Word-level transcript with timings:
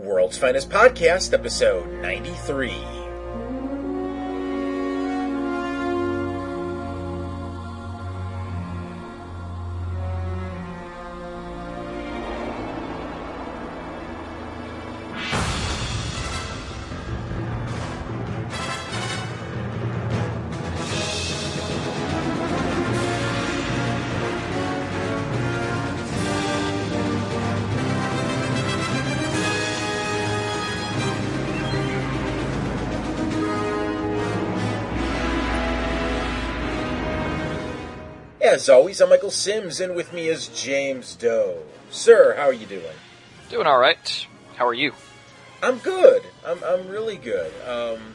World's 0.00 0.38
Finest 0.38 0.70
Podcast, 0.70 1.34
episode 1.34 1.86
93. 2.00 2.99
Always, 38.70 39.00
I'm 39.00 39.08
Michael 39.10 39.30
Sims, 39.30 39.80
and 39.80 39.94
with 39.94 40.12
me 40.12 40.28
is 40.28 40.48
James 40.48 41.14
Doe. 41.16 41.62
Sir, 41.90 42.34
how 42.36 42.44
are 42.44 42.52
you 42.52 42.66
doing? 42.66 42.94
Doing 43.50 43.66
all 43.66 43.78
right. 43.78 44.26
How 44.56 44.66
are 44.66 44.74
you? 44.74 44.92
I'm 45.62 45.78
good. 45.78 46.22
I'm 46.46 46.62
I'm 46.64 46.88
really 46.88 47.16
good. 47.16 47.52
Um, 47.66 48.14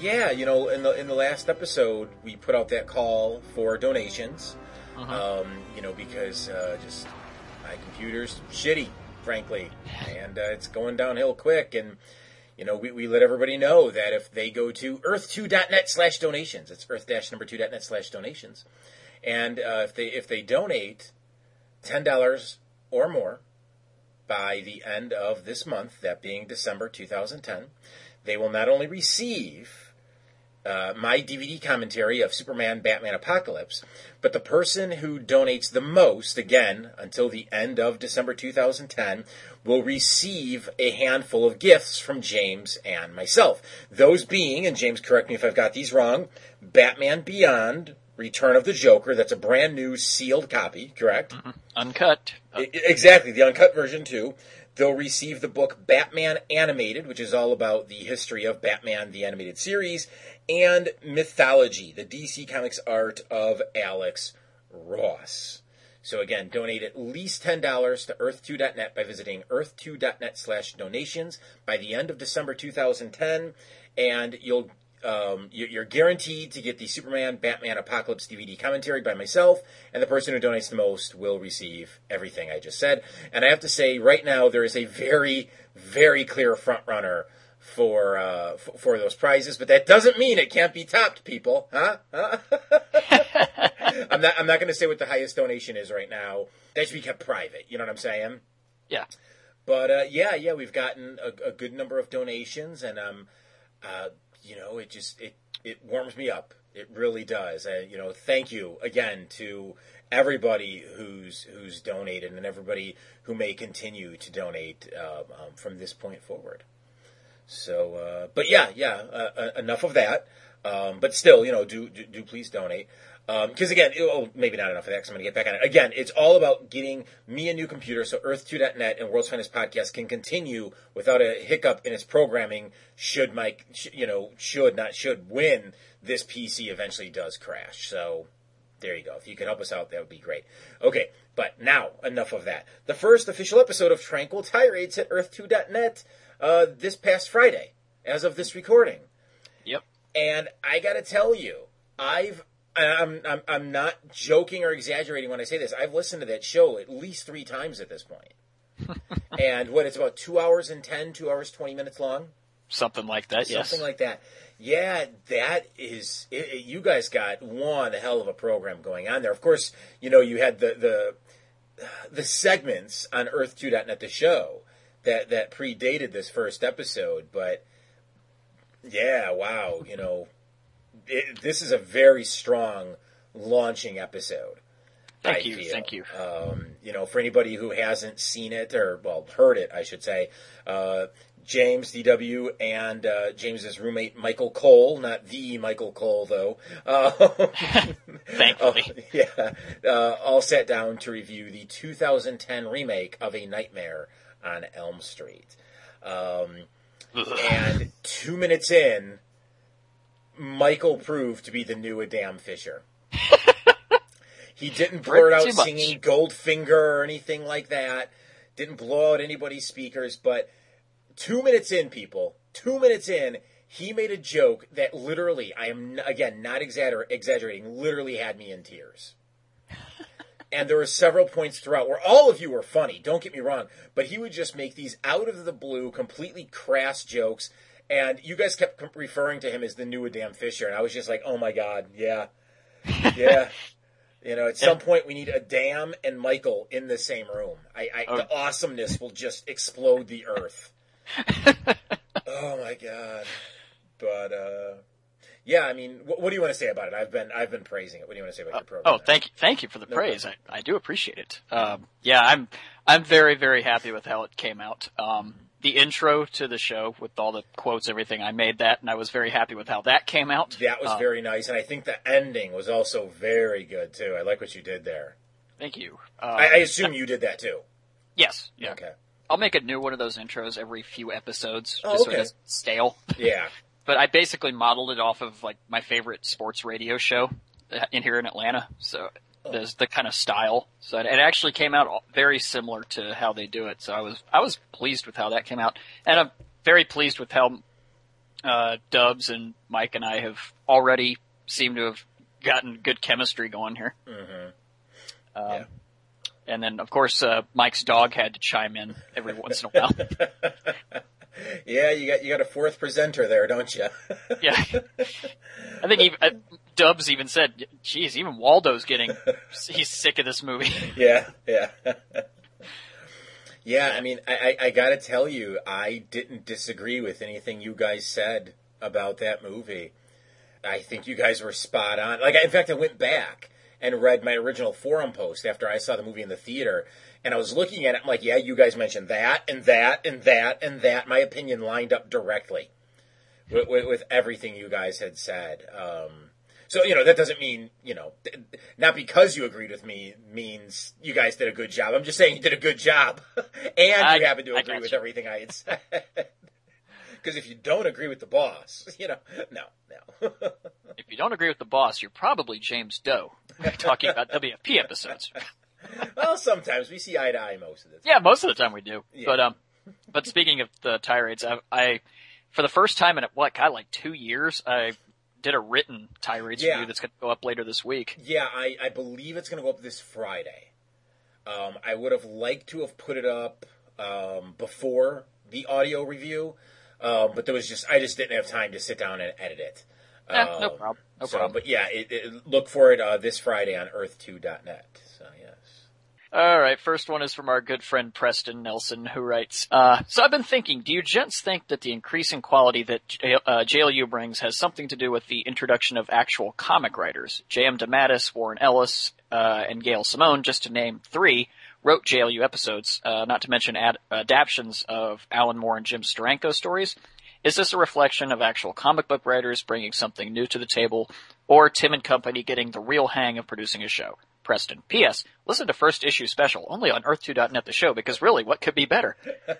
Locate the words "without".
130.94-131.20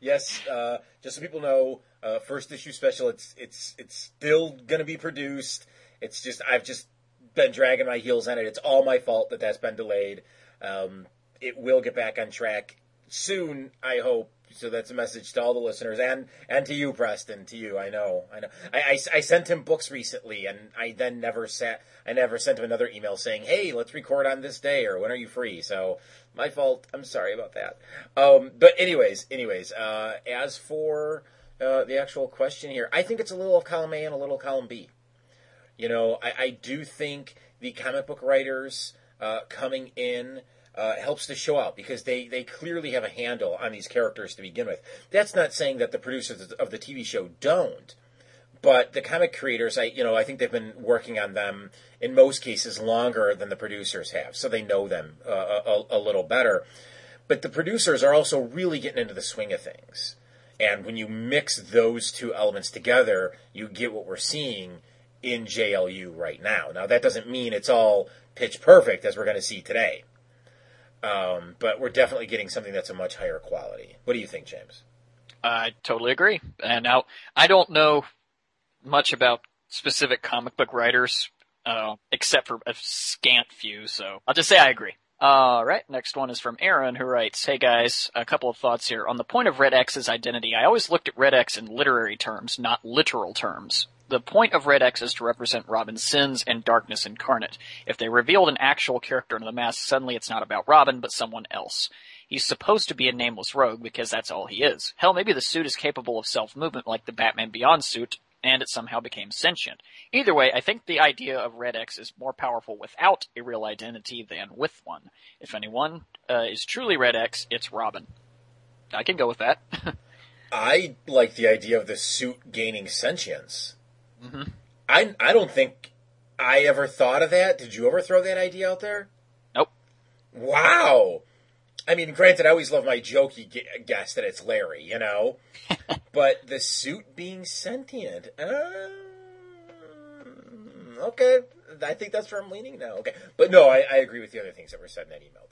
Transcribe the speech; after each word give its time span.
Yes, 0.00 0.44
uh, 0.48 0.78
just 1.00 1.14
so 1.14 1.22
people 1.22 1.40
know, 1.40 1.80
uh, 2.02 2.18
first 2.18 2.50
issue 2.50 2.72
special. 2.72 3.08
It's 3.08 3.36
it's 3.38 3.72
it's 3.78 3.94
still 3.96 4.50
going 4.50 4.80
to 4.80 4.84
be 4.84 4.96
produced. 4.96 5.64
It's 6.00 6.20
just 6.20 6.42
I've 6.50 6.64
just 6.64 6.88
been 7.36 7.52
dragging 7.52 7.86
my 7.86 7.98
heels 7.98 8.26
on 8.26 8.36
it. 8.36 8.44
It's 8.44 8.58
all 8.58 8.84
my 8.84 8.98
fault 8.98 9.30
that 9.30 9.38
that's 9.38 9.58
been 9.58 9.76
delayed. 9.76 10.22
Um, 10.60 11.06
it 11.40 11.56
will 11.56 11.80
get 11.80 11.94
back 11.94 12.18
on 12.18 12.30
track 12.30 12.76
soon, 13.06 13.70
I 13.80 14.00
hope. 14.02 14.32
So 14.54 14.70
that's 14.70 14.90
a 14.90 14.94
message 14.94 15.32
to 15.32 15.42
all 15.42 15.54
the 15.54 15.60
listeners 15.60 15.98
and 15.98 16.28
and 16.48 16.64
to 16.66 16.74
you, 16.74 16.92
Preston. 16.92 17.44
To 17.46 17.56
you, 17.56 17.78
I 17.78 17.90
know, 17.90 18.24
I 18.34 18.40
know. 18.40 18.48
I, 18.72 18.78
I, 18.78 18.98
I 19.14 19.20
sent 19.20 19.48
him 19.48 19.62
books 19.62 19.90
recently, 19.90 20.46
and 20.46 20.58
I 20.78 20.92
then 20.92 21.20
never 21.20 21.46
sat. 21.46 21.82
I 22.06 22.12
never 22.12 22.38
sent 22.38 22.58
him 22.58 22.64
another 22.64 22.88
email 22.88 23.16
saying, 23.16 23.44
"Hey, 23.44 23.72
let's 23.72 23.94
record 23.94 24.26
on 24.26 24.40
this 24.40 24.60
day," 24.60 24.86
or 24.86 24.98
"When 24.98 25.10
are 25.10 25.16
you 25.16 25.28
free?" 25.28 25.62
So 25.62 25.98
my 26.36 26.48
fault. 26.48 26.86
I'm 26.92 27.04
sorry 27.04 27.34
about 27.34 27.54
that. 27.54 27.78
Um, 28.16 28.52
but 28.58 28.74
anyways, 28.78 29.26
anyways, 29.30 29.72
uh, 29.72 30.14
as 30.30 30.56
for 30.56 31.24
uh, 31.60 31.84
the 31.84 32.00
actual 32.00 32.28
question 32.28 32.70
here, 32.70 32.88
I 32.92 33.02
think 33.02 33.20
it's 33.20 33.30
a 33.30 33.36
little 33.36 33.56
of 33.56 33.64
column 33.64 33.94
A 33.94 34.04
and 34.04 34.14
a 34.14 34.18
little 34.18 34.38
column 34.38 34.66
B. 34.66 34.88
You 35.78 35.88
know, 35.88 36.18
I, 36.22 36.32
I 36.38 36.50
do 36.50 36.84
think 36.84 37.34
the 37.60 37.72
comic 37.72 38.06
book 38.06 38.22
writers 38.22 38.94
uh, 39.20 39.40
coming 39.48 39.92
in 39.96 40.42
uh, 40.74 40.96
helps 40.96 41.26
to 41.26 41.34
show 41.34 41.58
out 41.58 41.76
because 41.76 42.04
they, 42.04 42.28
they 42.28 42.44
clearly 42.44 42.92
have 42.92 43.04
a 43.04 43.08
handle 43.08 43.56
on 43.60 43.72
these 43.72 43.88
characters 43.88 44.34
to 44.34 44.42
begin 44.42 44.66
with. 44.66 44.80
That's 45.10 45.34
not 45.34 45.52
saying 45.52 45.78
that 45.78 45.92
the 45.92 45.98
producers 45.98 46.52
of 46.52 46.70
the 46.70 46.78
TV 46.78 47.04
show 47.04 47.30
don't, 47.40 47.94
but 48.62 48.92
the 48.92 49.02
comic 49.02 49.36
creators, 49.36 49.76
I 49.76 49.84
you 49.84 50.04
know, 50.04 50.16
I 50.16 50.24
think 50.24 50.38
they've 50.38 50.50
been 50.50 50.74
working 50.78 51.18
on 51.18 51.34
them 51.34 51.70
in 52.00 52.14
most 52.14 52.40
cases 52.40 52.78
longer 52.78 53.34
than 53.34 53.48
the 53.48 53.56
producers 53.56 54.12
have, 54.12 54.36
so 54.36 54.48
they 54.48 54.62
know 54.62 54.88
them 54.88 55.16
uh, 55.28 55.60
a, 55.66 55.82
a 55.90 55.98
little 55.98 56.22
better. 56.22 56.64
But 57.28 57.42
the 57.42 57.48
producers 57.48 58.02
are 58.02 58.14
also 58.14 58.40
really 58.40 58.78
getting 58.78 59.02
into 59.02 59.14
the 59.14 59.22
swing 59.22 59.52
of 59.52 59.60
things. 59.60 60.16
And 60.60 60.84
when 60.84 60.96
you 60.96 61.08
mix 61.08 61.56
those 61.56 62.12
two 62.12 62.34
elements 62.34 62.70
together, 62.70 63.32
you 63.52 63.68
get 63.68 63.92
what 63.92 64.06
we're 64.06 64.16
seeing 64.16 64.78
in 65.22 65.44
JLU 65.44 66.16
right 66.16 66.42
now. 66.42 66.68
Now, 66.72 66.86
that 66.86 67.02
doesn't 67.02 67.28
mean 67.28 67.52
it's 67.52 67.68
all 67.68 68.08
pitch 68.34 68.60
perfect 68.60 69.04
as 69.04 69.16
we're 69.16 69.24
going 69.24 69.36
to 69.36 69.42
see 69.42 69.60
today. 69.60 70.04
Um, 71.02 71.56
but 71.58 71.80
we're 71.80 71.88
definitely 71.88 72.26
getting 72.26 72.48
something 72.48 72.72
that's 72.72 72.90
a 72.90 72.94
much 72.94 73.16
higher 73.16 73.40
quality. 73.40 73.96
What 74.04 74.14
do 74.14 74.20
you 74.20 74.26
think, 74.26 74.46
James? 74.46 74.82
I 75.42 75.72
totally 75.82 76.12
agree. 76.12 76.40
And 76.62 76.84
now, 76.84 77.04
I 77.34 77.48
don't 77.48 77.70
know 77.70 78.04
much 78.84 79.12
about 79.12 79.40
specific 79.68 80.22
comic 80.22 80.56
book 80.56 80.72
writers, 80.72 81.30
uh, 81.66 81.96
except 82.12 82.48
for 82.48 82.60
a 82.66 82.74
scant 82.76 83.48
few, 83.50 83.86
so 83.86 84.20
I'll 84.26 84.34
just 84.34 84.48
say 84.48 84.58
I 84.58 84.70
agree. 84.70 84.94
All 85.20 85.64
right, 85.64 85.88
next 85.88 86.16
one 86.16 86.30
is 86.30 86.40
from 86.40 86.56
Aaron, 86.60 86.96
who 86.96 87.04
writes, 87.04 87.44
"Hey 87.44 87.56
guys, 87.56 88.10
a 88.14 88.24
couple 88.24 88.50
of 88.50 88.56
thoughts 88.56 88.88
here 88.88 89.06
on 89.06 89.16
the 89.16 89.24
point 89.24 89.46
of 89.46 89.60
Red 89.60 89.72
X's 89.72 90.08
identity. 90.08 90.52
I 90.54 90.64
always 90.64 90.90
looked 90.90 91.06
at 91.08 91.16
Red 91.16 91.32
X 91.32 91.56
in 91.56 91.66
literary 91.66 92.16
terms, 92.16 92.58
not 92.58 92.84
literal 92.84 93.32
terms. 93.32 93.86
The 94.12 94.20
point 94.20 94.52
of 94.52 94.66
Red 94.66 94.82
X 94.82 95.00
is 95.00 95.14
to 95.14 95.24
represent 95.24 95.66
Robin's 95.66 96.02
sins 96.02 96.44
and 96.46 96.62
darkness 96.62 97.06
incarnate. 97.06 97.56
If 97.86 97.96
they 97.96 98.10
revealed 98.10 98.50
an 98.50 98.58
actual 98.58 99.00
character 99.00 99.38
in 99.38 99.44
the 99.46 99.52
mask, 99.52 99.86
suddenly 99.86 100.16
it's 100.16 100.28
not 100.28 100.42
about 100.42 100.68
Robin, 100.68 101.00
but 101.00 101.12
someone 101.12 101.46
else. 101.50 101.88
He's 102.28 102.44
supposed 102.44 102.88
to 102.88 102.94
be 102.94 103.08
a 103.08 103.12
nameless 103.12 103.54
rogue 103.54 103.82
because 103.82 104.10
that's 104.10 104.30
all 104.30 104.48
he 104.48 104.64
is. 104.64 104.92
Hell, 104.96 105.14
maybe 105.14 105.32
the 105.32 105.40
suit 105.40 105.64
is 105.64 105.76
capable 105.76 106.18
of 106.18 106.26
self-movement 106.26 106.86
like 106.86 107.06
the 107.06 107.12
Batman 107.12 107.48
Beyond 107.48 107.84
suit, 107.84 108.18
and 108.44 108.60
it 108.60 108.68
somehow 108.68 109.00
became 109.00 109.30
sentient. 109.30 109.80
Either 110.12 110.34
way, 110.34 110.52
I 110.52 110.60
think 110.60 110.84
the 110.84 111.00
idea 111.00 111.38
of 111.38 111.54
Red 111.54 111.74
X 111.74 111.98
is 111.98 112.12
more 112.18 112.34
powerful 112.34 112.76
without 112.76 113.28
a 113.34 113.40
real 113.40 113.64
identity 113.64 114.26
than 114.28 114.50
with 114.54 114.78
one. 114.84 115.08
If 115.40 115.54
anyone 115.54 116.02
uh, 116.28 116.44
is 116.50 116.66
truly 116.66 116.98
Red 116.98 117.16
X, 117.16 117.46
it's 117.50 117.72
Robin. 117.72 118.06
I 118.92 119.04
can 119.04 119.16
go 119.16 119.26
with 119.26 119.38
that. 119.38 119.62
I 120.52 120.96
like 121.06 121.36
the 121.36 121.48
idea 121.48 121.80
of 121.80 121.86
the 121.86 121.96
suit 121.96 122.52
gaining 122.52 122.88
sentience. 122.88 123.76
Mhm. 124.22 124.52
I 124.88 125.14
I 125.18 125.32
don't 125.32 125.50
think 125.50 125.92
I 126.38 126.60
ever 126.60 126.86
thought 126.86 127.22
of 127.22 127.30
that. 127.30 127.58
Did 127.58 127.74
you 127.74 127.86
ever 127.86 128.00
throw 128.00 128.22
that 128.22 128.38
idea 128.38 128.70
out 128.70 128.80
there? 128.80 129.08
Nope. 129.54 129.70
Wow. 130.32 131.22
I 131.86 131.94
mean, 131.96 132.12
granted, 132.12 132.46
I 132.46 132.50
always 132.50 132.70
love 132.70 132.84
my 132.84 133.00
jokey 133.00 133.86
guess 133.86 134.14
that 134.14 134.24
it's 134.24 134.44
Larry, 134.44 134.84
you 134.84 134.98
know, 134.98 135.36
but 136.12 136.46
the 136.46 136.60
suit 136.60 137.16
being 137.16 137.44
sentient. 137.44 138.28
Uh, 138.38 138.88
okay, 141.06 141.40
I 141.84 141.94
think 141.94 142.12
that's 142.12 142.30
where 142.30 142.40
I'm 142.40 142.50
leaning 142.50 142.78
now. 142.78 142.94
Okay, 142.98 143.14
but 143.36 143.50
no, 143.50 143.68
I, 143.68 143.84
I 143.90 143.96
agree 143.96 144.20
with 144.20 144.30
the 144.30 144.40
other 144.40 144.52
things 144.52 144.70
that 144.70 144.80
were 144.80 144.88
said 144.88 145.04
in 145.04 145.10
that 145.10 145.22
email 145.22 145.48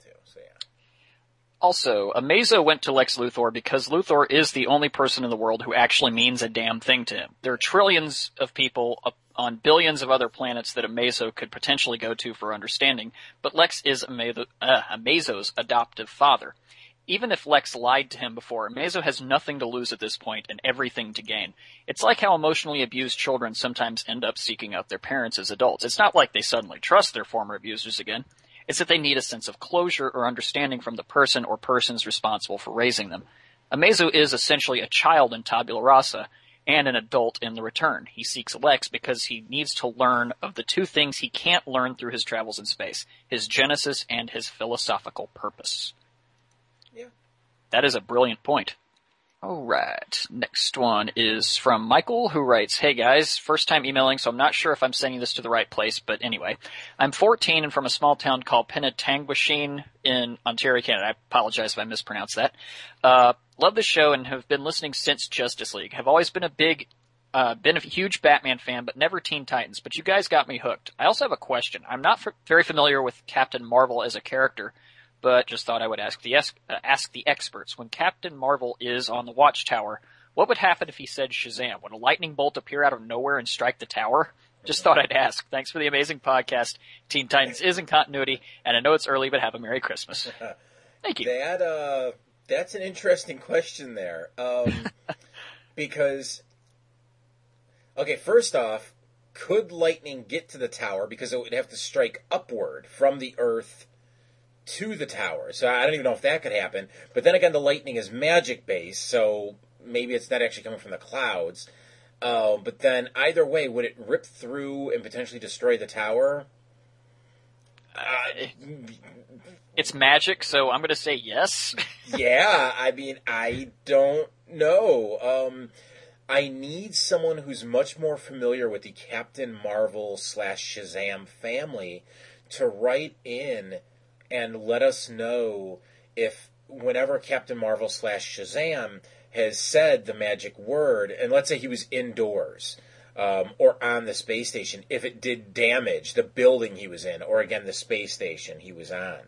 Also, 1.61 2.11
Amazo 2.15 2.65
went 2.65 2.81
to 2.83 2.91
Lex 2.91 3.17
Luthor 3.17 3.53
because 3.53 3.87
Luthor 3.87 4.25
is 4.27 4.51
the 4.51 4.65
only 4.65 4.89
person 4.89 5.23
in 5.23 5.29
the 5.29 5.37
world 5.37 5.61
who 5.61 5.75
actually 5.75 6.11
means 6.11 6.41
a 6.41 6.49
damn 6.49 6.79
thing 6.79 7.05
to 7.05 7.15
him. 7.15 7.35
There 7.43 7.53
are 7.53 7.59
trillions 7.61 8.31
of 8.39 8.55
people 8.55 8.99
on 9.35 9.57
billions 9.57 10.01
of 10.01 10.09
other 10.09 10.27
planets 10.27 10.73
that 10.73 10.85
Amazo 10.85 11.33
could 11.33 11.51
potentially 11.51 11.99
go 11.99 12.15
to 12.15 12.33
for 12.33 12.53
understanding, 12.53 13.11
but 13.43 13.53
Lex 13.53 13.83
is 13.85 14.03
uh, 14.03 14.81
Amazo's 14.91 15.53
adoptive 15.55 16.09
father. 16.09 16.55
Even 17.05 17.31
if 17.31 17.45
Lex 17.45 17.75
lied 17.75 18.09
to 18.11 18.17
him 18.17 18.33
before, 18.33 18.67
Amazo 18.67 19.03
has 19.03 19.21
nothing 19.21 19.59
to 19.59 19.67
lose 19.67 19.93
at 19.93 19.99
this 19.99 20.17
point 20.17 20.47
and 20.49 20.59
everything 20.63 21.13
to 21.13 21.21
gain. 21.21 21.53
It's 21.85 22.03
like 22.03 22.19
how 22.19 22.33
emotionally 22.33 22.81
abused 22.81 23.19
children 23.19 23.53
sometimes 23.53 24.05
end 24.07 24.25
up 24.25 24.37
seeking 24.37 24.73
out 24.73 24.89
their 24.89 24.99
parents 24.99 25.37
as 25.37 25.51
adults. 25.51 25.85
It's 25.85 25.99
not 25.99 26.15
like 26.15 26.33
they 26.33 26.41
suddenly 26.41 26.79
trust 26.79 27.13
their 27.13 27.25
former 27.25 27.53
abusers 27.53 27.99
again. 27.99 28.25
It's 28.71 28.79
that 28.79 28.87
they 28.87 28.99
need 28.99 29.17
a 29.17 29.21
sense 29.21 29.49
of 29.49 29.59
closure 29.59 30.07
or 30.07 30.25
understanding 30.25 30.79
from 30.79 30.95
the 30.95 31.03
person 31.03 31.43
or 31.43 31.57
persons 31.57 32.05
responsible 32.05 32.57
for 32.57 32.71
raising 32.71 33.09
them. 33.09 33.23
Amazo 33.69 34.09
is 34.09 34.31
essentially 34.31 34.79
a 34.79 34.87
child 34.87 35.33
in 35.33 35.43
Tabula 35.43 35.81
Rasa 35.81 36.29
and 36.65 36.87
an 36.87 36.95
adult 36.95 37.37
in 37.41 37.55
the 37.55 37.63
return. 37.63 38.07
He 38.09 38.23
seeks 38.23 38.55
Lex 38.55 38.87
because 38.87 39.25
he 39.25 39.43
needs 39.49 39.75
to 39.75 39.87
learn 39.87 40.31
of 40.41 40.55
the 40.55 40.63
two 40.63 40.85
things 40.85 41.17
he 41.17 41.27
can't 41.27 41.67
learn 41.67 41.95
through 41.95 42.13
his 42.13 42.23
travels 42.23 42.59
in 42.59 42.65
space, 42.65 43.05
his 43.27 43.45
genesis 43.45 44.05
and 44.09 44.29
his 44.29 44.47
philosophical 44.47 45.27
purpose. 45.33 45.93
Yeah. 46.95 47.07
That 47.71 47.83
is 47.83 47.95
a 47.95 47.99
brilliant 47.99 48.41
point. 48.41 48.77
Alright, 49.43 50.27
next 50.29 50.77
one 50.77 51.09
is 51.15 51.57
from 51.57 51.87
Michael 51.87 52.29
who 52.29 52.41
writes, 52.41 52.77
Hey 52.77 52.93
guys, 52.93 53.39
first 53.39 53.67
time 53.67 53.87
emailing 53.87 54.19
so 54.19 54.29
I'm 54.29 54.37
not 54.37 54.53
sure 54.53 54.71
if 54.71 54.83
I'm 54.83 54.93
sending 54.93 55.19
this 55.19 55.33
to 55.33 55.41
the 55.41 55.49
right 55.49 55.67
place, 55.67 55.97
but 55.97 56.19
anyway. 56.21 56.57
I'm 56.99 57.11
14 57.11 57.63
and 57.63 57.73
from 57.73 57.87
a 57.87 57.89
small 57.89 58.15
town 58.15 58.43
called 58.43 58.69
Penetanguishene 58.69 59.83
in 60.03 60.37
Ontario, 60.45 60.83
Canada. 60.83 61.07
I 61.07 61.15
apologize 61.27 61.73
if 61.73 61.79
I 61.79 61.85
mispronounced 61.85 62.35
that. 62.35 62.53
Uh, 63.03 63.33
love 63.59 63.73
the 63.73 63.81
show 63.81 64.13
and 64.13 64.27
have 64.27 64.47
been 64.47 64.63
listening 64.63 64.93
since 64.93 65.27
Justice 65.27 65.73
League. 65.73 65.93
Have 65.93 66.07
always 66.07 66.29
been 66.29 66.43
a 66.43 66.49
big 66.49 66.85
uh, 67.33 67.55
been 67.55 67.77
a 67.77 67.79
huge 67.79 68.21
Batman 68.21 68.59
fan, 68.59 68.85
but 68.85 68.95
never 68.95 69.19
Teen 69.19 69.47
Titans. 69.47 69.79
But 69.79 69.95
you 69.95 70.03
guys 70.03 70.27
got 70.27 70.47
me 70.47 70.59
hooked. 70.59 70.91
I 70.99 71.05
also 71.05 71.25
have 71.25 71.31
a 71.31 71.37
question. 71.37 71.81
I'm 71.89 72.01
not 72.01 72.19
f- 72.19 72.33
very 72.45 72.63
familiar 72.63 73.01
with 73.01 73.25
Captain 73.25 73.65
Marvel 73.65 74.03
as 74.03 74.15
a 74.15 74.21
character, 74.21 74.73
but 75.21 75.47
just 75.47 75.65
thought 75.65 75.81
I 75.81 75.87
would 75.87 75.99
ask 75.99 76.21
the 76.21 76.35
uh, 76.35 76.41
ask 76.83 77.11
the 77.11 77.25
experts. 77.27 77.77
When 77.77 77.89
Captain 77.89 78.35
Marvel 78.35 78.77
is 78.79 79.09
on 79.09 79.25
the 79.25 79.31
Watchtower, 79.31 80.01
what 80.33 80.47
would 80.47 80.57
happen 80.57 80.89
if 80.89 80.97
he 80.97 81.05
said 81.05 81.31
Shazam? 81.31 81.83
Would 81.83 81.91
a 81.91 81.97
lightning 81.97 82.33
bolt 82.33 82.57
appear 82.57 82.83
out 82.83 82.93
of 82.93 83.01
nowhere 83.01 83.37
and 83.37 83.47
strike 83.47 83.79
the 83.79 83.85
tower? 83.85 84.33
Just 84.63 84.83
thought 84.83 84.99
I'd 84.99 85.11
ask. 85.11 85.47
Thanks 85.49 85.71
for 85.71 85.79
the 85.79 85.87
amazing 85.87 86.19
podcast. 86.19 86.77
Teen 87.09 87.27
Titans 87.27 87.61
is 87.61 87.77
in 87.77 87.87
continuity, 87.87 88.41
and 88.63 88.77
I 88.77 88.79
know 88.79 88.93
it's 88.93 89.07
early, 89.07 89.29
but 89.29 89.39
have 89.39 89.55
a 89.55 89.59
Merry 89.59 89.79
Christmas. 89.79 90.31
Thank 91.03 91.19
you. 91.19 91.25
That 91.25 91.61
uh, 91.61 92.11
that's 92.47 92.75
an 92.75 92.81
interesting 92.81 93.39
question 93.39 93.95
there, 93.95 94.29
um, 94.37 94.71
because 95.75 96.43
okay, 97.97 98.17
first 98.17 98.55
off, 98.55 98.93
could 99.33 99.71
lightning 99.71 100.25
get 100.27 100.49
to 100.49 100.57
the 100.57 100.67
tower 100.67 101.07
because 101.07 101.33
it 101.33 101.39
would 101.39 101.53
have 101.53 101.69
to 101.69 101.77
strike 101.77 102.23
upward 102.31 102.85
from 102.85 103.19
the 103.19 103.33
Earth 103.37 103.87
to 104.77 104.95
the 104.95 105.05
tower? 105.05 105.51
So 105.51 105.69
I 105.69 105.83
don't 105.83 105.93
even 105.93 106.03
know 106.03 106.13
if 106.13 106.21
that 106.21 106.41
could 106.43 106.51
happen. 106.51 106.89
But 107.13 107.23
then 107.23 107.35
again, 107.35 107.51
the 107.51 107.59
lightning 107.59 107.95
is 107.95 108.11
magic 108.11 108.65
based, 108.65 109.07
so 109.07 109.55
maybe 109.83 110.13
it's 110.13 110.29
not 110.29 110.41
actually 110.41 110.63
coming 110.63 110.79
from 110.79 110.91
the 110.91 110.97
clouds. 110.97 111.67
Uh, 112.21 112.57
but 112.57 112.79
then 112.79 113.09
either 113.15 113.45
way, 113.45 113.67
would 113.67 113.85
it 113.85 113.95
rip 113.97 114.25
through 114.25 114.93
and 114.93 115.01
potentially 115.01 115.39
destroy 115.39 115.77
the 115.77 115.87
tower? 115.87 116.45
Uh, 117.95 118.45
It's 119.75 119.93
magic, 119.93 120.43
so 120.43 120.69
I'm 120.69 120.79
going 120.79 120.89
to 120.89 120.95
say 120.95 121.15
yes. 121.15 121.73
yeah, 122.17 122.73
I 122.77 122.91
mean, 122.91 123.19
I 123.25 123.69
don't 123.85 124.29
know. 124.51 125.17
Um, 125.19 125.69
I 126.27 126.47
need 126.47 126.93
someone 126.95 127.39
who's 127.39 127.63
much 127.63 127.97
more 127.97 128.17
familiar 128.17 128.69
with 128.69 128.83
the 128.83 128.91
Captain 128.91 129.57
Marvel 129.63 130.17
slash 130.17 130.75
Shazam 130.75 131.27
family 131.27 132.03
to 132.49 132.67
write 132.67 133.15
in 133.23 133.79
and 134.31 134.63
let 134.63 134.81
us 134.81 135.09
know 135.09 135.79
if 136.15 136.49
whenever 136.67 137.19
Captain 137.19 137.57
Marvel 137.57 137.89
slash 137.89 138.37
Shazam 138.37 139.01
has 139.31 139.59
said 139.59 140.05
the 140.05 140.13
magic 140.13 140.57
word, 140.57 141.11
and 141.11 141.31
let's 141.31 141.49
say 141.49 141.57
he 141.57 141.67
was 141.67 141.87
indoors 141.91 142.77
um, 143.15 143.51
or 143.57 143.81
on 143.83 144.05
the 144.05 144.13
space 144.13 144.49
station, 144.49 144.83
if 144.89 145.03
it 145.03 145.21
did 145.21 145.53
damage 145.53 146.13
the 146.13 146.23
building 146.23 146.75
he 146.75 146.87
was 146.87 147.05
in, 147.05 147.21
or 147.21 147.41
again 147.41 147.65
the 147.65 147.73
space 147.73 148.13
station 148.13 148.59
he 148.59 148.71
was 148.71 148.91
on. 148.91 149.19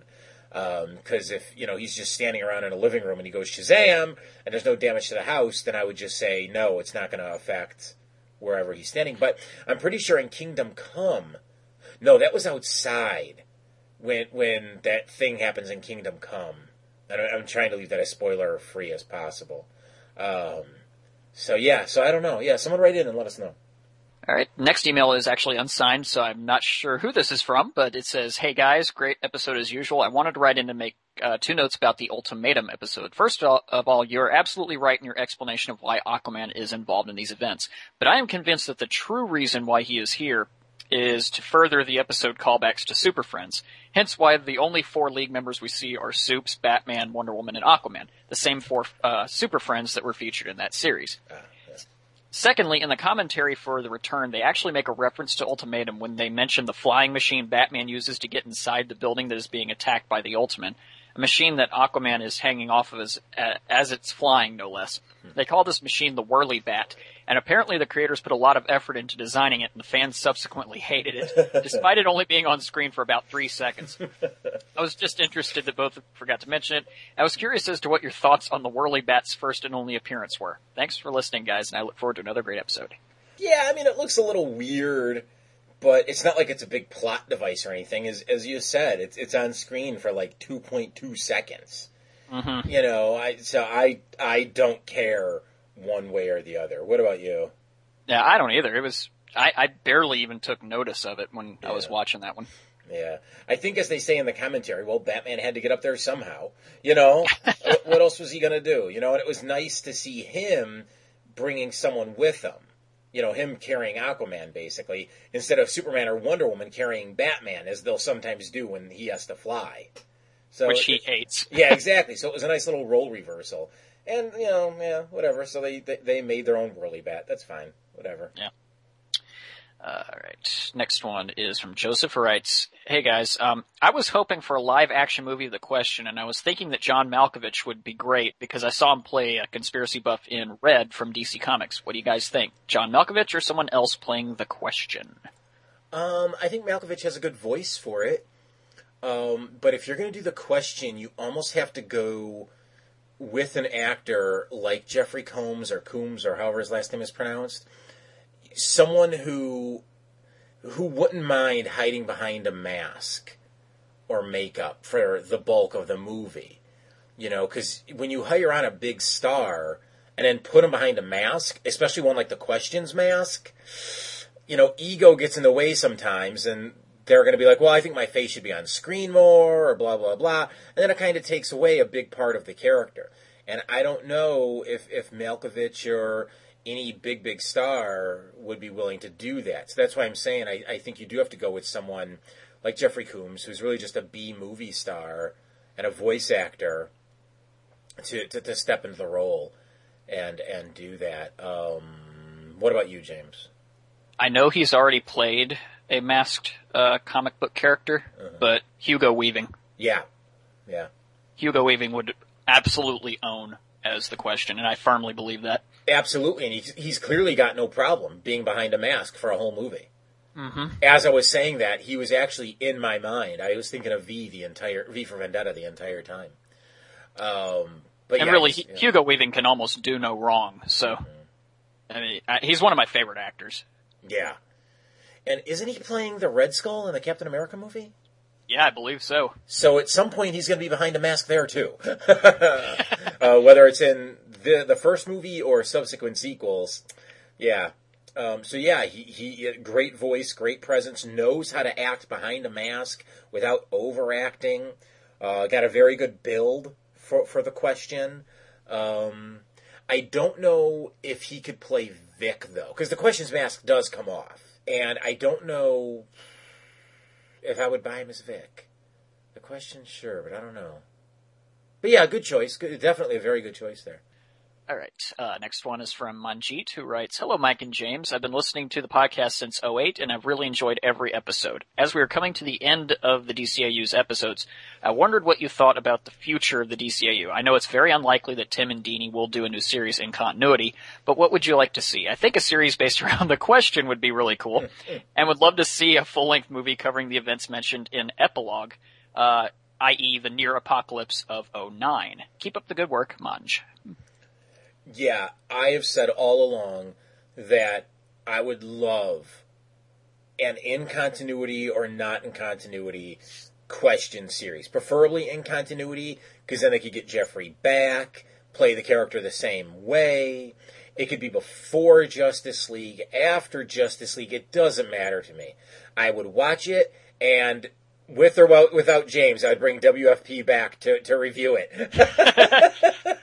Because 0.98 1.32
if 1.32 1.52
you 1.58 1.66
know 1.66 1.78
he's 1.78 1.96
just 1.96 2.12
standing 2.12 2.44
around 2.44 2.64
in 2.64 2.72
a 2.72 2.78
living 2.78 3.04
room 3.04 3.18
and 3.18 3.26
he 3.26 3.32
goes 3.32 3.50
Shazam 3.50 4.16
and 4.46 4.54
there's 4.54 4.66
no 4.66 4.76
damage 4.76 5.10
to 5.10 5.16
the 5.16 5.24
house, 5.24 5.62
then 5.62 5.76
I 5.76 5.84
would 5.84 5.98
just 5.98 6.18
say 6.18 6.50
no, 6.52 6.80
it's 6.80 6.94
not 6.94 7.10
going 7.10 7.24
to 7.24 7.34
affect 7.34 7.96
wherever 8.40 8.74
he's 8.74 8.90
standing. 8.90 9.18
But 9.20 9.40
I'm 9.68 9.80
pretty 9.80 9.98
sure 9.98 10.20
in 10.20 10.30
Kingdom 10.30 10.72
Come, 10.76 11.38
no, 12.00 12.20
that 12.20 12.34
was 12.34 12.46
outside 12.46 13.43
when 14.04 14.28
when 14.32 14.80
that 14.84 15.10
thing 15.10 15.40
happens 15.40 15.70
in 15.70 15.82
Kingdom 15.82 16.18
Come. 16.20 16.56
I'm 17.10 17.46
trying 17.46 17.70
to 17.70 17.76
leave 17.76 17.90
that 17.90 18.00
as 18.00 18.10
spoiler 18.10 18.58
free 18.58 18.92
as 18.92 19.04
possible. 19.04 19.68
Um, 20.18 20.64
so 21.32 21.56
yeah, 21.56 21.86
so 21.86 22.04
I 22.04 22.12
don't 22.12 22.24
know. 22.24 22.40
Yeah, 22.40 22.58
someone 22.58 22.82
write 22.82 22.96
in 22.96 23.08
and 23.08 23.18
let 23.18 23.28
us 23.28 23.40
know. 23.40 23.54
All 24.28 24.36
right. 24.36 24.48
Next 24.58 24.88
email 24.88 25.12
is 25.12 25.28
actually 25.28 25.58
unsigned, 25.58 26.08
so 26.08 26.22
I'm 26.22 26.46
not 26.46 26.64
sure 26.64 26.98
who 26.98 27.12
this 27.12 27.32
is 27.32 27.42
from, 27.42 27.72
but 27.76 27.96
it 27.96 28.06
says, 28.06 28.38
"Hey 28.38 28.54
guys, 28.54 28.92
great 28.92 29.18
episode 29.22 29.58
as 29.58 29.72
usual. 29.72 30.02
I 30.02 30.08
wanted 30.08 30.34
to 30.34 30.40
write 30.40 30.58
in 30.58 30.68
to 30.68 30.74
make 30.74 30.96
uh, 31.22 31.38
two 31.40 31.54
notes 31.54 31.76
about 31.76 31.98
the 31.98 32.10
ultimatum 32.10 32.70
episode. 32.72 33.16
First 33.16 33.44
of 33.44 33.88
all, 33.88 34.04
you're 34.04 34.32
absolutely 34.32 34.78
right 34.78 35.00
in 35.00 35.06
your 35.06 35.18
explanation 35.18 35.72
of 35.72 35.82
why 35.82 36.00
Aquaman 36.06 36.56
is 36.56 36.74
involved 36.74 37.10
in 37.10 37.16
these 37.16 37.32
events, 37.32 37.70
but 38.00 38.08
I 38.08 38.18
am 38.18 38.28
convinced 38.28 38.68
that 38.68 38.80
the 38.80 38.88
true 38.88 39.26
reason 39.26 39.66
why 39.66 39.84
he 39.84 40.00
is 40.00 40.14
here 40.14 40.48
is 40.94 41.30
to 41.32 41.42
further 41.42 41.84
the 41.84 42.00
episode 42.00 42.38
callbacks 42.38 42.86
to 42.86 42.96
Super 42.96 43.24
Friends. 43.24 43.64
Hence 43.94 44.18
why 44.18 44.38
the 44.38 44.58
only 44.58 44.82
four 44.82 45.10
League 45.12 45.32
members 45.32 45.62
we 45.62 45.70
see 45.70 45.98
are 45.98 46.12
Supes, 46.12 46.56
Batman, 46.56 47.14
Wonder 47.14 47.34
Woman, 47.34 47.56
and 47.56 47.64
Aquaman, 47.64 48.08
the 48.28 48.36
same 48.36 48.60
four 48.60 48.86
uh, 49.04 49.28
Super 49.28 49.60
Friends 49.60 49.94
that 49.94 50.04
were 50.04 50.14
featured 50.14 50.48
in 50.48 50.58
that 50.58 50.74
series. 50.74 51.20
Uh, 51.30 51.36
yeah. 51.36 51.76
Secondly, 52.32 52.82
in 52.82 52.90
the 52.90 52.98
commentary 52.98 53.54
for 53.54 53.84
the 53.84 53.92
return, 53.92 54.32
they 54.32 54.42
actually 54.42 54.74
make 54.74 54.88
a 54.88 54.94
reference 54.94 55.36
to 55.36 55.46
Ultimatum 55.46 56.00
when 56.00 56.16
they 56.16 56.30
mention 56.30 56.66
the 56.66 56.74
flying 56.74 57.14
machine 57.14 57.46
Batman 57.46 57.88
uses 57.88 58.18
to 58.20 58.28
get 58.28 58.48
inside 58.48 58.90
the 58.90 58.96
building 58.96 59.28
that 59.28 59.38
is 59.38 59.46
being 59.46 59.70
attacked 59.70 60.10
by 60.10 60.22
the 60.22 60.36
Ultimen, 60.36 60.74
a 61.16 61.20
machine 61.20 61.58
that 61.58 61.72
Aquaman 61.72 62.24
is 62.24 62.40
hanging 62.40 62.70
off 62.70 62.94
of 62.94 63.00
as, 63.00 63.20
uh, 63.38 63.56
as 63.70 63.92
it's 63.92 64.12
flying, 64.12 64.56
no 64.56 64.70
less. 64.70 65.00
They 65.36 65.46
call 65.46 65.64
this 65.64 65.82
machine 65.82 66.16
the 66.16 66.24
Whirly 66.24 66.60
Bat, 66.60 66.96
and 67.28 67.38
apparently 67.38 67.78
the 67.78 67.86
creators 67.86 68.20
put 68.20 68.32
a 68.32 68.38
lot 68.38 68.58
of 68.58 68.66
effort 68.68 68.98
into 68.98 69.16
designing 69.16 69.62
it, 69.62 69.72
and 69.74 69.80
the 69.80 69.88
fans 69.88 70.18
subsequently 70.18 70.80
hated 70.80 71.16
it, 71.16 71.52
despite 71.64 71.98
it 71.98 72.08
only 72.08 72.26
being 72.26 72.46
on 72.46 72.60
screen 72.60 72.92
for 72.92 73.02
about 73.02 73.30
three 73.30 73.48
seconds. 73.48 73.98
I 74.78 74.82
was 74.82 74.96
just 74.96 75.20
interested 75.20 75.66
that 75.66 75.76
both 75.76 76.00
forgot 76.14 76.42
to 76.42 76.50
mention 76.50 76.78
it. 76.78 76.86
I 77.18 77.24
was 77.24 77.36
curious 77.36 77.70
as 77.70 77.80
to 77.82 77.90
what 77.90 78.02
your 78.02 78.12
thoughts 78.12 78.50
on 78.52 78.64
the 78.64 78.70
Whirly 78.70 79.02
Bat's 79.02 79.34
first 79.34 79.66
and 79.66 79.76
only 79.76 79.96
appearance 79.96 80.40
were. 80.40 80.60
Thanks 80.76 80.98
for 80.98 81.12
listening, 81.12 81.44
guys, 81.46 81.72
and 81.72 81.80
I 81.80 81.84
look 81.84 81.98
forward 81.98 82.16
to 82.16 82.22
another 82.22 82.42
great 82.42 82.60
episode. 82.60 82.94
Yeah, 83.38 83.64
I 83.66 83.74
mean, 83.74 83.88
it 83.88 83.98
looks 83.98 84.18
a 84.18 84.24
little 84.24 84.52
weird, 84.52 85.24
but 85.84 86.08
it's 86.08 86.24
not 86.24 86.38
like 86.38 86.50
it's 86.50 86.64
a 86.64 86.68
big 86.68 86.90
plot 86.90 87.30
device 87.30 87.66
or 87.66 87.72
anything. 87.72 88.08
As 88.08 88.22
as 88.24 88.48
you 88.48 88.62
said, 88.62 89.02
it's 89.02 89.18
it's 89.18 89.36
on 89.36 89.54
screen 89.54 89.98
for 89.98 90.12
like 90.12 90.40
two 90.40 90.60
point 90.60 90.96
two 90.96 91.16
seconds. 91.16 91.90
Mm-hmm. 92.32 92.70
You 92.70 92.82
know, 92.82 93.16
I 93.16 93.36
so 93.36 93.62
I 93.62 94.00
I 94.20 94.46
don't 94.46 94.84
care 94.86 95.42
one 95.76 96.12
way 96.12 96.30
or 96.30 96.42
the 96.42 96.58
other. 96.58 96.84
What 96.84 97.02
about 97.02 97.20
you? 97.20 97.52
Yeah, 98.08 98.24
I 98.24 98.38
don't 98.38 98.52
either. 98.52 98.74
It 98.74 98.82
was 98.82 99.10
I, 99.36 99.52
I 99.56 99.68
barely 99.68 100.22
even 100.22 100.40
took 100.40 100.64
notice 100.64 101.06
of 101.06 101.20
it 101.20 101.30
when 101.34 101.58
I 101.64 101.74
was 101.74 101.90
watching 101.90 102.22
that 102.22 102.38
one. 102.38 102.48
Yeah, 102.92 103.18
I 103.48 103.56
think 103.56 103.78
as 103.78 103.88
they 103.90 104.00
say 104.00 104.18
in 104.18 104.26
the 104.26 104.34
commentary, 104.34 104.84
well, 104.84 105.00
Batman 105.00 105.40
had 105.40 105.56
to 105.56 105.62
get 105.62 105.72
up 105.72 105.82
there 105.82 105.98
somehow. 105.98 106.52
You 106.84 106.96
know, 106.96 107.26
what, 107.44 107.88
what 107.88 108.02
else 108.02 108.20
was 108.20 108.32
he 108.32 108.40
going 108.40 108.54
to 108.54 108.62
do? 108.62 108.90
You 108.90 109.02
know, 109.02 109.14
and 109.14 109.22
it 109.22 109.28
was 109.28 109.44
nice 109.44 109.82
to 109.82 109.94
see 109.94 110.22
him 110.22 110.86
bringing 111.36 111.72
someone 111.72 112.16
with 112.18 112.42
him. 112.42 112.54
You 113.14 113.22
know, 113.22 113.32
him 113.32 113.56
carrying 113.56 113.96
Aquaman 113.96 114.54
basically 114.54 115.10
instead 115.32 115.60
of 115.60 115.70
Superman 115.70 116.10
or 116.10 116.18
Wonder 116.18 116.48
Woman 116.48 116.72
carrying 116.72 117.14
Batman, 117.14 117.68
as 117.68 117.84
they'll 117.84 117.98
sometimes 117.98 118.50
do 118.50 118.68
when 118.68 118.90
he 118.90 119.08
has 119.08 119.28
to 119.28 119.36
fly. 119.36 119.90
So 120.52 120.68
which 120.68 120.84
he 120.86 121.00
hates. 121.04 121.48
yeah, 121.52 121.74
exactly. 121.74 122.16
So 122.16 122.28
it 122.28 122.34
was 122.34 122.44
a 122.44 122.48
nice 122.48 122.66
little 122.66 122.86
role 122.86 123.10
reversal. 123.10 123.72
And 124.06 124.34
you 124.34 124.50
know, 124.50 124.76
yeah, 124.80 125.04
whatever. 125.12 125.46
So 125.46 125.62
they 125.62 125.80
they, 125.80 125.98
they 126.04 126.22
made 126.22 126.46
their 126.46 126.58
own 126.58 126.72
whirly 126.72 127.02
bat. 127.02 127.26
That's 127.28 127.44
fine. 127.44 127.72
Whatever. 127.94 128.32
Yeah. 128.36 128.50
All 129.84 130.20
right. 130.24 130.72
Next 130.74 131.04
one 131.04 131.32
is 131.36 131.60
from 131.60 131.76
Joseph 131.76 132.14
who 132.14 132.22
writes, 132.22 132.70
Hey 132.86 133.02
guys, 133.02 133.38
um, 133.40 133.64
I 133.82 133.92
was 133.92 134.10
hoping 134.10 134.42
for 134.42 134.58
a 134.58 134.62
live 134.62 134.92
action 134.92 135.24
movie 135.24 135.46
of 135.46 135.54
The 135.54 135.60
Question, 135.60 136.06
and 136.06 136.20
I 136.20 136.26
was 136.26 136.42
thinking 136.42 136.72
that 136.72 136.82
John 136.82 137.10
Malkovich 137.10 137.66
would 137.66 137.82
be 137.82 137.94
great 137.94 138.38
because 138.40 138.66
I 138.66 138.72
saw 138.72 138.92
him 138.92 139.04
play 139.04 139.38
a 139.38 139.48
conspiracy 139.48 140.00
buff 140.00 140.28
in 140.28 140.58
Red 140.62 140.94
from 140.94 141.14
DC 141.14 141.40
Comics. 141.40 141.86
What 141.86 141.94
do 141.94 142.00
you 142.00 142.04
guys 142.04 142.28
think? 142.28 142.52
John 142.68 142.92
Malkovich 142.92 143.34
or 143.34 143.40
someone 143.40 143.70
else 143.72 143.96
playing 143.96 144.36
The 144.36 144.44
Question? 144.44 145.16
Um, 145.94 146.36
I 146.42 146.50
think 146.50 146.66
Malkovich 146.66 147.04
has 147.04 147.16
a 147.16 147.22
good 147.22 147.38
voice 147.38 147.78
for 147.78 148.04
it. 148.04 148.28
Um, 149.02 149.52
but 149.62 149.74
if 149.74 149.88
you're 149.88 149.96
going 149.96 150.12
to 150.12 150.20
do 150.20 150.24
The 150.24 150.34
Question, 150.34 150.98
you 150.98 151.12
almost 151.18 151.54
have 151.54 151.72
to 151.74 151.82
go 151.82 152.50
with 153.18 153.56
an 153.56 153.66
actor 153.66 154.50
like 154.52 154.86
Jeffrey 154.86 155.24
Combs 155.24 155.72
or 155.72 155.80
Coombs 155.80 156.26
or 156.26 156.36
however 156.36 156.60
his 156.60 156.72
last 156.72 156.92
name 156.92 157.02
is 157.02 157.12
pronounced 157.12 157.66
someone 158.56 159.12
who 159.12 159.84
who 160.64 160.86
wouldn't 160.86 161.26
mind 161.26 161.68
hiding 161.68 162.06
behind 162.06 162.48
a 162.48 162.52
mask 162.52 163.38
or 164.08 164.24
makeup 164.24 164.86
for 164.86 165.22
the 165.22 165.38
bulk 165.38 165.74
of 165.74 165.88
the 165.88 165.98
movie. 165.98 166.60
You 167.18 167.30
know, 167.30 167.46
because 167.46 167.84
when 167.94 168.10
you 168.10 168.24
hire 168.24 168.52
on 168.52 168.66
a 168.66 168.72
big 168.72 169.02
star 169.02 169.80
and 170.18 170.26
then 170.26 170.40
put 170.40 170.64
him 170.64 170.72
behind 170.72 170.98
a 170.98 171.04
mask, 171.04 171.60
especially 171.66 172.04
one 172.04 172.16
like 172.16 172.30
the 172.30 172.36
questions 172.36 172.94
mask, 172.94 173.54
you 174.48 174.58
know, 174.58 174.74
ego 174.78 175.16
gets 175.16 175.38
in 175.38 175.44
the 175.44 175.52
way 175.52 175.74
sometimes, 175.74 176.46
and 176.46 176.74
they're 177.06 177.24
going 177.24 177.34
to 177.34 177.38
be 177.38 177.46
like, 177.46 177.60
well, 177.60 177.74
I 177.74 177.82
think 177.82 177.96
my 177.96 178.06
face 178.06 178.32
should 178.32 178.44
be 178.44 178.54
on 178.54 178.66
screen 178.66 179.12
more, 179.12 179.70
or 179.70 179.76
blah, 179.76 179.98
blah, 179.98 180.16
blah. 180.16 180.50
And 180.76 180.84
then 180.84 180.92
it 180.92 180.98
kind 180.98 181.18
of 181.18 181.24
takes 181.24 181.52
away 181.52 181.80
a 181.80 181.86
big 181.86 182.12
part 182.12 182.36
of 182.36 182.46
the 182.46 182.54
character. 182.54 183.12
And 183.48 183.62
I 183.68 183.84
don't 183.84 184.08
know 184.08 184.64
if, 184.66 184.90
if 184.90 185.12
Malkovich 185.12 185.90
or 185.90 186.30
any 186.66 186.92
big 186.92 187.24
big 187.24 187.42
star 187.42 188.32
would 188.38 188.60
be 188.60 188.70
willing 188.70 189.00
to 189.00 189.10
do 189.10 189.42
that. 189.42 189.72
So 189.72 189.82
that's 189.82 189.96
why 189.96 190.06
I'm 190.06 190.16
saying 190.16 190.48
I, 190.48 190.64
I 190.70 190.78
think 190.78 191.00
you 191.00 191.06
do 191.06 191.18
have 191.18 191.30
to 191.30 191.38
go 191.38 191.52
with 191.52 191.66
someone 191.66 192.20
like 192.64 192.78
Jeffrey 192.78 193.06
Combs, 193.06 193.44
who's 193.44 193.62
really 193.62 193.78
just 193.78 193.98
a 193.98 194.02
B 194.02 194.34
movie 194.38 194.72
star 194.72 195.34
and 195.78 195.86
a 195.86 195.92
voice 195.92 196.32
actor, 196.32 196.90
to, 198.04 198.28
to, 198.28 198.42
to 198.42 198.56
step 198.56 198.86
into 198.86 198.98
the 198.98 199.08
role 199.08 199.54
and 200.08 200.40
and 200.40 200.74
do 200.74 200.98
that. 200.98 201.34
Um, 201.40 202.56
what 202.60 202.72
about 202.72 202.90
you, 202.90 203.02
James? 203.02 203.50
I 204.20 204.30
know 204.30 204.50
he's 204.50 204.74
already 204.74 205.00
played 205.00 205.58
a 205.90 206.00
masked 206.00 206.54
uh, 206.74 207.00
comic 207.04 207.40
book 207.40 207.54
character, 207.54 208.06
uh-huh. 208.18 208.30
but 208.40 208.62
Hugo 208.78 209.12
Weaving. 209.12 209.50
Yeah, 209.78 210.04
yeah. 210.68 210.88
Hugo 211.36 211.64
Weaving 211.64 211.92
would 211.92 212.14
absolutely 212.48 213.20
own 213.22 213.58
as 213.84 214.10
the 214.10 214.16
question, 214.16 214.60
and 214.60 214.68
I 214.68 214.76
firmly 214.76 215.14
believe 215.14 215.42
that. 215.42 215.64
Absolutely, 215.88 216.46
and 216.46 216.54
he's, 216.54 216.74
he's 216.74 217.00
clearly 217.00 217.36
got 217.36 217.56
no 217.56 217.68
problem 217.68 218.22
being 218.24 218.44
behind 218.44 218.74
a 218.74 218.78
mask 218.78 219.18
for 219.18 219.32
a 219.32 219.38
whole 219.38 219.56
movie. 219.56 219.90
Mm-hmm. 220.38 220.66
As 220.82 221.06
I 221.06 221.10
was 221.10 221.30
saying 221.30 221.60
that, 221.60 221.82
he 221.82 221.98
was 221.98 222.12
actually 222.12 222.58
in 222.60 222.80
my 222.80 222.98
mind. 222.98 223.42
I 223.42 223.56
was 223.56 223.70
thinking 223.70 223.92
of 223.92 224.06
V 224.06 224.30
the 224.30 224.44
entire 224.44 224.90
V 224.90 225.04
for 225.04 225.18
Vendetta 225.18 225.54
the 225.54 225.66
entire 225.66 226.02
time. 226.02 226.32
Um, 227.18 227.84
but 228.08 228.20
and 228.20 228.28
yeah, 228.28 228.32
really, 228.32 228.52
yeah. 228.52 228.76
Hugo 228.76 229.02
Weaving 229.04 229.32
can 229.32 229.46
almost 229.46 229.82
do 229.82 230.00
no 230.00 230.18
wrong. 230.18 230.62
So, 230.68 230.96
mm-hmm. 230.96 231.96
I 231.96 232.00
mean, 232.00 232.22
he's 232.42 232.62
one 232.62 232.72
of 232.72 232.78
my 232.78 232.86
favorite 232.86 233.20
actors. 233.20 233.64
Yeah, 234.08 234.34
and 235.28 235.44
isn't 235.46 235.68
he 235.68 235.78
playing 235.78 236.18
the 236.18 236.30
Red 236.30 236.54
Skull 236.54 236.88
in 236.88 236.94
the 236.94 237.00
Captain 237.00 237.28
America 237.28 237.56
movie? 237.56 237.92
Yeah, 238.48 238.66
I 238.66 238.70
believe 238.70 239.02
so. 239.02 239.34
So 239.46 239.80
at 239.80 239.90
some 239.90 240.10
point 240.10 240.36
he's 240.36 240.48
going 240.48 240.60
to 240.60 240.66
be 240.66 240.70
behind 240.70 240.96
a 240.96 241.00
mask 241.00 241.28
there 241.28 241.48
too, 241.48 241.74
uh, 242.08 243.40
whether 243.40 243.66
it's 243.66 243.82
in 243.82 244.18
the 244.44 244.66
the 244.68 244.76
first 244.76 245.08
movie 245.08 245.42
or 245.42 245.64
subsequent 245.64 246.18
sequels. 246.18 246.84
Yeah. 247.38 247.72
Um, 248.16 248.44
so 248.44 248.58
yeah, 248.58 248.86
he, 248.86 249.04
he 249.04 249.52
great 249.64 249.98
voice, 249.98 250.34
great 250.34 250.62
presence, 250.62 251.04
knows 251.04 251.52
how 251.52 251.64
to 251.64 251.80
act 251.80 252.10
behind 252.10 252.46
a 252.46 252.50
mask 252.50 253.04
without 253.32 253.66
overacting. 253.72 254.74
Uh, 255.20 255.48
got 255.48 255.64
a 255.64 255.70
very 255.70 255.96
good 255.96 256.22
build 256.22 256.76
for 256.96 257.26
for 257.26 257.42
the 257.42 257.52
question. 257.52 258.26
Um, 258.70 259.40
I 259.90 260.02
don't 260.02 260.40
know 260.40 260.92
if 261.02 261.24
he 261.24 261.40
could 261.40 261.60
play 261.60 261.92
Vic 262.20 262.48
though, 262.54 262.70
because 262.70 262.90
the 262.90 262.96
question's 262.96 263.32
mask 263.32 263.66
does 263.66 263.90
come 263.90 264.10
off, 264.10 264.60
and 264.68 265.00
I 265.04 265.14
don't 265.14 265.46
know 265.46 266.06
if 267.44 267.60
I 267.60 267.68
would 267.68 267.84
buy 267.84 267.98
him 267.98 268.10
as 268.10 268.22
Vic. 268.22 268.68
The 269.34 269.40
question, 269.40 269.82
sure, 269.86 270.22
but 270.22 270.34
I 270.34 270.42
don't 270.42 270.54
know. 270.54 270.76
But 271.82 271.92
yeah, 271.92 272.06
good 272.06 272.24
choice. 272.24 272.56
Good, 272.58 272.80
definitely 272.80 273.18
a 273.18 273.22
very 273.22 273.42
good 273.42 273.56
choice 273.56 273.84
there. 273.84 274.02
All 274.70 274.78
right. 274.78 275.12
Uh, 275.20 275.36
next 275.42 275.66
one 275.66 275.82
is 275.82 275.92
from 275.92 276.24
Manjeet, 276.24 276.70
who 276.70 276.84
writes, 276.84 277.18
Hello, 277.18 277.38
Mike 277.38 277.62
and 277.62 277.74
James. 277.74 278.14
I've 278.14 278.22
been 278.22 278.32
listening 278.32 278.70
to 278.70 278.82
the 278.82 278.88
podcast 278.88 279.34
since 279.34 279.60
08, 279.62 280.00
and 280.00 280.10
I've 280.10 280.26
really 280.26 280.48
enjoyed 280.48 280.80
every 280.82 281.14
episode. 281.14 281.66
As 281.78 281.94
we 281.94 282.00
are 282.00 282.08
coming 282.08 282.32
to 282.36 282.46
the 282.46 282.64
end 282.64 282.94
of 283.04 283.28
the 283.28 283.34
DCAU's 283.34 283.94
episodes, 283.94 284.48
I 284.82 284.92
wondered 284.92 285.26
what 285.26 285.42
you 285.42 285.50
thought 285.50 285.78
about 285.78 286.06
the 286.06 286.12
future 286.12 286.62
of 286.62 286.70
the 286.70 286.78
DCAU. 286.78 287.30
I 287.30 287.42
know 287.42 287.56
it's 287.56 287.68
very 287.68 287.92
unlikely 287.92 288.36
that 288.36 288.52
Timm 288.52 288.72
and 288.72 288.82
Dini 288.82 289.12
will 289.12 289.28
do 289.28 289.44
a 289.44 289.50
new 289.50 289.60
series 289.60 290.00
in 290.00 290.14
continuity, 290.14 290.76
but 291.04 291.18
what 291.18 291.34
would 291.34 291.46
you 291.46 291.58
like 291.58 291.74
to 291.74 291.82
see? 291.82 292.08
I 292.10 292.16
think 292.16 292.38
a 292.38 292.42
series 292.42 292.78
based 292.78 293.02
around 293.04 293.28
the 293.28 293.36
question 293.36 293.90
would 293.90 294.00
be 294.00 294.12
really 294.12 294.38
cool, 294.38 294.66
and 295.18 295.28
would 295.28 295.42
love 295.42 295.58
to 295.58 295.66
see 295.66 295.98
a 295.98 296.06
full-length 296.06 296.50
movie 296.50 296.78
covering 296.78 297.10
the 297.10 297.18
events 297.18 297.50
mentioned 297.50 297.90
in 297.92 298.14
Epilogue. 298.18 298.74
Uh, 299.14 299.50
i.e. 299.82 300.20
the 300.20 300.30
near 300.30 300.56
apocalypse 300.56 301.26
of 301.28 301.50
09. 301.54 302.24
Keep 302.40 302.56
up 302.56 302.70
the 302.70 302.74
good 302.74 302.90
work, 302.90 303.18
Manj 303.20 303.60
yeah, 304.92 305.30
I 305.50 305.68
have 305.70 305.86
said 305.86 306.10
all 306.10 306.44
along 306.44 306.96
that 307.36 307.88
I 308.26 308.42
would 308.42 308.64
love 308.64 309.44
an 310.40 310.58
in 310.58 310.88
continuity 310.88 311.70
or 311.70 311.88
not 311.88 312.24
in 312.26 312.32
continuity 312.32 313.20
question 313.68 314.30
series, 314.30 314.68
preferably 314.68 315.30
in 315.30 315.44
continuity, 315.44 316.20
because 316.46 316.62
then 316.62 316.72
they 316.72 316.80
could 316.80 316.94
get 316.94 317.08
Jeffrey 317.08 317.56
back, 317.62 318.26
play 318.54 318.76
the 318.76 318.84
character 318.84 319.22
the 319.22 319.32
same 319.32 319.86
way. 319.86 320.56
It 320.96 321.08
could 321.08 321.20
be 321.20 321.30
before 321.30 322.06
Justice 322.06 322.70
League, 322.70 323.02
after 323.14 323.64
Justice 323.64 324.16
League. 324.16 324.34
It 324.34 324.52
doesn't 324.52 324.92
matter 324.92 325.22
to 325.22 325.34
me. 325.34 325.56
I 325.98 326.12
would 326.12 326.28
watch 326.28 326.68
it, 326.68 326.94
and 327.20 327.70
with 328.08 328.38
or 328.38 328.48
without 328.72 329.08
James, 329.08 329.44
I'd 329.44 329.60
bring 329.60 329.80
WFP 329.80 330.46
back 330.46 330.80
to, 330.82 331.00
to 331.02 331.16
review 331.16 331.58
it. 331.60 331.72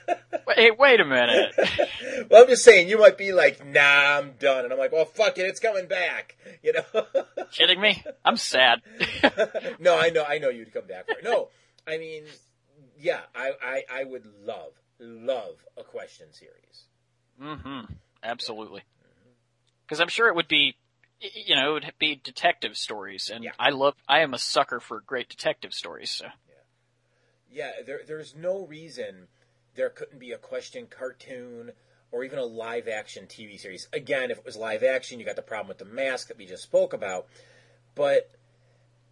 Wait, 0.61 0.77
wait 0.77 0.99
a 0.99 1.05
minute. 1.05 1.55
well, 2.29 2.43
I'm 2.43 2.49
just 2.49 2.63
saying, 2.63 2.87
you 2.87 2.99
might 2.99 3.17
be 3.17 3.33
like, 3.33 3.65
nah, 3.65 4.17
I'm 4.17 4.33
done. 4.33 4.63
And 4.63 4.71
I'm 4.73 4.77
like, 4.77 4.91
well, 4.91 5.05
fuck 5.05 5.37
it, 5.39 5.45
it's 5.45 5.59
coming 5.59 5.87
back. 5.87 6.37
You 6.63 6.73
know? 6.73 7.05
Kidding 7.51 7.81
me? 7.81 8.03
I'm 8.23 8.37
sad. 8.37 8.81
no, 9.79 9.97
I 9.97 10.09
know, 10.09 10.23
I 10.23 10.37
know 10.37 10.49
you'd 10.49 10.71
come 10.71 10.85
back 10.85 11.07
for 11.07 11.13
it. 11.13 11.23
No, 11.23 11.47
I 11.87 11.97
mean, 11.97 12.25
yeah, 12.99 13.21
I, 13.33 13.51
I, 13.63 13.83
I 13.91 14.03
would 14.03 14.25
love, 14.45 14.73
love 14.99 15.55
a 15.75 15.83
question 15.83 16.27
series. 16.33 16.85
Mm-hmm. 17.41 17.93
Absolutely. 18.21 18.83
Because 19.83 20.01
I'm 20.01 20.07
sure 20.07 20.27
it 20.27 20.35
would 20.35 20.47
be, 20.47 20.75
you 21.19 21.55
know, 21.55 21.71
it 21.71 21.73
would 21.85 21.93
be 21.97 22.21
detective 22.23 22.77
stories, 22.77 23.31
and 23.33 23.43
yeah. 23.43 23.51
I 23.57 23.71
love, 23.71 23.95
I 24.07 24.19
am 24.19 24.35
a 24.35 24.39
sucker 24.39 24.79
for 24.79 25.01
great 25.01 25.29
detective 25.29 25.73
stories. 25.73 26.11
So. 26.11 26.25
Yeah, 27.51 27.63
yeah. 27.77 27.83
There, 27.83 28.01
there's 28.05 28.35
no 28.35 28.67
reason 28.67 29.29
there 29.75 29.89
couldn't 29.89 30.19
be 30.19 30.31
a 30.31 30.37
question 30.37 30.87
cartoon 30.89 31.71
or 32.11 32.23
even 32.23 32.39
a 32.39 32.43
live 32.43 32.87
action 32.87 33.25
TV 33.25 33.59
series. 33.59 33.87
Again, 33.93 34.31
if 34.31 34.39
it 34.39 34.45
was 34.45 34.57
live 34.57 34.83
action, 34.83 35.19
you 35.19 35.25
got 35.25 35.35
the 35.35 35.41
problem 35.41 35.69
with 35.69 35.77
the 35.77 35.85
mask 35.85 36.27
that 36.27 36.37
we 36.37 36.45
just 36.45 36.63
spoke 36.63 36.93
about. 36.93 37.27
But, 37.95 38.29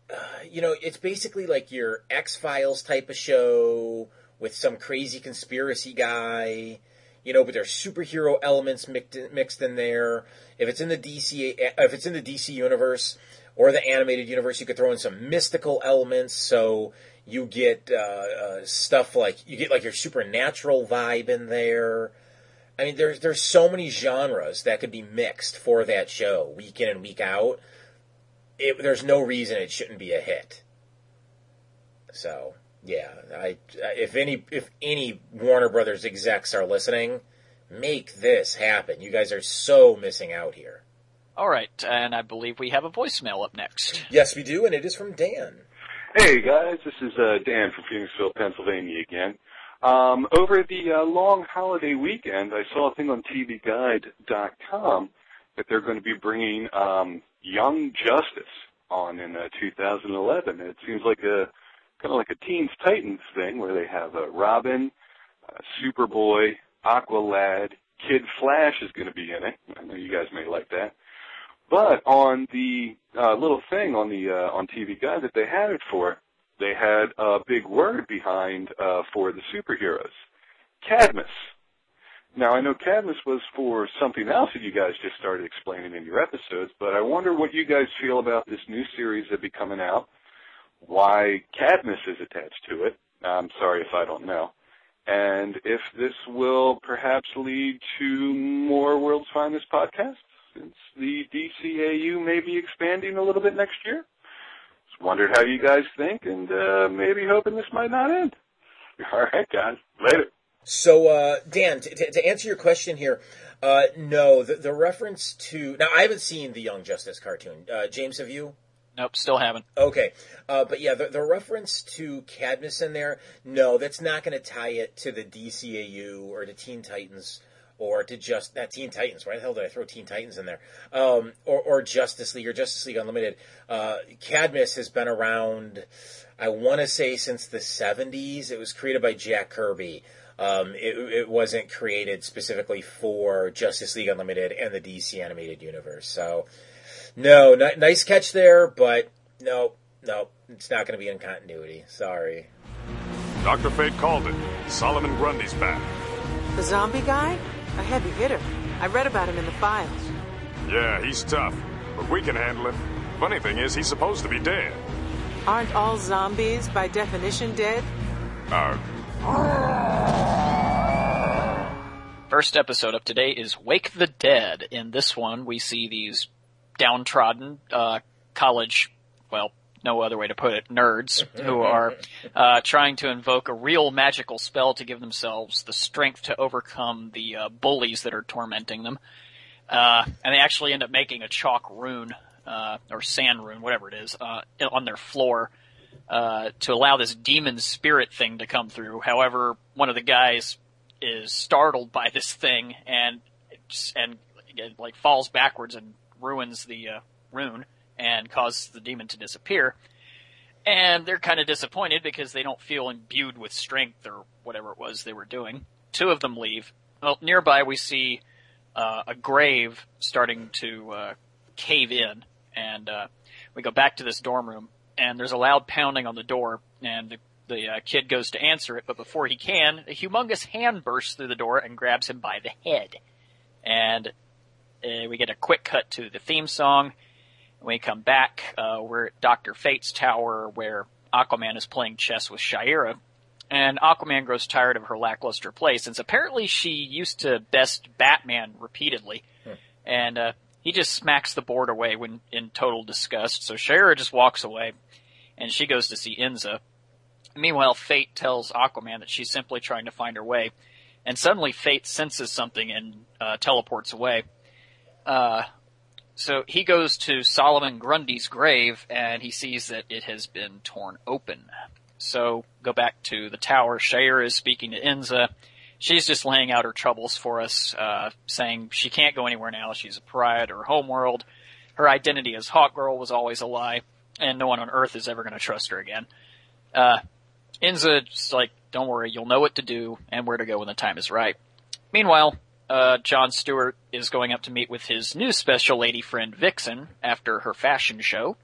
uh, 0.09 0.43
you 0.49 0.61
know, 0.61 0.75
it's 0.81 0.97
basically 0.97 1.47
like 1.47 1.71
your 1.71 2.03
X 2.09 2.35
Files 2.35 2.83
type 2.83 3.09
of 3.09 3.15
show 3.15 4.09
with 4.39 4.55
some 4.55 4.77
crazy 4.77 5.19
conspiracy 5.19 5.93
guy, 5.93 6.79
you 7.23 7.33
know, 7.33 7.43
but 7.43 7.53
there's 7.53 7.69
superhero 7.69 8.37
elements 8.41 8.87
mixed 8.87 9.15
in, 9.15 9.33
mixed 9.33 9.61
in 9.61 9.75
there. 9.75 10.25
If 10.57 10.67
it's 10.67 10.81
in 10.81 10.89
the 10.89 10.97
DC, 10.97 11.55
if 11.57 11.93
it's 11.93 12.05
in 12.05 12.13
the 12.13 12.21
DC 12.21 12.49
universe 12.53 13.17
or 13.55 13.71
the 13.71 13.85
animated 13.85 14.27
universe, 14.27 14.59
you 14.59 14.65
could 14.65 14.77
throw 14.77 14.91
in 14.91 14.97
some 14.97 15.29
mystical 15.29 15.81
elements. 15.85 16.33
So 16.33 16.93
you 17.29 17.45
get 17.45 17.91
uh, 17.91 17.95
uh, 17.95 18.65
stuff 18.65 19.15
like 19.15 19.47
you 19.47 19.57
get 19.57 19.71
like 19.71 19.83
your 19.83 19.93
supernatural 19.93 20.85
vibe 20.87 21.29
in 21.29 21.47
there. 21.47 22.11
I 22.77 22.85
mean, 22.85 22.95
there's 22.95 23.19
there's 23.19 23.41
so 23.41 23.69
many 23.69 23.89
genres 23.89 24.63
that 24.63 24.79
could 24.79 24.91
be 24.91 25.01
mixed 25.01 25.57
for 25.57 25.83
that 25.85 26.09
show 26.09 26.53
week 26.55 26.79
in 26.81 26.89
and 26.89 27.01
week 27.01 27.19
out. 27.19 27.59
It, 28.57 28.81
there's 28.81 29.03
no 29.03 29.21
reason 29.21 29.57
it 29.57 29.71
shouldn't 29.71 29.99
be 29.99 30.11
a 30.13 30.19
hit. 30.19 30.63
So 32.11 32.55
yeah, 32.83 33.09
I 33.35 33.57
if 33.75 34.15
any 34.15 34.43
if 34.51 34.69
any 34.81 35.21
Warner 35.31 35.69
Brothers 35.69 36.05
execs 36.05 36.53
are 36.53 36.65
listening, 36.65 37.21
make 37.69 38.15
this 38.15 38.55
happen. 38.55 39.01
You 39.01 39.11
guys 39.11 39.31
are 39.31 39.41
so 39.41 39.95
missing 39.95 40.33
out 40.33 40.55
here. 40.55 40.83
All 41.37 41.49
right, 41.49 41.69
and 41.87 42.13
I 42.13 42.21
believe 42.21 42.59
we 42.59 42.71
have 42.71 42.83
a 42.83 42.89
voicemail 42.89 43.45
up 43.45 43.55
next. 43.55 44.03
Yes, 44.09 44.35
we 44.35 44.43
do, 44.43 44.65
and 44.65 44.75
it 44.75 44.83
is 44.83 44.95
from 44.95 45.13
Dan. 45.13 45.61
Hey 46.15 46.41
guys, 46.41 46.77
this 46.83 46.95
is 47.03 47.13
uh, 47.19 47.37
Dan 47.45 47.71
from 47.75 47.83
Phoenixville, 47.85 48.33
Pennsylvania 48.33 48.99
again. 49.07 49.37
Um, 49.83 50.25
over 50.35 50.65
the 50.67 50.91
uh, 50.91 51.03
long 51.03 51.45
holiday 51.53 51.93
weekend, 51.93 52.51
I 52.51 52.63
saw 52.73 52.89
a 52.91 52.95
thing 52.95 53.11
on 53.11 53.21
TVGuide.com 53.31 55.09
that 55.55 55.65
they're 55.69 55.81
going 55.81 55.97
to 55.97 56.01
be 56.01 56.15
bringing 56.19 56.67
um, 56.73 57.21
Young 57.43 57.91
Justice 57.93 58.49
on 58.89 59.19
in 59.19 59.35
uh, 59.35 59.49
2011. 59.61 60.59
It 60.59 60.77
seems 60.87 61.03
like 61.05 61.19
a 61.19 61.45
kind 62.01 62.11
of 62.11 62.17
like 62.17 62.31
a 62.31 62.45
Teens 62.45 62.71
Titans 62.83 63.19
thing 63.35 63.59
where 63.59 63.75
they 63.75 63.85
have 63.85 64.15
uh, 64.15 64.29
Robin, 64.29 64.89
uh, 65.47 65.61
Superboy, 65.79 66.53
Aqualad, 66.85 67.69
Kid 68.07 68.23
Flash 68.39 68.73
is 68.81 68.91
going 68.93 69.07
to 69.07 69.13
be 69.13 69.31
in 69.31 69.43
it. 69.43 69.55
I 69.77 69.83
know 69.83 69.93
you 69.93 70.11
guys 70.11 70.25
may 70.33 70.49
like 70.49 70.69
that. 70.69 70.95
But 71.69 72.01
on 72.05 72.47
the 72.51 72.95
uh, 73.17 73.35
little 73.35 73.61
thing 73.69 73.95
on 73.95 74.09
the 74.09 74.29
uh, 74.29 74.55
on 74.55 74.67
TV 74.67 74.99
Guide 74.99 75.21
that 75.23 75.33
they 75.35 75.45
had 75.45 75.69
it 75.71 75.81
for, 75.91 76.17
they 76.59 76.73
had 76.79 77.07
a 77.17 77.39
big 77.47 77.65
word 77.65 78.07
behind 78.07 78.69
uh, 78.79 79.03
for 79.13 79.31
the 79.31 79.41
superheroes, 79.53 80.09
Cadmus. 80.87 81.25
Now 82.35 82.53
I 82.53 82.61
know 82.61 82.73
Cadmus 82.73 83.17
was 83.25 83.41
for 83.55 83.87
something 83.99 84.29
else 84.29 84.49
that 84.53 84.61
you 84.61 84.71
guys 84.71 84.91
just 85.01 85.15
started 85.19 85.45
explaining 85.45 85.95
in 85.95 86.05
your 86.05 86.21
episodes, 86.21 86.71
but 86.79 86.93
I 86.93 87.01
wonder 87.01 87.35
what 87.35 87.53
you 87.53 87.65
guys 87.65 87.87
feel 88.01 88.19
about 88.19 88.45
this 88.47 88.59
new 88.67 88.83
series 88.95 89.25
that'll 89.29 89.41
be 89.41 89.49
coming 89.49 89.79
out. 89.79 90.07
Why 90.79 91.43
Cadmus 91.57 91.99
is 92.07 92.17
attached 92.21 92.61
to 92.69 92.83
it. 92.83 92.97
I'm 93.23 93.49
sorry 93.59 93.81
if 93.81 93.93
I 93.93 94.05
don't 94.05 94.25
know. 94.25 94.51
And 95.07 95.55
if 95.65 95.81
this 95.97 96.13
will 96.27 96.79
perhaps 96.83 97.27
lead 97.35 97.79
to 97.97 98.33
more 98.33 98.99
World's 98.99 99.27
Finest 99.33 99.65
podcasts, 99.73 100.15
since 100.59 100.75
the 100.97 101.23
DCAU 101.33 102.23
may 102.23 102.39
be 102.39 102.57
expanding 102.57 103.17
a 103.17 103.21
little 103.21 103.41
bit 103.41 103.55
next 103.55 103.75
year. 103.85 104.05
Just 104.89 105.01
wondered 105.01 105.31
how 105.33 105.43
you 105.43 105.61
guys 105.61 105.83
think, 105.97 106.25
and 106.25 106.51
uh, 106.51 106.89
maybe 106.89 107.25
hoping 107.27 107.55
this 107.55 107.65
might 107.71 107.91
not 107.91 108.11
end. 108.11 108.35
All 109.13 109.27
right, 109.33 109.47
guys. 109.51 109.77
Later. 110.03 110.25
So, 110.63 111.07
uh, 111.07 111.37
Dan, 111.49 111.79
to, 111.79 112.11
to, 112.11 112.27
answer 112.27 112.47
your 112.47 112.57
question 112.57 112.97
here, 112.97 113.21
uh, 113.63 113.83
no, 113.97 114.43
the, 114.43 114.55
the, 114.55 114.73
reference 114.73 115.33
to 115.33 115.77
now 115.79 115.87
I 115.95 116.01
haven't 116.01 116.21
seen 116.21 116.53
the 116.53 116.61
Young 116.61 116.83
Justice 116.83 117.19
cartoon. 117.19 117.65
Uh, 117.73 117.87
James, 117.87 118.17
have 118.17 118.29
you? 118.29 118.53
Nope, 118.97 119.15
still 119.15 119.37
haven't. 119.37 119.65
Okay, 119.77 120.11
uh, 120.49 120.65
but 120.65 120.81
yeah, 120.81 120.93
the, 120.93 121.07
the, 121.07 121.23
reference 121.23 121.81
to 121.81 122.21
Cadmus 122.23 122.81
in 122.81 122.91
there, 122.91 123.19
no, 123.45 123.77
that's 123.77 124.01
not 124.01 124.23
going 124.23 124.37
to 124.37 124.43
tie 124.43 124.71
it 124.71 124.97
to 124.97 125.13
the 125.13 125.23
DCAU 125.23 126.23
or 126.23 126.45
the 126.45 126.53
Teen 126.53 126.81
Titans 126.81 127.41
or 127.79 128.03
to 128.03 128.17
just 128.17 128.53
that 128.55 128.71
Teen 128.71 128.89
Titans. 128.89 129.25
Why 129.25 129.35
the 129.35 129.41
hell 129.41 129.53
did 129.53 129.65
I 129.65 129.69
throw 129.69 129.85
Teen 129.85 130.05
Titans 130.05 130.37
in 130.37 130.45
there? 130.45 130.59
Um, 130.93 131.33
or, 131.45 131.61
or 131.61 131.81
Justice 131.81 132.35
League 132.35 132.47
or 132.47 132.53
Justice 132.53 132.85
League 132.85 132.97
Unlimited. 132.97 133.37
Uh, 133.67 133.97
Cadmus 134.19 134.75
has 134.75 134.89
been 134.89 135.07
around, 135.07 135.85
I 136.37 136.49
want 136.49 136.81
to 136.81 136.87
say 136.87 137.17
since 137.17 137.47
the 137.47 137.57
70s. 137.57 138.51
It 138.51 138.59
was 138.59 138.73
created 138.73 139.01
by 139.01 139.13
Jack 139.13 139.49
Kirby. 139.49 140.03
Um, 140.37 140.73
it, 140.75 140.97
it, 140.97 141.29
wasn't 141.29 141.69
created 141.69 142.23
specifically 142.23 142.81
for 142.81 143.49
Justice 143.49 143.95
League 143.97 144.07
Unlimited 144.07 144.53
and 144.53 144.73
the 144.73 144.79
DC 144.79 145.21
animated 145.21 145.61
universe. 145.61 146.07
So, 146.07 146.45
no, 147.17 147.53
n- 147.53 147.77
nice 147.77 148.05
catch 148.05 148.31
there, 148.31 148.65
but 148.65 149.11
no, 149.41 149.73
no, 150.01 150.29
it's 150.47 150.69
not 150.69 150.85
going 150.85 150.97
to 150.97 150.97
be 150.97 151.09
in 151.09 151.19
continuity. 151.19 151.83
Sorry. 151.89 152.47
Dr. 153.43 153.69
Fate 153.69 153.97
called 153.97 154.27
it. 154.27 154.35
Solomon 154.69 155.13
Grundy's 155.17 155.53
back. 155.55 155.81
The 156.55 156.63
zombie 156.63 157.01
guy? 157.01 157.37
A 157.77 157.83
heavy 157.83 158.09
hitter. 158.11 158.39
I 158.81 158.87
read 158.87 159.07
about 159.07 159.29
him 159.29 159.37
in 159.37 159.45
the 159.45 159.51
files. 159.53 159.89
Yeah, 160.67 161.03
he's 161.03 161.23
tough, 161.23 161.55
but 161.95 162.09
we 162.09 162.21
can 162.21 162.35
handle 162.35 162.67
him. 162.67 162.75
Funny 163.19 163.39
thing 163.39 163.57
is, 163.57 163.75
he's 163.75 163.87
supposed 163.87 164.23
to 164.23 164.29
be 164.29 164.39
dead. 164.39 164.73
Aren't 165.47 165.73
all 165.73 165.97
zombies, 165.97 166.69
by 166.69 166.87
definition, 166.87 167.55
dead? 167.55 167.83
Uh. 168.51 168.77
First 172.29 172.55
episode 172.55 172.93
up 172.93 173.03
today 173.03 173.31
is 173.31 173.59
Wake 173.59 173.91
the 173.93 174.07
Dead. 174.07 174.63
In 174.69 174.91
this 174.91 175.17
one, 175.17 175.45
we 175.45 175.57
see 175.57 175.87
these 175.89 176.27
downtrodden 176.77 177.59
uh, 177.71 177.99
college, 178.35 178.93
well, 179.31 179.51
no 179.83 180.01
other 180.01 180.17
way 180.17 180.27
to 180.27 180.35
put 180.35 180.53
it, 180.53 180.69
nerds 180.69 181.23
who 181.41 181.61
are 181.61 181.95
uh, 182.35 182.61
trying 182.61 182.95
to 182.97 183.09
invoke 183.09 183.47
a 183.47 183.53
real 183.53 183.91
magical 183.91 184.37
spell 184.37 184.73
to 184.75 184.85
give 184.85 184.99
themselves 184.99 185.63
the 185.63 185.73
strength 185.73 186.23
to 186.23 186.39
overcome 186.39 187.11
the 187.13 187.35
uh, 187.35 187.49
bullies 187.49 188.03
that 188.03 188.13
are 188.13 188.23
tormenting 188.23 188.83
them. 188.83 188.99
Uh, 189.69 190.03
and 190.23 190.33
they 190.33 190.39
actually 190.39 190.73
end 190.73 190.83
up 190.83 190.89
making 190.89 191.21
a 191.21 191.27
chalk 191.27 191.69
rune, 191.71 192.13
uh, 192.47 192.77
or 192.89 193.01
sand 193.01 193.45
rune, 193.45 193.61
whatever 193.61 193.87
it 193.87 193.93
is, 193.93 194.15
uh, 194.19 194.41
on 194.71 194.85
their 194.85 194.97
floor. 194.97 195.49
Uh, 196.07 196.49
to 196.59 196.73
allow 196.73 196.97
this 196.97 197.13
demon 197.13 197.59
spirit 197.59 198.11
thing 198.11 198.39
to 198.39 198.47
come 198.47 198.67
through. 198.67 198.99
However, 198.99 199.57
one 199.75 199.89
of 199.89 199.95
the 199.95 200.01
guys 200.01 200.57
is 200.99 201.31
startled 201.31 201.91
by 201.91 202.09
this 202.11 202.33
thing 202.33 202.73
and 202.87 203.21
and 203.95 204.17
like 204.79 204.95
falls 204.95 205.29
backwards 205.29 205.75
and 205.75 205.93
ruins 206.19 206.65
the 206.65 206.87
rune 207.31 207.63
and 207.99 208.29
causes 208.31 208.69
the 208.69 208.79
demon 208.79 209.07
to 209.09 209.17
disappear. 209.17 209.75
And 210.65 211.05
they're 211.05 211.19
kind 211.19 211.39
of 211.39 211.47
disappointed 211.47 212.01
because 212.01 212.31
they 212.31 212.43
don't 212.43 212.61
feel 212.61 212.89
imbued 212.89 213.37
with 213.37 213.51
strength 213.51 214.07
or 214.07 214.23
whatever 214.43 214.71
it 214.71 214.79
was 214.79 215.03
they 215.03 215.13
were 215.13 215.25
doing. 215.25 215.65
Two 215.91 216.09
of 216.09 216.19
them 216.21 216.37
leave. 216.37 216.71
Well, 217.01 217.17
nearby 217.21 217.63
we 217.63 217.75
see 217.75 218.21
uh, 218.75 219.03
a 219.07 219.15
grave 219.15 219.85
starting 219.99 220.49
to 220.53 220.91
uh, 220.91 221.13
cave 221.55 221.91
in, 221.91 222.25
and 222.55 222.89
uh, 222.89 223.07
we 223.53 223.61
go 223.61 223.71
back 223.71 223.97
to 223.97 224.03
this 224.03 224.19
dorm 224.19 224.49
room, 224.49 224.69
and 224.97 225.19
there's 225.19 225.31
a 225.31 225.37
loud 225.37 225.67
pounding 225.67 226.07
on 226.07 226.15
the 226.15 226.23
door, 226.23 226.59
and 226.81 227.09
the, 227.09 227.17
the 227.47 227.67
uh, 227.67 227.79
kid 227.83 228.09
goes 228.09 228.31
to 228.31 228.41
answer 228.41 228.77
it, 228.77 228.83
but 228.85 228.97
before 228.97 229.27
he 229.27 229.35
can, 229.35 229.83
a 229.87 229.95
humongous 229.95 230.45
hand 230.45 230.83
bursts 230.83 231.15
through 231.15 231.27
the 231.27 231.35
door 231.35 231.57
and 231.57 231.77
grabs 231.77 232.09
him 232.09 232.19
by 232.19 232.39
the 232.43 232.69
head. 232.69 232.95
And 233.63 234.07
uh, 234.83 235.09
we 235.09 235.17
get 235.17 235.29
a 235.29 235.35
quick 235.35 235.63
cut 235.63 235.89
to 235.91 236.09
the 236.09 236.19
theme 236.19 236.47
song, 236.47 236.93
when 237.61 237.75
we 237.75 237.79
come 237.79 238.01
back, 238.01 238.55
uh, 238.57 238.81
we're 238.81 239.07
at 239.07 239.21
Dr. 239.21 239.53
Fate's 239.53 239.91
tower 239.91 240.49
where 240.53 240.85
Aquaman 241.13 241.57
is 241.57 241.65
playing 241.65 241.97
chess 241.97 242.29
with 242.29 242.39
Shayera. 242.39 242.95
And 243.51 243.79
Aquaman 243.79 244.25
grows 244.25 244.45
tired 244.45 244.77
of 244.77 244.85
her 244.85 244.97
lackluster 244.97 245.51
play 245.51 245.77
since 245.77 245.99
apparently 245.99 246.47
she 246.47 246.69
used 246.69 247.21
to 247.21 247.39
best 247.51 247.89
Batman 247.97 248.53
repeatedly. 248.59 249.23
Hmm. 249.43 249.53
And, 249.85 250.17
uh, 250.17 250.31
he 250.61 250.71
just 250.71 250.93
smacks 250.93 251.33
the 251.33 251.41
board 251.41 251.69
away 251.69 251.95
when 251.95 252.21
in 252.31 252.49
total 252.51 252.83
disgust. 252.83 253.43
So 253.43 253.55
Shayera 253.55 253.97
just 253.97 254.13
walks 254.13 254.43
away 254.43 254.73
and 255.37 255.51
she 255.51 255.65
goes 255.65 255.87
to 255.87 255.97
see 255.97 256.15
Inza. 256.15 256.59
Meanwhile, 257.35 257.73
Fate 257.73 258.13
tells 258.13 258.51
Aquaman 258.51 258.99
that 258.99 259.09
she's 259.09 259.31
simply 259.31 259.61
trying 259.61 259.85
to 259.85 259.91
find 259.91 260.17
her 260.17 260.23
way. 260.23 260.51
And 261.05 261.17
suddenly 261.17 261.53
Fate 261.53 261.87
senses 261.87 262.31
something 262.31 262.71
and, 262.71 263.05
uh, 263.19 263.37
teleports 263.37 263.93
away. 263.93 264.23
Uh, 265.05 265.43
so 266.19 266.43
he 266.47 266.65
goes 266.65 266.97
to 266.97 267.23
Solomon 267.23 267.79
Grundy's 267.79 268.27
grave 268.27 268.85
and 268.89 269.21
he 269.21 269.31
sees 269.31 269.67
that 269.67 269.85
it 269.89 270.03
has 270.03 270.27
been 270.27 270.59
torn 270.65 270.97
open. 271.07 271.45
So 271.97 272.43
go 272.61 272.73
back 272.73 273.01
to 273.03 273.29
the 273.29 273.37
tower. 273.37 273.79
Shayer 273.79 274.25
is 274.25 274.35
speaking 274.35 274.71
to 274.71 274.81
Inza. 274.81 275.29
She's 275.77 276.05
just 276.05 276.25
laying 276.25 276.51
out 276.51 276.65
her 276.65 276.73
troubles 276.73 277.15
for 277.15 277.39
us, 277.39 277.73
uh, 277.73 278.09
saying 278.27 278.71
she 278.73 278.89
can't 278.89 279.15
go 279.15 279.27
anywhere 279.27 279.49
now. 279.49 279.71
She's 279.71 279.95
a 279.95 280.01
pariah 280.01 280.45
her 280.47 280.61
homeworld. 280.61 281.23
Her 281.75 281.87
identity 281.87 282.35
as 282.35 282.49
Hawk 282.49 282.75
Girl 282.75 282.97
was 282.97 283.11
always 283.11 283.39
a 283.39 283.47
lie, 283.47 283.79
and 284.19 284.37
no 284.37 284.47
one 284.47 284.59
on 284.59 284.69
Earth 284.69 284.97
is 284.97 285.07
ever 285.07 285.23
going 285.23 285.31
to 285.31 285.39
trust 285.39 285.71
her 285.71 285.79
again. 285.79 286.05
Uh, 286.75 286.99
Inza's 287.61 288.33
like, 288.33 288.49
don't 288.73 288.89
worry, 288.89 289.09
you'll 289.09 289.25
know 289.25 289.39
what 289.39 289.55
to 289.55 289.61
do 289.61 289.97
and 290.09 290.27
where 290.27 290.35
to 290.35 290.45
go 290.45 290.57
when 290.57 290.67
the 290.67 290.73
time 290.73 290.97
is 290.97 291.09
right. 291.09 291.37
Meanwhile, 291.93 292.35
uh, 292.69 292.97
John 293.03 293.31
Stewart 293.31 293.75
is 293.91 294.09
going 294.09 294.31
up 294.31 294.43
to 294.43 294.51
meet 294.51 294.69
with 294.69 294.85
his 294.85 295.15
new 295.15 295.31
special 295.31 295.79
lady 295.79 296.01
friend 296.01 296.35
Vixen 296.35 296.89
after 297.01 297.39
her 297.39 297.53
fashion 297.53 297.99
show. 298.01 298.37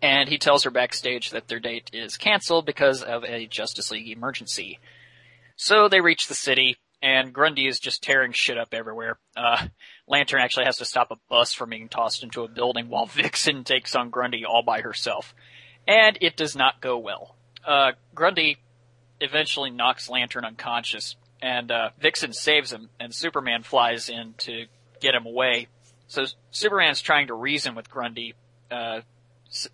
And 0.00 0.28
he 0.28 0.38
tells 0.38 0.64
her 0.64 0.70
backstage 0.70 1.30
that 1.30 1.48
their 1.48 1.60
date 1.60 1.90
is 1.92 2.16
canceled 2.16 2.66
because 2.66 3.02
of 3.02 3.24
a 3.24 3.46
Justice 3.46 3.90
League 3.90 4.08
emergency. 4.08 4.78
So 5.56 5.88
they 5.88 6.00
reach 6.00 6.26
the 6.26 6.34
city, 6.34 6.78
and 7.02 7.32
Grundy 7.32 7.66
is 7.66 7.78
just 7.78 8.02
tearing 8.02 8.32
shit 8.32 8.58
up 8.58 8.72
everywhere. 8.72 9.18
Uh, 9.36 9.66
Lantern 10.08 10.40
actually 10.40 10.64
has 10.64 10.78
to 10.78 10.84
stop 10.84 11.10
a 11.10 11.16
bus 11.28 11.52
from 11.52 11.70
being 11.70 11.88
tossed 11.88 12.22
into 12.22 12.44
a 12.44 12.48
building 12.48 12.88
while 12.88 13.06
Vixen 13.14 13.64
takes 13.64 13.94
on 13.94 14.10
Grundy 14.10 14.44
all 14.44 14.62
by 14.62 14.80
herself. 14.80 15.34
And 15.86 16.16
it 16.20 16.36
does 16.36 16.56
not 16.56 16.80
go 16.80 16.98
well. 16.98 17.36
Uh, 17.66 17.92
Grundy 18.14 18.58
eventually 19.20 19.70
knocks 19.70 20.08
Lantern 20.08 20.44
unconscious, 20.44 21.16
and 21.44 21.70
uh, 21.70 21.90
Vixen 22.00 22.32
saves 22.32 22.72
him, 22.72 22.88
and 22.98 23.14
Superman 23.14 23.64
flies 23.64 24.08
in 24.08 24.32
to 24.38 24.64
get 24.98 25.14
him 25.14 25.26
away. 25.26 25.68
So 26.08 26.24
Superman's 26.50 27.02
trying 27.02 27.26
to 27.26 27.34
reason 27.34 27.74
with 27.74 27.90
Grundy, 27.90 28.32
uh, 28.70 29.02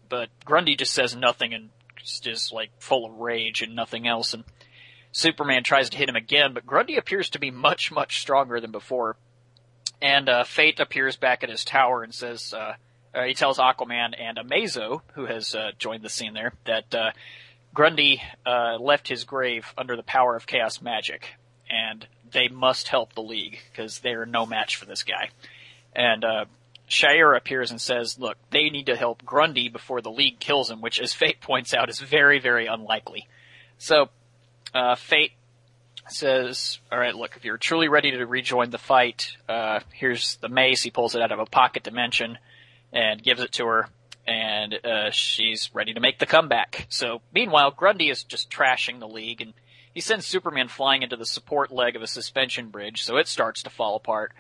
but 0.09 0.30
Grundy 0.44 0.74
just 0.74 0.92
says 0.92 1.14
nothing 1.14 1.54
and 1.54 1.70
just 2.02 2.52
like 2.52 2.70
full 2.80 3.06
of 3.06 3.18
rage 3.18 3.62
and 3.62 3.76
nothing 3.76 4.09
else. 4.09 4.35
And 4.35 4.42
Superman 5.12 5.62
tries 5.62 5.90
to 5.90 5.96
hit 5.96 6.09
him 6.09 6.16
again, 6.16 6.54
but 6.54 6.66
Grundy 6.66 6.96
appears 6.96 7.30
to 7.30 7.38
be 7.38 7.52
much, 7.52 7.92
much 7.92 8.20
stronger 8.20 8.61
than 8.61 8.72
before. 8.72 9.16
And 10.02 10.28
uh, 10.28 10.42
Fate 10.42 10.80
appears 10.80 11.16
back 11.16 11.44
at 11.44 11.50
his 11.50 11.64
tower 11.64 12.02
and 12.02 12.12
says, 12.12 12.52
uh, 12.52 12.74
uh, 13.14 13.22
he 13.22 13.35
tells 13.35 13.59
Aquaman 13.59 14.20
and 14.20 14.38
Amazo, 14.38 15.02
who 15.14 15.26
has 15.26 15.54
uh, 15.54 15.70
joined 15.78 16.02
the 16.02 16.09
scene 16.09 16.35
there, 16.35 16.52
that 16.64 16.92
uh, 16.92 17.12
Grundy 17.72 18.20
uh, 18.44 18.76
left 18.80 19.06
his 19.06 19.22
grave 19.22 19.72
under 19.78 19.94
the 19.94 20.02
power 20.02 20.35
of 20.35 20.48
chaos 20.48 20.83
magic, 20.83 21.37
and 21.70 22.06
they 22.33 22.48
must 22.48 22.88
help 22.88 23.14
the 23.14 23.22
League 23.22 23.61
because 23.70 24.00
they're 24.00 24.26
no 24.26 24.46
match 24.46 24.76
for 24.76 24.87
this 24.87 25.02
guy. 25.02 25.30
And 25.94 26.24
uh, 26.24 26.44
Shire 26.87 27.35
appears 27.35 27.70
and 27.70 27.80
says, 27.80 28.18
"Look, 28.18 28.37
they 28.50 28.70
need 28.70 28.87
to 28.87 28.96
help 28.96 29.24
Grundy 29.24 29.68
before 29.68 30.00
the 30.00 30.11
League 30.11 30.38
kills 30.38 30.70
him," 30.70 30.80
which, 30.80 31.00
as 31.00 31.12
Fate 31.20 31.40
points 31.40 31.74
out, 31.74 31.88
is 31.88 32.00
very, 32.00 32.38
very 32.38 32.66
unlikely. 32.66 33.28
So, 33.78 34.09
uh, 34.74 34.96
Fate 34.96 35.33
says, 36.09 36.78
"All 36.90 36.98
right, 36.98 37.14
look, 37.14 37.37
if 37.37 37.44
you're 37.44 37.59
truly 37.59 37.88
ready 37.88 38.11
to 38.12 38.26
rejoin 38.26 38.70
the 38.70 38.78
fight, 38.78 39.33
uh, 39.48 39.80
here's 39.92 40.37
the 40.37 40.48
mace." 40.48 40.83
He 40.83 40.90
pulls 40.90 41.14
it 41.14 41.22
out 41.22 41.33
of 41.33 41.38
a 41.38 41.46
pocket 41.46 41.83
dimension 41.83 42.38
and 42.92 43.22
gives 43.22 43.40
it 43.40 43.52
to 43.52 43.66
her 43.66 43.88
and 44.26 44.74
uh, 44.85 45.11
she's 45.11 45.70
ready 45.74 45.94
to 45.94 46.00
make 46.00 46.18
the 46.18 46.26
comeback. 46.26 46.87
So, 46.88 47.20
meanwhile, 47.35 47.72
Grundy 47.72 48.11
is 48.11 48.22
just 48.22 48.50
trashing 48.50 49.00
the 49.00 49.09
league, 49.09 49.40
and 49.40 49.54
he 49.94 50.00
sends 50.00 50.26
Superman 50.26 50.68
flying 50.68 51.03
into 51.03 51.16
the 51.16 51.26
support 51.26 51.70
leg 51.70 51.96
of 51.96 52.03
a 52.03 52.07
suspension 52.07 52.68
bridge, 52.68 53.03
so 53.03 53.16
it 53.16 53.29
starts 53.29 53.62
to 53.64 53.70
fall 53.70 53.96
apart. 53.96 54.33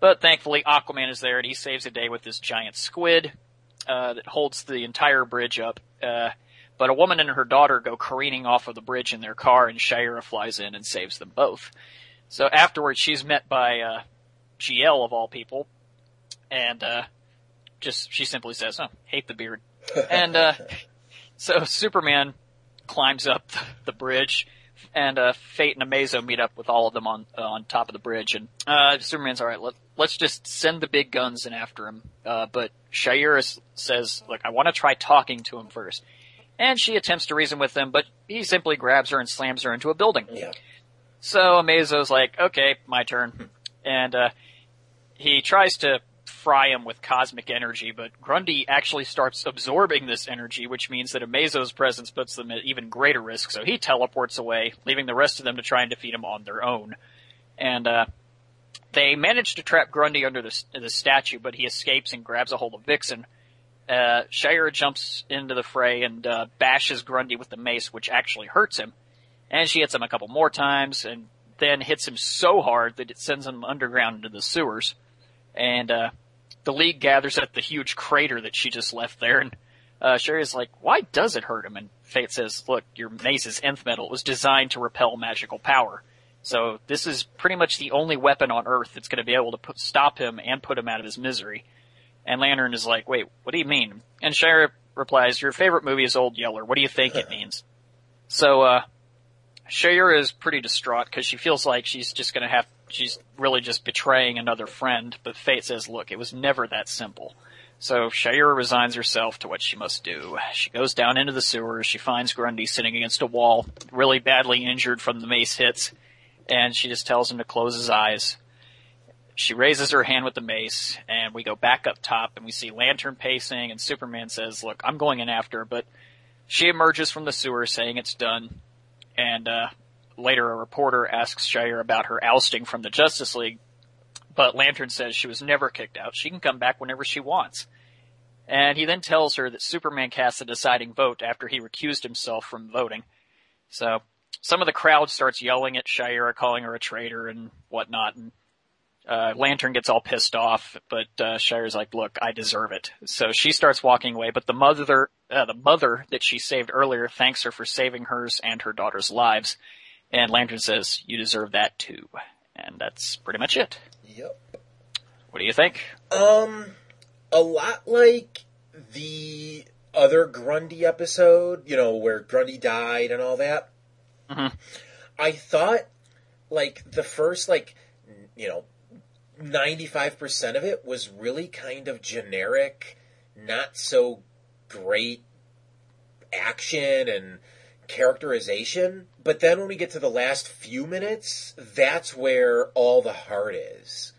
But 0.00 0.20
thankfully, 0.20 0.62
Aquaman 0.66 1.10
is 1.10 1.20
there, 1.20 1.38
and 1.38 1.46
he 1.46 1.54
saves 1.54 1.84
the 1.84 1.90
day 1.90 2.08
with 2.08 2.22
this 2.22 2.38
giant 2.38 2.76
squid 2.76 3.32
uh, 3.86 4.14
that 4.14 4.26
holds 4.26 4.64
the 4.64 4.84
entire 4.84 5.24
bridge 5.24 5.58
up. 5.58 5.80
Uh, 6.02 6.30
but 6.78 6.90
a 6.90 6.94
woman 6.94 7.18
and 7.18 7.30
her 7.30 7.44
daughter 7.44 7.80
go 7.80 7.96
careening 7.96 8.46
off 8.46 8.68
of 8.68 8.74
the 8.74 8.80
bridge 8.80 9.12
in 9.12 9.20
their 9.20 9.34
car, 9.34 9.66
and 9.66 9.80
Shira 9.80 10.22
flies 10.22 10.60
in 10.60 10.74
and 10.74 10.86
saves 10.86 11.18
them 11.18 11.32
both. 11.34 11.72
So 12.28 12.46
afterwards, 12.46 13.00
she's 13.00 13.24
met 13.24 13.48
by 13.48 13.80
uh, 13.80 14.02
GL 14.60 15.04
of 15.04 15.12
all 15.12 15.28
people, 15.28 15.66
and 16.50 16.82
uh, 16.82 17.02
just 17.80 18.12
she 18.12 18.24
simply 18.24 18.54
says, 18.54 18.78
"Oh, 18.78 18.88
hate 19.04 19.26
the 19.26 19.34
beard," 19.34 19.60
and 20.10 20.36
uh, 20.36 20.52
so 21.36 21.64
Superman 21.64 22.34
climbs 22.86 23.26
up 23.26 23.50
the 23.84 23.92
bridge, 23.92 24.46
and 24.98 25.18
uh, 25.18 25.32
Fate 25.32 25.76
and 25.78 25.88
Amazo 25.88 26.24
meet 26.24 26.40
up 26.40 26.50
with 26.56 26.68
all 26.68 26.88
of 26.88 26.94
them 26.94 27.06
on 27.06 27.26
uh, 27.36 27.42
on 27.42 27.64
top 27.64 27.88
of 27.88 27.92
the 27.92 28.00
bridge, 28.00 28.34
and 28.34 28.48
uh, 28.66 28.98
Superman's 28.98 29.40
all 29.40 29.46
right. 29.46 29.60
Let, 29.60 29.74
let's 29.96 30.16
just 30.16 30.46
send 30.46 30.80
the 30.80 30.88
big 30.88 31.12
guns 31.12 31.46
in 31.46 31.52
after 31.52 31.86
him. 31.86 32.02
Uh, 32.26 32.46
but 32.50 32.72
Shayera 32.92 33.60
says, 33.74 34.22
"Look, 34.28 34.40
I 34.44 34.50
want 34.50 34.66
to 34.66 34.72
try 34.72 34.94
talking 34.94 35.40
to 35.44 35.58
him 35.58 35.68
first. 35.68 36.02
And 36.58 36.78
she 36.80 36.96
attempts 36.96 37.26
to 37.26 37.36
reason 37.36 37.60
with 37.60 37.76
him, 37.76 37.92
but 37.92 38.06
he 38.26 38.42
simply 38.42 38.74
grabs 38.74 39.10
her 39.10 39.20
and 39.20 39.28
slams 39.28 39.62
her 39.62 39.72
into 39.72 39.90
a 39.90 39.94
building. 39.94 40.26
Yeah. 40.32 40.50
So 41.20 41.38
Amazo's 41.38 42.10
like, 42.10 42.34
okay, 42.36 42.78
my 42.84 43.04
turn. 43.04 43.50
And, 43.84 44.12
uh, 44.12 44.30
he 45.14 45.40
tries 45.40 45.74
to 45.78 46.00
fry 46.28 46.68
him 46.68 46.84
with 46.84 47.02
cosmic 47.02 47.50
energy, 47.50 47.92
but 47.92 48.20
Grundy 48.20 48.66
actually 48.68 49.04
starts 49.04 49.44
absorbing 49.46 50.06
this 50.06 50.28
energy, 50.28 50.66
which 50.66 50.90
means 50.90 51.12
that 51.12 51.22
Amazo's 51.22 51.72
presence 51.72 52.10
puts 52.10 52.36
them 52.36 52.50
at 52.50 52.64
even 52.64 52.88
greater 52.88 53.20
risk, 53.20 53.50
so 53.50 53.64
he 53.64 53.78
teleports 53.78 54.38
away, 54.38 54.74
leaving 54.84 55.06
the 55.06 55.14
rest 55.14 55.38
of 55.38 55.44
them 55.44 55.56
to 55.56 55.62
try 55.62 55.82
and 55.82 55.90
defeat 55.90 56.14
him 56.14 56.24
on 56.24 56.44
their 56.44 56.62
own. 56.62 56.94
And, 57.56 57.86
uh, 57.86 58.06
they 58.92 59.16
manage 59.16 59.56
to 59.56 59.62
trap 59.62 59.90
Grundy 59.90 60.24
under 60.24 60.42
the, 60.42 60.64
the 60.72 60.90
statue, 60.90 61.38
but 61.38 61.54
he 61.54 61.64
escapes 61.64 62.12
and 62.12 62.24
grabs 62.24 62.52
a 62.52 62.56
hold 62.56 62.74
of 62.74 62.84
Vixen. 62.84 63.26
Uh, 63.88 64.22
Shira 64.30 64.70
jumps 64.72 65.24
into 65.28 65.54
the 65.54 65.62
fray 65.62 66.02
and, 66.02 66.26
uh, 66.26 66.46
bashes 66.58 67.02
Grundy 67.02 67.36
with 67.36 67.48
the 67.48 67.56
mace, 67.56 67.92
which 67.92 68.08
actually 68.08 68.46
hurts 68.46 68.78
him. 68.78 68.92
And 69.50 69.68
she 69.68 69.80
hits 69.80 69.94
him 69.94 70.02
a 70.02 70.08
couple 70.08 70.28
more 70.28 70.50
times 70.50 71.04
and 71.04 71.28
then 71.58 71.80
hits 71.80 72.06
him 72.06 72.16
so 72.16 72.60
hard 72.60 72.96
that 72.96 73.10
it 73.10 73.18
sends 73.18 73.46
him 73.46 73.64
underground 73.64 74.16
into 74.16 74.28
the 74.28 74.42
sewers. 74.42 74.94
And, 75.54 75.90
uh, 75.90 76.10
the 76.64 76.72
league 76.72 77.00
gathers 77.00 77.38
at 77.38 77.54
the 77.54 77.60
huge 77.60 77.96
crater 77.96 78.40
that 78.40 78.54
she 78.54 78.70
just 78.70 78.92
left 78.92 79.20
there 79.20 79.40
and, 79.40 79.56
uh, 80.00 80.16
Shira's 80.16 80.54
like, 80.54 80.70
why 80.80 81.00
does 81.00 81.34
it 81.34 81.44
hurt 81.44 81.64
him? 81.64 81.76
And 81.76 81.88
Fate 82.02 82.30
says, 82.30 82.64
look, 82.68 82.84
your 82.94 83.08
mace 83.08 83.46
is 83.46 83.60
nth 83.62 83.84
metal. 83.84 84.06
It 84.06 84.10
was 84.10 84.22
designed 84.22 84.72
to 84.72 84.80
repel 84.80 85.16
magical 85.16 85.58
power. 85.58 86.02
So 86.42 86.78
this 86.86 87.06
is 87.06 87.24
pretty 87.24 87.56
much 87.56 87.78
the 87.78 87.90
only 87.90 88.16
weapon 88.16 88.50
on 88.50 88.66
Earth 88.66 88.94
that's 88.94 89.08
going 89.08 89.18
to 89.18 89.24
be 89.24 89.34
able 89.34 89.50
to 89.50 89.58
put, 89.58 89.78
stop 89.78 90.18
him 90.18 90.38
and 90.42 90.62
put 90.62 90.78
him 90.78 90.88
out 90.88 91.00
of 91.00 91.04
his 91.04 91.18
misery. 91.18 91.64
And 92.24 92.40
Lantern 92.40 92.74
is 92.74 92.86
like, 92.86 93.08
wait, 93.08 93.26
what 93.42 93.52
do 93.52 93.58
you 93.58 93.64
mean? 93.64 94.02
And 94.22 94.34
Shira 94.34 94.70
replies, 94.94 95.42
your 95.42 95.52
favorite 95.52 95.84
movie 95.84 96.04
is 96.04 96.14
Old 96.14 96.38
Yeller. 96.38 96.64
What 96.64 96.76
do 96.76 96.82
you 96.82 96.88
think 96.88 97.16
it 97.16 97.28
means? 97.28 97.64
So, 98.28 98.62
uh, 98.62 98.82
is 99.68 100.30
pretty 100.32 100.60
distraught 100.60 101.06
because 101.06 101.26
she 101.26 101.36
feels 101.36 101.66
like 101.66 101.86
she's 101.86 102.12
just 102.12 102.34
gonna 102.34 102.48
have, 102.48 102.66
she's 102.92 103.18
really 103.36 103.60
just 103.60 103.84
betraying 103.84 104.38
another 104.38 104.66
friend, 104.66 105.16
but 105.22 105.36
Fate 105.36 105.64
says, 105.64 105.88
look, 105.88 106.10
it 106.10 106.18
was 106.18 106.32
never 106.32 106.66
that 106.66 106.88
simple. 106.88 107.34
So 107.80 108.10
Shira 108.10 108.52
resigns 108.54 108.96
herself 108.96 109.38
to 109.40 109.48
what 109.48 109.62
she 109.62 109.76
must 109.76 110.02
do. 110.02 110.36
She 110.52 110.70
goes 110.70 110.94
down 110.94 111.16
into 111.16 111.32
the 111.32 111.42
sewers, 111.42 111.86
she 111.86 111.98
finds 111.98 112.32
Grundy 112.32 112.66
sitting 112.66 112.96
against 112.96 113.22
a 113.22 113.26
wall, 113.26 113.66
really 113.92 114.18
badly 114.18 114.64
injured 114.64 115.00
from 115.00 115.20
the 115.20 115.28
mace 115.28 115.56
hits, 115.56 115.92
and 116.48 116.74
she 116.74 116.88
just 116.88 117.06
tells 117.06 117.30
him 117.30 117.38
to 117.38 117.44
close 117.44 117.74
his 117.74 117.90
eyes. 117.90 118.36
She 119.36 119.54
raises 119.54 119.92
her 119.92 120.02
hand 120.02 120.24
with 120.24 120.34
the 120.34 120.40
mace, 120.40 120.98
and 121.08 121.32
we 121.32 121.44
go 121.44 121.54
back 121.54 121.86
up 121.86 121.98
top, 122.02 122.32
and 122.34 122.44
we 122.44 122.50
see 122.50 122.72
Lantern 122.72 123.14
pacing, 123.14 123.70
and 123.70 123.80
Superman 123.80 124.28
says, 124.28 124.64
look, 124.64 124.80
I'm 124.84 124.98
going 124.98 125.20
in 125.20 125.28
after 125.28 125.64
but 125.64 125.84
she 126.48 126.68
emerges 126.68 127.12
from 127.12 127.24
the 127.24 127.32
sewer 127.32 127.66
saying 127.66 127.98
it's 127.98 128.14
done, 128.14 128.60
and, 129.16 129.46
uh, 129.46 129.68
later 130.18 130.50
a 130.50 130.56
reporter 130.56 131.06
asks 131.06 131.44
Shire 131.44 131.80
about 131.80 132.06
her 132.06 132.22
ousting 132.22 132.64
from 132.64 132.82
the 132.82 132.90
Justice 132.90 133.34
League, 133.34 133.58
but 134.34 134.54
Lantern 134.54 134.88
says 134.88 135.16
she 135.16 135.26
was 135.26 135.42
never 135.42 135.70
kicked 135.70 135.96
out. 135.96 136.14
She 136.14 136.30
can 136.30 136.40
come 136.40 136.58
back 136.58 136.80
whenever 136.80 137.04
she 137.04 137.20
wants. 137.20 137.66
And 138.46 138.78
he 138.78 138.86
then 138.86 139.00
tells 139.00 139.36
her 139.36 139.50
that 139.50 139.62
Superman 139.62 140.10
cast 140.10 140.38
the 140.38 140.44
deciding 140.44 140.94
vote 140.94 141.22
after 141.22 141.48
he 141.48 141.60
recused 141.60 142.02
himself 142.02 142.44
from 142.44 142.70
voting. 142.70 143.02
So, 143.68 144.00
some 144.40 144.62
of 144.62 144.66
the 144.66 144.72
crowd 144.72 145.10
starts 145.10 145.42
yelling 145.42 145.76
at 145.76 145.88
Shira, 145.88 146.32
calling 146.32 146.64
her 146.64 146.74
a 146.74 146.78
traitor 146.78 147.28
and 147.28 147.50
whatnot, 147.68 148.16
and 148.16 148.32
uh, 149.08 149.32
Lantern 149.34 149.72
gets 149.72 149.88
all 149.88 150.02
pissed 150.02 150.36
off, 150.36 150.76
but 150.90 151.06
uh, 151.18 151.38
Shire's 151.38 151.74
like, 151.74 151.94
"Look, 151.94 152.18
I 152.20 152.32
deserve 152.32 152.72
it." 152.72 152.90
So 153.06 153.32
she 153.32 153.52
starts 153.52 153.82
walking 153.82 154.14
away, 154.14 154.30
but 154.30 154.46
the 154.46 154.52
mother, 154.52 155.08
uh, 155.30 155.46
the 155.46 155.54
mother 155.54 156.04
that 156.10 156.22
she 156.22 156.38
saved 156.38 156.70
earlier, 156.72 157.08
thanks 157.08 157.42
her 157.44 157.50
for 157.50 157.64
saving 157.64 158.04
hers 158.04 158.38
and 158.44 158.60
her 158.62 158.74
daughter's 158.74 159.10
lives. 159.10 159.56
And 160.10 160.30
Lantern 160.30 160.58
says, 160.58 161.02
"You 161.06 161.18
deserve 161.18 161.52
that 161.52 161.78
too." 161.78 162.08
And 162.56 162.76
that's 162.78 163.16
pretty 163.16 163.38
much 163.38 163.56
it. 163.56 163.78
Yep. 164.04 164.38
What 165.30 165.38
do 165.38 165.44
you 165.44 165.52
think? 165.52 165.80
Um, 166.10 166.74
a 167.30 167.40
lot 167.40 167.86
like 167.86 168.44
the 168.92 169.64
other 169.94 170.26
Grundy 170.26 170.84
episode, 170.84 171.68
you 171.68 171.76
know, 171.76 171.94
where 171.96 172.20
Grundy 172.20 172.58
died 172.58 173.10
and 173.10 173.20
all 173.20 173.36
that. 173.36 173.70
Mhm. 174.30 174.54
I 175.18 175.32
thought, 175.32 175.86
like, 176.50 176.90
the 176.90 177.02
first, 177.02 177.48
like, 177.48 177.74
you 178.36 178.48
know, 178.48 178.64
95% 179.40 180.56
of 180.56 180.64
it 180.64 180.84
was 180.84 181.08
really 181.08 181.48
kind 181.48 181.88
of 181.88 182.02
generic, 182.02 182.96
not 183.36 183.76
so 183.76 184.22
great 184.68 185.22
action 186.32 187.08
and 187.08 187.38
characterization. 187.88 189.06
But 189.24 189.40
then 189.40 189.58
when 189.58 189.68
we 189.68 189.76
get 189.76 189.90
to 189.90 189.98
the 189.98 190.10
last 190.10 190.46
few 190.46 190.86
minutes, 190.86 191.54
that's 191.56 192.16
where 192.16 192.66
all 192.74 193.02
the 193.02 193.12
heart 193.12 193.54
is. 193.54 194.12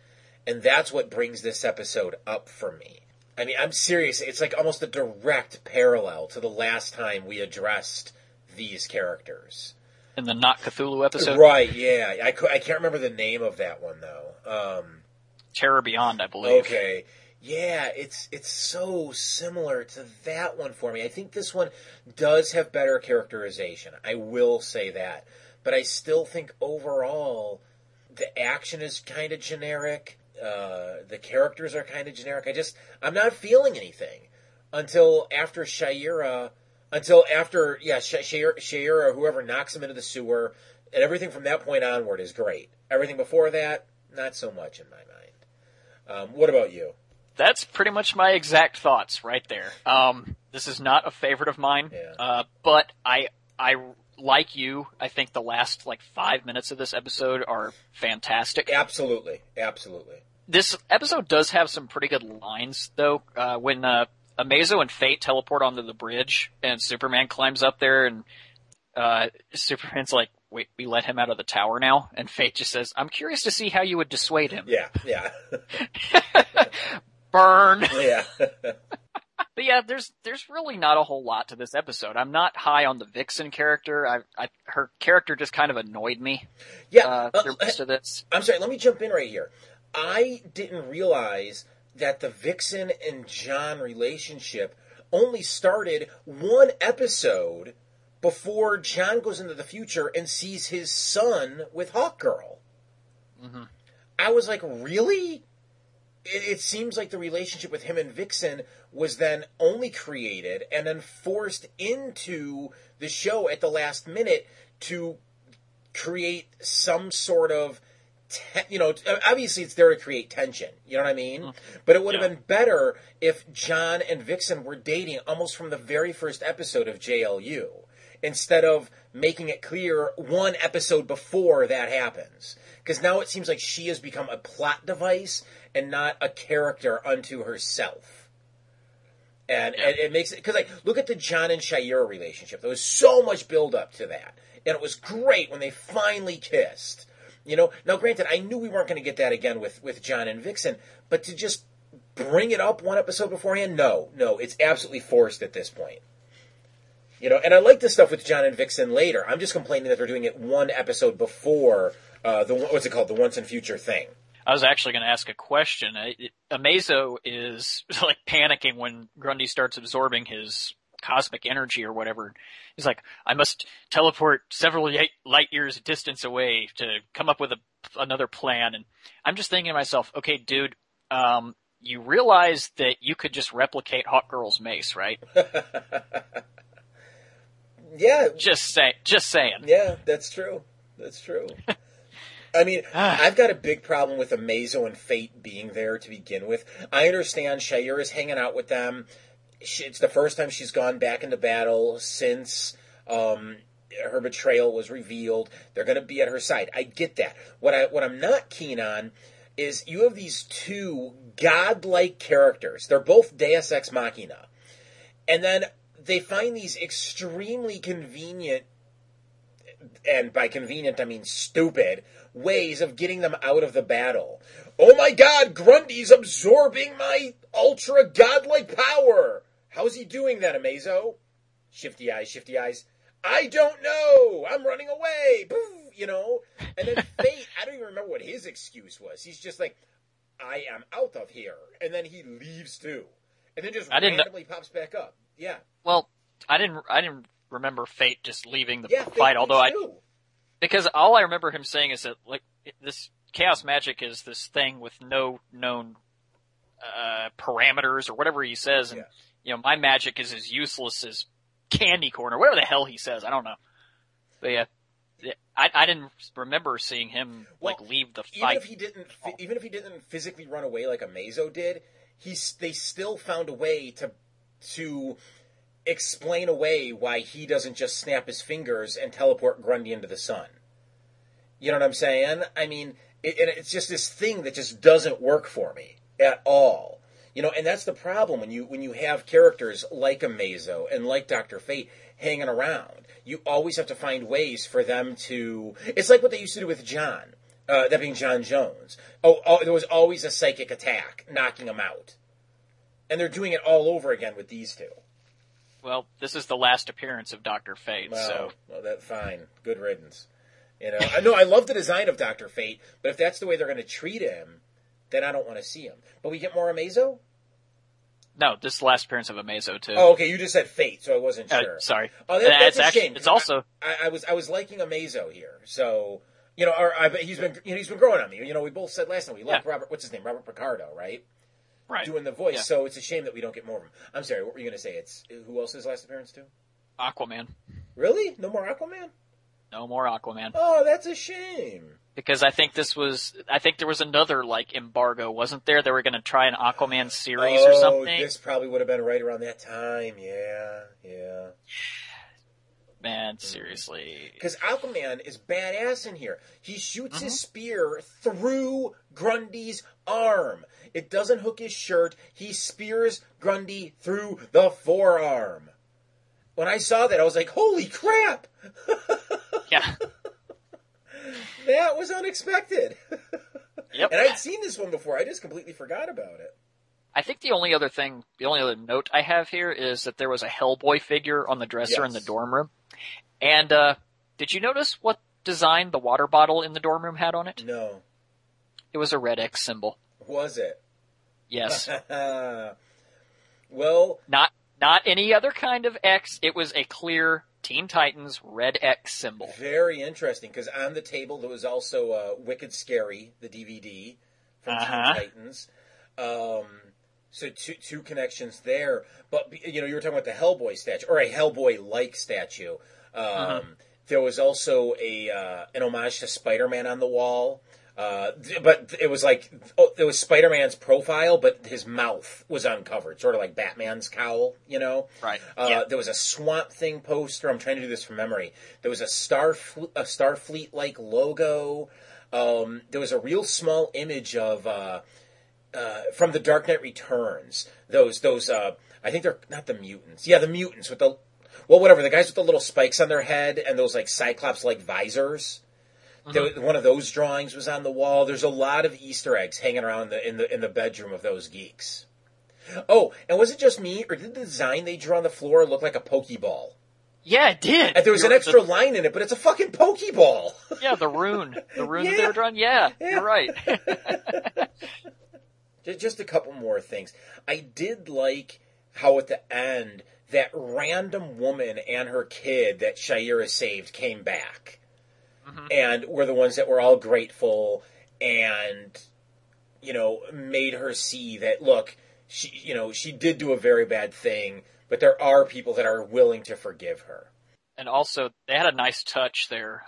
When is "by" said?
220.32-220.48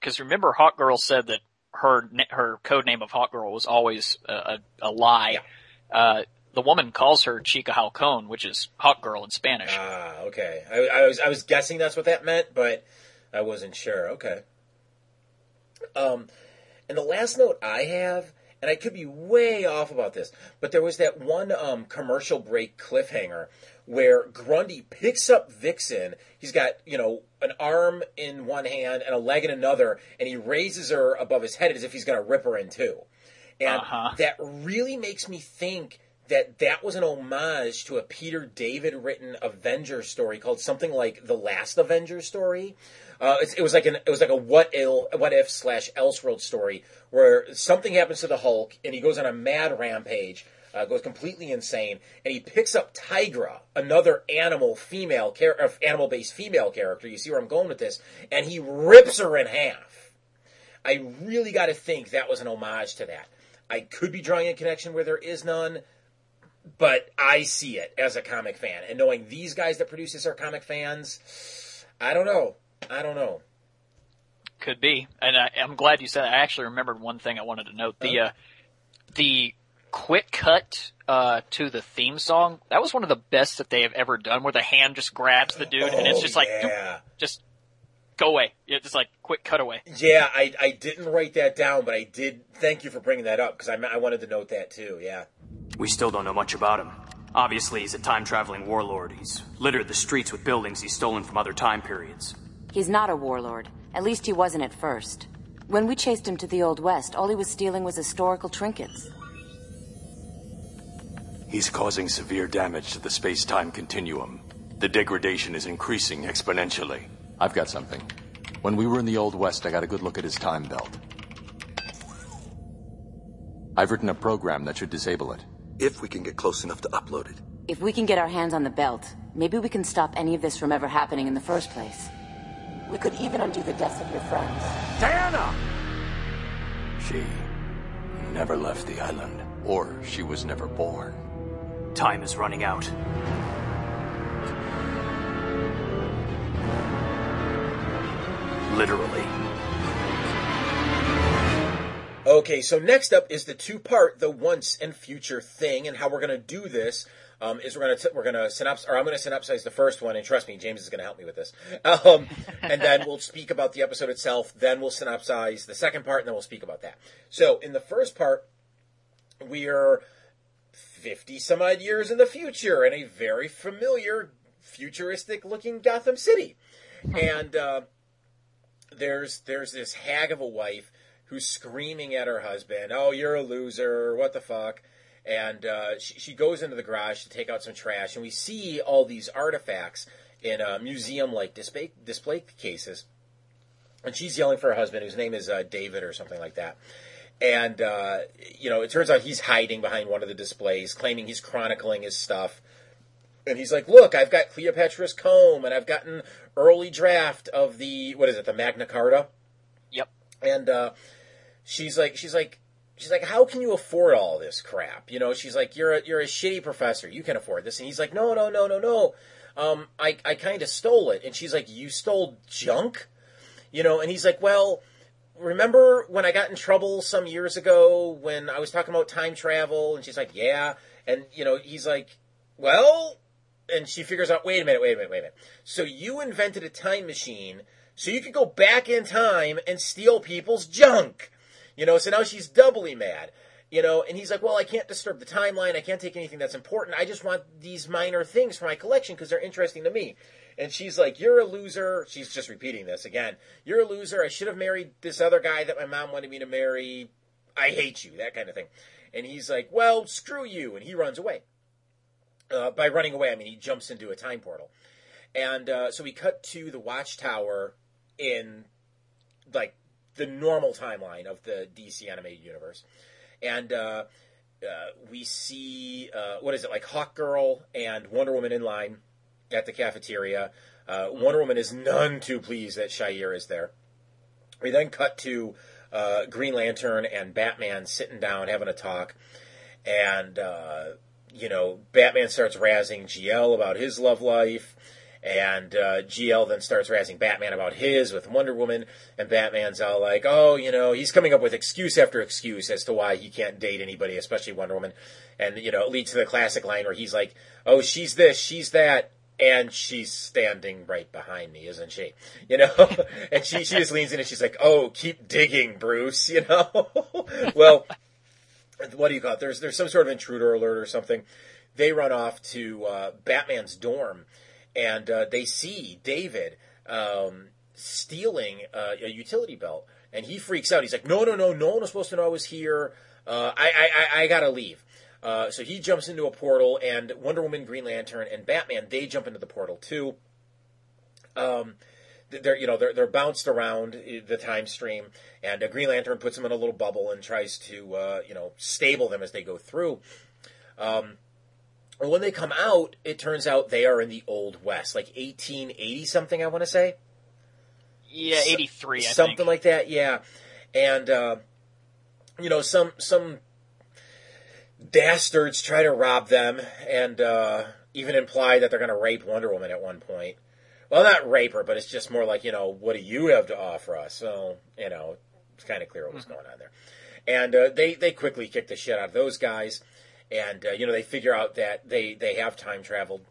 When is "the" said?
6.54-6.60, 16.98-17.02, 41.26-41.34, 48.26-48.38, 77.98-78.20, 79.16-79.54, 81.68-81.82, 83.08-83.16, 84.52-84.62, 85.56-85.66, 99.88-99.94, 106.46-106.62, 112.98-113.10, 114.78-114.88, 119.04-119.18, 128.64-128.70, 131.34-131.40, 133.62-133.72, 138.86-139.00, 153.44-153.54, 154.20-154.30, 159.64-159.70, 163.72-163.82, 165.66-165.74, 167.72-167.80, 172.18-172.26, 184.32-184.40, 186.74-186.82, 200.28-200.34, 207.78-208.14, 208.44-208.52, 245.18-245.24, 266.70-266.78, 270.16-270.26, 271.44-271.68, 279.66-279.72, 306.18-306.26, 339.38-339.46, 344.26-344.36, 354.08-354.24, 378.66-378.74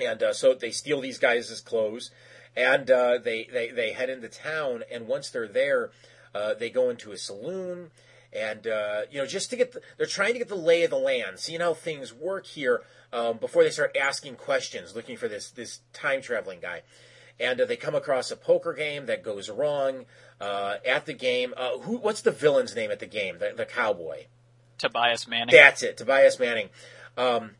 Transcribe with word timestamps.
and 0.00 0.22
uh, 0.22 0.32
so 0.32 0.54
they 0.54 0.70
steal 0.70 1.00
these 1.00 1.18
guys' 1.18 1.60
clothes, 1.60 2.10
and 2.56 2.90
uh, 2.90 3.18
they 3.18 3.48
they 3.52 3.70
they 3.70 3.92
head 3.92 4.08
into 4.08 4.28
town, 4.28 4.84
and 4.90 5.08
once 5.08 5.28
they're 5.30 5.48
there, 5.48 5.90
uh, 6.34 6.54
they 6.54 6.70
go 6.70 6.88
into 6.88 7.10
a 7.10 7.18
saloon, 7.18 7.90
and 8.32 8.66
uh, 8.66 9.02
you 9.10 9.18
know 9.18 9.26
just 9.26 9.50
to 9.50 9.56
get 9.56 9.72
the, 9.72 9.80
they're 9.96 10.06
trying 10.06 10.34
to 10.34 10.38
get 10.38 10.48
the 10.48 10.54
lay 10.54 10.84
of 10.84 10.90
the 10.90 10.96
land, 10.96 11.40
seeing 11.40 11.60
how 11.60 11.74
things 11.74 12.14
work 12.14 12.46
here 12.46 12.82
um, 13.12 13.38
before 13.38 13.64
they 13.64 13.70
start 13.70 13.96
asking 14.00 14.36
questions, 14.36 14.94
looking 14.94 15.16
for 15.16 15.28
this 15.28 15.50
this 15.50 15.80
time 15.92 16.22
traveling 16.22 16.60
guy. 16.60 16.82
And 17.40 17.60
uh, 17.60 17.66
they 17.66 17.76
come 17.76 17.94
across 17.94 18.32
a 18.32 18.36
poker 18.36 18.74
game 18.74 19.06
that 19.06 19.22
goes 19.22 19.48
wrong. 19.48 20.06
at 20.40 21.06
the 21.06 21.12
game, 21.12 21.54
who? 21.82 21.96
What's 21.96 22.20
the 22.20 22.32
villain's 22.32 22.74
name 22.74 22.90
at 22.90 22.98
the 22.98 23.06
game? 23.06 23.38
The, 23.38 23.52
the 23.56 23.64
cowboy. 23.64 24.24
Tobias 24.78 25.26
Manning. 25.28 25.54
That's 25.54 25.82
it, 25.82 25.96
Tobias 25.96 26.38
Manning. 26.38 26.70
Um, 27.16 27.52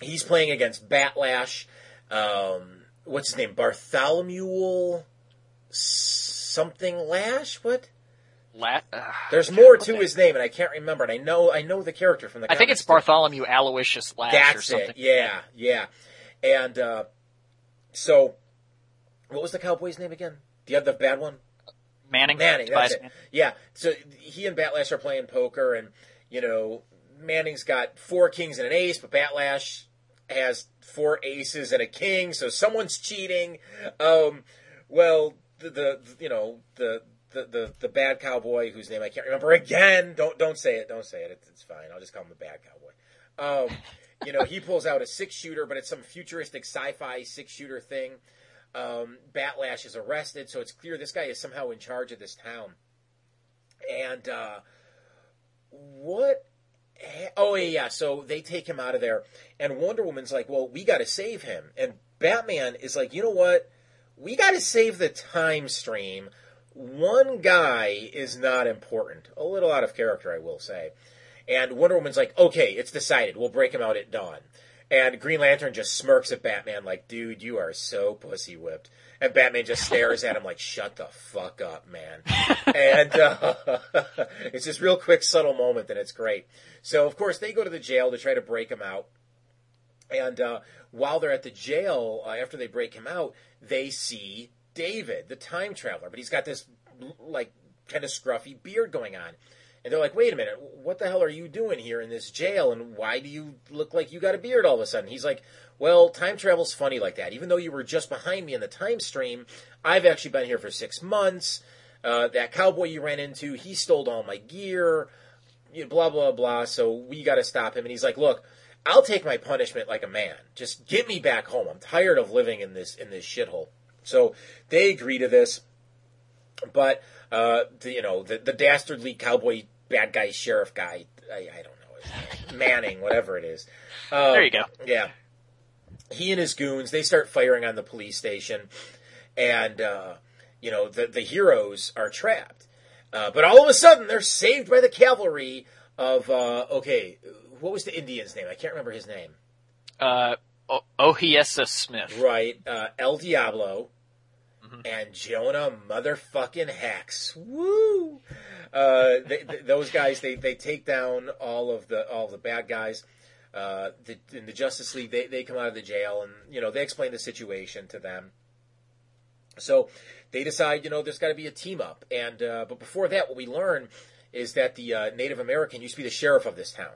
he's 0.00 0.22
playing 0.22 0.50
against 0.50 0.88
Batlash. 0.88 1.66
Um, 2.10 2.82
what's 3.04 3.30
his 3.30 3.36
name? 3.36 3.54
Bartholomew 3.54 5.02
something 5.70 6.96
Lash? 6.96 7.56
What? 7.62 7.88
La- 8.54 8.80
uh, 8.92 9.12
There's 9.30 9.50
more 9.50 9.76
to 9.76 9.96
his 9.96 10.16
name, 10.16 10.34
and 10.34 10.42
I 10.42 10.48
can't 10.48 10.72
remember. 10.72 11.04
And 11.04 11.12
I 11.12 11.16
know 11.18 11.52
I 11.52 11.62
know 11.62 11.82
the 11.82 11.92
character 11.92 12.28
from 12.28 12.40
the. 12.42 12.52
I 12.52 12.56
think 12.56 12.70
it's 12.70 12.84
too. 12.84 12.88
Bartholomew 12.88 13.44
Aloysius 13.46 14.16
Lash 14.18 14.32
That's 14.32 14.58
or 14.58 14.62
something. 14.62 14.90
it. 14.90 14.96
Yeah, 14.96 15.40
yeah. 15.54 15.86
And 16.42 16.78
uh, 16.78 17.04
so, 17.92 18.34
what 19.28 19.42
was 19.42 19.52
the 19.52 19.58
cowboy's 19.58 19.98
name 19.98 20.10
again? 20.12 20.38
Do 20.66 20.72
you 20.72 20.76
have 20.76 20.84
the 20.84 20.92
bad 20.92 21.20
one? 21.20 21.36
Manning. 22.10 22.38
Manning. 22.38 22.66
Tobias 22.66 22.90
That's 22.90 22.94
it. 22.94 23.02
Manning. 23.02 23.16
Yeah. 23.30 23.52
So 23.74 23.92
he 24.18 24.46
and 24.46 24.56
Batlash 24.56 24.90
are 24.90 24.98
playing 24.98 25.26
poker, 25.26 25.74
and 25.74 25.88
you 26.30 26.40
know 26.40 26.82
Manning's 27.20 27.64
got 27.64 27.98
four 27.98 28.28
kings 28.28 28.58
and 28.58 28.66
an 28.66 28.72
ace, 28.72 28.98
but 28.98 29.10
Batlash 29.10 29.84
has 30.28 30.66
four 30.80 31.20
aces 31.22 31.72
and 31.72 31.82
a 31.82 31.86
king, 31.86 32.32
so 32.32 32.48
someone's 32.48 32.98
cheating. 32.98 33.58
Um, 33.98 34.44
well, 34.88 35.34
the, 35.58 35.70
the 35.70 36.00
you 36.18 36.28
know 36.28 36.60
the, 36.76 37.02
the 37.30 37.46
the 37.50 37.74
the 37.80 37.88
bad 37.88 38.20
cowboy 38.20 38.72
whose 38.72 38.90
name 38.90 39.02
I 39.02 39.08
can't 39.08 39.26
remember 39.26 39.52
again. 39.52 40.14
Don't 40.16 40.38
don't 40.38 40.58
say 40.58 40.76
it. 40.76 40.88
Don't 40.88 41.04
say 41.04 41.24
it. 41.24 41.30
It's, 41.30 41.48
it's 41.48 41.62
fine. 41.62 41.88
I'll 41.92 42.00
just 42.00 42.12
call 42.12 42.22
him 42.22 42.28
the 42.28 42.34
bad 42.34 42.60
cowboy. 42.62 43.68
Um, 43.68 43.76
you 44.26 44.32
know, 44.32 44.44
he 44.44 44.60
pulls 44.60 44.86
out 44.86 45.02
a 45.02 45.06
six 45.06 45.34
shooter, 45.34 45.66
but 45.66 45.76
it's 45.76 45.88
some 45.88 46.02
futuristic 46.02 46.64
sci-fi 46.64 47.22
six 47.22 47.52
shooter 47.52 47.80
thing. 47.80 48.12
Um, 48.74 49.18
Batlash 49.32 49.86
is 49.86 49.96
arrested, 49.96 50.48
so 50.48 50.60
it's 50.60 50.72
clear 50.72 50.96
this 50.96 51.12
guy 51.12 51.24
is 51.24 51.40
somehow 51.40 51.70
in 51.70 51.78
charge 51.78 52.12
of 52.12 52.18
this 52.18 52.34
town. 52.34 52.74
And 53.90 54.28
uh, 54.28 54.60
what 55.70 56.44
oh 57.36 57.54
yeah, 57.54 57.64
yeah. 57.64 57.88
So 57.88 58.24
they 58.26 58.40
take 58.40 58.68
him 58.68 58.80
out 58.80 58.94
of 58.94 59.00
there, 59.00 59.24
and 59.58 59.78
Wonder 59.78 60.02
Woman's 60.02 60.32
like, 60.32 60.48
"Well, 60.48 60.68
we 60.68 60.84
got 60.84 60.98
to 60.98 61.06
save 61.06 61.42
him." 61.42 61.70
And 61.76 61.94
Batman 62.18 62.76
is 62.76 62.96
like, 62.96 63.14
"You 63.14 63.22
know 63.22 63.30
what? 63.30 63.70
We 64.16 64.36
got 64.36 64.50
to 64.50 64.60
save 64.60 64.98
the 64.98 65.08
time 65.08 65.68
stream. 65.68 66.30
One 66.74 67.38
guy 67.38 68.10
is 68.12 68.36
not 68.36 68.66
important. 68.66 69.28
A 69.36 69.44
little 69.44 69.72
out 69.72 69.84
of 69.84 69.96
character, 69.96 70.32
I 70.32 70.38
will 70.38 70.58
say." 70.58 70.90
And 71.48 71.72
Wonder 71.72 71.96
Woman's 71.96 72.16
like, 72.16 72.36
"Okay, 72.38 72.72
it's 72.72 72.92
decided. 72.92 73.36
We'll 73.36 73.48
break 73.48 73.72
him 73.72 73.82
out 73.82 73.96
at 73.96 74.10
dawn." 74.10 74.38
And 74.90 75.20
Green 75.20 75.40
Lantern 75.40 75.72
just 75.72 75.96
smirks 75.96 76.32
at 76.32 76.42
Batman 76.42 76.84
like, 76.84 77.08
"Dude, 77.08 77.42
you 77.42 77.58
are 77.58 77.72
so 77.72 78.14
pussy 78.14 78.56
whipped." 78.56 78.90
And 79.20 79.34
Batman 79.34 79.66
just 79.66 79.84
stares 79.84 80.24
at 80.24 80.36
him 80.36 80.44
like, 80.44 80.58
"Shut 80.58 80.96
the 80.96 81.06
fuck 81.06 81.60
up, 81.60 81.86
man." 81.86 82.22
and 82.66 83.14
uh, 83.14 83.54
it's 84.44 84.64
this 84.64 84.80
real 84.80 84.96
quick, 84.96 85.22
subtle 85.22 85.52
moment, 85.52 85.90
and 85.90 85.98
it's 85.98 86.12
great. 86.12 86.46
So, 86.80 87.06
of 87.06 87.16
course, 87.16 87.38
they 87.38 87.52
go 87.52 87.62
to 87.62 87.70
the 87.70 87.78
jail 87.78 88.10
to 88.10 88.18
try 88.18 88.32
to 88.32 88.40
break 88.40 88.70
him 88.70 88.80
out. 88.82 89.06
And 90.10 90.40
uh, 90.40 90.60
while 90.90 91.20
they're 91.20 91.32
at 91.32 91.42
the 91.42 91.50
jail, 91.50 92.22
uh, 92.26 92.30
after 92.30 92.56
they 92.56 92.66
break 92.66 92.94
him 92.94 93.06
out, 93.06 93.34
they 93.60 93.90
see 93.90 94.50
David, 94.74 95.28
the 95.28 95.36
time 95.36 95.74
traveler, 95.74 96.10
but 96.10 96.18
he's 96.18 96.30
got 96.30 96.44
this 96.44 96.66
like 97.18 97.52
kind 97.88 98.04
of 98.04 98.10
scruffy 98.10 98.60
beard 98.62 98.92
going 98.92 99.16
on. 99.16 99.32
And 99.82 99.92
they're 99.92 100.00
like, 100.00 100.14
wait 100.14 100.32
a 100.32 100.36
minute, 100.36 100.60
what 100.82 100.98
the 100.98 101.08
hell 101.08 101.22
are 101.22 101.28
you 101.28 101.48
doing 101.48 101.78
here 101.78 102.02
in 102.02 102.10
this 102.10 102.30
jail? 102.30 102.70
And 102.70 102.96
why 102.96 103.18
do 103.18 103.28
you 103.28 103.54
look 103.70 103.94
like 103.94 104.12
you 104.12 104.20
got 104.20 104.34
a 104.34 104.38
beard 104.38 104.66
all 104.66 104.74
of 104.74 104.80
a 104.80 104.86
sudden? 104.86 105.08
He's 105.08 105.24
like, 105.24 105.42
well, 105.80 106.10
time 106.10 106.36
travel's 106.36 106.74
funny 106.74 107.00
like 107.00 107.16
that. 107.16 107.32
Even 107.32 107.48
though 107.48 107.56
you 107.56 107.72
were 107.72 107.82
just 107.82 108.10
behind 108.10 108.44
me 108.44 108.54
in 108.54 108.60
the 108.60 108.68
time 108.68 109.00
stream, 109.00 109.46
I've 109.82 110.04
actually 110.04 110.30
been 110.30 110.44
here 110.44 110.58
for 110.58 110.70
six 110.70 111.02
months. 111.02 111.62
Uh, 112.04 112.28
that 112.28 112.52
cowboy 112.52 112.84
you 112.84 113.00
ran 113.00 113.18
into, 113.18 113.54
he 113.54 113.74
stole 113.74 114.08
all 114.08 114.22
my 114.22 114.36
gear, 114.36 115.08
you 115.72 115.82
know, 115.82 115.88
blah, 115.88 116.10
blah, 116.10 116.32
blah. 116.32 116.66
So 116.66 116.92
we 116.92 117.22
got 117.22 117.36
to 117.36 117.44
stop 117.44 117.76
him. 117.76 117.84
And 117.86 117.90
he's 117.90 118.04
like, 118.04 118.18
look, 118.18 118.44
I'll 118.84 119.02
take 119.02 119.24
my 119.24 119.38
punishment 119.38 119.88
like 119.88 120.04
a 120.04 120.06
man. 120.06 120.34
Just 120.54 120.86
get 120.86 121.08
me 121.08 121.18
back 121.18 121.48
home. 121.48 121.66
I'm 121.68 121.78
tired 121.80 122.18
of 122.18 122.30
living 122.30 122.60
in 122.60 122.74
this, 122.74 122.94
in 122.94 123.08
this 123.08 123.24
shithole. 123.24 123.68
So 124.04 124.34
they 124.68 124.90
agree 124.90 125.16
to 125.16 125.28
this. 125.28 125.62
But, 126.74 127.02
uh, 127.32 127.64
the, 127.80 127.92
you 127.92 128.02
know, 128.02 128.22
the, 128.22 128.36
the 128.36 128.52
dastardly 128.52 129.14
cowboy 129.14 129.64
bad 129.88 130.12
guy 130.12 130.30
sheriff 130.30 130.74
guy, 130.74 131.06
I, 131.32 131.36
I 131.36 131.62
don't 131.62 131.64
know 131.64 132.56
Manning, 132.58 133.00
whatever 133.00 133.38
it 133.38 133.44
is. 133.44 133.66
Um, 134.12 134.32
there 134.32 134.44
you 134.44 134.50
go. 134.50 134.64
Yeah. 134.84 135.08
He 136.10 136.30
and 136.30 136.40
his 136.40 136.54
goons, 136.54 136.90
they 136.90 137.02
start 137.02 137.28
firing 137.28 137.64
on 137.64 137.76
the 137.76 137.82
police 137.82 138.16
station. 138.16 138.68
And, 139.36 139.80
uh, 139.80 140.14
you 140.60 140.70
know, 140.70 140.88
the, 140.88 141.06
the 141.06 141.20
heroes 141.20 141.92
are 141.96 142.10
trapped. 142.10 142.66
Uh, 143.12 143.30
but 143.30 143.44
all 143.44 143.62
of 143.62 143.68
a 143.68 143.74
sudden, 143.74 144.06
they're 144.06 144.20
saved 144.20 144.70
by 144.70 144.80
the 144.80 144.88
cavalry 144.88 145.66
of, 145.98 146.30
uh, 146.30 146.66
okay, 146.70 147.18
what 147.60 147.72
was 147.72 147.84
the 147.84 147.96
Indian's 147.96 148.34
name? 148.34 148.46
I 148.50 148.54
can't 148.54 148.72
remember 148.72 148.92
his 148.92 149.06
name. 149.06 149.32
Uh, 149.98 150.36
o- 150.68 150.84
Ohiyesa 150.98 151.66
Smith. 151.66 152.18
Right. 152.18 152.60
Uh, 152.66 152.88
El 152.98 153.18
Diablo 153.18 153.88
and 154.84 155.12
Jonah 155.12 155.72
motherfucking 155.88 156.68
Hex. 156.68 157.34
Woo! 157.36 158.20
Uh, 158.72 159.16
they, 159.26 159.38
th 159.38 159.64
those 159.64 159.90
guys, 159.90 160.20
they, 160.20 160.36
they 160.36 160.54
take 160.54 160.84
down 160.84 161.28
all 161.40 161.70
of 161.72 161.88
the 161.88 162.08
all 162.08 162.26
of 162.26 162.30
the 162.30 162.38
bad 162.38 162.68
guys. 162.68 163.04
Uh, 163.52 163.90
the, 164.04 164.16
in 164.32 164.46
the 164.46 164.52
Justice 164.52 164.94
League, 164.94 165.10
they, 165.10 165.26
they 165.26 165.42
come 165.42 165.56
out 165.56 165.68
of 165.68 165.74
the 165.74 165.82
jail 165.82 166.22
and 166.22 166.32
you 166.54 166.60
know 166.60 166.70
they 166.70 166.82
explain 166.82 167.10
the 167.10 167.18
situation 167.18 167.88
to 167.88 167.98
them. 167.98 168.30
So 169.58 169.88
they 170.30 170.44
decide, 170.44 170.84
you 170.84 170.90
know, 170.90 171.02
there's 171.02 171.18
got 171.18 171.28
to 171.28 171.34
be 171.34 171.46
a 171.46 171.50
team 171.50 171.80
up. 171.80 172.04
And 172.10 172.42
uh, 172.42 172.66
but 172.68 172.78
before 172.78 173.08
that, 173.08 173.28
what 173.28 173.36
we 173.36 173.46
learn 173.46 173.88
is 174.32 174.52
that 174.52 174.76
the 174.76 174.94
uh, 174.94 175.10
Native 175.16 175.40
American 175.40 175.82
used 175.82 175.94
to 175.94 176.00
be 176.00 176.04
the 176.04 176.10
sheriff 176.10 176.46
of 176.46 176.54
this 176.54 176.72
town, 176.72 176.94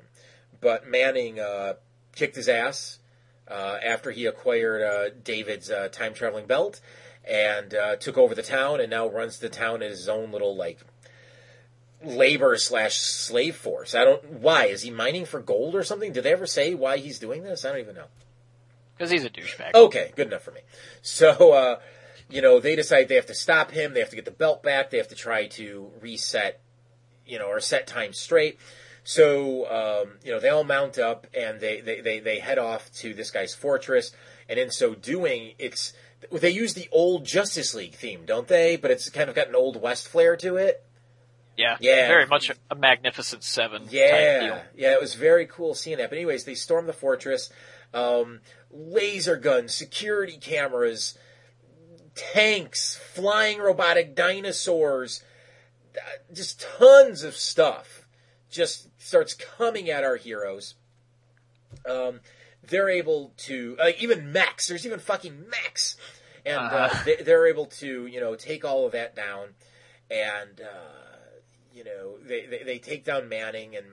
but 0.61 0.89
Manning 0.89 1.41
uh, 1.41 1.75
kicked 2.15 2.37
his 2.37 2.49
ass 2.49 3.01
uh, 3.49 3.79
after 3.85 4.13
he 4.13 4.27
acquired 4.27 5.25
David's 5.25 5.73
time 5.91 6.15
traveling 6.15 6.47
belt 6.47 6.81
and 7.29 7.75
took 7.99 8.17
over 8.17 8.37
the 8.37 8.43
town, 8.43 8.81
and 8.81 8.91
now 8.91 9.09
runs 9.09 9.41
the 9.41 9.49
town 9.49 9.83
as 9.83 9.99
his 9.99 10.09
own 10.09 10.31
little 10.31 10.55
like 10.55 10.79
labor 12.05 12.57
slash 12.57 12.97
slave 12.97 13.57
force. 13.57 13.95
I 13.95 14.05
don't 14.05 14.25
why 14.41 14.67
is 14.67 14.83
he 14.83 14.91
mining 14.91 15.25
for 15.25 15.41
gold 15.41 15.75
or 15.75 15.83
something? 15.83 16.13
Did 16.13 16.25
they 16.25 16.33
ever 16.33 16.47
say 16.47 16.75
why 16.75 16.99
he's 16.99 17.19
doing 17.19 17.43
this? 17.43 17.65
I 17.65 17.71
don't 17.71 17.81
even 17.81 17.95
know. 17.95 18.07
Because 18.97 19.11
he's 19.11 19.25
a 19.25 19.31
douchebag. 19.31 19.75
Okay, 19.75 20.13
good 20.15 20.29
enough 20.29 20.43
for 20.43 20.53
me. 20.53 20.61
So, 21.03 21.53
uh, 21.53 21.81
you 22.31 22.41
know, 22.41 22.61
they 22.61 22.77
decide 22.77 23.09
they 23.09 23.17
have 23.17 23.27
to 23.27 23.35
stop 23.35 23.71
him. 23.71 23.93
They 23.93 24.01
have 24.01 24.11
to 24.11 24.17
get 24.17 24.25
the 24.25 24.31
belt 24.31 24.63
back. 24.63 24.91
They 24.91 24.99
have 24.99 25.09
to 25.09 25.15
try 25.15 25.47
to 25.49 25.91
reset, 26.01 26.61
you 27.27 27.39
know, 27.39 27.47
or 27.47 27.61
set 27.61 27.87
time 27.87 28.13
straight. 28.13 28.59
So, 29.03 29.67
um, 29.71 30.13
you 30.25 30.33
know, 30.33 30.41
they 30.41 30.49
all 30.49 30.65
mount 30.65 30.99
up 30.99 31.27
and 31.35 31.61
they, 31.61 31.81
they, 31.81 32.01
they, 32.01 32.21
they 32.21 32.39
head 32.39 32.59
off 32.59 32.91
to 32.95 33.13
this 33.13 33.31
guy's 33.31 33.55
fortress. 33.55 34.13
And 34.49 34.59
in 34.59 34.71
so 34.71 34.95
doing, 34.95 35.53
it's, 35.59 35.93
they 36.33 36.51
use 36.51 36.75
the 36.75 36.89
old 36.91 37.25
Justice 37.27 37.75
League 37.75 37.95
theme, 37.95 38.25
don't 38.25 38.49
they? 38.49 38.77
But 38.77 38.91
it's 38.91 39.11
kind 39.11 39.29
of 39.29 39.37
got 39.37 39.49
an 39.49 39.55
old 39.55 39.81
West 39.81 40.09
flair 40.09 40.37
to 40.39 40.57
it. 40.57 40.83
Yeah, 41.57 41.77
Yeah. 41.81 42.09
very 42.09 42.27
much 42.27 42.51
a, 42.71 42.75
Magnificent 42.75 43.43
Seven 43.45 43.87
Yeah, 43.91 44.63
yeah, 44.75 44.93
it 44.93 45.01
was 45.01 45.15
very 45.15 45.47
cool 45.47 45.75
seeing 45.75 45.99
that. 45.99 46.11
But 46.11 46.17
anyways, 46.19 46.45
they 46.45 46.55
storm 46.55 46.87
the 46.87 46.93
fortress, 46.93 47.51
um, 47.93 48.41
laser 48.71 49.37
guns, 49.37 49.73
security 49.75 50.37
cameras, 50.37 51.17
tanks, 52.15 52.97
flying 52.97 53.59
robotic 53.59 54.15
dinosaurs, 54.15 55.23
uh, 55.97 56.01
just 56.33 56.61
tons 56.79 57.23
of 57.23 57.37
stuff. 57.37 58.07
Just 58.51 58.89
starts 59.01 59.35
coming 59.35 59.91
at 59.91 60.05
our 60.05 60.17
heroes. 60.17 60.75
Um, 61.89 62.21
they're 62.63 62.89
able 62.89 63.33
to 63.39 63.77
uh, 63.81 63.91
even 63.99 64.33
mechs. 64.33 64.69
There's 64.69 64.87
even 64.87 65.01
fucking 65.01 65.49
mechs, 65.51 65.97
and 66.47 66.57
uh, 66.59 66.61
Uh-huh. 66.61 67.03
they, 67.05 67.17
they're 67.17 67.47
able 67.47 67.67
to 67.67 68.07
you 68.07 68.21
know 68.21 68.35
take 68.37 68.65
all 68.65 68.87
of 68.87 68.93
that 68.93 69.15
down, 69.17 69.55
and 70.11 70.61
uh, 70.61 71.04
you 71.75 71.85
know 71.85 72.17
they, 72.27 72.47
they 72.47 72.63
they 72.63 72.79
take 72.79 73.05
down 73.05 73.29
Manning, 73.29 73.77
and 73.77 73.87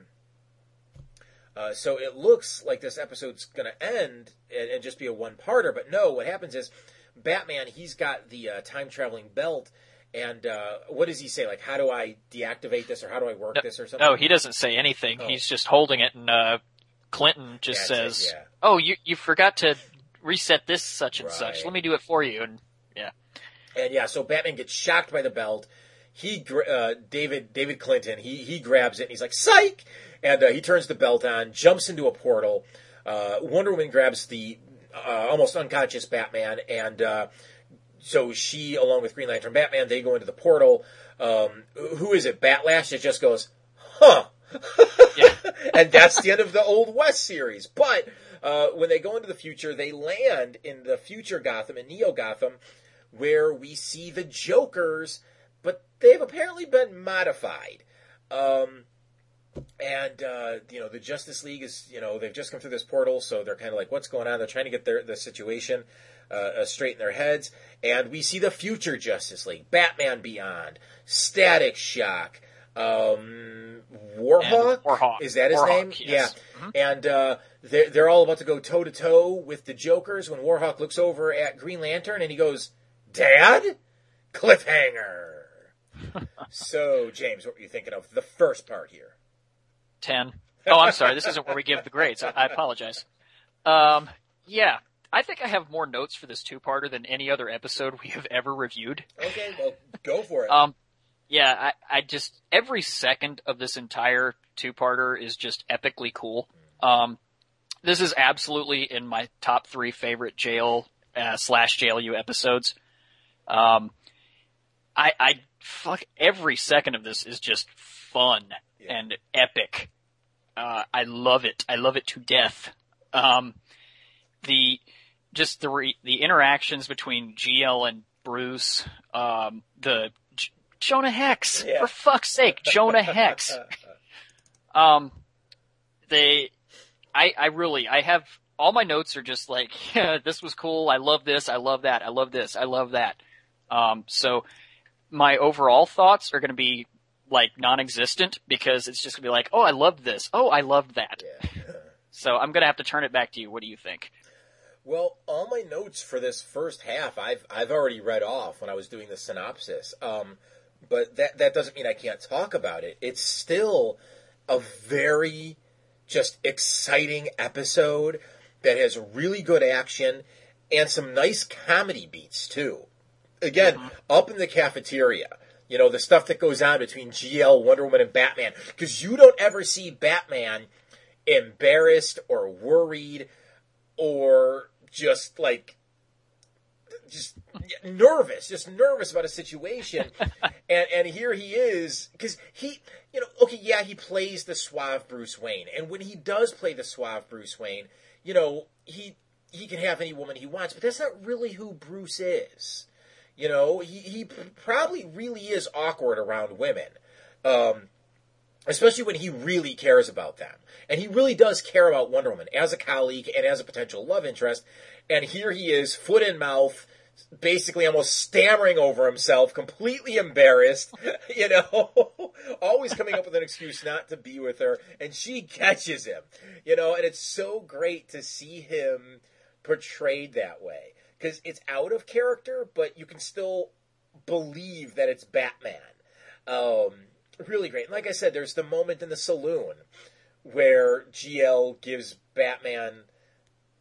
uh, 1.56 1.74
so 1.74 1.98
it 1.98 2.16
looks 2.16 2.64
like 2.66 2.82
this 2.82 2.98
episode's 2.98 3.46
going 3.46 3.70
to 3.70 3.84
end 3.84 4.32
and, 4.56 4.70
and 4.70 4.84
just 4.84 5.00
be 5.00 5.08
a 5.08 5.14
one 5.14 5.36
parter. 5.36 5.74
But 5.74 5.92
no, 5.92 6.12
what 6.12 6.26
happens 6.26 6.56
is 6.56 6.72
Batman 7.16 7.68
he's 7.68 7.94
got 7.94 8.30
the 8.30 8.50
uh, 8.50 8.62
time 8.62 8.90
traveling 8.90 9.26
belt. 9.34 9.72
And 10.14 10.46
uh, 10.46 10.80
what 10.90 11.08
does 11.08 11.22
he 11.22 11.30
say? 11.30 11.48
Like, 11.48 11.62
how 11.62 11.78
do 11.78 11.90
I 11.90 12.18
deactivate 12.32 12.86
this, 12.86 13.02
or 13.02 13.08
how 13.08 13.20
do 13.20 13.30
I 13.30 13.34
work 13.34 13.56
this, 13.64 13.80
or 13.80 13.88
something? 13.88 14.06
No, 14.06 14.16
he 14.16 14.28
doesn't 14.28 14.56
say 14.56 14.76
anything. 14.76 15.20
Oh. 15.22 15.28
He's 15.28 15.48
just 15.48 15.68
holding 15.68 16.02
it, 16.02 16.14
and 16.14 16.30
uh, 16.30 16.58
Clinton 17.12 17.60
just 17.62 17.80
it's 17.80 17.88
says, 17.88 18.26
like, 18.28 18.36
yeah. 18.36 18.48
"Oh, 18.62 18.78
you 18.78 18.98
you 19.06 19.16
forgot 19.16 19.58
to 19.58 19.76
reset 20.22 20.68
this 20.68 20.84
such 20.84 21.22
and 21.22 21.32
such. 21.32 21.64
Let 21.64 21.74
me 21.74 21.80
do 21.80 21.94
it 21.94 22.02
for 22.02 22.22
you." 22.24 22.44
And 22.44 22.60
yeah, 22.94 23.12
And 23.78 23.94
yeah, 23.94 24.06
so 24.06 24.22
Batman 24.22 24.58
gets 24.58 24.74
shocked 24.74 25.14
by 25.14 25.22
the 25.22 25.30
belt. 25.30 25.66
He, 26.14 26.46
uh, 26.70 26.96
David, 27.10 27.54
David 27.54 27.80
Clinton, 27.80 28.20
he 28.20 28.38
he 28.38 28.60
grabs 28.60 29.00
it 29.00 29.04
and 29.04 29.12
he's 29.12 29.22
like, 29.22 29.34
"Psych!" 29.34 29.86
And 30.22 30.44
uh, 30.44 30.48
he 30.48 30.62
turns 30.62 30.88
the 30.88 30.96
belt 30.96 31.26
on, 31.26 31.54
jumps 31.54 31.90
into 31.90 32.08
a 32.08 32.12
portal. 32.12 32.64
Uh, 33.06 33.38
Wonder 33.42 33.72
Woman 33.72 33.90
grabs 33.90 34.28
the 34.28 34.58
uh, 34.94 35.28
almost 35.30 35.56
unconscious 35.56 36.06
Batman, 36.06 36.60
and 36.70 37.02
uh, 37.02 37.28
so 38.00 38.34
she, 38.34 38.76
along 38.76 39.02
with 39.02 39.16
Green 39.16 39.30
Lantern, 39.30 39.54
Batman, 39.54 39.88
they 39.88 40.02
go 40.02 40.14
into 40.14 40.26
the 40.26 40.32
portal. 40.34 40.84
Um, 41.20 41.64
who 41.76 42.14
is 42.14 42.26
it? 42.26 42.42
Batlash 42.42 42.90
that 42.90 43.02
just 43.02 43.22
goes, 43.22 43.50
"Huh." 43.76 44.26
and 45.74 45.92
that's 45.92 46.22
the 46.22 46.32
end 46.32 46.42
of 46.42 46.52
the 46.52 46.64
Old 46.64 46.94
West 46.94 47.24
series. 47.24 47.68
But 47.68 48.08
uh, 48.44 48.68
when 48.70 48.90
they 48.90 49.00
go 49.00 49.16
into 49.16 49.28
the 49.28 49.34
future, 49.34 49.74
they 49.74 49.92
land 49.92 50.58
in 50.64 50.84
the 50.84 50.98
future 50.98 51.40
Gotham, 51.40 51.78
in 51.78 51.88
Neo 51.88 52.12
Gotham, 52.12 52.54
where 53.12 53.54
we 53.54 53.76
see 53.76 54.12
the 54.12 54.24
Jokers, 54.24 55.22
they've 56.02 56.22
apparently 56.22 56.66
been 56.66 57.04
modified. 57.04 57.84
Um, 58.30 58.86
and 59.80 60.24
uh, 60.24 60.54
you 60.70 60.80
know 60.80 60.88
the 60.88 61.00
Justice 61.00 61.44
League 61.44 61.64
is 61.64 61.88
you 61.92 62.02
know 62.02 62.20
they've 62.20 62.34
just 62.34 62.52
come 62.52 62.60
through 62.60 62.70
this 62.70 62.84
portal, 62.84 63.22
so 63.22 63.44
they're 63.44 63.56
kind 63.56 63.70
of 63.70 63.76
like, 63.76 63.92
what's 63.92 64.08
going 64.08 64.28
on? 64.28 64.40
They're 64.40 64.48
trying 64.48 64.66
to 64.66 64.72
get 64.72 64.86
their 64.86 65.04
the 65.04 65.16
situation 65.16 65.84
uh, 66.30 66.34
uh, 66.62 66.66
straight 66.66 66.94
in 66.94 67.00
their 67.00 67.12
heads, 67.12 67.52
and 67.84 68.10
we 68.12 68.22
see 68.22 68.40
the 68.40 68.52
future 68.52 68.98
Justice 68.98 69.46
League, 69.46 69.70
Batman 69.70 70.22
Beyond, 70.22 70.80
Static 71.06 71.76
Shock, 71.76 72.40
um, 72.76 73.82
Warhawk. 74.18 74.84
Warhawk. 74.84 75.22
Is 75.22 75.34
that 75.34 75.52
his 75.52 75.60
Warhawk, 75.60 75.68
name? 75.68 75.94
yes. 76.00 76.36
Yeah. 76.74 76.92
And 76.94 77.06
uh, 77.06 77.38
they're 77.62 77.90
they're 77.90 78.10
all 78.10 78.24
about 78.24 78.38
to 78.38 78.46
go 78.46 78.60
toe 78.60 78.86
to 78.86 78.92
toe 78.92 79.34
with 79.34 79.66
the 79.66 79.74
Jokers 79.74 80.30
when 80.30 80.40
Warhawk 80.40 80.80
looks 80.80 80.98
over 80.98 81.34
at 81.34 81.58
Green 81.58 81.82
Lantern 81.82 82.22
and 82.22 82.32
he 82.32 82.38
goes, 82.38 82.72
"Dad, 83.12 83.76
cliffhanger." 84.34 85.41
So, 86.50 87.12
James, 87.12 87.46
what 87.46 87.56
were 87.56 87.62
you 87.62 87.70
thinking 87.70 87.94
of 87.94 88.10
the 88.12 88.22
first 88.22 88.68
part 88.68 88.92
here? 88.92 89.16
ten. 90.02 90.34
Oh, 90.68 90.80
I'm 90.80 90.92
sorry. 90.92 91.16
This 91.16 91.28
isn't 91.28 91.48
where 91.48 91.56
we 91.56 91.64
give 91.64 91.84
the 91.84 91.90
grades. 91.90 92.24
I, 92.24 92.46
apologize. 92.46 93.06
Um, 93.66 94.10
yeah, 94.46 94.78
I 95.12 95.22
think 95.24 95.42
I 95.44 95.48
have 95.48 95.72
more 95.72 95.86
notes 95.86 96.16
for 96.16 96.28
this 96.28 96.44
two-parter 96.44 96.90
than 96.90 97.06
any 97.06 97.32
other 97.32 97.50
episode 97.50 97.96
we 98.04 98.10
have 98.10 98.28
ever 98.30 98.54
reviewed. 98.54 99.04
Okay, 99.20 99.56
well, 99.60 99.74
go 100.04 100.22
for 100.24 100.46
it. 100.46 100.52
Um, 100.52 100.76
yeah, 101.30 101.72
I, 101.90 101.98
I 101.98 102.02
just 102.02 102.40
every 102.52 102.82
second 102.82 103.42
of 103.46 103.58
this 103.58 103.78
entire 103.78 104.36
two-parter 104.56 105.20
is 105.20 105.36
just 105.36 105.64
epically 105.70 106.14
cool. 106.14 106.48
Um, 106.84 107.18
this 107.84 108.02
is 108.02 108.14
absolutely 108.16 108.84
in 108.84 109.08
my 109.08 109.30
top 109.40 109.66
three 109.68 109.92
favorite 109.92 110.36
JL 110.36 110.86
uh, 111.16 111.38
slash 111.38 111.80
JLU 111.80 112.18
episodes. 112.18 112.76
Um, 113.48 113.92
I, 114.96 115.14
I 115.20 115.34
fuck 115.62 116.02
every 116.18 116.56
second 116.56 116.96
of 116.96 117.04
this 117.04 117.26
is 117.26 117.40
just 117.40 117.68
fun 117.72 118.46
Yeah. 118.80 118.98
and 119.00 119.18
epic. 119.34 119.90
Uh, 120.58 120.84
I 120.94 121.04
love 121.04 121.46
it. 121.46 121.64
I 121.70 121.76
love 121.76 121.96
it 121.98 122.08
to 122.08 122.20
death. 122.20 122.74
Um, 123.14 123.56
the 124.44 124.80
just 125.34 125.62
the 125.62 125.70
re, 125.70 125.96
the 126.04 126.22
interactions 126.22 126.88
between 126.88 127.36
GL 127.36 127.88
and 127.88 128.04
Bruce, 128.24 128.86
um, 129.14 129.64
the 129.80 130.12
J- 130.36 130.52
Jonah 130.80 131.10
Hex, 131.12 131.64
Yeah. 131.66 131.80
for 131.80 131.88
fuck's 131.88 132.32
sake, 132.32 132.62
Jonah 132.64 133.04
Hex. 133.04 133.58
Um, 134.74 135.12
they, 136.08 136.50
I, 137.14 137.34
I 137.38 137.46
really, 137.48 137.88
I 137.90 138.00
have 138.02 138.24
all 138.58 138.72
my 138.72 138.84
notes 138.84 139.18
are 139.18 139.22
just 139.22 139.50
like, 139.50 139.70
yeah, 139.94 140.18
this 140.24 140.42
was 140.42 140.54
cool. 140.56 140.90
I 140.90 140.96
love 140.98 141.26
this. 141.26 141.50
I 141.50 141.58
love 141.58 141.82
that. 141.82 142.04
I 142.04 142.08
love 142.10 142.32
this. 142.32 142.56
I 142.56 142.64
love 142.64 142.92
that. 142.92 143.16
Um, 143.70 144.06
so 144.08 144.46
my 145.12 145.38
overall 145.38 145.86
thoughts 145.86 146.34
are 146.34 146.40
going 146.40 146.50
to 146.50 146.56
be 146.56 146.88
like 147.30 147.52
non-existent 147.58 148.40
because 148.48 148.88
it's 148.88 149.02
just 149.02 149.16
going 149.16 149.24
to 149.24 149.28
be 149.28 149.32
like, 149.32 149.50
oh, 149.54 149.62
I 149.62 149.72
loved 149.72 150.04
this. 150.04 150.30
Oh, 150.34 150.50
I 150.50 150.62
loved 150.62 150.96
that. 150.96 151.24
Yeah. 151.24 151.62
So 152.14 152.36
I'm 152.36 152.52
going 152.52 152.62
to 152.62 152.68
have 152.68 152.76
to 152.76 152.84
turn 152.84 153.06
it 153.06 153.14
back 153.14 153.32
to 153.32 153.40
you. 153.40 153.50
What 153.50 153.62
do 153.62 153.70
you 153.70 153.78
think? 153.78 154.12
Well, 154.84 155.18
all 155.28 155.48
my 155.50 155.62
notes 155.62 156.04
for 156.04 156.20
this 156.20 156.42
first 156.42 156.82
half, 156.82 157.18
I've 157.18 157.46
I've 157.50 157.72
already 157.72 158.02
read 158.02 158.22
off 158.22 158.60
when 158.60 158.70
I 158.70 158.74
was 158.74 158.90
doing 158.90 159.08
the 159.10 159.16
synopsis. 159.16 159.94
Um, 160.02 160.38
but 160.90 161.16
that 161.16 161.38
that 161.38 161.54
doesn't 161.54 161.76
mean 161.76 161.88
I 161.88 161.94
can't 161.94 162.20
talk 162.20 162.54
about 162.54 162.84
it. 162.84 162.98
It's 163.00 163.22
still 163.22 163.98
a 164.50 164.60
very 164.60 165.58
just 166.08 166.38
exciting 166.44 167.30
episode 167.40 168.20
that 168.64 168.78
has 168.78 168.98
really 169.14 169.42
good 169.42 169.64
action 169.64 170.24
and 170.72 170.90
some 170.90 171.14
nice 171.14 171.44
comedy 171.44 172.08
beats 172.12 172.48
too. 172.48 172.88
Again, 173.42 173.76
uh-huh. 173.76 173.90
up 174.10 174.30
in 174.30 174.38
the 174.38 174.48
cafeteria. 174.48 175.38
You 175.68 175.78
know, 175.78 175.90
the 175.90 176.00
stuff 176.00 176.26
that 176.28 176.40
goes 176.40 176.62
on 176.62 176.80
between 176.80 177.12
GL, 177.12 177.64
Wonder 177.64 177.86
Woman, 177.86 178.02
and 178.02 178.12
Batman. 178.12 178.52
Because 178.68 179.02
you 179.02 179.16
don't 179.16 179.40
ever 179.40 179.64
see 179.64 179.90
Batman 179.90 180.66
embarrassed 181.26 182.20
or 182.28 182.50
worried 182.50 183.30
or 183.96 184.70
just 184.92 185.40
like 185.40 185.78
just 187.10 187.38
nervous, 187.84 188.48
just 188.48 188.70
nervous 188.70 189.12
about 189.12 189.26
a 189.26 189.30
situation. 189.30 190.10
and 190.70 190.88
and 190.94 191.08
here 191.08 191.34
he 191.34 191.54
is 191.54 192.10
because 192.14 192.38
he, 192.54 192.80
you 193.14 193.20
know, 193.20 193.28
okay, 193.44 193.60
yeah, 193.62 193.84
he 193.84 193.94
plays 193.94 194.46
the 194.46 194.56
suave 194.56 195.08
Bruce 195.08 195.40
Wayne, 195.40 195.68
and 195.78 195.90
when 195.90 196.02
he 196.02 196.16
does 196.16 196.54
play 196.54 196.74
the 196.74 196.84
suave 196.84 197.30
Bruce 197.30 197.60
Wayne, 197.60 197.86
you 198.24 198.34
know, 198.34 198.68
he 198.86 199.16
he 199.52 199.68
can 199.68 199.80
have 199.80 200.02
any 200.02 200.14
woman 200.14 200.38
he 200.38 200.46
wants, 200.46 200.74
but 200.74 200.82
that's 200.82 201.00
not 201.00 201.26
really 201.26 201.54
who 201.54 201.74
Bruce 201.74 202.20
is. 202.20 202.88
You 203.36 203.50
know, 203.50 203.80
he 203.80 204.00
he 204.00 204.26
probably 204.26 205.06
really 205.06 205.42
is 205.42 205.68
awkward 205.74 206.20
around 206.20 206.58
women. 206.58 206.90
Um, 207.44 207.90
especially 208.68 209.04
when 209.04 209.16
he 209.16 209.30
really 209.30 209.74
cares 209.74 210.08
about 210.08 210.38
them. 210.38 210.56
And 210.90 211.00
he 211.00 211.08
really 211.08 211.34
does 211.34 211.62
care 211.62 211.90
about 211.90 212.12
Wonder 212.12 212.30
Woman 212.30 212.48
as 212.56 212.74
a 212.74 212.78
colleague 212.78 213.30
and 213.36 213.46
as 213.46 213.60
a 213.60 213.64
potential 213.64 214.06
love 214.06 214.26
interest. 214.26 214.64
And 215.10 215.26
here 215.26 215.52
he 215.52 215.72
is, 215.72 215.96
foot 215.96 216.22
in 216.22 216.38
mouth, 216.38 216.86
basically 217.40 217.86
almost 217.86 218.14
stammering 218.14 218.78
over 218.78 219.06
himself, 219.06 219.54
completely 219.54 220.18
embarrassed, 220.18 220.94
you 221.36 221.50
know, 221.50 222.12
always 222.62 222.94
coming 222.94 223.14
up 223.16 223.26
with 223.26 223.36
an 223.36 223.44
excuse 223.44 223.84
not 223.84 224.10
to 224.10 224.18
be 224.18 224.40
with 224.40 224.60
her. 224.60 224.80
And 225.00 225.14
she 225.14 225.42
catches 225.42 226.06
him, 226.06 226.22
you 226.66 226.76
know, 226.76 226.96
and 226.96 227.04
it's 227.04 227.20
so 227.20 227.62
great 227.62 228.10
to 228.10 228.22
see 228.22 228.62
him 228.62 229.22
portrayed 229.64 230.34
that 230.34 230.62
way. 230.62 230.94
Because 231.22 231.42
it's 231.44 231.60
out 231.68 231.94
of 231.94 232.08
character, 232.08 232.68
but 232.74 232.98
you 232.98 233.06
can 233.06 233.20
still 233.20 233.70
believe 234.26 234.96
that 234.96 235.10
it's 235.10 235.24
Batman. 235.24 235.80
Um, 236.48 236.92
really 237.48 237.70
great. 237.70 237.86
And 237.86 237.94
like 237.94 238.08
I 238.08 238.12
said, 238.12 238.34
there's 238.34 238.56
the 238.56 238.64
moment 238.64 239.04
in 239.04 239.10
the 239.10 239.18
saloon 239.18 239.74
where 240.44 241.06
GL 241.12 241.80
gives 241.82 242.16
Batman 242.34 243.04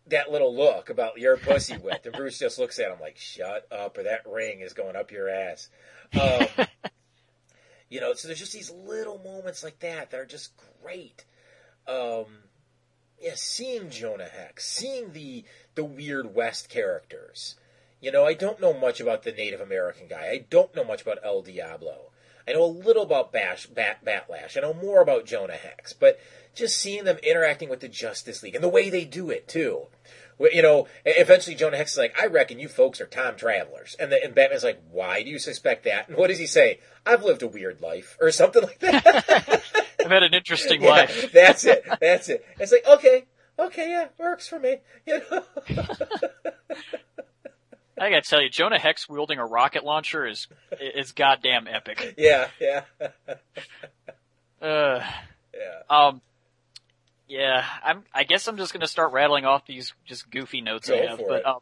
that 0.06 0.30
little 0.30 0.54
look 0.54 0.90
about 0.90 1.18
your 1.18 1.36
pussy 1.36 1.76
wet, 1.78 2.04
and 2.04 2.14
Bruce 2.14 2.38
just 2.38 2.58
looks 2.58 2.78
at 2.78 2.90
him 2.90 3.00
like, 3.00 3.16
"Shut 3.16 3.66
up," 3.70 3.96
or 3.96 4.02
that 4.02 4.26
ring 4.26 4.60
is 4.60 4.72
going 4.72 4.96
up 4.96 5.12
your 5.12 5.28
ass. 5.28 5.68
Um, 6.20 6.46
you 7.88 8.00
know, 8.00 8.14
so 8.14 8.28
there's 8.28 8.40
just 8.40 8.52
these 8.52 8.70
little 8.70 9.18
moments 9.18 9.62
like 9.62 9.78
that 9.80 10.10
that 10.10 10.20
are 10.20 10.26
just 10.26 10.52
great. 10.82 11.24
Um, 11.86 12.26
yeah, 13.20 13.32
seeing 13.34 13.90
Jonah 13.90 14.28
Hex, 14.28 14.66
seeing 14.66 15.12
the 15.12 15.44
the 15.74 15.84
weird 15.84 16.34
West 16.34 16.68
characters. 16.68 17.56
You 18.00 18.10
know, 18.10 18.24
I 18.24 18.32
don't 18.32 18.60
know 18.60 18.72
much 18.72 19.00
about 19.00 19.24
the 19.24 19.32
Native 19.32 19.60
American 19.60 20.06
guy. 20.08 20.28
I 20.28 20.44
don't 20.48 20.74
know 20.74 20.84
much 20.84 21.02
about 21.02 21.18
El 21.22 21.42
Diablo. 21.42 22.10
I 22.48 22.52
know 22.52 22.64
a 22.64 22.66
little 22.66 23.02
about 23.02 23.32
Bash, 23.32 23.66
Bat, 23.66 24.04
Batlash. 24.04 24.56
I 24.56 24.60
know 24.60 24.72
more 24.72 25.02
about 25.02 25.26
Jonah 25.26 25.52
Hex. 25.52 25.92
But 25.92 26.18
just 26.54 26.78
seeing 26.78 27.04
them 27.04 27.18
interacting 27.18 27.68
with 27.68 27.80
the 27.80 27.88
Justice 27.88 28.42
League 28.42 28.54
and 28.54 28.64
the 28.64 28.68
way 28.68 28.88
they 28.88 29.04
do 29.04 29.30
it 29.30 29.46
too. 29.46 29.86
You 30.38 30.62
know, 30.62 30.88
eventually 31.04 31.54
Jonah 31.54 31.76
Hex 31.76 31.92
is 31.92 31.98
like, 31.98 32.18
"I 32.18 32.26
reckon 32.26 32.58
you 32.58 32.68
folks 32.68 32.98
are 33.02 33.06
time 33.06 33.36
travelers," 33.36 33.94
and, 34.00 34.10
the, 34.10 34.24
and 34.24 34.34
Batman's 34.34 34.64
like, 34.64 34.80
"Why 34.90 35.22
do 35.22 35.28
you 35.28 35.38
suspect 35.38 35.84
that?" 35.84 36.08
And 36.08 36.16
what 36.16 36.28
does 36.28 36.38
he 36.38 36.46
say? 36.46 36.80
"I've 37.04 37.22
lived 37.22 37.42
a 37.42 37.46
weird 37.46 37.82
life," 37.82 38.16
or 38.18 38.30
something 38.30 38.62
like 38.62 38.78
that. 38.78 39.62
I've 40.04 40.10
had 40.10 40.22
an 40.22 40.34
interesting 40.34 40.82
Yeah, 40.82 40.90
life. 40.90 41.32
that's 41.32 41.64
it. 41.64 41.84
That's 42.00 42.28
it. 42.28 42.44
It's 42.58 42.72
like, 42.72 42.86
okay, 42.86 43.24
okay, 43.58 43.90
yeah, 43.90 44.08
works 44.18 44.48
for 44.48 44.58
me. 44.58 44.78
You 45.06 45.20
know? 45.30 45.44
I 47.98 48.08
gotta 48.08 48.22
tell 48.22 48.40
you, 48.40 48.48
Jonah 48.48 48.78
Hex 48.78 49.08
wielding 49.08 49.38
a 49.38 49.44
rocket 49.44 49.84
launcher 49.84 50.26
is 50.26 50.46
is 50.80 51.12
goddamn 51.12 51.66
epic. 51.68 52.14
yeah, 52.16 52.48
yeah, 52.60 52.82
Uh, 54.62 55.02
yeah. 55.54 55.82
um, 55.90 56.20
yeah, 57.28 57.64
I'm. 57.84 58.02
I 58.14 58.24
guess 58.24 58.46
I'm 58.48 58.56
just 58.56 58.72
gonna 58.72 58.86
start 58.86 59.12
rattling 59.12 59.44
off 59.44 59.66
these 59.66 59.92
just 60.06 60.30
goofy 60.30 60.60
notes 60.62 60.88
I 60.90 60.96
have. 60.96 61.20
but 61.28 61.44
um, 61.46 61.58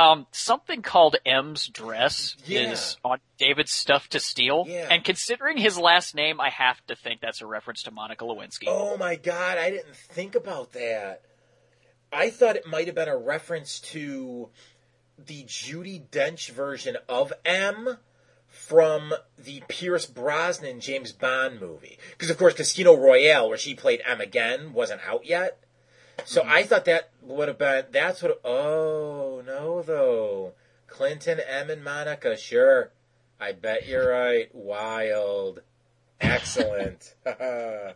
um, 0.00 0.26
something 0.32 0.82
called 0.82 1.16
M's 1.26 1.66
dress 1.68 2.36
Yeah. 2.46 2.72
is 2.72 2.96
on 3.04 3.18
David's 3.38 3.70
stuff 3.72 4.08
to 4.10 4.20
steal, 4.20 4.64
Yeah. 4.66 4.88
and 4.90 5.04
considering 5.04 5.56
his 5.58 5.78
last 5.78 6.14
name, 6.14 6.40
I 6.40 6.50
have 6.50 6.84
to 6.86 6.96
think 6.96 7.20
that's 7.20 7.40
a 7.42 7.46
reference 7.46 7.82
to 7.84 7.90
Monica 7.90 8.24
Lewinsky. 8.24 8.64
Oh 8.68 8.96
my 8.96 9.16
god, 9.16 9.58
I 9.58 9.70
didn't 9.70 9.94
think 9.96 10.34
about 10.34 10.72
that. 10.72 11.22
I 12.12 12.30
thought 12.30 12.56
it 12.56 12.66
might 12.66 12.86
have 12.86 12.94
been 12.96 13.08
a 13.08 13.16
reference 13.16 13.78
to 13.92 14.48
the 15.18 15.44
Judi 15.44 16.02
Dench 16.10 16.50
version 16.50 16.96
of 17.08 17.32
M 17.44 17.98
from 18.48 19.12
the 19.38 19.62
Pierce 19.68 20.06
Brosnan 20.06 20.80
James 20.80 21.12
Bond 21.12 21.60
movie. 21.60 21.98
Because 22.10 22.30
of 22.30 22.38
course 22.38 22.54
Casino 22.54 22.96
Royale, 22.96 23.48
where 23.48 23.58
she 23.58 23.74
played 23.74 24.00
M 24.06 24.20
again, 24.20 24.72
wasn't 24.72 25.02
out 25.06 25.24
yet. 25.26 25.58
So 26.24 26.42
I 26.44 26.62
thought 26.62 26.84
that 26.86 27.10
would 27.22 27.48
have 27.48 27.58
been 27.58 27.84
that's 27.90 28.22
what 28.22 28.40
oh 28.44 29.42
no 29.46 29.82
though. 29.82 30.52
Clinton, 30.86 31.40
M 31.40 31.70
and 31.70 31.84
Monica, 31.84 32.36
sure. 32.36 32.90
I 33.40 33.52
bet 33.52 33.86
you're 33.86 34.10
right. 34.10 34.54
Wild. 34.54 35.62
Excellent. 36.20 37.14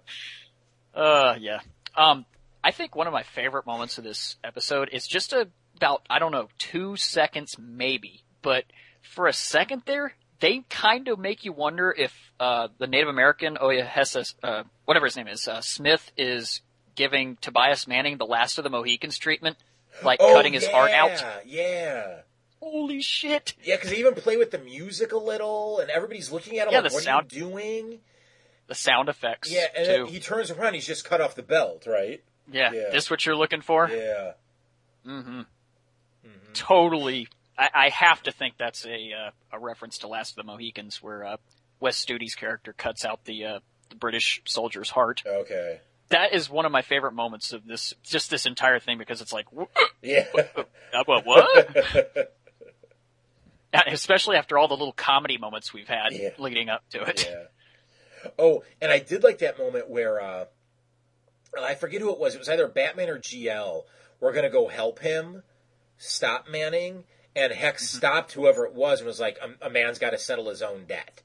Uh, 0.95 1.35
yeah. 1.41 1.59
Um, 1.97 2.25
I 2.62 2.70
think 2.70 2.95
one 2.95 3.09
of 3.09 3.12
my 3.12 3.25
favorite 3.25 3.66
moments 3.66 3.99
of 3.99 4.05
this 4.05 4.37
episode 4.45 4.91
is 4.93 5.09
just 5.09 5.33
a, 5.33 5.49
about, 5.77 6.07
I 6.09 6.20
don't 6.20 6.31
know, 6.31 6.49
two 6.59 6.95
seconds 6.95 7.57
maybe, 7.59 8.22
but 8.43 8.64
for 9.03 9.27
a 9.27 9.33
second 9.33 9.83
there, 9.87 10.14
they 10.39 10.62
kind 10.70 11.09
of 11.09 11.18
make 11.18 11.45
you 11.45 11.53
wonder 11.53 11.93
if, 11.93 12.14
uh, 12.39 12.68
the 12.79 12.87
Native 12.87 13.09
American, 13.09 13.57
Ohiyesa, 13.57 14.35
uh, 14.45 14.62
whatever 14.85 15.07
his 15.07 15.16
name 15.16 15.27
is, 15.27 15.49
uh, 15.49 15.61
Smith 15.61 16.12
is 16.16 16.61
giving 16.95 17.36
Tobias 17.40 17.86
Manning 17.86 18.16
the 18.18 18.26
last 18.26 18.59
of 18.59 18.64
the 18.64 18.70
Mohicans 18.70 19.18
treatment, 19.18 19.57
like 20.03 20.18
Oh, 20.22 20.34
cutting 20.34 20.53
his 20.53 20.66
heart 20.66 20.90
out. 20.90 21.11
yeah, 21.11 21.40
Yeah. 21.47 22.20
Holy 22.61 23.03
shit! 23.03 23.53
Yeah, 23.62 23.76
because 23.76 23.90
they 23.90 23.99
even 23.99 24.14
play 24.14 24.38
with 24.38 24.51
the 24.51 24.59
music 24.59 25.12
a 25.12 25.18
little, 25.18 25.80
and 25.80 25.90
everybody's 25.90 26.32
looking 26.32 26.59
at 26.59 26.66
him 26.66 26.72
Yeah, 26.72 26.80
like, 26.80 26.90
the 26.90 26.95
"What 26.95 27.03
sound- 27.05 27.32
are 27.32 27.36
you 27.36 27.40
doing?" 27.42 28.01
The 28.68 28.74
sound 28.74 29.11
effects, 29.11 29.53
Yeah, 29.53 29.66
and 29.76 29.86
too. 29.86 30.07
he 30.12 30.18
turns 30.18 30.51
around, 30.51 30.72
he's 30.72 30.86
just 30.86 31.05
cut 31.05 31.20
off 31.20 31.34
the 31.34 31.42
belt, 31.42 31.86
right? 31.86 32.24
yeah, 32.51 32.72
yeah. 32.72 32.88
this 32.90 33.11
what 33.11 33.26
you're 33.26 33.36
looking 33.36 33.61
for? 33.61 33.90
Yeah. 33.90 34.32
Mm-hmm. 35.07 35.42
Totally. 36.55 37.28
I, 37.59 37.68
I 37.74 37.88
have 37.90 38.22
to 38.24 38.32
think 38.32 38.55
that's 38.59 38.86
a 38.86 39.12
uh, 39.12 39.30
a 39.53 39.59
reference 39.59 39.99
to 39.99 40.09
Last 40.09 40.30
of 40.30 40.36
the 40.36 40.45
Mohicans, 40.45 41.03
where 41.03 41.24
uh, 41.24 41.36
Wes 41.80 41.97
Studi's 41.97 42.34
character 42.34 42.72
cuts 42.72 43.05
out 43.05 43.24
the 43.24 43.45
uh, 43.45 43.59
the 43.90 43.97
British 43.97 44.40
soldier's 44.47 44.90
heart. 44.90 45.22
Okay. 45.26 45.80
That 46.14 46.32
is 46.32 46.48
one 46.48 46.64
of 46.64 46.70
my 46.70 46.82
favorite 46.82 47.12
moments 47.12 47.52
of 47.52 47.66
this, 47.66 47.92
just 48.04 48.30
this 48.30 48.46
entire 48.46 48.78
thing, 48.78 48.98
because 48.98 49.20
it's 49.20 49.32
like, 49.32 49.46
wh- 49.56 49.64
Yeah. 50.00 50.26
what? 50.94 51.26
what? 51.26 52.28
Especially 53.88 54.36
after 54.36 54.56
all 54.56 54.68
the 54.68 54.76
little 54.76 54.92
comedy 54.92 55.38
moments 55.38 55.72
we've 55.72 55.88
had 55.88 56.12
Yeah. 56.12 56.30
leading 56.38 56.68
up 56.68 56.88
to 56.90 57.02
it. 57.02 57.28
yeah. 57.28 58.30
Oh, 58.38 58.62
and 58.80 58.92
I 58.92 59.00
did 59.00 59.22
like 59.24 59.38
that 59.38 59.58
moment 59.58 59.90
where 59.90 60.20
uh, 60.20 60.44
I 61.60 61.74
forget 61.74 62.00
who 62.00 62.12
it 62.12 62.18
was. 62.18 62.34
It 62.34 62.38
was 62.38 62.48
either 62.48 62.68
Batman 62.68 63.08
or 63.08 63.18
GL. 63.18 63.82
We're 64.20 64.32
gonna 64.32 64.48
go 64.50 64.68
help 64.68 65.00
him 65.00 65.42
stop 65.98 66.48
Manning, 66.48 67.04
and 67.36 67.52
Hex 67.52 67.86
Mm-hmm. 67.88 67.98
stopped 67.98 68.32
whoever 68.32 68.64
it 68.64 68.72
was 68.74 69.00
and 69.00 69.06
was 69.08 69.18
like, 69.20 69.38
"A, 69.42 69.66
a 69.66 69.70
man's 69.70 69.98
got 69.98 70.10
to 70.10 70.18
settle 70.18 70.48
his 70.48 70.62
own 70.62 70.84
debt." 70.86 71.22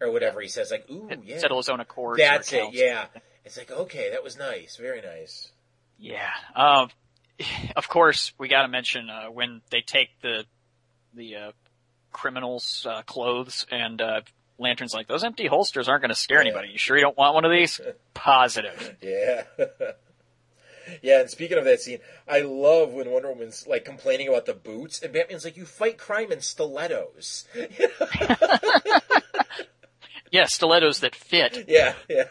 Or 0.00 0.10
whatever 0.10 0.40
he 0.42 0.48
says, 0.48 0.70
like, 0.70 0.88
ooh, 0.90 1.08
yeah. 1.24 1.38
Settle 1.38 1.56
his 1.56 1.68
own 1.70 1.80
accords. 1.80 2.20
or 2.20 2.22
That's 2.22 2.52
it, 2.52 2.72
yeah. 2.74 3.06
It's 3.46 3.56
like, 3.56 3.70
okay, 3.70 4.10
that 4.10 4.24
was 4.24 4.36
nice. 4.36 4.76
Very 4.76 5.00
nice. 5.00 5.50
Yeah. 5.98 6.30
Um, 6.54 6.90
of 7.76 7.88
course, 7.88 8.32
we 8.38 8.48
got 8.48 8.62
to 8.62 8.68
mention 8.68 9.08
uh, 9.08 9.30
when 9.30 9.62
they 9.70 9.80
take 9.80 10.08
the 10.20 10.44
the 11.14 11.36
uh, 11.36 11.52
criminals' 12.12 12.84
uh, 12.90 13.02
clothes 13.02 13.64
and 13.70 14.02
uh, 14.02 14.20
Lantern's 14.58 14.92
like, 14.92 15.06
those 15.06 15.24
empty 15.24 15.46
holsters 15.46 15.88
aren't 15.88 16.02
going 16.02 16.10
to 16.10 16.16
scare 16.16 16.40
anybody. 16.40 16.68
You 16.68 16.78
sure 16.78 16.96
you 16.96 17.02
don't 17.02 17.16
want 17.16 17.34
one 17.34 17.44
of 17.46 17.50
these? 17.52 17.80
Positive. 18.14 18.96
Yeah. 19.00 19.44
yeah, 21.02 21.20
and 21.20 21.30
speaking 21.30 21.56
of 21.56 21.64
that 21.64 21.80
scene, 21.80 22.00
I 22.28 22.40
love 22.40 22.92
when 22.92 23.08
Wonder 23.10 23.30
Woman's 23.30 23.66
like 23.66 23.84
complaining 23.84 24.28
about 24.28 24.44
the 24.44 24.54
boots, 24.54 25.00
and 25.02 25.12
Batman's 25.12 25.44
like, 25.44 25.56
"You 25.56 25.64
fight 25.64 25.98
crime 25.98 26.32
in 26.32 26.40
stilettos." 26.40 27.46
Yeah, 30.30 30.46
stilettos 30.46 31.00
that 31.00 31.14
fit. 31.14 31.64
yeah, 31.68 31.94
yeah, 32.08 32.24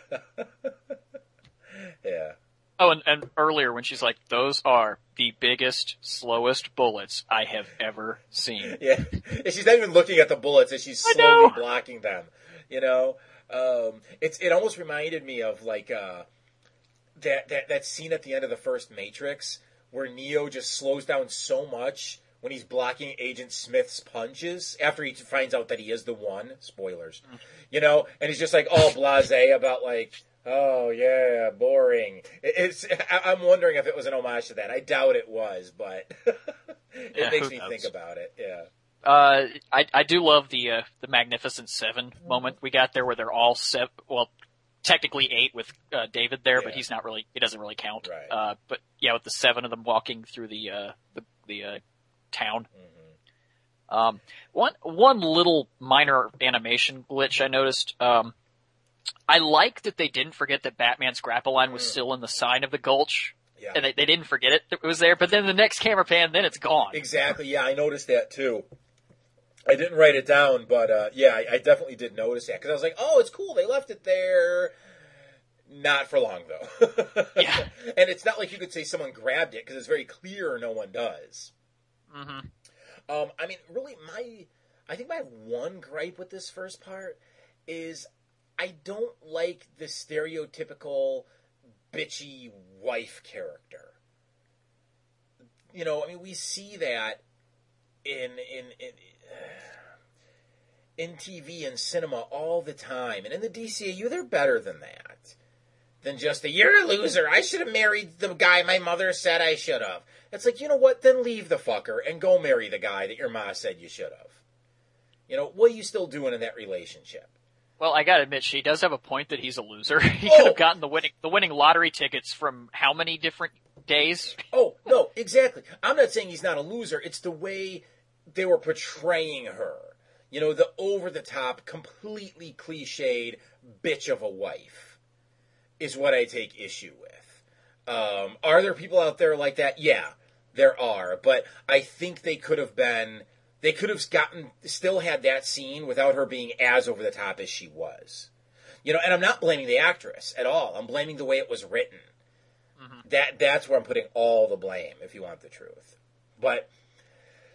yeah. 2.06 2.32
Oh, 2.78 2.92
and, 2.92 3.02
and 3.06 3.30
earlier 3.38 3.72
when 3.72 3.84
she's 3.84 4.02
like, 4.02 4.18
those 4.30 4.62
are 4.66 5.00
the 5.16 5.34
biggest, 5.40 5.96
slowest 6.02 6.76
bullets 6.76 7.24
I 7.30 7.46
have 7.46 7.68
ever 7.80 8.20
seen. 8.30 8.78
Yeah, 8.82 9.02
and 9.46 9.54
she's 9.54 9.66
not 9.66 9.76
even 9.76 9.94
looking 9.94 10.20
at 10.20 10.28
the 10.28 10.36
bullets, 10.36 10.72
and 10.72 10.82
she's 10.82 11.00
slowly 11.00 11.52
blocking 11.56 12.02
them. 12.02 12.26
You 12.70 12.82
know, 12.82 13.16
um, 13.50 14.02
it's 14.20 14.40
it 14.40 14.52
almost 14.52 14.78
reminded 14.78 15.24
me 15.24 15.42
of 15.42 15.64
like 15.64 15.90
uh, 15.90 16.24
that 17.22 17.48
that 17.50 17.70
that 17.70 17.86
scene 17.86 18.12
at 18.12 18.24
the 18.24 18.34
end 18.34 18.44
of 18.44 18.50
the 18.50 18.58
first 18.58 18.92
Matrix 18.92 19.60
where 19.92 20.10
Neo 20.10 20.50
just 20.50 20.74
slows 20.74 21.06
down 21.06 21.30
so 21.30 21.66
much 21.66 22.20
when 22.42 22.52
he's 22.52 22.66
blocking 22.66 23.16
Agent 23.18 23.54
Smith's 23.54 24.02
punches 24.02 24.76
after 24.84 25.04
he 25.04 25.14
finds 25.14 25.54
out 25.54 25.70
that 25.70 25.80
he 25.80 25.92
is 25.92 26.04
the 26.04 26.14
one. 26.14 26.52
Spoilers, 26.60 27.22
you 27.72 27.80
know, 27.80 28.08
and 28.20 28.30
he's 28.30 28.40
just 28.40 28.54
like 28.54 28.68
all 28.70 28.92
blasé 28.92 29.56
about 29.56 29.84
like. 29.84 30.24
Oh 30.46 30.90
yeah, 30.92 31.50
boring. 31.58 32.22
It's. 32.44 32.86
I- 33.10 33.32
I'm 33.32 33.42
wondering 33.42 33.78
if 33.78 33.88
it 33.88 33.96
was 33.96 34.06
an 34.06 34.14
homage 34.14 34.48
to 34.48 34.54
that. 34.56 34.70
I 34.70 34.80
doubt 34.80 35.16
it 35.16 35.28
was, 35.28 35.72
but 35.76 36.12
it 36.94 37.16
Yeah, 37.16 37.30
makes 37.30 37.50
me 37.50 37.58
knows? 37.58 37.70
think 37.70 37.84
about 37.86 38.18
it. 38.18 38.34
Yeah. 38.38 38.64
Uh, 39.04 39.48
I, 39.72 39.86
I 39.94 40.02
do 40.04 40.24
love 40.24 40.50
the, 40.50 40.72
uh, 40.72 40.82
the 41.02 41.08
Magnificent 41.08 41.70
Seven 41.70 42.12
moment 42.28 42.58
we 42.62 42.72
got 42.72 42.92
there 42.94 43.06
where 43.06 43.16
they're 43.16 43.32
all 43.32 43.54
seven, 43.54 43.90
well, 44.10 44.32
technically 44.82 45.30
eight 45.32 45.52
with, 45.54 45.72
uh, 45.94 46.08
David 46.12 46.40
there, 46.44 46.64
but 46.64 46.74
he's 46.74 46.90
not 46.90 47.06
really, 47.06 47.28
he 47.32 47.40
doesn't 47.40 47.60
really 47.60 47.76
count. 47.76 48.08
Right. 48.10 48.32
Uh, 48.32 48.56
but 48.68 48.80
yeah, 49.00 49.14
with 49.14 49.22
the 49.22 49.30
seven 49.30 49.64
of 49.64 49.70
them 49.70 49.84
walking 49.84 50.24
through 50.24 50.48
the, 50.48 50.72
uh, 50.72 50.92
the, 51.14 51.22
the, 51.46 51.64
uh, 51.64 51.80
town. 52.32 52.68
Mm-hmm. 52.76 53.96
Um, 53.96 54.20
one, 54.54 54.74
one 54.82 55.20
little 55.20 55.68
minor 55.80 56.32
animation 56.42 57.06
glitch 57.08 57.44
I 57.46 57.48
noticed, 57.48 57.94
um, 58.00 58.34
I 59.28 59.40
like 59.40 59.82
that 59.84 59.98
they 59.98 60.08
didn't 60.08 60.36
forget 60.36 60.64
that 60.64 60.78
Batman's 60.78 61.22
grapple 61.22 61.54
line 61.54 61.72
was 61.72 61.84
still 61.84 62.14
in 62.14 62.22
the 62.22 62.28
sign 62.28 62.64
of 62.64 62.72
the 62.72 62.78
gulch. 62.78 63.36
Yeah. 63.60 63.72
And 63.76 63.86
they, 63.86 63.94
they 63.94 64.06
didn't 64.06 64.26
forget 64.26 64.52
it. 64.52 64.62
It 64.72 64.84
was 64.84 65.00
there, 65.00 65.16
but 65.16 65.30
then 65.32 65.46
the 65.46 65.54
next 65.54 65.80
camera 65.80 66.06
pan, 66.06 66.32
then 66.32 66.46
it's 66.46 66.58
gone. 66.58 66.92
Exactly. 66.94 67.48
Yeah, 67.48 67.64
I 67.64 67.74
noticed 67.74 68.08
that 68.08 68.30
too. 68.32 68.64
I 69.68 69.76
didn't 69.76 69.98
write 69.98 70.16
it 70.16 70.28
down, 70.28 70.66
but 70.70 70.92
uh, 70.92 71.10
yeah, 71.14 71.30
I, 71.34 71.46
I 71.54 71.58
definitely 71.58 71.96
did 71.96 72.16
notice 72.16 72.48
that 72.48 72.62
because 72.62 72.70
I 72.70 72.74
was 72.74 72.84
like, 72.84 72.96
"Oh, 73.00 73.20
it's 73.20 73.32
cool. 73.32 73.56
They 73.56 73.66
left 73.66 73.90
it 73.90 74.04
there." 74.04 74.72
Not 75.72 76.08
for 76.08 76.20
long 76.20 76.42
though. 76.48 77.26
Yeah. 77.36 77.68
and 77.98 78.10
it's 78.10 78.24
not 78.24 78.38
like 78.38 78.52
you 78.52 78.60
could 78.60 78.72
say 78.72 78.84
someone 78.84 79.12
grabbed 79.12 79.56
it 79.56 79.66
because 79.66 79.78
it's 79.78 79.88
very 79.88 80.06
clear 80.06 80.60
no 80.60 80.72
one 80.72 80.92
does. 80.92 81.52
hmm 82.14 82.40
Um, 83.10 83.32
I 83.40 83.48
mean, 83.48 83.58
really, 83.74 83.96
my 84.08 84.46
I 84.88 84.96
think 84.96 85.10
my 85.10 85.22
one 85.26 85.80
gripe 85.80 86.20
with 86.20 86.30
this 86.30 86.50
first 86.50 86.82
part 86.82 87.18
is 87.68 88.06
I 88.58 88.74
don't 88.84 89.16
like 89.24 89.68
the 89.78 89.86
stereotypical 89.86 91.24
bitchy 91.94 92.52
wife 92.82 93.22
character. 93.24 93.94
You 95.74 95.84
know, 95.84 96.04
I 96.04 96.08
mean, 96.08 96.22
we 96.22 96.34
see 96.34 96.78
that 96.78 97.22
in 98.06 98.32
in 98.32 98.66
in 98.80 98.94
in 100.98 101.16
TV 101.16 101.68
and 101.68 101.78
cinema 101.78 102.22
all 102.32 102.62
the 102.62 102.74
time, 102.74 103.26
and 103.26 103.34
in 103.34 103.42
the 103.42 103.50
DCAU, 103.50 104.10
they're 104.10 104.24
better 104.24 104.60
than 104.60 104.80
that. 104.80 105.36
Than 106.04 106.18
just 106.18 106.46
a 106.46 106.50
you're 106.50 106.84
a 106.84 106.86
loser. 106.86 107.28
I 107.28 107.42
should 107.42 107.62
have 107.62 107.74
married 107.74 108.20
the 108.20 108.34
guy 108.34 108.62
my 108.62 108.78
mother 108.78 109.12
said 109.12 109.42
I 109.42 109.56
should 109.56 109.82
have. 109.82 110.04
It's 110.32 110.46
like 110.46 110.62
you 110.62 110.68
know 110.68 110.76
what? 110.76 111.02
Then 111.02 111.24
leave 111.24 111.50
the 111.50 111.56
fucker 111.56 111.98
and 112.08 112.22
go 112.22 112.40
marry 112.40 112.70
the 112.70 112.78
guy 112.78 113.08
that 113.08 113.18
your 113.18 113.30
ma 113.30 113.54
said 113.54 113.78
you 113.80 113.90
should 113.90 114.12
have. 114.18 114.32
You 115.28 115.36
know 115.36 115.52
what 115.56 115.72
are 115.72 115.76
you 115.76 115.84
still 115.84 116.08
doing 116.08 116.34
in 116.34 116.42
that 116.42 116.56
relationship? 116.56 117.28
Well, 117.80 117.94
I 117.94 118.04
gotta 118.04 118.24
admit, 118.24 118.44
she 118.44 118.62
does 118.62 118.82
have 118.82 118.92
a 118.94 118.98
point 118.98 119.30
that 119.30 119.40
he's 119.40 119.58
a 119.58 119.62
loser. 119.62 120.00
he 120.02 120.30
Oh. 120.32 120.38
could 120.38 120.46
have 120.48 120.56
gotten 120.58 120.82
the 120.82 120.88
winning 120.88 121.12
the 121.22 121.30
winning 121.30 121.52
lottery 121.52 121.92
tickets 121.92 122.32
from 122.34 122.70
how 122.72 122.94
many 122.94 123.18
different 123.18 123.54
days? 123.86 124.36
Oh 124.54 124.76
no, 124.86 125.12
exactly. 125.16 125.64
I'm 125.84 125.96
not 125.98 126.12
saying 126.12 126.30
he's 126.30 126.44
not 126.44 126.58
a 126.58 126.62
loser. 126.62 127.00
It's 127.04 127.20
the 127.20 127.32
way 127.32 127.84
they 128.34 128.46
were 128.46 128.58
portraying 128.58 129.46
her. 129.46 129.76
You 130.32 130.42
know, 130.42 130.54
the 130.54 130.70
over 130.78 131.10
the 131.10 131.22
top, 131.22 131.66
completely 131.66 132.56
cliched 132.58 133.36
bitch 133.84 134.12
of 134.12 134.22
a 134.22 134.28
wife 134.30 134.98
is 135.80 135.96
what 135.96 136.14
I 136.14 136.26
take 136.26 136.60
issue 136.60 136.94
with. 137.00 137.44
Um, 137.88 138.38
are 138.44 138.62
there 138.62 138.74
people 138.74 139.00
out 139.00 139.18
there 139.18 139.38
like 139.38 139.58
that? 139.58 139.80
Yeah, 139.80 140.10
there 140.56 140.80
are. 140.80 141.20
But 141.22 141.46
I 141.70 141.82
think 141.82 142.22
they 142.22 142.36
could 142.38 142.58
have 142.58 142.76
been. 142.76 143.22
They 143.66 143.72
could 143.72 143.90
have 143.90 144.08
gotten 144.12 144.52
still 144.64 145.00
had 145.00 145.24
that 145.24 145.44
scene 145.44 145.88
without 145.88 146.14
her 146.14 146.28
being 146.28 146.52
as 146.60 146.88
over 146.88 147.02
the 147.02 147.10
top 147.10 147.40
as 147.40 147.50
she 147.50 147.68
was. 147.68 148.30
You 148.84 148.94
know, 148.94 149.00
and 149.04 149.12
I'm 149.12 149.20
not 149.20 149.42
blaming 149.42 149.66
the 149.66 149.80
actress 149.80 150.36
at 150.38 150.46
all. 150.46 150.76
I'm 150.76 150.86
blaming 150.86 151.18
the 151.18 151.26
way 151.26 151.38
it 151.38 151.50
was 151.50 151.66
written. 151.66 151.98
That 153.10 153.40
that's 153.40 153.68
where 153.68 153.80
I'm 153.80 153.84
putting 153.84 154.06
all 154.14 154.48
the 154.48 154.56
blame, 154.56 154.94
if 155.02 155.16
you 155.16 155.24
want 155.24 155.42
the 155.42 155.50
truth. 155.50 155.98
But 156.40 156.70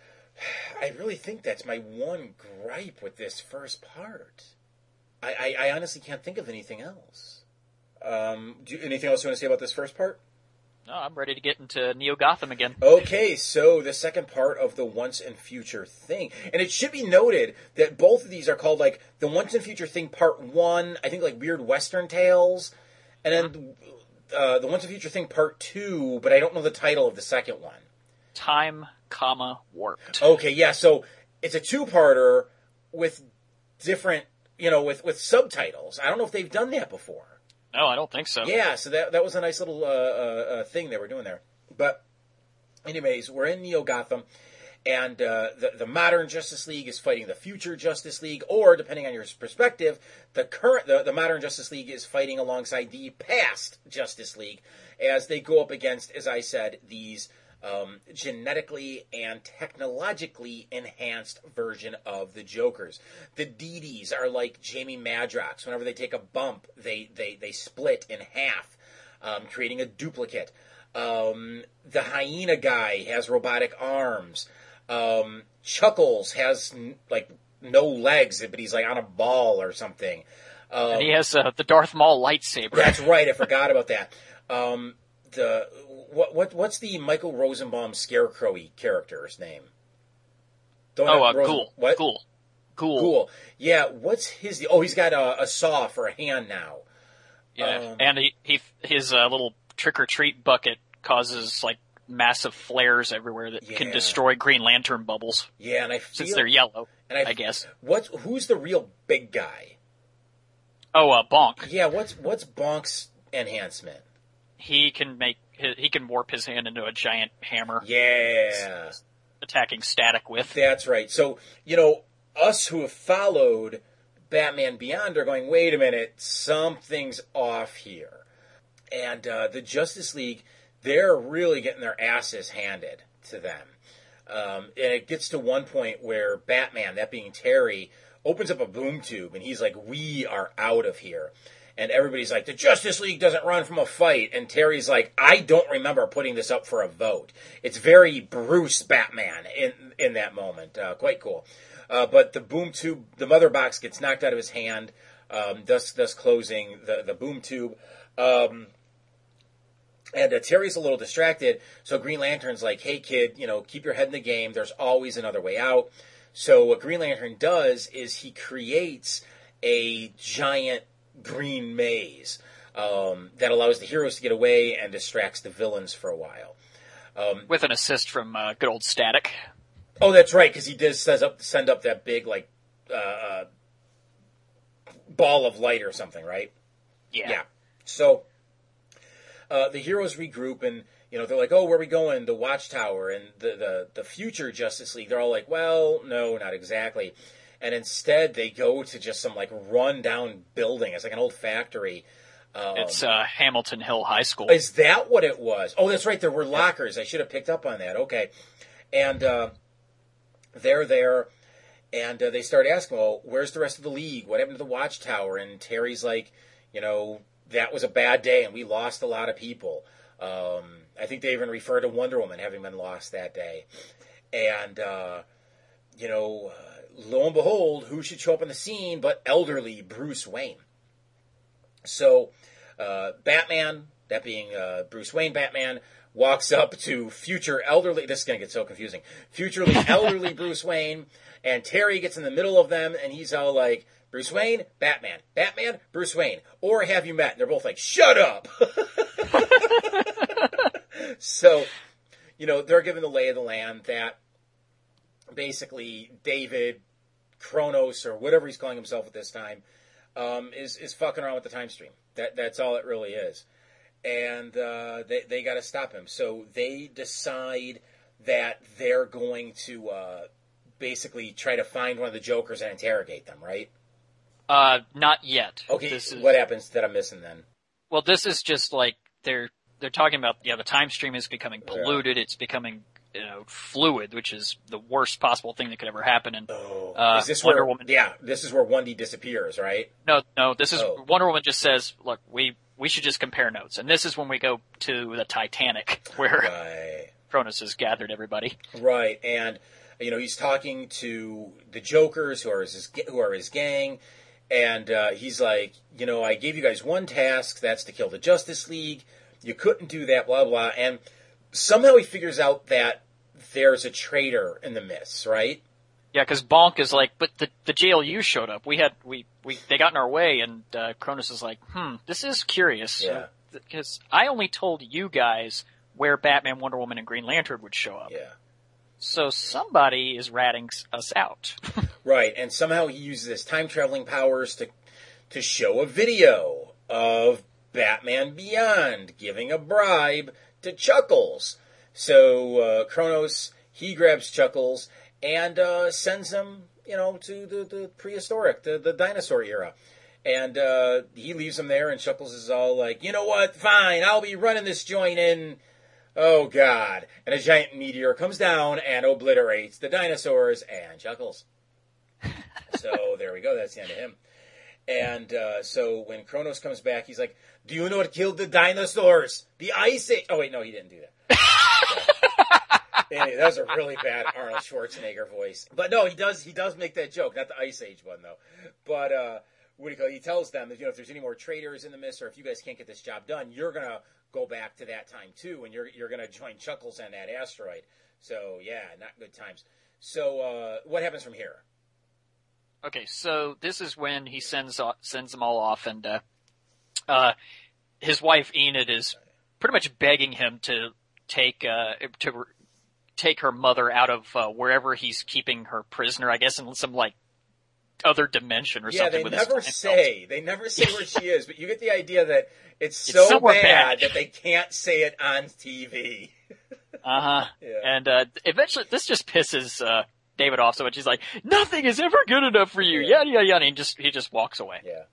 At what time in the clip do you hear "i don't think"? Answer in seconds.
37.87-38.27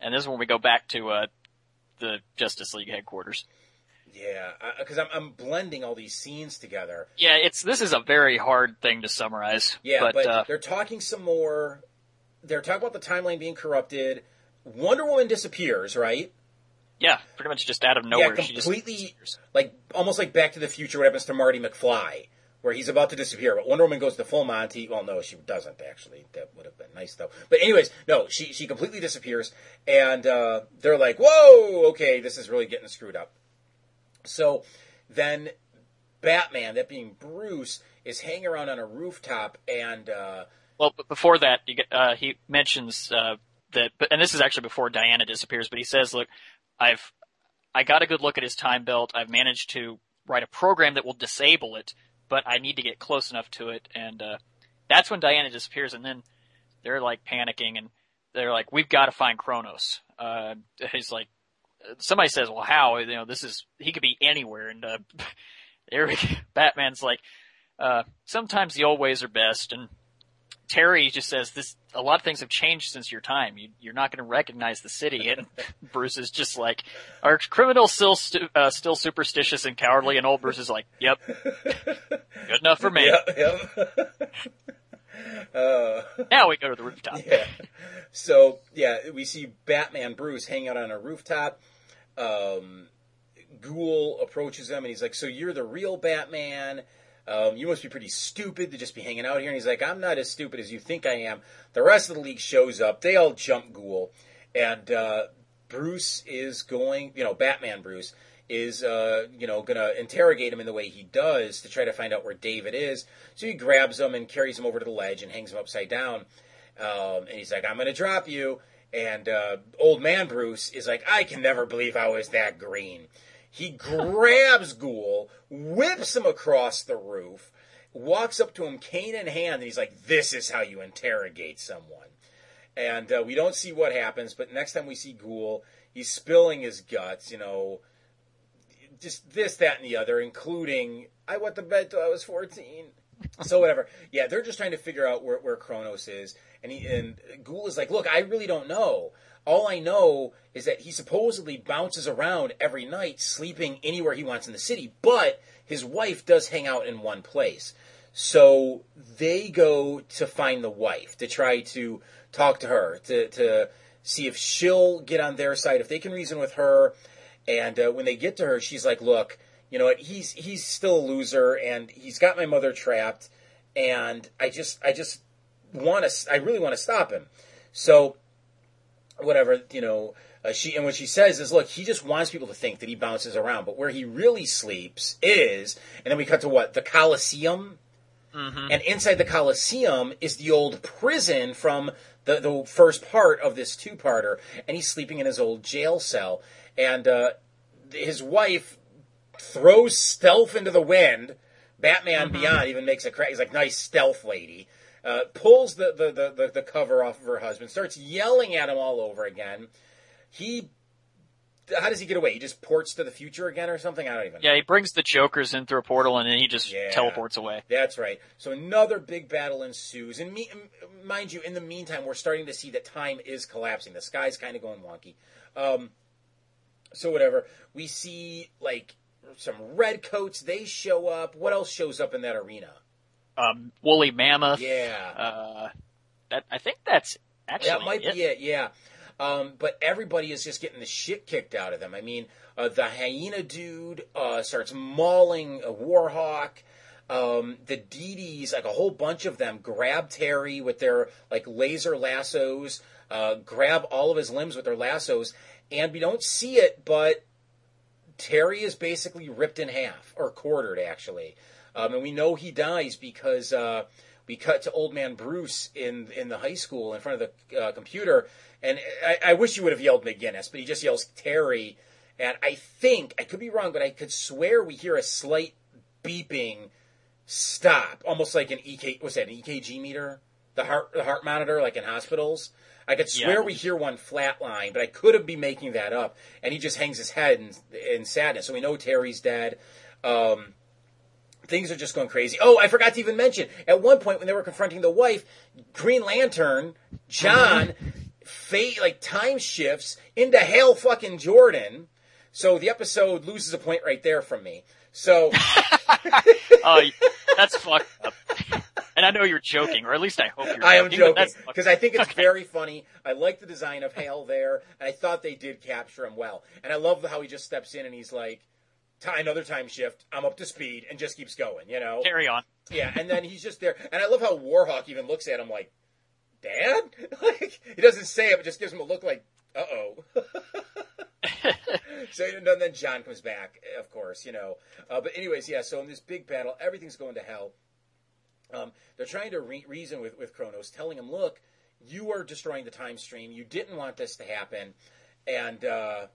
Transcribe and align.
And 0.00 0.14
this 0.14 0.22
is 0.22 0.28
when 0.28 0.38
we 0.38 0.46
go 0.46 0.58
back 0.58 0.88
to 0.88 1.10
uh, 1.10 1.26
the 1.98 2.18
Justice 2.36 2.74
League 2.74 2.90
headquarters. 2.90 3.46
Yeah, 4.14 4.52
because 4.78 4.98
I'm, 4.98 5.08
I'm 5.12 5.30
blending 5.30 5.84
all 5.84 5.94
these 5.94 6.14
scenes 6.14 6.58
together. 6.58 7.06
Yeah, 7.18 7.36
it's 7.36 7.62
this 7.62 7.82
is 7.82 7.92
a 7.92 8.00
very 8.00 8.38
hard 8.38 8.80
thing 8.80 9.02
to 9.02 9.08
summarize. 9.08 9.76
Yeah, 9.82 10.00
but, 10.00 10.14
but, 10.14 10.26
uh, 10.26 10.44
they're 10.46 10.58
talking 10.58 11.00
some 11.00 11.22
more. 11.22 11.82
They're 12.42 12.62
talking 12.62 12.86
about 12.86 12.94
the 12.94 13.06
timeline 13.06 13.38
being 13.38 13.54
corrupted. 13.54 14.22
Wonder 14.64 15.04
Woman 15.04 15.28
disappears, 15.28 15.96
right? 15.96 16.32
yeah, 16.98 17.18
pretty 17.36 17.48
much 17.48 17.66
just 17.66 17.84
out 17.84 17.96
of 17.96 18.04
nowhere. 18.04 18.34
yeah, 18.34 18.42
she 18.42 18.54
just 18.54 18.66
completely, 18.66 19.14
like 19.54 19.74
almost 19.94 20.18
like 20.18 20.32
Back 20.32 20.52
to 20.52 20.60
the 20.60 20.68
Future. 20.68 20.98
What 20.98 21.04
happens 21.04 21.26
to 21.26 21.34
Marty 21.34 21.60
McFly, 21.60 22.28
where 22.66 22.74
he's 22.74 22.88
about 22.88 23.10
to 23.10 23.14
disappear, 23.14 23.54
but 23.54 23.68
Wonder 23.68 23.84
Woman 23.84 24.00
goes 24.00 24.16
to 24.16 24.24
full 24.24 24.44
Monty. 24.44 24.88
Well, 24.88 25.04
no, 25.04 25.22
she 25.22 25.36
doesn't 25.36 25.80
actually. 25.88 26.26
That 26.32 26.50
would 26.56 26.66
have 26.66 26.76
been 26.76 26.92
nice 26.96 27.14
though. 27.14 27.30
But 27.48 27.60
anyways, 27.62 27.90
no, 28.08 28.26
she 28.28 28.46
she 28.52 28.66
completely 28.66 28.98
disappears, 28.98 29.52
and 29.86 30.26
uh, 30.26 30.62
they're 30.80 30.98
like, 30.98 31.18
"Whoa, 31.20 31.90
okay, 31.90 32.18
this 32.18 32.36
is 32.36 32.50
really 32.50 32.66
getting 32.66 32.88
screwed 32.88 33.14
up." 33.14 33.30
So 34.24 34.64
then, 35.08 35.50
Batman, 36.22 36.74
that 36.74 36.88
being 36.88 37.14
Bruce, 37.20 37.84
is 38.04 38.22
hanging 38.22 38.48
around 38.48 38.68
on 38.68 38.80
a 38.80 38.84
rooftop, 38.84 39.58
and 39.68 40.10
uh, 40.10 40.46
Well, 40.76 40.92
but 40.96 41.06
before 41.06 41.38
that, 41.38 41.60
get, 41.68 41.86
uh, 41.92 42.16
he 42.16 42.34
mentions 42.48 43.12
uh, 43.12 43.36
that, 43.74 43.92
and 44.10 44.20
this 44.20 44.34
is 44.34 44.40
actually 44.40 44.62
before 44.62 44.90
Diana 44.90 45.24
disappears. 45.24 45.68
But 45.68 45.78
he 45.78 45.84
says, 45.84 46.12
"Look, 46.12 46.26
I've 46.80 47.12
I 47.72 47.84
got 47.84 48.02
a 48.02 48.06
good 48.08 48.22
look 48.22 48.38
at 48.38 48.42
his 48.42 48.56
time 48.56 48.82
belt. 48.82 49.12
I've 49.14 49.30
managed 49.30 49.70
to 49.70 50.00
write 50.26 50.42
a 50.42 50.48
program 50.48 50.94
that 50.94 51.04
will 51.04 51.14
disable 51.14 51.76
it, 51.76 51.94
but 52.28 52.44
I 52.46 52.58
need 52.58 52.76
to 52.76 52.82
get 52.82 52.98
close 52.98 53.30
enough 53.30 53.50
to 53.52 53.70
it." 53.70 53.88
And 53.94 54.20
uh, 54.22 54.38
that's 54.88 55.10
when 55.10 55.20
Diana 55.20 55.50
disappears, 55.50 55.94
and 55.94 56.04
then 56.04 56.22
they're 56.82 57.00
like 57.00 57.20
panicking, 57.24 57.78
and 57.78 57.90
they're 58.34 58.52
like, 58.52 58.72
"We've 58.72 58.88
got 58.88 59.06
to 59.06 59.12
find 59.12 59.38
Chronos." 59.38 60.00
Uh, 60.18 60.54
he's 60.92 61.12
like, 61.12 61.28
somebody 61.98 62.28
says, 62.28 62.48
"Well, 62.48 62.62
how? 62.62 62.98
You 62.98 63.06
know, 63.06 63.24
this 63.24 63.42
is 63.42 63.66
he 63.78 63.92
could 63.92 64.02
be 64.02 64.16
anywhere." 64.20 64.68
And 64.68 64.84
uh, 64.84 64.98
Eric 65.92 66.18
Batman's 66.54 67.02
like, 67.02 67.20
uh, 67.78 68.04
"Sometimes 68.24 68.74
the 68.74 68.84
old 68.84 69.00
ways 69.00 69.22
are 69.22 69.28
best." 69.28 69.72
And 69.72 69.88
Terry 70.68 71.10
just 71.10 71.28
says, 71.28 71.50
"This 71.52 71.76
a 71.94 72.02
lot 72.02 72.16
of 72.20 72.22
things 72.22 72.40
have 72.40 72.48
changed 72.48 72.90
since 72.92 73.10
your 73.12 73.20
time. 73.20 73.56
You, 73.58 73.68
you're 73.80 73.94
not 73.94 74.10
going 74.10 74.18
to 74.24 74.28
recognize 74.28 74.80
the 74.80 74.88
city." 74.88 75.28
And 75.28 75.46
Bruce 75.92 76.18
is 76.18 76.30
just 76.30 76.58
like, 76.58 76.82
"Are 77.22 77.38
criminals 77.38 77.92
still 77.92 78.16
stu- 78.16 78.48
uh, 78.54 78.70
still 78.70 78.96
superstitious 78.96 79.64
and 79.64 79.76
cowardly?" 79.76 80.16
And 80.16 80.26
old 80.26 80.40
Bruce 80.40 80.58
is 80.58 80.68
like, 80.70 80.86
"Yep, 81.00 81.20
good 81.26 82.60
enough 82.60 82.80
for 82.80 82.90
me." 82.90 83.06
Yep, 83.36 83.68
yep. 83.76 84.24
uh, 85.54 86.02
Now 86.30 86.48
we 86.48 86.56
go 86.56 86.68
to 86.68 86.74
the 86.76 86.82
rooftop. 86.82 87.20
yeah. 87.26 87.46
So 88.12 88.58
yeah, 88.74 89.10
we 89.14 89.24
see 89.24 89.52
Batman 89.66 90.14
Bruce 90.14 90.46
hanging 90.46 90.68
out 90.68 90.76
on 90.76 90.90
a 90.90 90.98
rooftop. 90.98 91.60
Um, 92.18 92.88
Ghoul 93.60 94.20
approaches 94.22 94.68
him 94.70 94.78
and 94.78 94.86
he's 94.88 95.02
like, 95.02 95.14
"So 95.14 95.26
you're 95.26 95.52
the 95.52 95.64
real 95.64 95.96
Batman? 95.96 96.82
Um, 97.28 97.56
you 97.56 97.66
must 97.66 97.82
be 97.82 97.88
pretty 97.88 98.08
stupid 98.08 98.70
to 98.70 98.78
just 98.78 98.94
be 98.94 99.02
hanging 99.02 99.26
out 99.26 99.40
here." 99.40 99.50
And 99.50 99.56
he's 99.56 99.66
like, 99.66 99.82
"I'm 99.82 100.00
not 100.00 100.18
as 100.18 100.30
stupid 100.30 100.60
as 100.60 100.72
you 100.72 100.78
think 100.78 101.06
I 101.06 101.14
am." 101.14 101.40
The 101.72 101.82
rest 101.82 102.10
of 102.10 102.16
the 102.16 102.22
league 102.22 102.38
shows 102.38 102.80
up. 102.80 103.00
They 103.00 103.16
all 103.16 103.32
jump 103.32 103.72
Ghoul, 103.72 104.12
and 104.54 104.90
uh, 104.90 105.26
Bruce 105.68 106.22
is 106.26 106.62
going. 106.62 107.12
You 107.14 107.24
know, 107.24 107.34
Batman 107.34 107.82
Bruce 107.82 108.14
is 108.48 108.82
uh, 108.82 109.26
you 109.38 109.46
know 109.46 109.62
going 109.62 109.76
to 109.76 109.98
interrogate 109.98 110.52
him 110.52 110.60
in 110.60 110.66
the 110.66 110.72
way 110.72 110.88
he 110.88 111.02
does 111.02 111.62
to 111.62 111.68
try 111.68 111.84
to 111.84 111.92
find 111.92 112.12
out 112.12 112.24
where 112.24 112.34
David 112.34 112.74
is. 112.74 113.04
So 113.34 113.46
he 113.46 113.54
grabs 113.54 113.98
him 113.98 114.14
and 114.14 114.28
carries 114.28 114.58
him 114.58 114.66
over 114.66 114.78
to 114.78 114.84
the 114.84 114.90
ledge 114.90 115.22
and 115.22 115.32
hangs 115.32 115.52
him 115.52 115.58
upside 115.58 115.88
down. 115.88 116.26
Um, 116.78 117.26
and 117.28 117.30
he's 117.30 117.52
like, 117.52 117.64
"I'm 117.64 117.76
going 117.76 117.86
to 117.86 117.92
drop 117.92 118.28
you." 118.28 118.60
And 118.92 119.28
uh, 119.28 119.56
old 119.78 120.00
man 120.00 120.28
Bruce 120.28 120.70
is 120.70 120.86
like, 120.86 121.04
"I 121.08 121.24
can 121.24 121.42
never 121.42 121.66
believe 121.66 121.96
I 121.96 122.08
was 122.08 122.28
that 122.28 122.58
green." 122.58 123.08
He 123.56 123.70
grabs 123.70 124.74
Ghoul, 124.74 125.30
whips 125.48 126.14
him 126.14 126.26
across 126.26 126.82
the 126.82 126.98
roof, 126.98 127.50
walks 127.94 128.38
up 128.38 128.52
to 128.56 128.66
him, 128.66 128.76
cane 128.76 129.14
in 129.14 129.28
hand, 129.28 129.54
and 129.54 129.62
he's 129.62 129.78
like, 129.78 130.02
"This 130.06 130.34
is 130.34 130.50
how 130.50 130.60
you 130.60 130.82
interrogate 130.82 131.58
someone." 131.58 132.08
And 132.76 133.10
uh, 133.10 133.22
we 133.24 133.34
don't 133.34 133.54
see 133.54 133.72
what 133.72 133.94
happens, 133.94 134.34
but 134.34 134.52
next 134.52 134.74
time 134.74 134.84
we 134.84 134.94
see 134.94 135.14
Ghoul, 135.14 135.64
he's 135.90 136.10
spilling 136.10 136.60
his 136.60 136.82
guts, 136.82 137.32
you 137.32 137.38
know, 137.38 137.80
just 139.00 139.30
this, 139.30 139.56
that, 139.56 139.78
and 139.78 139.86
the 139.86 139.96
other, 139.96 140.20
including 140.20 141.06
I 141.26 141.38
went 141.38 141.54
to 141.54 141.62
bed 141.62 141.90
till 141.90 142.02
I 142.02 142.08
was 142.08 142.22
fourteen. 142.22 142.88
so 143.40 143.58
whatever. 143.58 143.88
Yeah, 144.12 144.26
they're 144.26 144.42
just 144.42 144.58
trying 144.58 144.72
to 144.72 144.76
figure 144.76 145.08
out 145.08 145.24
where, 145.24 145.38
where 145.38 145.56
Chronos 145.56 146.08
is, 146.08 146.34
and 146.62 146.70
he 146.70 146.86
and 146.86 147.18
Ghoul 147.42 147.68
is 147.68 147.78
like, 147.78 147.90
"Look, 147.90 148.06
I 148.06 148.18
really 148.18 148.46
don't 148.46 148.68
know. 148.68 149.12
All 149.46 149.68
I 149.68 149.78
know 149.78 150.34
is 150.52 150.66
that 150.66 150.80
he 150.80 150.90
supposedly 150.90 151.56
bounces 151.56 152.06
around 152.06 152.52
every 152.60 152.84
night, 152.84 153.20
sleeping 153.20 153.78
anywhere 153.82 154.14
he 154.14 154.24
wants 154.24 154.46
in 154.46 154.52
the 154.52 154.58
city. 154.58 154.92
But 155.00 155.40
his 155.64 155.84
wife 155.84 156.26
does 156.26 156.48
hang 156.48 156.66
out 156.66 156.86
in 156.86 157.00
one 157.00 157.22
place. 157.22 157.72
So 158.12 158.82
they 159.18 159.48
go 159.48 160.00
to 160.00 160.26
find 160.26 160.64
the 160.64 160.70
wife 160.70 161.16
to 161.18 161.26
try 161.26 161.60
to 161.60 162.00
talk 162.32 162.60
to 162.60 162.66
her 162.66 162.98
to 163.04 163.28
to 163.28 163.68
see 164.02 164.26
if 164.26 164.36
she'll 164.36 165.00
get 165.00 165.20
on 165.20 165.36
their 165.36 165.54
side, 165.54 165.80
if 165.80 165.88
they 165.88 165.98
can 165.98 166.12
reason 166.12 166.38
with 166.38 166.54
her. 166.54 166.94
And 167.46 167.78
uh, 167.78 167.90
when 167.90 168.04
they 168.04 168.16
get 168.16 168.36
to 168.38 168.46
her, 168.46 168.60
she's 168.60 168.86
like, 168.86 169.00
"Look, 169.00 169.38
you 169.70 169.78
know 169.78 169.84
what? 169.84 170.00
He's 170.00 170.32
he's 170.32 170.64
still 170.64 170.96
a 170.96 171.06
loser, 171.06 171.54
and 171.54 171.90
he's 171.90 172.18
got 172.18 172.36
my 172.36 172.46
mother 172.46 172.72
trapped, 172.72 173.28
and 173.76 174.28
I 174.40 174.48
just 174.48 174.82
I 174.84 174.92
just 174.92 175.20
want 175.72 176.08
to 176.08 176.32
I 176.32 176.36
really 176.36 176.58
want 176.58 176.72
to 176.72 176.80
stop 176.80 177.12
him." 177.12 177.26
So 177.72 178.16
whatever 179.18 179.62
you 179.72 179.80
know 179.80 180.14
uh, 180.44 180.52
she 180.52 180.76
and 180.76 180.84
what 180.84 180.94
she 180.94 181.06
says 181.06 181.40
is 181.40 181.52
look 181.52 181.68
he 181.68 181.84
just 181.84 182.04
wants 182.04 182.30
people 182.30 182.46
to 182.46 182.54
think 182.54 182.78
that 182.78 182.88
he 182.88 182.94
bounces 182.94 183.34
around 183.36 183.64
but 183.64 183.76
where 183.76 183.88
he 183.88 184.04
really 184.04 184.46
sleeps 184.46 185.16
is 185.22 185.78
and 186.04 186.10
then 186.10 186.18
we 186.18 186.24
cut 186.24 186.40
to 186.42 186.48
what? 186.48 186.74
The 186.74 186.82
coliseum? 186.82 187.78
And 188.70 188.82
inside 188.82 189.14
the 189.14 189.24
coliseum 189.24 190.12
is 190.20 190.36
the 190.36 190.50
old 190.50 190.82
prison 190.82 191.54
from 191.54 191.90
the, 192.26 192.40
the 192.40 192.64
first 192.66 193.10
part 193.10 193.40
of 193.40 193.56
this 193.56 193.74
two-parter 193.76 194.36
and 194.68 194.76
he's 194.76 194.88
sleeping 194.88 195.18
in 195.18 195.26
his 195.26 195.40
old 195.40 195.62
jail 195.62 195.98
cell 195.98 196.42
and 196.76 197.08
uh, 197.08 197.30
his 197.92 198.22
wife 198.22 198.78
throws 199.38 199.98
stealth 199.98 200.54
into 200.54 200.70
the 200.70 200.82
wind. 200.82 201.36
Batman 201.78 202.30
beyond 202.30 202.68
even 202.68 202.84
makes 202.84 203.04
a 203.04 203.10
crack 203.10 203.28
he's 203.28 203.38
like 203.38 203.52
nice 203.52 203.76
stealth 203.76 204.24
lady 204.24 204.68
uh, 205.06 205.20
pulls 205.34 205.76
the, 205.76 205.94
the, 205.96 206.10
the, 206.10 206.50
the, 206.52 206.62
cover 206.62 207.04
off 207.04 207.20
of 207.20 207.26
her 207.26 207.38
husband, 207.38 207.70
starts 207.70 207.96
yelling 207.96 208.56
at 208.56 208.68
him 208.68 208.76
all 208.76 209.00
over 209.00 209.24
again. 209.24 209.68
He, 210.30 210.68
how 211.78 211.88
does 211.90 212.00
he 212.00 212.06
get 212.06 212.16
away? 212.16 212.32
He 212.32 212.40
just 212.40 212.60
ports 212.60 212.94
to 212.94 213.04
the 213.04 213.12
future 213.12 213.46
again 213.46 213.70
or 213.70 213.78
something? 213.78 214.08
I 214.08 214.14
don't 214.14 214.26
even 214.26 214.32
know. 214.34 214.38
Yeah, 214.42 214.56
he 214.56 214.62
brings 214.62 214.92
the 214.92 215.04
Jokers 215.04 215.54
in 215.54 215.64
through 215.66 215.78
a 215.78 215.82
portal 215.82 216.18
and 216.18 216.28
then 216.28 216.38
he 216.38 216.48
just 216.48 216.72
Yeah. 216.72 216.90
teleports 216.90 217.36
away. 217.36 217.62
That's 217.68 217.98
right. 217.98 218.18
So 218.36 218.50
another 218.50 218.98
big 218.98 219.28
battle 219.28 219.62
ensues. 219.62 220.18
And 220.18 220.32
me, 220.32 220.50
mind 221.04 221.32
you, 221.32 221.40
in 221.40 221.54
the 221.54 221.60
meantime, 221.60 222.04
we're 222.04 222.14
starting 222.14 222.46
to 222.46 222.52
see 222.52 222.70
that 222.70 222.84
time 222.84 223.20
is 223.24 223.46
collapsing. 223.46 223.92
The 223.92 224.02
sky's 224.02 224.36
kind 224.36 224.56
of 224.56 224.62
going 224.62 224.80
wonky. 224.80 225.14
Um, 225.56 225.90
so 226.92 227.12
whatever. 227.12 227.46
We 227.74 227.86
see, 227.86 228.50
like, 228.60 228.96
some 229.36 229.54
red 229.76 230.02
coats. 230.02 230.40
They 230.40 230.64
show 230.64 231.06
up. 231.06 231.36
What 231.36 231.52
else 231.52 231.70
shows 231.70 232.00
up 232.00 232.12
in 232.12 232.22
that 232.22 232.34
arena? 232.34 232.72
Um, 233.36 233.72
woolly 233.82 234.10
mammoth. 234.10 234.60
Yeah. 234.60 234.96
Uh, 235.16 235.68
that 236.30 236.44
I 236.50 236.58
think 236.58 236.78
that's 236.86 237.18
actually 237.48 237.70
that 237.70 237.82
might 237.82 238.02
be 238.02 238.22
it. 238.22 238.40
Yeah. 238.40 238.68
Um, 239.18 239.52
but 239.58 239.78
everybody 239.80 240.32
is 240.32 240.44
just 240.44 240.60
getting 240.60 240.80
the 240.80 240.86
shit 240.86 241.26
kicked 241.26 241.54
out 241.54 241.72
of 241.72 241.80
them. 241.80 241.94
I 241.94 242.00
mean, 242.00 242.26
uh, 242.58 242.68
the 242.68 242.84
hyena 242.84 243.42
dude 243.42 244.04
uh, 244.14 244.42
starts 244.42 244.72
mauling 244.74 245.62
a 245.64 245.72
warhawk. 245.72 246.62
Um, 247.08 247.58
the 247.66 247.76
DDs, 247.76 248.52
like 248.52 248.64
a 248.64 248.72
whole 248.72 248.90
bunch 248.90 249.26
of 249.26 249.38
them, 249.38 249.60
grab 249.62 250.10
Terry 250.10 250.60
with 250.60 250.80
their 250.80 251.08
like 251.30 251.44
laser 251.46 251.96
lassos, 251.96 252.82
uh, 253.10 253.36
grab 253.36 253.86
all 253.90 254.10
of 254.10 254.16
his 254.16 254.30
limbs 254.30 254.56
with 254.56 254.64
their 254.64 254.76
lassos, 254.76 255.32
and 255.70 255.92
we 255.92 256.00
don't 256.00 256.22
see 256.22 256.56
it, 256.56 256.84
but 256.84 257.24
Terry 258.18 258.62
is 258.62 258.74
basically 258.74 259.28
ripped 259.28 259.58
in 259.58 259.68
half 259.68 260.14
or 260.16 260.30
quartered, 260.30 260.78
actually. 260.78 261.36
Um, 261.76 261.92
and 261.94 262.02
we 262.02 262.10
know 262.10 262.34
he 262.34 262.50
dies 262.50 262.96
because 262.96 263.52
uh, 263.52 263.84
we 264.26 264.34
cut 264.36 264.62
to 264.62 264.72
old 264.72 264.94
man 264.94 265.14
Bruce 265.14 265.70
in 265.74 266.08
in 266.16 266.28
the 266.28 266.38
high 266.38 266.54
school 266.54 266.94
in 266.94 267.00
front 267.00 267.20
of 267.20 267.30
the 267.50 267.60
uh, 267.60 267.72
computer, 267.72 268.26
and 268.62 268.80
I, 269.06 269.18
I 269.26 269.34
wish 269.34 269.56
you 269.56 269.62
would 269.62 269.72
have 269.72 269.80
yelled 269.80 270.04
McGinnis, 270.04 270.50
but 270.50 270.58
he 270.60 270.66
just 270.66 270.82
yells 270.82 271.04
Terry, 271.16 271.76
and 272.18 272.36
I 272.42 272.54
think 272.54 273.14
I 273.18 273.24
could 273.24 273.40
be 273.40 273.50
wrong, 273.50 273.72
but 273.72 273.82
I 273.82 273.90
could 273.90 274.10
swear 274.12 274.62
we 274.64 274.74
hear 274.74 274.96
a 274.96 275.02
slight 275.02 275.54
beeping 276.02 276.70
stop, 277.26 278.02
almost 278.06 278.34
like 278.34 278.50
an 278.50 278.58
EK. 278.64 278.98
What's 279.00 279.16
that? 279.16 279.28
An 279.28 279.34
EKG 279.36 279.80
meter, 279.80 280.20
the 280.54 280.64
heart 280.64 280.92
the 280.94 281.04
heart 281.04 281.24
monitor, 281.24 281.60
like 281.60 281.76
in 281.76 281.84
hospitals. 281.84 282.50
I 282.88 282.94
could 282.94 283.08
swear 283.08 283.40
Yeah. 283.40 283.40
we 283.40 283.52
hear 283.52 283.74
one 283.74 283.96
flatline, 283.98 284.72
but 284.72 284.80
I 284.80 284.86
could 284.86 285.14
have 285.14 285.26
been 285.26 285.40
making 285.40 285.72
that 285.72 285.92
up. 285.92 286.16
And 286.40 286.52
he 286.52 286.58
just 286.60 286.76
hangs 286.76 286.98
his 286.98 287.10
head 287.10 287.40
in, 287.40 287.50
in 287.96 288.04
sadness. 288.04 288.46
So 288.46 288.54
we 288.54 288.60
know 288.60 288.76
Terry's 288.76 289.20
dead. 289.20 289.58
Um, 290.04 290.54
things 291.46 291.70
are 291.70 291.76
just 291.76 291.94
going 291.94 292.08
crazy. 292.08 292.38
Oh, 292.40 292.58
I 292.58 292.68
forgot 292.68 292.94
to 292.94 293.00
even 293.00 293.16
mention 293.16 293.48
at 293.66 293.80
one 293.80 293.98
point 293.98 294.18
when 294.18 294.26
they 294.26 294.32
were 294.32 294.42
confronting 294.42 294.80
the 294.80 294.90
wife, 294.90 295.24
Green 295.72 296.04
Lantern, 296.04 296.74
John, 297.08 297.74
fate 298.24 298.80
like 298.80 299.00
time 299.00 299.38
shifts 299.38 299.96
into 300.14 300.38
Hal 300.38 300.74
fucking 300.74 301.18
Jordan. 301.18 301.88
So 302.32 302.58
the 302.58 302.68
episode 302.68 303.24
loses 303.24 303.54
a 303.54 303.58
point 303.58 303.80
right 303.84 304.02
there 304.02 304.20
from 304.22 304.42
me. 304.42 304.64
So 304.92 305.32
Oh, 306.66 306.82
that's 307.36 307.56
fucked 307.56 307.86
up. 308.04 308.14
And 308.96 309.04
I 309.04 309.10
know 309.10 309.24
you're 309.24 309.40
joking, 309.40 309.84
or 309.84 309.94
at 309.94 310.00
least 310.00 310.20
I 310.20 310.28
hope 310.28 310.46
you're 310.46 310.54
joking. 310.54 310.68
I 310.68 310.74
am 310.76 310.90
joking 310.90 311.26
because 311.46 311.66
I 311.66 311.76
think 311.76 311.94
it's 311.94 312.12
very 312.14 312.44
funny. 312.44 312.84
I 313.04 313.12
like 313.12 313.40
the 313.40 313.46
design 313.46 313.82
of 313.82 313.92
Hal 313.92 314.24
there, 314.24 314.62
and 314.80 314.88
I 314.88 314.92
thought 314.92 315.22
they 315.22 315.34
did 315.34 315.60
capture 315.60 316.06
him 316.06 316.16
well. 316.16 316.44
And 316.64 316.72
I 316.72 316.76
love 316.76 317.04
how 317.04 317.20
he 317.20 317.28
just 317.28 317.44
steps 317.44 317.74
in 317.74 317.84
and 317.84 317.94
he's 317.94 318.12
like, 318.12 318.40
"Ti- 319.00 319.20
"Another 319.20 319.44
time 319.44 319.68
shift. 319.68 320.04
I'm 320.12 320.24
up 320.24 320.36
to 320.38 320.46
speed," 320.46 320.86
and 320.88 320.98
just 320.98 321.16
keeps 321.16 321.34
going. 321.34 321.68
You 321.68 321.80
know, 321.80 322.00
Carry 322.02 322.28
on. 322.28 322.42
Yeah, 322.70 322.92
and 322.98 323.08
then 323.08 323.24
he's 323.24 323.42
just 323.42 323.60
there, 323.60 323.76
and 323.92 324.02
I 324.02 324.06
love 324.08 324.20
how 324.20 324.36
Warhawk 324.36 324.88
even 324.88 325.06
looks 325.06 325.28
at 325.28 325.40
him 325.40 325.48
like, 325.48 325.72
"Dad," 326.42 326.82
like 327.22 327.60
he 327.74 327.82
doesn't 327.82 328.06
say 328.06 328.30
it, 328.30 328.36
but 328.36 328.44
just 328.44 328.60
gives 328.60 328.72
him 328.72 328.80
a 328.80 328.84
look 328.84 329.02
like, 329.02 329.24
"Uh 329.54 329.64
oh." 329.72 330.04
so 332.12 332.24
and 332.24 332.46
then 332.60 332.74
John 332.74 333.02
comes 333.02 333.20
back, 333.20 333.60
of 333.78 333.90
course, 333.90 334.24
you 334.24 334.32
know. 334.32 334.56
Uh, 334.90 335.00
but 335.00 335.12
anyways, 335.16 335.48
yeah. 335.48 335.62
So 335.62 335.80
in 335.80 335.88
this 335.88 336.00
big 336.00 336.26
battle, 336.26 336.56
everything's 336.60 336.96
going 336.96 337.14
to 337.14 337.22
hell. 337.22 337.52
Um, 338.52 338.72
they're 338.96 339.06
trying 339.06 339.32
to 339.32 339.40
re- 339.40 339.64
reason 339.68 340.00
with 340.00 340.18
with 340.18 340.34
Chronos, 340.34 340.70
telling 340.70 340.98
him, 340.98 341.10
"Look, 341.10 341.40
you 341.86 342.12
are 342.12 342.24
destroying 342.24 342.64
the 342.64 342.70
time 342.70 342.98
stream. 342.98 343.32
You 343.32 343.44
didn't 343.44 343.76
want 343.76 343.96
this 343.96 344.16
to 344.16 344.24
happen." 344.24 344.74
And 345.26 345.64
uh, 345.64 346.06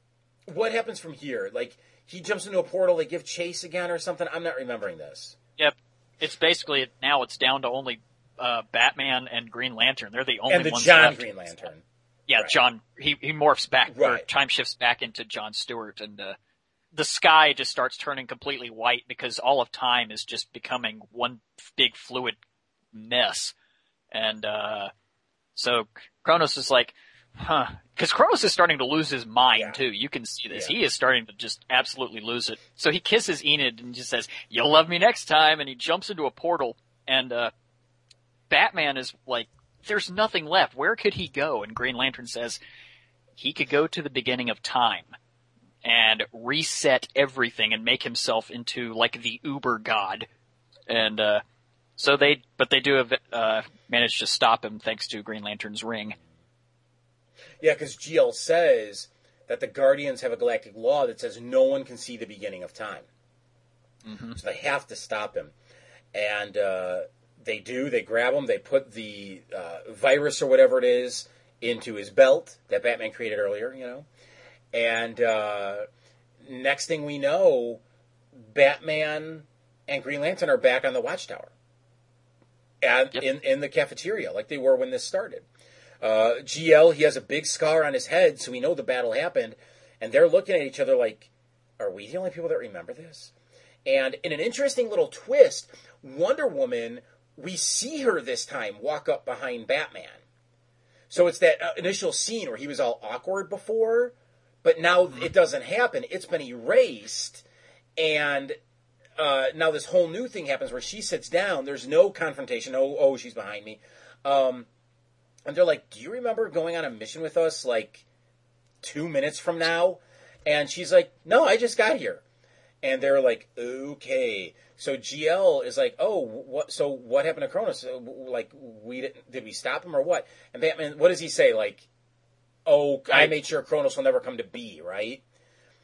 what 0.54 0.72
happens 0.72 1.00
from 1.00 1.14
here? 1.14 1.50
Like 1.54 1.78
he 2.12 2.22
jumps 2.22 2.46
into 2.46 2.60
a 2.60 2.64
portal. 2.64 2.98
They 2.98 3.06
give 3.06 3.24
chase 3.26 3.64
again 3.64 3.90
or 3.92 3.98
something. 3.98 4.28
I'm 4.34 4.44
not 4.44 4.56
remembering 4.58 4.98
this. 4.98 5.38
Yep. 5.58 5.76
It's 6.20 6.36
basically 6.36 6.88
now 7.02 7.24
it's 7.24 7.38
down 7.38 7.64
to 7.64 7.68
only 7.70 8.02
uh, 8.38 8.62
Batman 8.72 9.28
and 9.32 9.50
Green 9.50 9.76
Lantern. 9.76 10.12
They're 10.12 10.24
the 10.26 10.40
only 10.42 10.56
and 10.56 10.66
the 10.66 10.72
ones 10.72 10.84
John 10.84 11.02
left. 11.04 11.20
Green 11.20 11.36
Lantern. 11.36 11.82
Yeah, 12.28 12.42
John. 12.50 12.82
He 13.00 13.16
he 13.20 13.34
morphs 13.34 13.70
back 13.70 13.94
or 13.98 14.12
Right. 14.12 14.28
time 14.28 14.48
shifts 14.48 14.76
back 14.76 15.02
into 15.02 15.26
John 15.26 15.54
Stewart, 15.54 16.00
and 16.02 16.20
uh, 16.20 16.34
the 16.94 17.04
sky 17.04 17.54
just 17.54 17.72
starts 17.72 17.98
turning 17.98 18.28
completely 18.28 18.70
white 18.70 19.04
because 19.08 19.40
all 19.40 19.62
of 19.62 19.72
time 19.72 20.12
is 20.12 20.24
just 20.24 20.54
becoming 20.54 21.02
one 21.12 21.40
big 21.76 21.96
fluid 21.96 22.36
mess, 22.94 23.54
and 24.12 24.46
uh, 24.46 24.90
so 25.56 25.88
Chronos 26.24 26.58
is 26.58 26.70
like, 26.70 26.94
huh? 27.36 27.68
Because 27.96 28.14
Chronos 28.14 28.44
is 28.44 28.52
starting 28.52 28.80
to 28.80 28.86
lose 28.86 29.10
his 29.10 29.26
mind 29.26 29.74
too. 29.74 29.92
You 29.92 30.10
can 30.10 30.26
see 30.26 30.50
this. 30.50 30.70
Yeah. 30.70 30.78
He 30.78 30.84
is 30.84 30.94
starting 30.94 31.28
to 31.28 31.34
just 31.34 31.64
absolutely 31.70 32.22
lose 32.22 32.50
it. 32.50 32.60
So 32.76 32.92
he 32.92 33.00
kisses 33.00 33.44
Enid 33.46 33.80
and 33.80 33.94
just 33.94 34.10
says, 34.10 34.28
"You'll 34.50 34.72
love 34.72 34.90
me 34.90 34.98
next 34.98 35.26
time," 35.26 35.60
and 35.60 35.70
he 35.70 35.76
jumps 35.76 36.10
into 36.10 36.26
a 36.26 36.32
portal, 36.32 36.78
and 37.08 37.32
uh, 37.32 37.52
Batman 38.52 38.98
is 38.98 39.14
like, 39.26 39.48
there's 39.88 40.12
nothing 40.12 40.46
left. 40.46 40.76
Where 40.76 40.96
could 40.96 41.16
he 41.16 41.28
go? 41.28 41.64
And 41.64 41.74
Green 41.74 41.96
Lantern 41.96 42.28
says 42.28 42.60
he 43.34 43.54
could 43.54 43.70
go 43.70 43.88
to 43.88 44.02
the 44.04 44.10
beginning 44.10 44.50
of 44.52 44.62
time 44.62 45.06
and 45.84 46.24
reset 46.32 47.08
everything 47.16 47.74
and 47.74 47.84
make 47.84 48.04
himself 48.04 48.52
into 48.52 48.94
like 48.94 49.22
the 49.22 49.40
uber 49.44 49.80
god. 49.80 50.28
And, 50.88 51.20
uh, 51.20 51.40
so 51.96 52.18
they, 52.18 52.44
but 52.58 52.70
they 52.70 52.80
do 52.80 52.96
have, 52.96 53.14
uh, 53.32 53.62
managed 53.90 54.20
to 54.20 54.28
stop 54.28 54.64
him 54.66 54.80
thanks 54.80 55.08
to 55.08 55.24
Green 55.24 55.44
Lantern's 55.44 55.84
ring. 55.84 56.16
Yeah, 57.62 57.74
because 57.74 57.96
GL 57.96 58.34
says 58.34 59.08
that 59.48 59.60
the 59.60 59.68
Guardians 59.68 60.22
have 60.22 60.32
a 60.32 60.38
galactic 60.38 60.74
law 60.76 61.06
that 61.08 61.20
says 61.20 61.40
no 61.40 61.64
one 61.64 61.84
can 61.84 61.98
see 61.98 62.18
the 62.18 62.26
beginning 62.26 62.64
of 62.64 62.74
time. 62.74 63.04
So 64.38 64.48
they 64.48 64.56
have 64.58 64.88
to 64.88 64.96
stop 64.96 65.36
him. 65.36 65.52
And 66.14 66.58
uh, 66.58 67.02
they 67.44 67.60
do. 67.60 67.90
They 67.90 68.02
grab 68.02 68.34
him. 68.34 68.46
They 68.46 68.58
put 68.58 68.94
the 68.94 69.42
uh, 69.56 69.92
virus 69.92 70.42
or 70.42 70.48
whatever 70.48 70.78
it 70.78 70.84
is 70.84 71.30
into 71.62 71.96
his 71.96 72.10
belt 72.10 72.58
that 72.70 72.84
Batman 72.84 73.12
created 73.12 73.38
earlier, 73.38 73.74
you 73.74 73.86
know. 73.86 74.06
And 74.74 75.22
uh, 75.22 75.76
next 76.50 76.88
thing 76.88 77.06
we 77.06 77.18
know, 77.18 77.80
Batman 78.54 79.44
and 79.88 80.04
Green 80.04 80.22
Lantern 80.22 80.50
are 80.50 80.58
back 80.58 80.86
on 80.86 80.94
the 80.94 81.02
Watchtower. 81.02 81.50
And 82.82 83.14
in, 83.16 83.40
in 83.42 83.60
the 83.60 83.70
cafeteria, 83.70 84.32
like 84.32 84.48
they 84.48 84.58
were 84.58 84.76
when 84.76 84.90
this 84.90 85.04
started. 85.04 85.44
Uh, 86.02 86.42
GL, 86.42 86.94
he 86.96 87.04
has 87.04 87.16
a 87.16 87.22
big 87.22 87.46
scar 87.46 87.84
on 87.84 87.94
his 87.94 88.08
head, 88.08 88.40
so 88.40 88.52
we 88.52 88.60
know 88.60 88.74
the 88.74 88.84
battle 88.84 89.14
happened. 89.14 89.56
And 90.00 90.12
they're 90.12 90.28
looking 90.28 90.56
at 90.56 90.62
each 90.62 90.80
other 90.80 90.96
like, 90.96 91.30
are 91.80 91.92
we 91.92 92.08
the 92.08 92.18
only 92.18 92.32
people 92.32 92.50
that 92.50 92.58
remember 92.58 92.94
this? 92.94 93.34
And 93.86 94.16
in 94.24 94.32
an 94.32 94.40
interesting 94.40 94.90
little 94.90 95.08
twist, 95.08 95.68
Wonder 96.04 96.48
Woman, 96.48 97.02
we 97.38 97.56
see 97.56 98.02
her 98.02 98.22
this 98.22 98.46
time 98.46 98.76
walk 98.82 99.10
up 99.10 99.26
behind 99.26 99.68
Batman. 99.68 100.10
So 101.10 101.28
it's 101.28 101.40
that 101.40 101.62
uh, 101.62 101.70
initial 101.78 102.12
scene 102.12 102.48
where 102.48 102.58
he 102.58 102.68
was 102.68 102.80
all 102.80 103.00
awkward 103.04 103.50
before, 103.50 104.14
but 104.64 104.80
now 104.80 105.12
it 105.22 105.34
doesn't 105.34 105.64
happen. 105.64 106.06
It's 106.10 106.26
been 106.26 106.42
erased. 106.42 107.46
And 107.98 108.54
uh, 109.20 109.48
now 109.56 109.72
this 109.72 109.86
whole 109.86 110.08
new 110.08 110.28
thing 110.28 110.46
happens 110.46 110.72
where 110.72 110.82
she 110.82 111.02
sits 111.02 111.30
down. 111.30 111.66
There's 111.66 111.88
no 111.88 112.12
confrontation. 112.12 112.76
Oh, 112.76 112.96
oh, 112.98 113.18
she's 113.18 113.34
behind 113.34 113.66
me. 113.66 113.80
Um, 114.24 114.66
and 115.46 115.56
they're 115.56 115.66
like, 115.66 115.90
"Do 115.90 116.00
you 116.00 116.12
remember 116.12 116.50
going 116.50 116.76
on 116.76 116.86
a 116.86 116.90
mission 116.90 117.22
with 117.22 117.38
us 117.38 117.66
like 117.66 118.06
two 118.82 119.08
minutes 119.10 119.40
from 119.40 119.58
now?" 119.58 120.00
And 120.46 120.70
she's 120.70 120.92
like, 120.92 121.12
"No, 121.26 121.46
I 121.46 121.58
just 121.58 121.78
got 121.78 121.98
here." 121.98 122.22
And 122.84 123.02
they're 123.02 123.22
like, 123.22 123.50
"Okay." 123.58 124.54
So 124.76 124.98
GL 124.98 125.64
is 125.66 125.78
like, 125.78 125.96
"Oh, 126.00 126.20
what? 126.20 126.72
So 126.72 126.90
what 126.90 127.26
happened 127.26 127.44
to 127.44 127.48
Chronos? 127.48 127.86
Like, 128.28 128.52
we 128.54 129.02
didn't? 129.02 129.32
Did 129.32 129.44
we 129.44 129.52
stop 129.52 129.86
him 129.86 129.96
or 129.96 130.02
what?" 130.02 130.28
And 130.54 130.62
Batman, 130.62 130.98
what 130.98 131.10
does 131.10 131.20
he 131.20 131.30
say? 131.30 131.54
Like, 131.54 131.88
"Oh, 132.66 133.04
I 133.14 133.24
I- 133.24 133.28
made 133.28 133.46
sure 133.46 133.62
Chronos 133.62 133.96
will 133.96 134.04
never 134.04 134.20
come 134.20 134.38
to 134.38 134.44
be." 134.44 134.82
Right. 134.84 135.22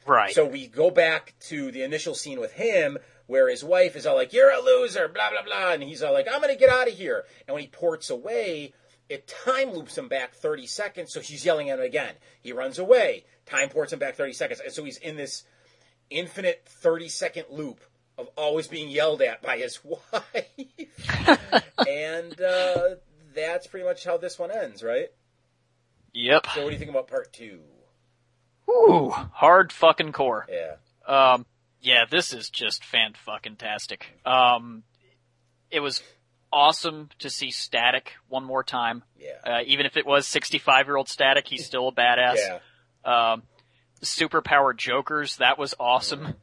Right. 0.06 0.34
So 0.34 0.46
we 0.46 0.66
go 0.66 0.90
back 0.90 1.34
to 1.48 1.70
the 1.70 1.82
initial 1.82 2.14
scene 2.14 2.40
with 2.40 2.52
him 2.52 2.96
where 3.26 3.48
his 3.50 3.62
wife 3.62 3.94
is 3.94 4.06
all 4.06 4.16
like, 4.16 4.32
You're 4.32 4.50
a 4.50 4.58
loser, 4.60 5.06
blah, 5.06 5.30
blah, 5.30 5.42
blah. 5.42 5.72
And 5.72 5.82
he's 5.82 6.02
all 6.02 6.14
like, 6.14 6.26
I'm 6.32 6.40
going 6.40 6.52
to 6.52 6.58
get 6.58 6.70
out 6.70 6.88
of 6.88 6.94
here. 6.94 7.24
And 7.46 7.54
when 7.54 7.62
he 7.62 7.68
ports 7.68 8.08
away, 8.08 8.72
it 9.08 9.26
time 9.44 9.72
loops 9.72 9.96
him 9.96 10.08
back 10.08 10.34
30 10.34 10.66
seconds. 10.66 11.12
So 11.12 11.20
she's 11.20 11.44
yelling 11.44 11.70
at 11.70 11.78
him 11.78 11.84
again. 11.84 12.14
He 12.42 12.52
runs 12.52 12.78
away. 12.78 13.24
Time 13.46 13.68
ports 13.68 13.92
him 13.92 13.98
back 13.98 14.14
30 14.16 14.32
seconds. 14.32 14.60
And 14.60 14.72
so 14.72 14.84
he's 14.84 14.98
in 14.98 15.16
this 15.16 15.44
infinite 16.10 16.62
30 16.66 17.08
second 17.08 17.44
loop 17.50 17.80
of 18.16 18.28
always 18.36 18.66
being 18.66 18.88
yelled 18.90 19.22
at 19.22 19.42
by 19.42 19.58
his 19.58 19.80
wife. 19.84 20.46
and 21.86 22.40
uh, 22.40 22.96
that's 23.34 23.66
pretty 23.66 23.86
much 23.86 24.04
how 24.04 24.16
this 24.16 24.38
one 24.38 24.50
ends, 24.50 24.82
right? 24.82 25.08
Yep. 26.14 26.46
So 26.54 26.62
what 26.62 26.68
do 26.68 26.72
you 26.72 26.78
think 26.78 26.90
about 26.90 27.08
part 27.08 27.32
two? 27.32 27.60
Ooh, 28.68 29.10
hard 29.10 29.72
fucking 29.72 30.12
core. 30.12 30.46
Yeah. 30.50 30.74
Um, 31.06 31.46
yeah, 31.80 32.04
this 32.10 32.32
is 32.34 32.50
just 32.50 32.84
fan 32.84 33.14
fucking 33.14 33.56
tastic. 33.56 34.06
Um, 34.26 34.82
it 35.70 35.80
was 35.80 36.02
awesome 36.52 37.10
to 37.20 37.30
see 37.30 37.50
Static 37.50 38.12
one 38.28 38.44
more 38.44 38.62
time. 38.62 39.02
Yeah. 39.18 39.30
Uh, 39.44 39.62
even 39.66 39.86
if 39.86 39.96
it 39.96 40.06
was 40.06 40.26
65 40.26 40.86
year 40.86 40.96
old 40.96 41.08
Static, 41.08 41.46
he's 41.46 41.64
still 41.64 41.88
a 41.88 41.92
badass. 41.92 42.36
Yeah. 42.36 42.58
Um, 43.04 43.42
superpowered 44.02 44.76
Jokers, 44.76 45.36
that 45.36 45.58
was 45.58 45.74
awesome. 45.78 46.34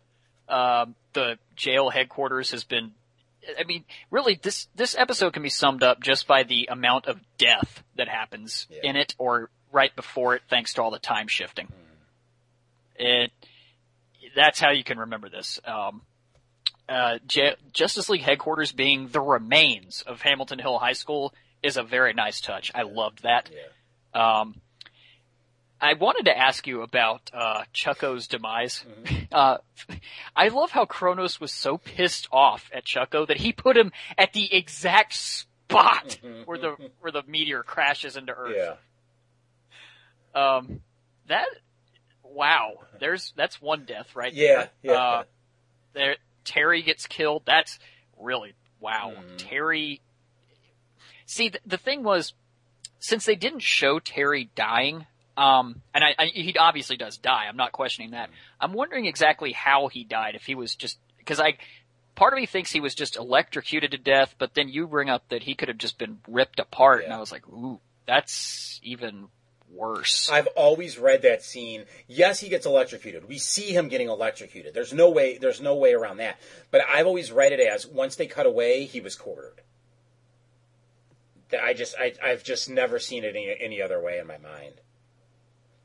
Um, 0.47 0.95
the 1.13 1.37
JL 1.57 1.91
headquarters 1.91 2.51
has 2.51 2.63
been, 2.63 2.91
I 3.59 3.63
mean, 3.63 3.83
really, 4.11 4.39
this, 4.41 4.67
this 4.75 4.95
episode 4.97 5.33
can 5.33 5.43
be 5.43 5.49
summed 5.49 5.83
up 5.83 6.01
just 6.01 6.27
by 6.27 6.43
the 6.43 6.67
amount 6.71 7.07
of 7.07 7.19
death 7.37 7.83
that 7.95 8.07
happens 8.07 8.67
in 8.83 8.95
it 8.95 9.15
or 9.17 9.49
right 9.71 9.95
before 9.95 10.35
it 10.35 10.41
thanks 10.49 10.73
to 10.73 10.81
all 10.81 10.91
the 10.91 10.99
time 10.99 11.27
shifting. 11.27 11.67
It, 12.97 13.31
that's 14.35 14.59
how 14.59 14.71
you 14.71 14.83
can 14.83 14.99
remember 14.99 15.29
this. 15.29 15.59
Um, 15.65 16.01
uh, 16.89 17.19
J- 17.27 17.55
Justice 17.73 18.09
League 18.09 18.21
headquarters 18.21 18.71
being 18.71 19.07
the 19.07 19.21
remains 19.21 20.03
of 20.05 20.21
Hamilton 20.21 20.59
Hill 20.59 20.77
High 20.77 20.93
School 20.93 21.33
is 21.63 21.77
a 21.77 21.83
very 21.83 22.13
nice 22.13 22.41
touch. 22.41 22.71
I 22.75 22.83
loved 22.83 23.23
that. 23.23 23.49
Um, 24.13 24.55
I 25.81 25.93
wanted 25.93 26.25
to 26.25 26.37
ask 26.37 26.67
you 26.67 26.81
about 26.83 27.31
uh, 27.33 27.63
Chucko's 27.73 28.27
demise. 28.27 28.83
Uh, 29.31 29.57
I 30.33 30.47
love 30.47 30.71
how 30.71 30.85
Chronos 30.85 31.41
was 31.41 31.51
so 31.51 31.77
pissed 31.77 32.29
off 32.31 32.69
at 32.73 32.85
Chucko 32.85 33.27
that 33.27 33.35
he 33.37 33.51
put 33.51 33.75
him 33.75 33.91
at 34.17 34.31
the 34.31 34.53
exact 34.55 35.13
spot 35.13 36.17
where 36.45 36.57
the 36.57 36.75
where 37.01 37.11
the 37.11 37.23
meteor 37.27 37.61
crashes 37.63 38.15
into 38.15 38.31
Earth. 38.31 38.55
Yeah. 38.55 38.75
Um, 40.57 40.79
that 41.27 41.47
wow, 42.23 42.75
there's 42.99 43.33
that's 43.35 43.61
one 43.61 43.83
death 43.83 44.15
right 44.15 44.33
Yeah, 44.33 44.55
there. 44.55 44.69
yeah. 44.83 44.91
Uh, 44.93 45.23
there, 45.93 46.15
Terry 46.45 46.81
gets 46.81 47.07
killed. 47.07 47.43
That's 47.45 47.79
really 48.19 48.53
wow. 48.79 49.13
Mm. 49.17 49.37
Terry. 49.37 50.01
See, 51.25 51.49
the, 51.49 51.59
the 51.65 51.77
thing 51.77 52.03
was, 52.03 52.33
since 52.99 53.25
they 53.25 53.35
didn't 53.35 53.61
show 53.61 53.99
Terry 53.99 54.49
dying, 54.55 55.05
um, 55.37 55.81
and 55.93 56.03
I, 56.03 56.15
I, 56.17 56.25
he 56.27 56.55
obviously 56.57 56.97
does 56.97 57.17
die. 57.17 57.45
I'm 57.47 57.57
not 57.57 57.71
questioning 57.71 58.11
that. 58.11 58.29
I'm 58.59 58.73
wondering 58.73 59.05
exactly 59.05 59.51
how 59.51 59.87
he 59.87 60.03
died. 60.03 60.35
If 60.35 60.45
he 60.45 60.55
was 60.55 60.75
just 60.75 60.97
because 61.17 61.39
I, 61.39 61.57
part 62.15 62.33
of 62.33 62.39
me 62.39 62.45
thinks 62.45 62.71
he 62.71 62.79
was 62.79 62.95
just 62.95 63.17
electrocuted 63.17 63.91
to 63.91 63.97
death, 63.97 64.35
but 64.37 64.53
then 64.53 64.69
you 64.69 64.87
bring 64.87 65.09
up 65.09 65.27
that 65.29 65.43
he 65.43 65.55
could 65.55 65.67
have 65.67 65.77
just 65.77 65.97
been 65.97 66.19
ripped 66.27 66.59
apart, 66.59 67.03
and 67.03 67.13
I 67.13 67.19
was 67.19 67.31
like, 67.31 67.47
ooh, 67.47 67.79
that's 68.05 68.79
even 68.83 69.27
worse. 69.71 70.29
I've 70.31 70.47
always 70.55 70.97
read 70.97 71.21
that 71.23 71.43
scene. 71.43 71.85
Yes, 72.07 72.39
he 72.39 72.49
gets 72.49 72.65
electrocuted. 72.65 73.27
We 73.27 73.37
see 73.37 73.71
him 73.75 73.87
getting 73.89 74.09
electrocuted. 74.09 74.73
There's 74.73 74.93
no 74.93 75.09
way. 75.09 75.37
There's 75.37 75.61
no 75.61 75.75
way 75.75 75.93
around 75.93 76.17
that. 76.17 76.39
But 76.71 76.81
I've 76.87 77.07
always 77.07 77.31
read 77.31 77.51
it 77.51 77.59
as 77.59 77.85
once 77.85 78.15
they 78.15 78.27
cut 78.27 78.45
away, 78.45 78.85
he 78.85 79.01
was 79.01 79.15
quartered. 79.15 79.61
That 81.49 81.61
I 81.63 81.73
just, 81.73 81.95
I, 81.99 82.13
I've 82.23 82.43
just 82.43 82.69
never 82.69 82.97
seen 82.99 83.23
it 83.23 83.35
any, 83.35 83.55
any 83.59 83.81
other 83.81 84.01
way 84.01 84.17
in 84.19 84.27
my 84.27 84.37
mind. 84.37 84.73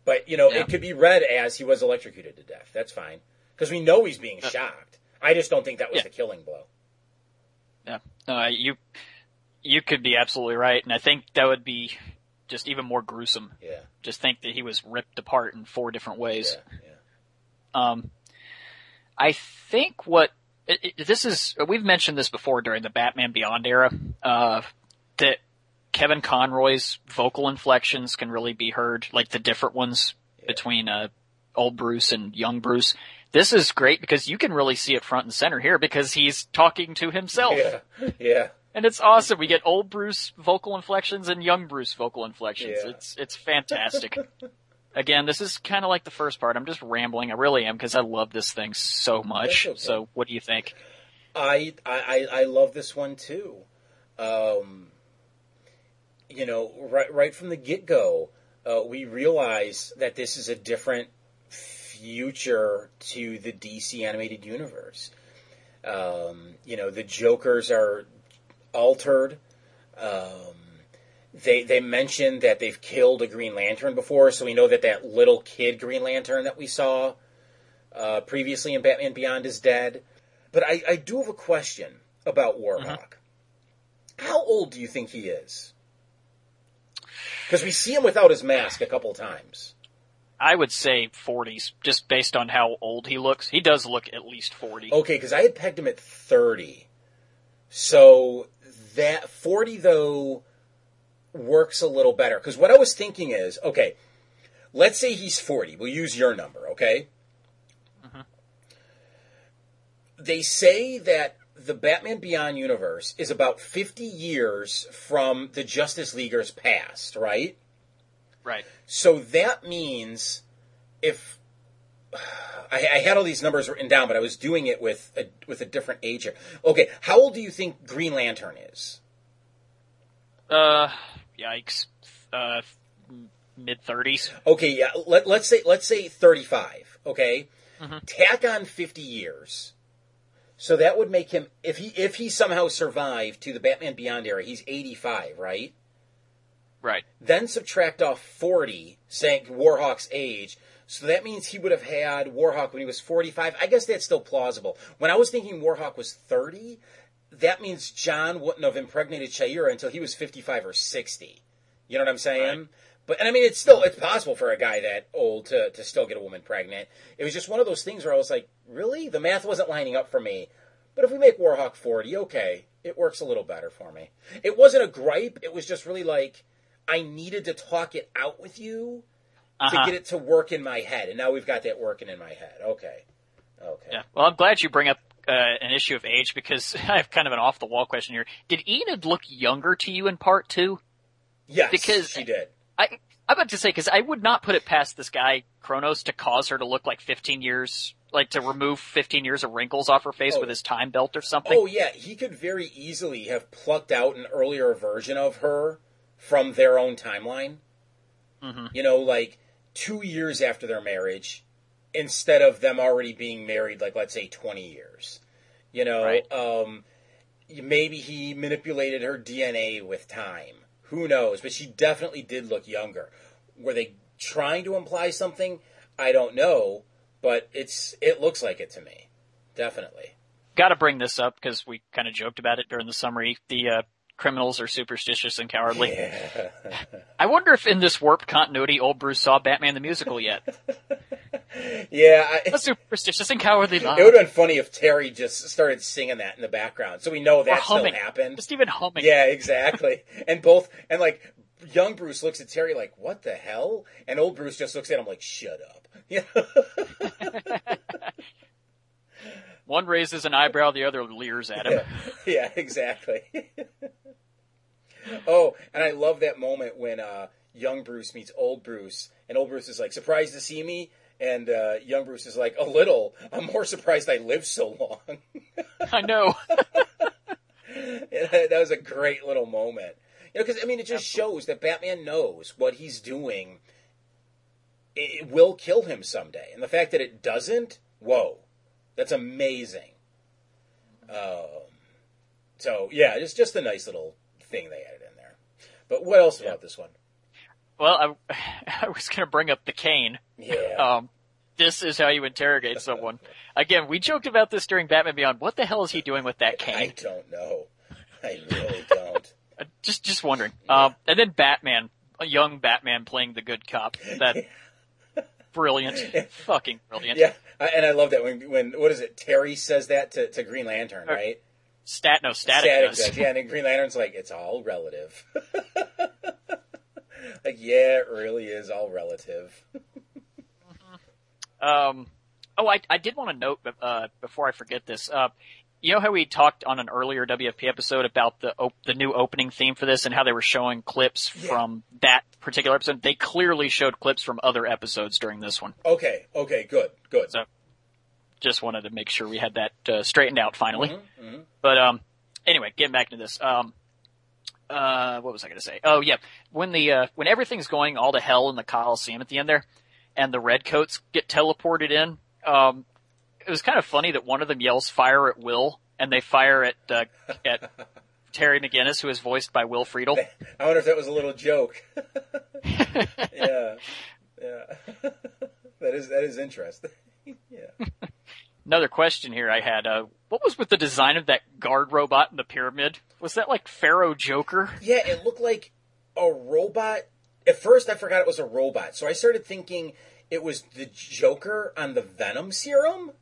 But 0.04 0.28
you 0.28 0.36
know, 0.36 0.50
Yeah. 0.50 0.60
it 0.60 0.68
could 0.68 0.80
be 0.80 0.92
read 0.92 1.22
as 1.22 1.56
he 1.58 1.64
was 1.64 1.82
electrocuted 1.82 2.36
to 2.36 2.42
death. 2.42 2.70
That's 2.72 2.90
fine 2.92 3.20
because 3.54 3.70
we 3.70 3.80
know 3.80 4.04
he's 4.04 4.18
being 4.18 4.40
shocked. 4.40 4.98
I 5.20 5.34
just 5.34 5.50
don't 5.50 5.64
think 5.64 5.78
that 5.80 5.90
was 5.90 5.98
Yeah. 5.98 6.02
the 6.04 6.08
killing 6.08 6.42
blow. 6.42 6.62
Yeah, 7.86 7.98
no, 8.26 8.46
you 8.46 8.76
you 9.62 9.82
could 9.82 10.02
be 10.02 10.16
absolutely 10.16 10.56
right, 10.56 10.82
and 10.82 10.92
I 10.92 10.98
think 10.98 11.24
that 11.34 11.44
would 11.44 11.64
be 11.64 11.98
just 12.50 12.68
even 12.68 12.84
more 12.84 13.00
gruesome. 13.00 13.52
Yeah. 13.62 13.80
Just 14.02 14.20
think 14.20 14.42
that 14.42 14.52
he 14.52 14.62
was 14.62 14.84
ripped 14.84 15.18
apart 15.18 15.54
in 15.54 15.64
four 15.64 15.90
different 15.90 16.18
ways. 16.18 16.56
Yeah, 16.72 16.78
yeah. 16.82 17.90
Um, 17.90 18.10
I 19.16 19.32
think 19.32 20.06
what 20.06 20.30
it, 20.66 20.94
it, 20.98 21.06
this 21.06 21.24
is, 21.24 21.54
we've 21.66 21.82
mentioned 21.82 22.18
this 22.18 22.28
before 22.28 22.60
during 22.60 22.82
the 22.82 22.90
Batman 22.90 23.32
Beyond 23.32 23.66
era, 23.66 23.90
uh, 24.22 24.62
that 25.18 25.38
Kevin 25.92 26.20
Conroy's 26.20 26.98
vocal 27.08 27.48
inflections 27.48 28.16
can 28.16 28.30
really 28.30 28.52
be 28.52 28.70
heard, 28.70 29.06
like 29.12 29.28
the 29.28 29.38
different 29.38 29.74
ones 29.74 30.14
between, 30.46 30.88
uh, 30.88 31.08
old 31.54 31.76
Bruce 31.76 32.12
and 32.12 32.34
young 32.34 32.60
Bruce. 32.60 32.94
This 33.32 33.52
is 33.52 33.72
great 33.72 34.00
because 34.00 34.28
you 34.28 34.38
can 34.38 34.52
really 34.52 34.74
see 34.74 34.94
it 34.94 35.04
front 35.04 35.24
and 35.24 35.34
center 35.34 35.60
here 35.60 35.78
because 35.78 36.12
he's 36.12 36.44
talking 36.46 36.94
to 36.94 37.10
himself. 37.10 37.54
Yeah, 37.56 38.10
yeah. 38.18 38.48
And 38.74 38.84
it's 38.84 39.00
awesome. 39.00 39.38
We 39.38 39.46
get 39.46 39.62
old 39.64 39.90
Bruce 39.90 40.32
vocal 40.38 40.76
inflections 40.76 41.28
and 41.28 41.42
young 41.42 41.66
Bruce 41.66 41.94
vocal 41.94 42.24
inflections. 42.24 42.78
Yeah. 42.84 42.90
It's 42.90 43.16
it's 43.18 43.36
fantastic. 43.36 44.16
Again, 44.94 45.24
this 45.26 45.40
is 45.40 45.58
kind 45.58 45.84
of 45.84 45.88
like 45.88 46.04
the 46.04 46.10
first 46.10 46.40
part. 46.40 46.56
I'm 46.56 46.66
just 46.66 46.82
rambling. 46.82 47.30
I 47.30 47.34
really 47.34 47.64
am 47.64 47.76
because 47.76 47.94
I 47.94 48.00
love 48.00 48.32
this 48.32 48.52
thing 48.52 48.74
so 48.74 49.22
much. 49.22 49.66
Okay. 49.66 49.78
So, 49.78 50.08
what 50.14 50.26
do 50.26 50.34
you 50.34 50.40
think? 50.40 50.74
I, 51.34 51.74
I 51.86 52.26
I 52.30 52.44
love 52.44 52.74
this 52.74 52.96
one 52.96 53.14
too. 53.14 53.56
Um, 54.18 54.88
you 56.28 56.44
know, 56.46 56.72
right 56.90 57.12
right 57.12 57.34
from 57.34 57.50
the 57.50 57.56
get 57.56 57.86
go, 57.86 58.30
uh, 58.66 58.82
we 58.84 59.04
realize 59.04 59.92
that 59.98 60.16
this 60.16 60.36
is 60.36 60.48
a 60.48 60.56
different 60.56 61.08
future 61.48 62.90
to 62.98 63.38
the 63.38 63.52
DC 63.52 64.04
animated 64.04 64.44
universe. 64.44 65.10
Um, 65.84 66.54
you 66.64 66.76
know, 66.76 66.90
the 66.90 67.02
Jokers 67.02 67.70
are 67.70 68.06
altered. 68.72 69.38
Um, 69.98 70.56
they 71.32 71.62
they 71.62 71.80
mentioned 71.80 72.42
that 72.42 72.58
they've 72.58 72.80
killed 72.80 73.22
a 73.22 73.26
Green 73.26 73.54
Lantern 73.54 73.94
before, 73.94 74.30
so 74.30 74.44
we 74.44 74.54
know 74.54 74.68
that 74.68 74.82
that 74.82 75.04
little 75.04 75.40
kid 75.40 75.78
Green 75.78 76.02
Lantern 76.02 76.44
that 76.44 76.58
we 76.58 76.66
saw 76.66 77.14
uh, 77.94 78.20
previously 78.22 78.74
in 78.74 78.82
Batman 78.82 79.12
Beyond 79.12 79.46
is 79.46 79.60
dead. 79.60 80.02
But 80.52 80.64
I, 80.66 80.82
I 80.88 80.96
do 80.96 81.18
have 81.18 81.28
a 81.28 81.34
question 81.34 82.00
about 82.26 82.60
Warhawk. 82.60 83.14
How 84.18 84.42
old 84.42 84.72
do 84.72 84.80
you 84.80 84.88
think 84.88 85.10
he 85.10 85.28
is? 85.28 85.72
Because 87.46 87.62
we 87.62 87.70
see 87.70 87.94
him 87.94 88.02
without 88.02 88.30
his 88.30 88.42
mask 88.42 88.80
a 88.80 88.86
couple 88.86 89.12
times. 89.14 89.74
I 90.38 90.54
would 90.54 90.72
say 90.72 91.08
40s, 91.08 91.72
just 91.82 92.08
based 92.08 92.34
on 92.34 92.48
how 92.48 92.76
old 92.80 93.06
he 93.06 93.18
looks. 93.18 93.48
He 93.48 93.60
does 93.60 93.84
look 93.84 94.08
at 94.12 94.24
least 94.24 94.54
40. 94.54 94.92
Okay, 94.92 95.16
because 95.16 95.32
I 95.32 95.42
had 95.42 95.54
pegged 95.54 95.78
him 95.78 95.86
at 95.86 96.00
30. 96.00 96.86
So 97.68 98.48
that 98.96 99.28
40, 99.28 99.78
though, 99.78 100.42
works 101.32 101.82
a 101.82 101.86
little 101.86 102.12
better. 102.12 102.38
Because 102.38 102.56
what 102.56 102.70
I 102.70 102.76
was 102.76 102.94
thinking 102.94 103.30
is 103.30 103.58
okay, 103.64 103.94
let's 104.72 104.98
say 104.98 105.14
he's 105.14 105.38
40. 105.38 105.76
We'll 105.76 105.88
use 105.88 106.18
your 106.18 106.34
number, 106.34 106.68
okay? 106.70 107.08
Mm-hmm. 108.04 108.20
They 110.18 110.42
say 110.42 110.98
that 110.98 111.36
the 111.56 111.74
Batman 111.74 112.18
Beyond 112.18 112.58
universe 112.58 113.14
is 113.18 113.30
about 113.30 113.60
50 113.60 114.04
years 114.04 114.86
from 114.90 115.50
the 115.52 115.64
Justice 115.64 116.14
Leaguers 116.14 116.50
past, 116.50 117.16
right? 117.16 117.56
Right. 118.42 118.64
So 118.86 119.18
that 119.18 119.64
means 119.64 120.42
if 121.02 121.38
I, 122.72 122.86
I 122.94 122.98
had 122.98 123.16
all 123.16 123.24
these 123.24 123.42
numbers 123.42 123.68
written 123.68 123.88
down, 123.88 124.06
but 124.06 124.16
I 124.16 124.20
was 124.20 124.36
doing 124.36 124.66
it 124.66 124.80
with 124.80 125.12
a 125.16 125.26
with 125.46 125.60
a 125.60 125.64
different 125.64 126.00
age. 126.02 126.22
here. 126.22 126.34
Okay, 126.64 126.88
how 127.00 127.18
old 127.18 127.34
do 127.34 127.40
you 127.40 127.50
think 127.50 127.86
Green 127.86 128.14
Lantern 128.14 128.56
is? 128.56 129.00
Uh, 130.48 130.88
yikes. 131.38 131.86
Uh, 132.32 132.62
mid 133.56 133.82
30s. 133.84 134.30
Okay, 134.46 134.70
yeah. 134.70 134.90
Let, 135.06 135.26
let's 135.26 135.48
say 135.48 135.62
let's 135.64 135.86
say 135.86 136.08
thirty 136.08 136.44
five. 136.44 136.98
Okay, 137.04 137.48
tack 138.06 138.44
on 138.44 138.64
fifty 138.64 139.02
years. 139.02 139.72
So 140.56 140.76
that 140.76 140.98
would 140.98 141.10
make 141.10 141.30
him 141.30 141.46
if 141.62 141.78
he 141.78 141.88
if 141.96 142.16
he 142.16 142.28
somehow 142.28 142.68
survived 142.68 143.40
to 143.42 143.52
the 143.52 143.60
Batman 143.60 143.94
Beyond 143.94 144.26
era, 144.26 144.44
he's 144.44 144.62
eighty 144.66 144.94
five, 144.94 145.38
right? 145.38 145.74
Right. 146.82 147.04
Then 147.20 147.46
subtract 147.46 148.00
off 148.00 148.20
40, 148.20 148.98
saying 149.06 149.46
Warhawk's 149.46 150.08
age. 150.12 150.56
So 150.90 151.06
that 151.06 151.22
means 151.22 151.46
he 151.46 151.58
would 151.60 151.70
have 151.70 151.84
had 151.84 152.34
Warhawk 152.34 152.72
when 152.72 152.80
he 152.80 152.84
was 152.84 152.98
45. 152.98 153.54
I 153.60 153.68
guess 153.68 153.86
that's 153.86 154.04
still 154.04 154.18
plausible. 154.18 154.76
When 154.98 155.08
I 155.08 155.14
was 155.14 155.30
thinking 155.30 155.60
Warhawk 155.60 155.96
was 155.96 156.14
30, 156.14 156.80
that 157.30 157.62
means 157.62 157.92
John 157.92 158.40
wouldn't 158.40 158.64
have 158.64 158.76
impregnated 158.76 159.30
Shayera 159.30 159.70
until 159.70 159.90
he 159.90 160.00
was 160.00 160.16
55 160.16 160.66
or 160.66 160.72
60. 160.72 161.42
You 161.86 161.96
know 161.96 162.02
what 162.02 162.10
I'm 162.10 162.18
saying? 162.18 162.70
But 163.06 163.20
and 163.20 163.28
I 163.28 163.30
mean, 163.30 163.44
it's 163.44 163.60
still 163.60 163.82
it's 163.82 164.00
possible 164.00 164.34
for 164.34 164.50
a 164.50 164.58
guy 164.58 164.80
that 164.80 165.06
old 165.14 165.46
to 165.46 165.70
to 165.70 165.84
still 165.84 166.08
get 166.08 166.16
a 166.16 166.20
woman 166.20 166.42
pregnant. 166.42 166.88
It 167.18 167.22
was 167.22 167.34
just 167.34 167.48
one 167.48 167.60
of 167.60 167.66
those 167.66 167.84
things 167.84 168.04
where 168.04 168.12
I 168.12 168.16
was 168.16 168.28
like, 168.28 168.48
really, 168.68 169.08
the 169.08 169.20
math 169.20 169.44
wasn't 169.44 169.68
lining 169.68 169.94
up 169.94 170.10
for 170.10 170.18
me. 170.18 170.48
But 170.96 171.04
if 171.04 171.12
we 171.12 171.18
make 171.18 171.38
Warhawk 171.38 171.76
40, 171.76 172.16
okay, 172.16 172.64
it 172.82 172.98
works 172.98 173.20
a 173.20 173.24
little 173.24 173.44
better 173.44 173.70
for 173.70 173.92
me. 173.92 174.10
It 174.42 174.58
wasn't 174.58 174.82
a 174.82 174.88
gripe. 174.88 175.38
It 175.42 175.54
was 175.54 175.66
just 175.66 175.86
really 175.86 176.02
like 176.02 176.42
I 176.88 177.02
needed 177.02 177.44
to 177.44 177.54
talk 177.54 177.94
it 177.94 178.10
out 178.16 178.40
with 178.40 178.58
you 178.58 179.04
Uh-huh. 179.60 179.84
to 179.84 179.90
get 179.90 179.94
it 179.94 180.06
to 180.06 180.16
work 180.18 180.52
in 180.52 180.62
my 180.62 180.80
head, 180.80 181.08
and 181.10 181.18
now 181.18 181.30
we've 181.30 181.46
got 181.46 181.64
that 181.64 181.78
working 181.78 182.08
in 182.08 182.18
my 182.18 182.30
head. 182.30 182.54
Okay, 182.64 183.04
okay. 183.62 183.88
Yeah. 183.92 184.02
Well, 184.14 184.24
I'm 184.26 184.34
glad 184.34 184.62
you 184.62 184.70
bring 184.70 184.88
up 184.88 184.98
uh, 185.28 185.32
an 185.32 185.70
issue 185.72 185.94
of 185.96 186.04
age 186.06 186.34
because 186.34 186.74
I 186.88 186.96
have 186.96 187.10
kind 187.10 187.26
of 187.26 187.32
an 187.34 187.38
off 187.38 187.58
the 187.58 187.66
wall 187.66 187.84
question 187.86 188.14
here. 188.14 188.24
Did 188.48 188.66
Enid 188.66 189.04
look 189.04 189.20
younger 189.28 189.76
to 189.76 189.92
you 189.92 190.06
in 190.08 190.16
part 190.16 190.48
two? 190.48 190.80
Yes, 191.46 191.70
Because- 191.70 192.08
she 192.10 192.24
did. 192.24 192.48
I 192.78 192.88
I'm 193.28 193.36
about 193.36 193.50
to 193.50 193.58
say 193.58 193.68
because 193.68 193.86
I 193.86 194.00
would 194.00 194.22
not 194.24 194.42
put 194.42 194.54
it 194.56 194.64
past 194.64 194.96
this 194.96 195.08
guy 195.10 195.44
Chronos 195.60 196.02
to 196.04 196.12
cause 196.12 196.48
her 196.48 196.58
to 196.58 196.66
look 196.66 196.84
like 196.86 197.00
15 197.00 197.42
years, 197.42 197.94
like 198.12 198.30
to 198.30 198.40
remove 198.40 198.80
15 198.80 199.24
years 199.24 199.44
of 199.44 199.52
wrinkles 199.52 199.88
off 199.88 200.02
her 200.04 200.12
face 200.12 200.34
Oh. 200.36 200.40
with 200.40 200.48
his 200.48 200.62
time 200.62 200.90
belt 200.90 201.14
or 201.16 201.20
something. 201.22 201.52
Oh 201.56 201.66
yeah, 201.66 201.90
he 201.90 202.16
could 202.16 202.34
very 202.34 202.66
easily 202.74 203.24
have 203.24 203.50
plucked 203.52 203.92
out 203.92 204.16
an 204.16 204.26
earlier 204.32 204.74
version 204.74 205.16
of 205.16 205.36
her 205.36 205.78
from 206.16 206.54
their 206.54 206.76
own 206.78 206.96
timeline. 206.96 207.58
hmm 208.42 208.66
You 208.72 208.82
know, 208.82 208.96
like 208.96 209.38
two 209.74 210.04
years 210.04 210.40
after 210.40 210.66
their 210.66 210.80
marriage, 210.80 211.44
instead 211.94 212.42
of 212.42 212.60
them 212.60 212.78
already 212.80 213.12
being 213.12 213.46
married, 213.46 213.80
like 213.80 213.94
let's 213.94 214.14
say 214.14 214.28
twenty 214.28 214.70
years. 214.72 215.20
You 215.72 215.84
know, 215.84 216.04
Right. 216.04 216.32
um, 216.32 216.84
maybe 217.48 217.98
he 217.98 218.34
manipulated 218.34 219.02
her 219.02 219.18
DNA 219.18 219.82
with 219.82 220.08
time. 220.08 220.56
Who 220.84 221.06
knows? 221.06 221.40
But 221.40 221.52
she 221.52 221.66
definitely 221.66 222.22
did 222.22 222.48
look 222.48 222.66
younger. 222.66 223.10
Were 223.56 223.74
they 223.74 223.94
trying 224.18 224.64
to 224.64 224.76
imply 224.76 225.10
something? 225.10 225.60
I 225.98 226.12
don't 226.12 226.34
know, 226.34 226.84
but 227.22 227.48
it's 227.52 227.94
it 228.00 228.20
looks 228.20 228.42
like 228.42 228.58
it 228.60 228.70
to 228.70 228.80
me. 228.80 229.08
Definitely. 229.54 230.14
Got 230.56 230.68
to 230.70 230.76
bring 230.76 230.98
this 230.98 231.18
up 231.18 231.36
because 231.36 231.66
we 231.66 231.82
kind 231.92 232.08
of 232.08 232.14
joked 232.14 232.38
about 232.38 232.58
it 232.58 232.68
during 232.68 232.86
the 232.86 232.92
summary. 232.92 233.38
The 233.48 233.68
uh, 233.68 233.82
criminals 234.20 234.60
are 234.60 234.68
superstitious 234.68 235.38
and 235.38 235.48
cowardly. 235.48 235.98
I 237.18 237.26
wonder 237.26 237.52
if 237.52 237.66
in 237.66 237.80
this 237.80 238.00
warped 238.00 238.26
continuity, 238.26 238.78
old 238.78 238.98
Bruce 238.98 239.18
saw 239.18 239.38
Batman 239.38 239.74
the 239.74 239.80
musical 239.80 240.20
yet. 240.20 240.42
yeah, 241.90 242.26
I, 242.28 242.50
a 242.52 242.58
superstitious 242.58 243.30
and 243.30 243.40
cowardly 243.40 243.80
lie. 243.80 243.98
it 243.98 244.04
would 244.04 244.14
have 244.14 244.26
been 244.26 244.32
funny 244.32 244.58
if 244.58 244.70
Terry 244.70 245.10
just 245.10 245.48
started 245.48 245.82
singing 245.82 246.18
that 246.18 246.36
in 246.36 246.42
the 246.42 246.48
background, 246.48 247.00
so 247.00 247.10
we 247.10 247.20
know 247.20 247.42
that 247.42 247.62
still 247.64 247.82
happened. 247.84 248.36
Just 248.36 248.52
even 248.52 248.68
humming. 248.68 249.04
Yeah, 249.04 249.24
exactly. 249.24 250.02
and 250.28 250.42
both, 250.42 250.68
and 250.90 251.00
like, 251.00 251.34
young 251.72 251.94
Bruce 251.94 252.22
looks 252.22 252.40
at 252.40 252.48
Terry 252.48 252.74
like, 252.74 252.92
"What 252.98 253.22
the 253.22 253.34
hell?" 253.34 253.86
And 254.06 254.20
old 254.20 254.36
Bruce 254.36 254.58
just 254.58 254.74
looks 254.74 254.90
at 254.90 254.98
him 254.98 255.06
like, 255.06 255.22
"Shut 255.22 255.58
up." 255.62 255.88
Yeah. 256.08 256.24
One 259.70 259.86
raises 259.86 260.24
an 260.24 260.34
eyebrow, 260.34 260.72
the 260.72 260.82
other 260.82 261.04
leers 261.04 261.48
at 261.48 261.64
him. 261.64 261.74
Yeah, 261.74 261.84
yeah, 262.26 262.50
exactly. 262.56 263.20
oh, 265.28 265.54
and 265.72 265.84
I 265.84 265.92
love 265.92 266.18
that 266.20 266.40
moment 266.40 266.76
when 266.76 266.98
uh, 266.98 267.28
young 267.54 267.84
Bruce 267.84 268.12
meets 268.12 268.32
old 268.36 268.64
Bruce, 268.64 269.10
and 269.28 269.38
old 269.38 269.48
Bruce 269.48 269.68
is 269.68 269.78
like, 269.78 269.92
surprised 269.92 270.32
to 270.32 270.40
see 270.40 270.64
me? 270.64 270.90
And 271.20 271.48
uh, 271.48 271.74
young 271.86 272.04
Bruce 272.04 272.26
is 272.26 272.36
like, 272.36 272.56
a 272.58 272.64
little. 272.64 273.14
I'm 273.32 273.44
more 273.44 273.64
surprised 273.64 274.10
I 274.10 274.16
lived 274.16 274.46
so 274.46 274.76
long. 275.06 275.18
I 275.92 276.00
know. 276.00 276.34
that 277.68 278.48
was 278.50 278.72
a 278.72 278.76
great 278.76 279.24
little 279.24 279.46
moment. 279.46 279.94
You 280.34 280.40
know, 280.40 280.46
because, 280.46 280.60
I 280.60 280.66
mean, 280.66 280.80
it 280.80 280.86
just 280.86 281.04
shows 281.04 281.46
that 281.46 281.60
Batman 281.60 282.04
knows 282.04 282.54
what 282.58 282.74
he's 282.74 282.98
doing. 282.98 283.60
It 284.96 285.26
it 285.26 285.30
will 285.30 285.54
kill 285.54 285.82
him 285.82 286.02
someday. 286.02 286.48
And 286.52 286.60
the 286.60 286.66
fact 286.66 286.90
that 286.90 287.00
it 287.00 287.22
doesn't, 287.22 287.78
whoa, 288.00 288.38
that's 288.96 289.12
amazing. 289.12 289.90
Um, 291.08 291.46
so 292.58 292.88
yeah, 292.92 293.14
it's 293.16 293.34
just 293.34 293.56
a 293.56 293.60
nice 293.60 293.86
little 293.86 294.14
thing 294.42 294.70
they 294.70 294.82
added 294.82 295.02
in 295.10 295.16
there. 295.16 295.36
But 295.88 296.04
what 296.04 296.18
else 296.20 296.40
about 296.40 296.62
this 296.62 296.78
one? 296.78 296.90
Well, 297.78 298.16
I, 298.28 298.34
I 298.82 298.88
was 298.88 299.08
going 299.08 299.26
to 299.26 299.30
bring 299.30 299.50
up 299.50 299.64
the 299.64 299.72
cane. 299.72 300.18
Yeah. 300.38 300.76
Um, 300.78 301.08
this 301.56 301.82
is 301.82 301.98
how 301.98 302.08
you 302.08 302.24
interrogate 302.24 302.80
someone. 302.80 303.18
Again, 303.56 303.88
we 303.88 303.98
joked 303.98 304.26
about 304.26 304.50
this 304.50 304.66
during 304.66 304.86
Batman 304.86 305.14
Beyond. 305.14 305.40
What 305.40 305.56
the 305.56 305.66
hell 305.66 305.82
is 305.84 305.90
he 305.90 306.00
doing 306.00 306.24
with 306.24 306.38
that 306.38 306.58
cane? 306.58 306.76
I 306.76 307.02
don't 307.02 307.30
know. 307.30 307.66
I 308.22 308.40
really 308.50 308.84
don't. 308.88 309.32
Uh, 309.60 309.64
Just, 309.82 310.02
just 310.02 310.24
wondering. 310.24 310.52
Um, 310.70 310.94
and 311.06 311.18
then 311.18 311.32
Batman, 311.36 311.90
a 312.18 312.24
young 312.24 312.60
Batman 312.60 313.04
playing 313.04 313.34
the 313.34 313.42
good 313.42 313.68
cop. 313.68 313.98
That 314.18 314.46
brilliant, 315.52 315.98
fucking 316.46 316.80
brilliant. 316.88 317.18
Yeah, 317.18 317.32
I, 317.58 317.70
and 317.76 317.86
I 317.86 317.92
love 317.92 318.10
that 318.10 318.22
when 318.24 318.50
when 318.50 318.72
what 318.72 318.90
is 318.92 319.00
it? 319.00 319.16
Terry 319.16 319.54
says 319.56 319.88
that 319.88 320.12
to, 320.12 320.28
to 320.30 320.42
Green 320.42 320.66
Lantern, 320.66 321.08
Or- 321.08 321.14
right? 321.14 321.40
Stat, 321.84 322.20
no, 322.22 322.32
static, 322.32 322.70
does. 322.70 322.98
does. 322.98 323.16
Yeah, 323.16 323.34
and 323.34 323.48
Green 323.48 323.64
Lantern's 323.64 323.96
like, 323.96 324.14
it's 324.14 324.30
all 324.30 324.62
relative. 324.62 325.24
like, 327.44 327.56
yeah, 327.58 327.98
it 327.98 328.06
really 328.08 328.44
is 328.44 328.70
all 328.70 328.90
relative. 328.90 329.64
Um, 331.62 332.06
oh, 332.56 332.66
I, 332.68 332.80
I 332.88 332.96
did 332.96 333.16
want 333.16 333.30
to 333.30 333.36
note 333.36 333.60
uh, 333.82 334.08
before 334.22 334.48
I 334.48 334.52
forget 334.52 334.86
this. 334.86 335.10
Uh, 335.10 335.28
you 335.82 335.94
know 335.94 336.00
how 336.00 336.10
we 336.12 336.26
talked 336.26 336.64
on 336.64 336.78
an 336.78 336.88
earlier 336.88 337.26
WFP 337.26 337.68
episode 337.68 338.04
about 338.04 338.40
the 338.40 338.54
op- 338.58 338.74
the 338.84 338.94
new 338.94 339.12
opening 339.12 339.50
theme 339.50 339.74
for 339.74 339.86
this 339.86 340.06
and 340.06 340.14
how 340.14 340.24
they 340.24 340.32
were 340.32 340.42
showing 340.42 340.82
clips 340.82 341.28
from 341.28 341.82
that 342.02 342.22
particular 342.40 342.76
episode? 342.76 343.02
They 343.02 343.14
clearly 343.14 343.68
showed 343.68 343.98
clips 344.00 344.22
from 344.22 344.40
other 344.42 344.66
episodes 344.66 345.18
during 345.18 345.40
this 345.40 345.60
one. 345.62 345.74
Okay, 345.84 346.26
okay, 346.34 346.64
good, 346.68 346.90
good. 347.10 347.30
So, 347.30 347.44
just 348.40 348.62
wanted 348.62 348.82
to 348.82 348.90
make 348.90 349.08
sure 349.08 349.28
we 349.28 349.38
had 349.38 349.54
that 349.54 349.72
uh, 349.88 350.02
straightened 350.02 350.38
out 350.38 350.56
finally. 350.56 350.88
Mhm, 350.88 351.00
mhm. 351.22 351.40
But 351.62 351.78
um, 351.78 352.00
anyway, 352.46 352.72
getting 352.76 352.92
back 352.92 353.10
to 353.10 353.16
this. 353.16 353.38
Um, 353.40 353.72
uh, 354.68 355.20
what 355.20 355.32
was 355.32 355.42
I 355.44 355.48
going 355.48 355.58
to 355.58 355.64
say? 355.64 355.80
Oh 355.82 356.00
yeah, 356.00 356.16
when 356.52 356.70
the 356.72 356.92
uh, 356.92 357.06
when 357.16 357.26
everything's 357.26 357.66
going 357.66 357.96
all 357.96 358.12
to 358.12 358.20
hell 358.20 358.50
in 358.50 358.56
the 358.56 358.62
Coliseum 358.62 359.20
at 359.20 359.28
the 359.28 359.38
end 359.38 359.48
there, 359.48 359.64
and 360.16 360.32
the 360.32 360.40
redcoats 360.40 361.00
get 361.12 361.26
teleported 361.28 361.90
in. 361.90 362.18
Um, 362.46 362.84
it 363.46 363.50
was 363.50 363.62
kind 363.62 363.78
of 363.78 363.84
funny 363.84 364.12
that 364.12 364.24
one 364.24 364.42
of 364.42 364.48
them 364.48 364.60
yells 364.60 364.88
"fire 364.88 365.28
at 365.28 365.38
Will," 365.38 365.80
and 365.98 366.12
they 366.12 366.20
fire 366.20 366.64
at 366.64 366.74
uh, 366.90 367.04
at 367.44 367.70
Terry 368.32 368.60
McGinnis, 368.60 369.00
who 369.00 369.08
is 369.08 369.18
voiced 369.18 369.52
by 369.52 369.64
Will 369.64 369.84
Friedle. 369.84 370.18
I 370.60 370.64
wonder 370.64 370.80
if 370.80 370.84
that 370.86 370.96
was 370.96 371.06
a 371.06 371.12
little 371.12 371.32
joke. 371.32 371.82
yeah, 372.64 373.74
yeah. 374.40 374.64
that 375.80 375.94
is 375.94 376.08
that 376.08 376.24
is 376.24 376.38
interesting. 376.38 376.90
yeah. 377.26 377.86
Another 378.64 378.88
question 378.88 379.32
here 379.32 379.50
I 379.50 379.60
had: 379.60 379.86
uh, 379.86 380.04
What 380.28 380.42
was 380.44 380.58
with 380.58 380.68
the 380.68 380.76
design 380.76 381.16
of 381.16 381.26
that 381.26 381.40
guard 381.58 381.92
robot 381.92 382.30
in 382.30 382.36
the 382.36 382.44
pyramid? 382.44 382.98
Was 383.20 383.34
that 383.34 383.48
like 383.48 383.68
Pharaoh 383.68 384.14
Joker? 384.14 384.70
Yeah, 384.80 385.06
it 385.06 385.24
looked 385.24 385.40
like 385.40 385.72
a 386.16 386.30
robot. 386.30 387.00
At 387.46 387.60
first, 387.60 387.88
I 387.88 387.94
forgot 387.94 388.20
it 388.20 388.26
was 388.26 388.38
a 388.38 388.44
robot, 388.44 388.94
so 388.94 389.06
I 389.06 389.12
started 389.12 389.44
thinking 389.44 389.94
it 390.30 390.42
was 390.42 390.62
the 390.74 390.86
Joker 390.86 391.72
on 391.76 391.94
the 391.94 392.02
Venom 392.02 392.52
serum. 392.52 393.12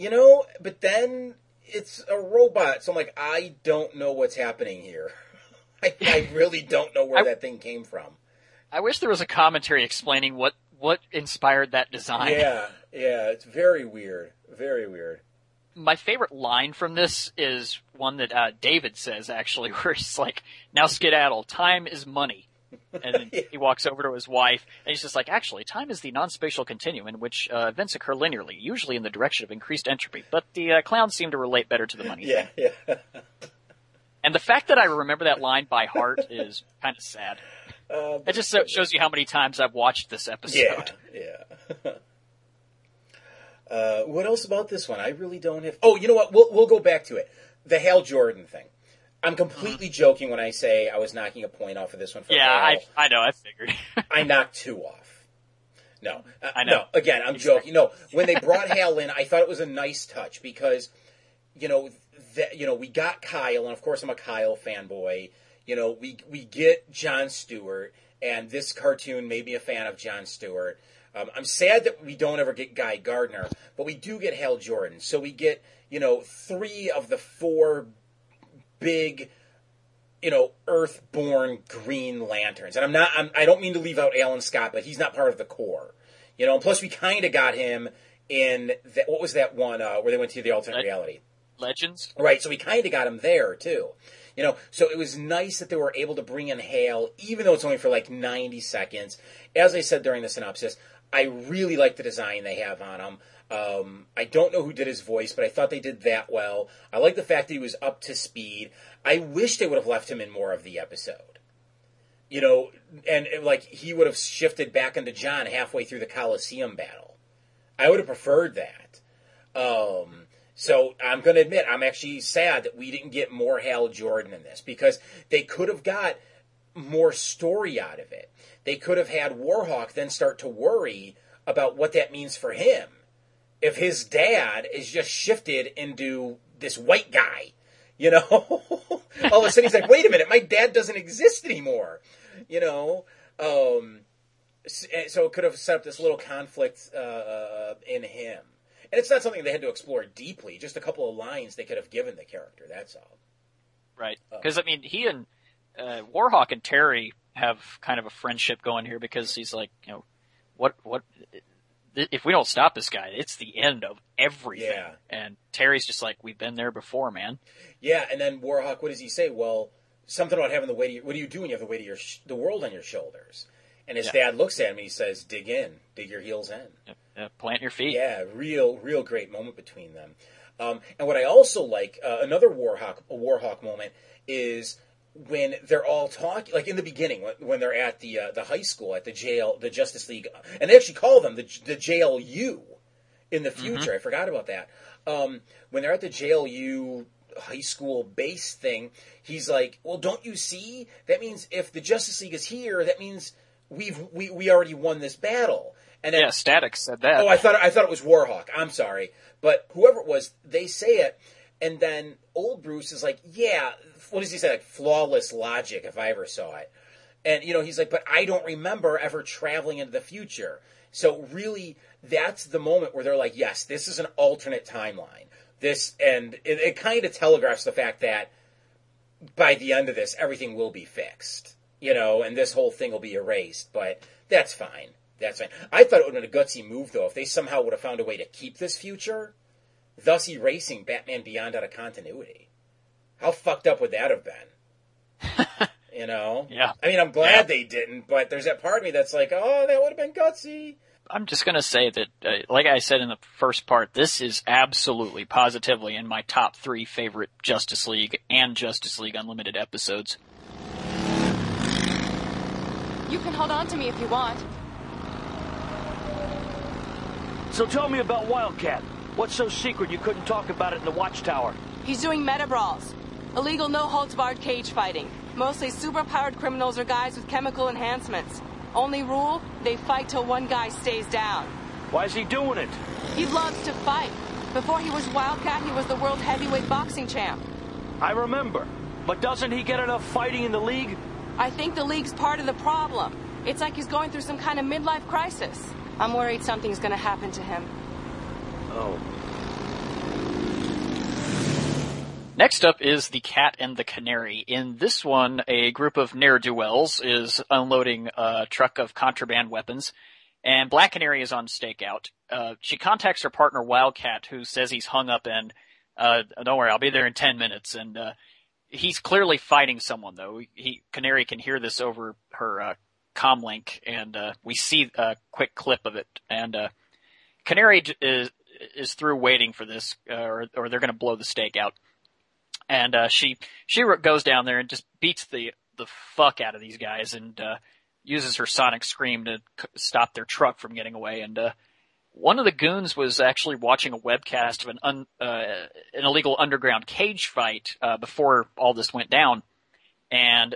You 0.00 0.08
know, 0.08 0.44
but 0.62 0.80
then 0.80 1.34
it's 1.66 2.02
a 2.10 2.18
robot, 2.18 2.82
so 2.82 2.92
I'm 2.92 2.96
like, 2.96 3.12
I 3.18 3.54
don't 3.62 3.94
know 3.96 4.12
what's 4.12 4.34
happening 4.34 4.80
here. 4.80 5.12
I, 5.82 5.94
I 6.00 6.28
really 6.32 6.62
don't 6.62 6.94
know 6.94 7.04
where 7.04 7.20
I- 7.20 7.24
that 7.24 7.42
thing 7.42 7.58
came 7.58 7.84
from. 7.84 8.06
I 8.72 8.80
wish 8.80 8.98
there 9.00 9.10
was 9.10 9.20
a 9.20 9.26
commentary 9.26 9.84
explaining 9.84 10.36
what 10.36 10.54
what 10.78 11.00
inspired 11.12 11.72
that 11.72 11.90
design. 11.90 12.30
Yeah, 12.32 12.68
yeah, 12.92 13.28
it's 13.30 13.44
very 13.44 13.84
weird, 13.84 14.32
very 14.48 14.86
weird. 14.88 15.20
my 15.74 15.96
favorite 15.96 16.32
line 16.32 16.72
from 16.72 16.94
this 16.94 17.32
is 17.36 17.80
one 17.96 18.16
that 18.18 18.32
uh, 18.32 18.52
David 18.60 18.96
says 18.96 19.28
actually, 19.28 19.70
where 19.82 19.92
he's 19.92 20.18
like, 20.18 20.42
"Now 20.72 20.86
skedaddle. 20.86 21.42
Time 21.42 21.86
is 21.86 22.06
money." 22.06 22.46
And 22.92 23.14
then 23.14 23.30
he 23.50 23.56
walks 23.58 23.86
over 23.86 24.02
to 24.04 24.12
his 24.14 24.28
wife, 24.28 24.64
and 24.84 24.90
he's 24.92 25.02
just 25.02 25.14
like, 25.16 25.28
"Actually, 25.28 25.64
time 25.64 25.90
is 25.90 26.00
the 26.00 26.10
non-spatial 26.10 26.64
continuum 26.64 27.08
in 27.08 27.18
which 27.20 27.48
uh, 27.52 27.66
events 27.68 27.94
occur 27.94 28.14
linearly, 28.14 28.56
usually 28.58 28.96
in 28.96 29.02
the 29.02 29.10
direction 29.10 29.44
of 29.44 29.50
increased 29.50 29.88
entropy. 29.88 30.24
But 30.30 30.44
the 30.54 30.72
uh, 30.72 30.82
clowns 30.82 31.14
seem 31.14 31.30
to 31.32 31.36
relate 31.38 31.68
better 31.68 31.86
to 31.86 31.96
the 31.96 32.04
money 32.04 32.26
Yeah, 32.26 32.46
thing." 32.46 32.68
yeah. 32.88 32.94
And 34.22 34.34
the 34.34 34.38
fact 34.38 34.68
that 34.68 34.76
I 34.76 34.84
remember 34.84 35.24
that 35.24 35.40
line 35.40 35.66
by 35.70 35.86
heart 35.86 36.20
is 36.28 36.62
kind 36.82 36.94
of 36.94 37.02
sad. 37.02 37.38
Uh, 37.88 38.18
It 38.26 38.34
just 38.34 38.50
so- 38.50 38.66
shows 38.66 38.92
you 38.92 39.00
how 39.00 39.08
many 39.08 39.24
times 39.24 39.60
I've 39.60 39.72
watched 39.72 40.10
this 40.10 40.28
episode. 40.28 40.92
Yeah, 41.14 41.40
yeah. 41.84 41.92
uh, 43.70 44.02
what 44.02 44.26
else 44.26 44.44
about 44.44 44.68
this 44.68 44.88
one? 44.88 45.00
I 45.00 45.08
really 45.08 45.38
don't 45.38 45.64
have. 45.64 45.78
Oh, 45.82 45.96
you 45.96 46.06
know 46.08 46.14
what? 46.14 46.32
We'll 46.32 46.48
we'll 46.52 46.66
go 46.66 46.80
back 46.80 47.04
to 47.06 47.16
it. 47.16 47.30
The 47.64 47.78
Hal 47.78 48.02
Jordan 48.02 48.44
thing. 48.46 48.66
I'm 49.22 49.36
completely 49.36 49.88
joking 49.88 50.30
when 50.30 50.40
I 50.40 50.50
say 50.50 50.88
I 50.88 50.98
was 50.98 51.12
knocking 51.12 51.44
a 51.44 51.48
point 51.48 51.76
off 51.76 51.92
of 51.92 51.98
this 51.98 52.14
one. 52.14 52.24
For 52.24 52.32
Yeah, 52.32 52.48
I 52.48 52.78
I 52.96 53.08
know. 53.08 53.20
I 53.20 53.32
figured. 53.32 53.74
I 54.10 54.22
knocked 54.22 54.54
two 54.54 54.78
off. 54.78 55.24
No, 56.02 56.22
uh, 56.42 56.50
I 56.56 56.64
know. 56.64 56.72
no. 56.72 56.84
Again, 56.94 57.22
I'm 57.24 57.36
joking. 57.36 57.74
No, 57.74 57.90
when 58.12 58.26
they 58.26 58.36
brought 58.36 58.68
Hal 58.76 58.98
in, 58.98 59.10
I 59.10 59.24
thought 59.24 59.40
it 59.40 59.48
was 59.48 59.60
a 59.60 59.66
nice 59.66 60.06
touch 60.06 60.42
because, 60.42 60.88
you 61.54 61.68
know, 61.68 61.90
that 62.36 62.56
you 62.56 62.66
know 62.66 62.74
we 62.74 62.88
got 62.88 63.22
Kyle, 63.22 63.64
and 63.64 63.72
of 63.72 63.82
course 63.82 64.02
I'm 64.02 64.10
a 64.10 64.14
Kyle 64.14 64.56
fanboy. 64.56 65.30
You 65.66 65.76
know, 65.76 65.96
we 66.00 66.16
we 66.30 66.44
get 66.44 66.90
John 66.90 67.28
Stewart, 67.28 67.92
and 68.22 68.50
this 68.50 68.72
cartoon 68.72 69.28
made 69.28 69.44
me 69.44 69.54
a 69.54 69.60
fan 69.60 69.86
of 69.86 69.96
John 69.96 70.26
Stewart. 70.26 70.80
Um, 71.14 71.28
I'm 71.36 71.44
sad 71.44 71.84
that 71.84 72.04
we 72.04 72.14
don't 72.14 72.38
ever 72.38 72.52
get 72.52 72.74
Guy 72.74 72.96
Gardner, 72.96 73.48
but 73.76 73.84
we 73.84 73.94
do 73.94 74.18
get 74.18 74.34
Hal 74.34 74.58
Jordan. 74.58 75.00
So 75.00 75.20
we 75.20 75.32
get 75.32 75.62
you 75.90 76.00
know 76.00 76.20
three 76.20 76.90
of 76.90 77.08
the 77.08 77.18
four 77.18 77.86
big 78.80 79.30
you 80.22 80.30
know, 80.30 80.52
Earth-born 80.68 81.60
Green 81.68 82.28
Lanterns. 82.28 82.76
And 82.76 82.84
I'm 82.84 82.92
not, 82.92 83.10
I'm, 83.16 83.30
I 83.36 83.46
don't 83.46 83.60
mean 83.60 83.72
to 83.74 83.78
leave 83.78 83.98
out 83.98 84.12
Alan 84.16 84.40
Scott, 84.40 84.72
but 84.72 84.84
he's 84.84 84.98
not 84.98 85.14
part 85.14 85.30
of 85.30 85.38
the 85.38 85.44
core. 85.44 85.94
You 86.36 86.46
know, 86.46 86.54
and 86.54 86.62
plus 86.62 86.82
we 86.82 86.88
kind 86.88 87.24
of 87.24 87.32
got 87.32 87.54
him 87.54 87.88
in, 88.28 88.72
the, 88.84 89.04
what 89.06 89.20
was 89.20 89.32
that 89.34 89.54
one 89.54 89.82
uh, 89.82 89.96
where 89.96 90.10
they 90.10 90.18
went 90.18 90.30
to 90.32 90.42
the 90.42 90.50
alternate 90.50 90.78
Leg- 90.78 90.84
reality? 90.86 91.20
Legends. 91.58 92.12
Right, 92.18 92.42
so 92.42 92.48
we 92.48 92.56
kind 92.56 92.84
of 92.84 92.92
got 92.92 93.06
him 93.06 93.18
there, 93.18 93.54
too. 93.54 93.90
You 94.36 94.44
know, 94.44 94.56
so 94.70 94.90
it 94.90 94.96
was 94.96 95.18
nice 95.18 95.58
that 95.58 95.68
they 95.68 95.76
were 95.76 95.92
able 95.94 96.14
to 96.14 96.22
bring 96.22 96.48
in 96.48 96.58
Hal, 96.58 97.10
even 97.18 97.44
though 97.44 97.52
it's 97.52 97.64
only 97.64 97.76
for 97.76 97.88
like 97.88 98.08
90 98.08 98.60
seconds. 98.60 99.18
As 99.54 99.74
I 99.74 99.80
said 99.80 100.02
during 100.02 100.22
the 100.22 100.28
synopsis, 100.28 100.76
I 101.12 101.22
really 101.22 101.76
like 101.76 101.96
the 101.96 102.02
design 102.02 102.44
they 102.44 102.56
have 102.56 102.80
on 102.80 103.00
him. 103.00 103.18
Um, 103.50 104.06
I 104.16 104.24
don't 104.24 104.52
know 104.52 104.62
who 104.62 104.72
did 104.72 104.86
his 104.86 105.00
voice, 105.00 105.32
but 105.32 105.44
I 105.44 105.48
thought 105.48 105.70
they 105.70 105.80
did 105.80 106.02
that 106.02 106.30
well. 106.30 106.68
I 106.92 106.98
like 106.98 107.16
the 107.16 107.22
fact 107.22 107.48
that 107.48 107.54
he 107.54 107.60
was 107.60 107.74
up 107.82 108.00
to 108.02 108.14
speed. 108.14 108.70
I 109.04 109.18
wish 109.18 109.56
they 109.56 109.66
would 109.66 109.78
have 109.78 109.88
left 109.88 110.10
him 110.10 110.20
in 110.20 110.30
more 110.30 110.52
of 110.52 110.62
the 110.62 110.78
episode. 110.78 111.38
You 112.28 112.40
know, 112.40 112.70
and 113.10 113.26
uh, 113.36 113.42
like 113.42 113.64
he 113.64 113.92
would 113.92 114.06
have 114.06 114.16
shifted 114.16 114.72
back 114.72 114.96
into 114.96 115.10
John 115.10 115.46
halfway 115.46 115.84
through 115.84 115.98
the 115.98 116.06
Coliseum 116.06 116.76
battle. 116.76 117.16
I 117.76 117.90
would 117.90 117.98
have 117.98 118.06
preferred 118.06 118.54
that. 118.54 119.00
Um, 119.56 120.26
so 120.54 120.94
I'm 121.02 121.22
going 121.22 121.34
to 121.34 121.42
admit 121.42 121.66
I'm 121.68 121.82
actually 121.82 122.20
sad 122.20 122.62
that 122.64 122.76
we 122.76 122.92
didn't 122.92 123.10
get 123.10 123.32
more 123.32 123.58
Hal 123.58 123.88
Jordan 123.88 124.32
in 124.32 124.44
this 124.44 124.60
because 124.60 125.00
they 125.30 125.42
could 125.42 125.68
have 125.68 125.82
got 125.82 126.16
more 126.74 127.10
story 127.12 127.80
out 127.80 127.98
of 127.98 128.12
it. 128.12 128.30
They 128.64 128.76
could 128.76 128.98
have 128.98 129.08
had 129.08 129.32
Warhawk 129.38 129.92
then 129.92 130.10
start 130.10 130.38
to 130.40 130.48
worry 130.48 131.16
about 131.46 131.76
what 131.76 131.92
that 131.92 132.12
means 132.12 132.36
for 132.36 132.52
him. 132.52 132.88
If 133.62 133.76
his 133.76 134.04
dad 134.04 134.66
is 134.72 134.90
just 134.90 135.10
shifted 135.10 135.66
into 135.76 136.36
this 136.58 136.78
white 136.78 137.10
guy, 137.10 137.52
you 137.98 138.10
know, 138.10 138.22
all 138.30 139.02
of 139.20 139.44
a 139.44 139.50
sudden 139.50 139.64
he's 139.64 139.74
like, 139.74 139.88
wait 139.88 140.06
a 140.06 140.10
minute, 140.10 140.28
my 140.30 140.38
dad 140.38 140.72
doesn't 140.72 140.96
exist 140.96 141.44
anymore, 141.44 142.00
you 142.48 142.60
know. 142.60 143.04
Um, 143.38 144.00
So 144.66 145.24
it 145.24 145.32
could 145.32 145.44
have 145.44 145.56
set 145.56 145.76
up 145.76 145.84
this 145.84 145.98
little 146.00 146.18
conflict 146.18 146.94
uh, 146.94 147.74
in 147.86 148.02
him. 148.02 148.40
And 148.92 148.98
it's 148.98 149.10
not 149.10 149.22
something 149.22 149.44
they 149.44 149.52
had 149.52 149.62
to 149.62 149.68
explore 149.68 150.04
deeply. 150.04 150.58
Just 150.58 150.76
a 150.76 150.80
couple 150.80 151.08
of 151.08 151.16
lines 151.16 151.54
they 151.54 151.64
could 151.64 151.76
have 151.76 151.90
given 151.90 152.16
the 152.16 152.24
character. 152.24 152.64
That's 152.68 152.96
all. 152.96 153.18
Right. 153.96 154.18
Because 154.30 154.58
I 154.58 154.62
mean, 154.62 154.82
he 154.82 155.06
and 155.06 155.26
uh, 155.78 156.02
Warhawk 156.14 156.50
and 156.50 156.62
Terry 156.62 157.12
have 157.34 157.58
kind 157.80 157.98
of 157.98 158.06
a 158.06 158.10
friendship 158.10 158.62
going 158.62 158.84
here 158.84 158.98
because 158.98 159.34
he's 159.34 159.52
like, 159.54 159.70
you 159.86 159.92
know, 159.92 160.04
what 160.56 160.74
what 160.82 161.02
if 161.94 162.24
we 162.24 162.32
don't 162.32 162.46
stop 162.46 162.74
this 162.74 162.88
guy, 162.88 163.10
it's 163.12 163.36
the 163.36 163.58
end 163.58 163.84
of 163.84 163.98
everything. 164.18 164.70
Yeah. 164.72 164.92
And 165.08 165.36
Terry's 165.52 165.86
just 165.86 166.02
like, 166.02 166.16
we've 166.22 166.38
been 166.38 166.54
there 166.54 166.70
before, 166.70 167.10
man. 167.10 167.38
Yeah, 167.80 168.04
and 168.10 168.20
then 168.20 168.40
Warhawk, 168.40 168.80
what 168.82 168.90
does 168.90 169.00
he 169.00 169.08
say? 169.08 169.28
Well, 169.28 169.70
something 170.06 170.38
about 170.38 170.50
having 170.52 170.68
the 170.68 170.74
weight. 170.74 170.90
Of 170.90 170.94
your, 170.96 171.04
what 171.04 171.12
do 171.14 171.18
you 171.18 171.26
do 171.26 171.40
when 171.40 171.50
you 171.50 171.54
have 171.54 171.60
the 171.60 171.66
weight 171.66 171.80
of 171.80 171.86
your 171.86 171.96
sh- 171.96 172.20
the 172.26 172.36
world 172.36 172.62
on 172.64 172.72
your 172.72 172.82
shoulders? 172.82 173.46
And 173.88 173.96
his 173.96 174.06
Yeah. 174.06 174.30
dad 174.30 174.36
looks 174.36 174.60
at 174.60 174.66
him 174.66 174.72
and 174.72 174.80
he 174.80 174.88
says, 174.88 175.24
"Dig 175.24 175.48
in, 175.48 175.80
dig 175.96 176.10
your 176.10 176.20
heels 176.20 176.50
in." 176.50 176.68
Uh, 177.16 177.28
plant 177.38 177.60
your 177.60 177.72
feet. 177.72 177.92
Yeah, 177.92 178.22
real, 178.32 178.76
real 178.78 179.02
great 179.02 179.32
moment 179.32 179.56
between 179.56 179.92
them. 179.94 180.14
Um, 180.60 180.80
and 180.98 181.08
what 181.08 181.16
I 181.16 181.24
also 181.24 181.62
like, 181.62 181.98
uh, 182.04 182.18
another 182.20 182.48
Warhawk, 182.48 182.98
a 183.10 183.14
Warhawk 183.14 183.62
moment 183.62 183.92
is 184.28 184.78
when 185.28 185.54
they're 185.66 185.84
all 185.84 186.08
talking, 186.08 186.54
like 186.54 186.68
in 186.68 186.76
the 186.76 186.82
beginning, 186.82 187.22
when, 187.22 187.34
when 187.40 187.60
they're 187.60 187.74
at 187.74 188.00
the 188.00 188.18
uh, 188.18 188.30
the 188.32 188.44
high 188.44 188.62
school 188.62 188.94
at 188.94 189.04
the 189.04 189.12
JL, 189.12 189.60
the 189.60 189.70
Justice 189.70 190.08
League, 190.08 190.28
and 190.60 190.70
they 190.70 190.76
actually 190.76 190.94
call 190.94 191.20
them 191.20 191.36
the 191.36 191.42
the 191.64 191.76
JLU 191.76 192.60
in 193.30 193.42
the 193.42 193.50
future. 193.50 193.94
I 193.94 193.98
forgot 193.98 194.28
about 194.28 194.46
that. 194.46 194.68
Um, 195.06 195.40
when 195.70 195.82
they're 195.82 195.92
at 195.92 196.00
the 196.00 196.08
JLU 196.08 197.06
high 197.38 197.60
school 197.60 198.02
base 198.04 198.54
thing, 198.54 198.90
he's 199.22 199.48
like, 199.48 199.78
"Well, 199.82 199.98
don't 199.98 200.24
you 200.24 200.36
see? 200.36 200.88
That 201.06 201.20
means 201.20 201.46
if 201.50 201.72
the 201.72 201.80
Justice 201.80 202.20
League 202.20 202.34
is 202.34 202.46
here, 202.46 202.84
that 202.84 202.98
means 202.98 203.32
we've 203.68 203.98
we, 204.12 204.30
we 204.30 204.50
already 204.50 204.74
won 204.74 205.00
this 205.00 205.16
battle." 205.16 205.74
And 206.02 206.14
then 206.14 206.22
Yeah, 206.22 206.30
Static 206.30 206.76
said 206.76 207.02
that. 207.02 207.20
Oh, 207.20 207.28
I 207.28 207.36
thought 207.36 207.56
I 207.56 207.70
thought 207.70 207.84
it 207.84 207.90
was 207.90 208.00
Warhawk. 208.00 208.48
I'm 208.56 208.70
sorry, 208.70 209.10
but 209.40 209.66
whoever 209.74 210.00
it 210.00 210.06
was, 210.06 210.32
they 210.44 210.66
say 210.66 210.98
it, 210.98 211.18
and 211.60 211.78
then 211.78 212.16
old 212.34 212.62
Bruce 212.62 212.92
is 212.92 213.02
like, 213.02 213.20
"Yeah, 213.32 213.72
what 214.10 214.20
does 214.20 214.32
he 214.32 214.38
say? 214.38 214.50
Like 214.50 214.62
flawless 214.62 215.32
logic, 215.32 215.84
if 215.84 215.98
I 215.98 216.10
ever 216.10 216.26
saw 216.26 216.56
it." 216.56 216.70
And 217.24 217.44
you 217.44 217.52
know, 217.52 217.60
he's 217.60 217.78
like, 217.78 217.90
"But 217.90 218.04
I 218.10 218.24
don't 218.24 218.44
remember 218.44 218.98
ever 218.98 219.22
traveling 219.22 219.78
into 219.78 219.92
the 219.92 220.00
future." 220.00 220.60
So 220.92 221.22
really, 221.30 221.76
that's 222.02 222.44
the 222.44 222.58
moment 222.58 222.94
where 222.94 223.04
they're 223.04 223.16
like, 223.16 223.36
"Yes, 223.36 223.64
this 223.64 223.88
is 223.88 223.98
an 223.98 224.06
alternate 224.16 224.66
timeline." 224.66 225.26
This 225.60 225.94
and 226.00 226.34
it, 226.44 226.58
it 226.60 226.76
kind 226.76 227.04
of 227.04 227.12
telegraphs 227.12 227.64
the 227.64 227.72
fact 227.72 228.00
that 228.00 228.30
by 229.36 229.54
the 229.54 229.72
end 229.72 229.88
of 229.88 229.94
this, 229.94 230.16
everything 230.18 230.54
will 230.54 230.70
be 230.70 230.84
fixed. 230.84 231.54
You 231.80 231.94
know, 231.94 232.22
and 232.22 232.36
this 232.36 232.52
whole 232.52 232.70
thing 232.70 232.92
will 232.92 232.98
be 232.98 233.14
erased. 233.14 233.72
But 233.72 234.02
that's 234.28 234.52
fine. 234.52 234.90
That's 235.18 235.38
fine. 235.38 235.48
I 235.70 235.84
thought 235.84 236.00
it 236.00 236.06
would 236.06 236.14
have 236.14 236.30
been 236.30 236.40
a 236.40 236.44
gutsy 236.44 236.66
move, 236.66 236.92
though, 236.92 237.06
if 237.06 237.14
they 237.14 237.24
somehow 237.24 237.62
would 237.62 237.72
have 237.72 237.80
found 237.80 238.00
a 238.00 238.04
way 238.04 238.16
to 238.16 238.24
keep 238.24 238.58
this 238.58 238.76
future, 238.76 239.34
thus 240.02 240.28
erasing 240.28 240.84
Batman 240.84 241.22
Beyond 241.22 241.54
out 241.54 241.64
of 241.64 241.70
continuity. 241.70 242.48
How 243.20 243.32
fucked 243.32 243.66
up 243.66 243.80
would 243.80 243.90
that 243.92 244.10
have 244.10 244.24
been? 244.24 245.68
you 245.98 246.06
know? 246.06 246.46
Yeah. 246.50 246.72
I 246.82 246.86
mean, 246.88 246.98
I'm 247.00 247.10
glad 247.12 247.34
Yeah. 247.34 247.42
they 247.42 247.64
didn't, 247.64 248.06
but 248.08 248.30
there's 248.30 248.46
that 248.46 248.62
part 248.62 248.78
of 248.78 248.84
me 248.84 248.90
that's 248.90 249.12
like, 249.12 249.30
oh, 249.32 249.66
that 249.66 249.80
would 249.82 249.90
have 249.90 249.96
been 249.98 250.12
gutsy. 250.12 250.76
I'm 251.12 251.26
just 251.26 251.44
gonna 251.44 251.60
say 251.60 251.90
that, 251.90 252.06
uh, 252.24 252.30
like 252.48 252.66
I 252.66 252.78
said 252.78 253.00
in 253.00 253.08
the 253.08 253.18
first 253.38 253.66
part, 253.66 253.92
this 253.94 254.20
is 254.20 254.42
absolutely, 254.46 255.24
positively 255.24 255.96
in 255.96 256.06
my 256.06 256.22
top 256.22 256.54
three 256.54 256.84
favorite 256.84 257.30
Justice 257.42 257.88
League 257.88 258.20
and 258.30 258.56
Justice 258.56 259.00
League 259.00 259.16
Unlimited 259.16 259.56
episodes. 259.56 260.18
You 263.10 263.18
can 263.18 263.32
hold 263.34 263.50
on 263.50 263.66
to 263.66 263.76
me 263.76 263.88
if 263.88 264.00
you 264.00 264.06
want. 264.06 264.38
So 267.52 267.66
tell 267.66 267.88
me 267.88 267.98
about 267.98 268.26
Wildcat. 268.28 268.80
What's 269.16 269.34
so 269.34 269.48
secret 269.48 269.90
you 269.90 269.98
couldn't 269.98 270.24
talk 270.26 270.48
about 270.48 270.72
it 270.72 270.76
in 270.78 270.84
the 270.84 270.92
Watchtower? 270.92 271.54
He's 271.84 272.00
doing 272.00 272.24
meta 272.24 272.46
brawls. 272.46 272.94
Illegal 273.36 273.68
no 273.68 273.86
holds 273.86 274.14
barred 274.14 274.40
cage 274.40 274.70
fighting. 274.70 275.08
Mostly 275.36 275.68
superpowered 275.68 276.36
criminals 276.36 276.78
or 276.78 276.84
guys 276.84 277.14
with 277.14 277.28
chemical 277.28 277.68
enhancements. 277.68 278.42
Only 278.74 279.04
rule, 279.04 279.40
they 279.62 279.76
fight 279.76 280.08
till 280.08 280.24
one 280.24 280.48
guy 280.48 280.68
stays 280.68 281.06
down. 281.06 281.44
Why 281.92 282.06
is 282.06 282.14
he 282.14 282.24
doing 282.24 282.58
it? 282.58 282.68
He 283.14 283.26
loves 283.26 283.60
to 283.64 283.72
fight. 283.72 284.10
Before 284.52 284.80
he 284.80 284.90
was 284.90 285.06
Wildcat, 285.10 285.62
he 285.62 285.70
was 285.70 285.86
the 285.86 285.94
world 285.96 286.18
heavyweight 286.18 286.68
boxing 286.68 287.06
champ. 287.06 287.40
I 288.00 288.12
remember. 288.12 288.66
But 289.06 289.20
doesn't 289.20 289.52
he 289.52 289.62
get 289.62 289.78
enough 289.78 290.04
fighting 290.04 290.42
in 290.42 290.50
the 290.50 290.60
league? 290.60 290.96
I 291.38 291.50
think 291.50 291.76
the 291.76 291.84
league's 291.84 292.12
part 292.12 292.40
of 292.40 292.46
the 292.46 292.54
problem. 292.54 293.16
It's 293.46 293.60
like 293.60 293.76
he's 293.76 293.86
going 293.86 294.10
through 294.10 294.22
some 294.22 294.38
kind 294.38 294.58
of 294.58 294.66
midlife 294.66 295.06
crisis. 295.06 295.72
I'm 296.00 296.14
worried 296.14 296.42
something's 296.42 296.80
gonna 296.80 296.96
happen 296.96 297.30
to 297.32 297.42
him. 297.42 297.64
Oh. 298.72 298.98
Next 302.40 302.64
up 302.64 302.80
is 302.80 303.10
the 303.10 303.20
Cat 303.20 303.56
and 303.58 303.76
the 303.76 303.84
Canary. 303.84 304.38
In 304.38 304.78
this 304.78 305.04
one, 305.04 305.42
a 305.46 305.72
group 305.72 305.98
of 305.98 306.14
ne'er-do-wells 306.14 307.02
is 307.04 307.42
unloading 307.50 308.08
a 308.16 308.46
truck 308.48 308.78
of 308.78 308.94
contraband 308.94 309.50
weapons, 309.50 309.92
and 310.42 310.70
Black 310.70 310.92
Canary 310.92 311.20
is 311.20 311.32
on 311.32 311.48
stakeout. 311.48 312.08
Uh, 312.30 312.54
she 312.62 312.78
contacts 312.78 313.24
her 313.24 313.28
partner 313.28 313.62
Wildcat, 313.62 314.24
who 314.30 314.46
says 314.46 314.70
he's 314.70 314.86
hung 314.86 315.10
up 315.10 315.26
and, 315.26 315.52
uh, 315.98 316.22
don't 316.42 316.56
worry, 316.56 316.70
I'll 316.70 316.78
be 316.78 316.88
there 316.88 317.06
in 317.06 317.12
10 317.12 317.36
minutes, 317.36 317.74
and, 317.74 317.98
uh, 317.98 318.12
he's 318.68 319.00
clearly 319.00 319.36
fighting 319.36 319.78
someone 319.78 320.14
though. 320.14 320.40
He, 320.54 320.82
Canary 320.94 321.26
can 321.26 321.40
hear 321.40 321.60
this 321.60 321.78
over 321.78 322.16
her, 322.30 322.60
uh, 322.62 322.74
comlink, 323.14 323.80
and, 323.86 324.16
uh, 324.16 324.32
we 324.42 324.54
see 324.54 324.90
a 324.94 325.16
quick 325.30 325.54
clip 325.54 325.80
of 325.84 325.94
it, 325.94 326.08
and, 326.30 326.56
uh, 326.56 326.68
Canary 327.44 327.82
is, 328.00 328.30
is 328.74 328.94
through 328.94 329.16
waiting 329.16 329.52
for 329.52 329.66
this, 329.66 329.96
uh, 330.08 330.14
or, 330.14 330.46
or 330.56 330.70
they're 330.70 330.80
gonna 330.80 330.94
blow 330.94 331.16
the 331.16 331.24
stake 331.24 331.58
out 331.58 331.74
and 332.70 332.94
uh, 332.94 333.08
she 333.08 333.36
she 333.66 333.82
goes 334.00 334.22
down 334.22 334.44
there 334.44 334.60
and 334.60 334.68
just 334.70 334.84
beats 335.00 335.26
the 335.26 335.52
the 335.76 335.86
fuck 336.14 336.40
out 336.40 336.54
of 336.54 336.60
these 336.60 336.76
guys 336.78 337.14
and 337.14 337.38
uh, 337.40 337.56
uses 338.04 338.36
her 338.36 338.46
sonic 338.46 338.84
scream 338.84 339.24
to 339.24 339.38
c- 339.60 339.68
stop 339.74 340.14
their 340.14 340.24
truck 340.24 340.58
from 340.58 340.74
getting 340.74 340.94
away. 340.94 341.20
And 341.20 341.36
uh, 341.36 341.50
one 342.12 342.38
of 342.38 342.44
the 342.44 342.52
goons 342.52 342.96
was 342.96 343.20
actually 343.20 343.56
watching 343.56 343.92
a 343.92 343.98
webcast 343.98 344.62
of 344.62 344.68
an 344.68 344.78
un, 344.84 345.06
uh, 345.20 345.42
an 345.92 346.04
illegal 346.04 346.36
underground 346.38 346.86
cage 346.86 347.26
fight 347.26 347.76
uh, 347.82 347.96
before 347.96 348.46
all 348.56 348.72
this 348.72 348.94
went 348.94 349.10
down, 349.10 349.42
and 350.10 350.54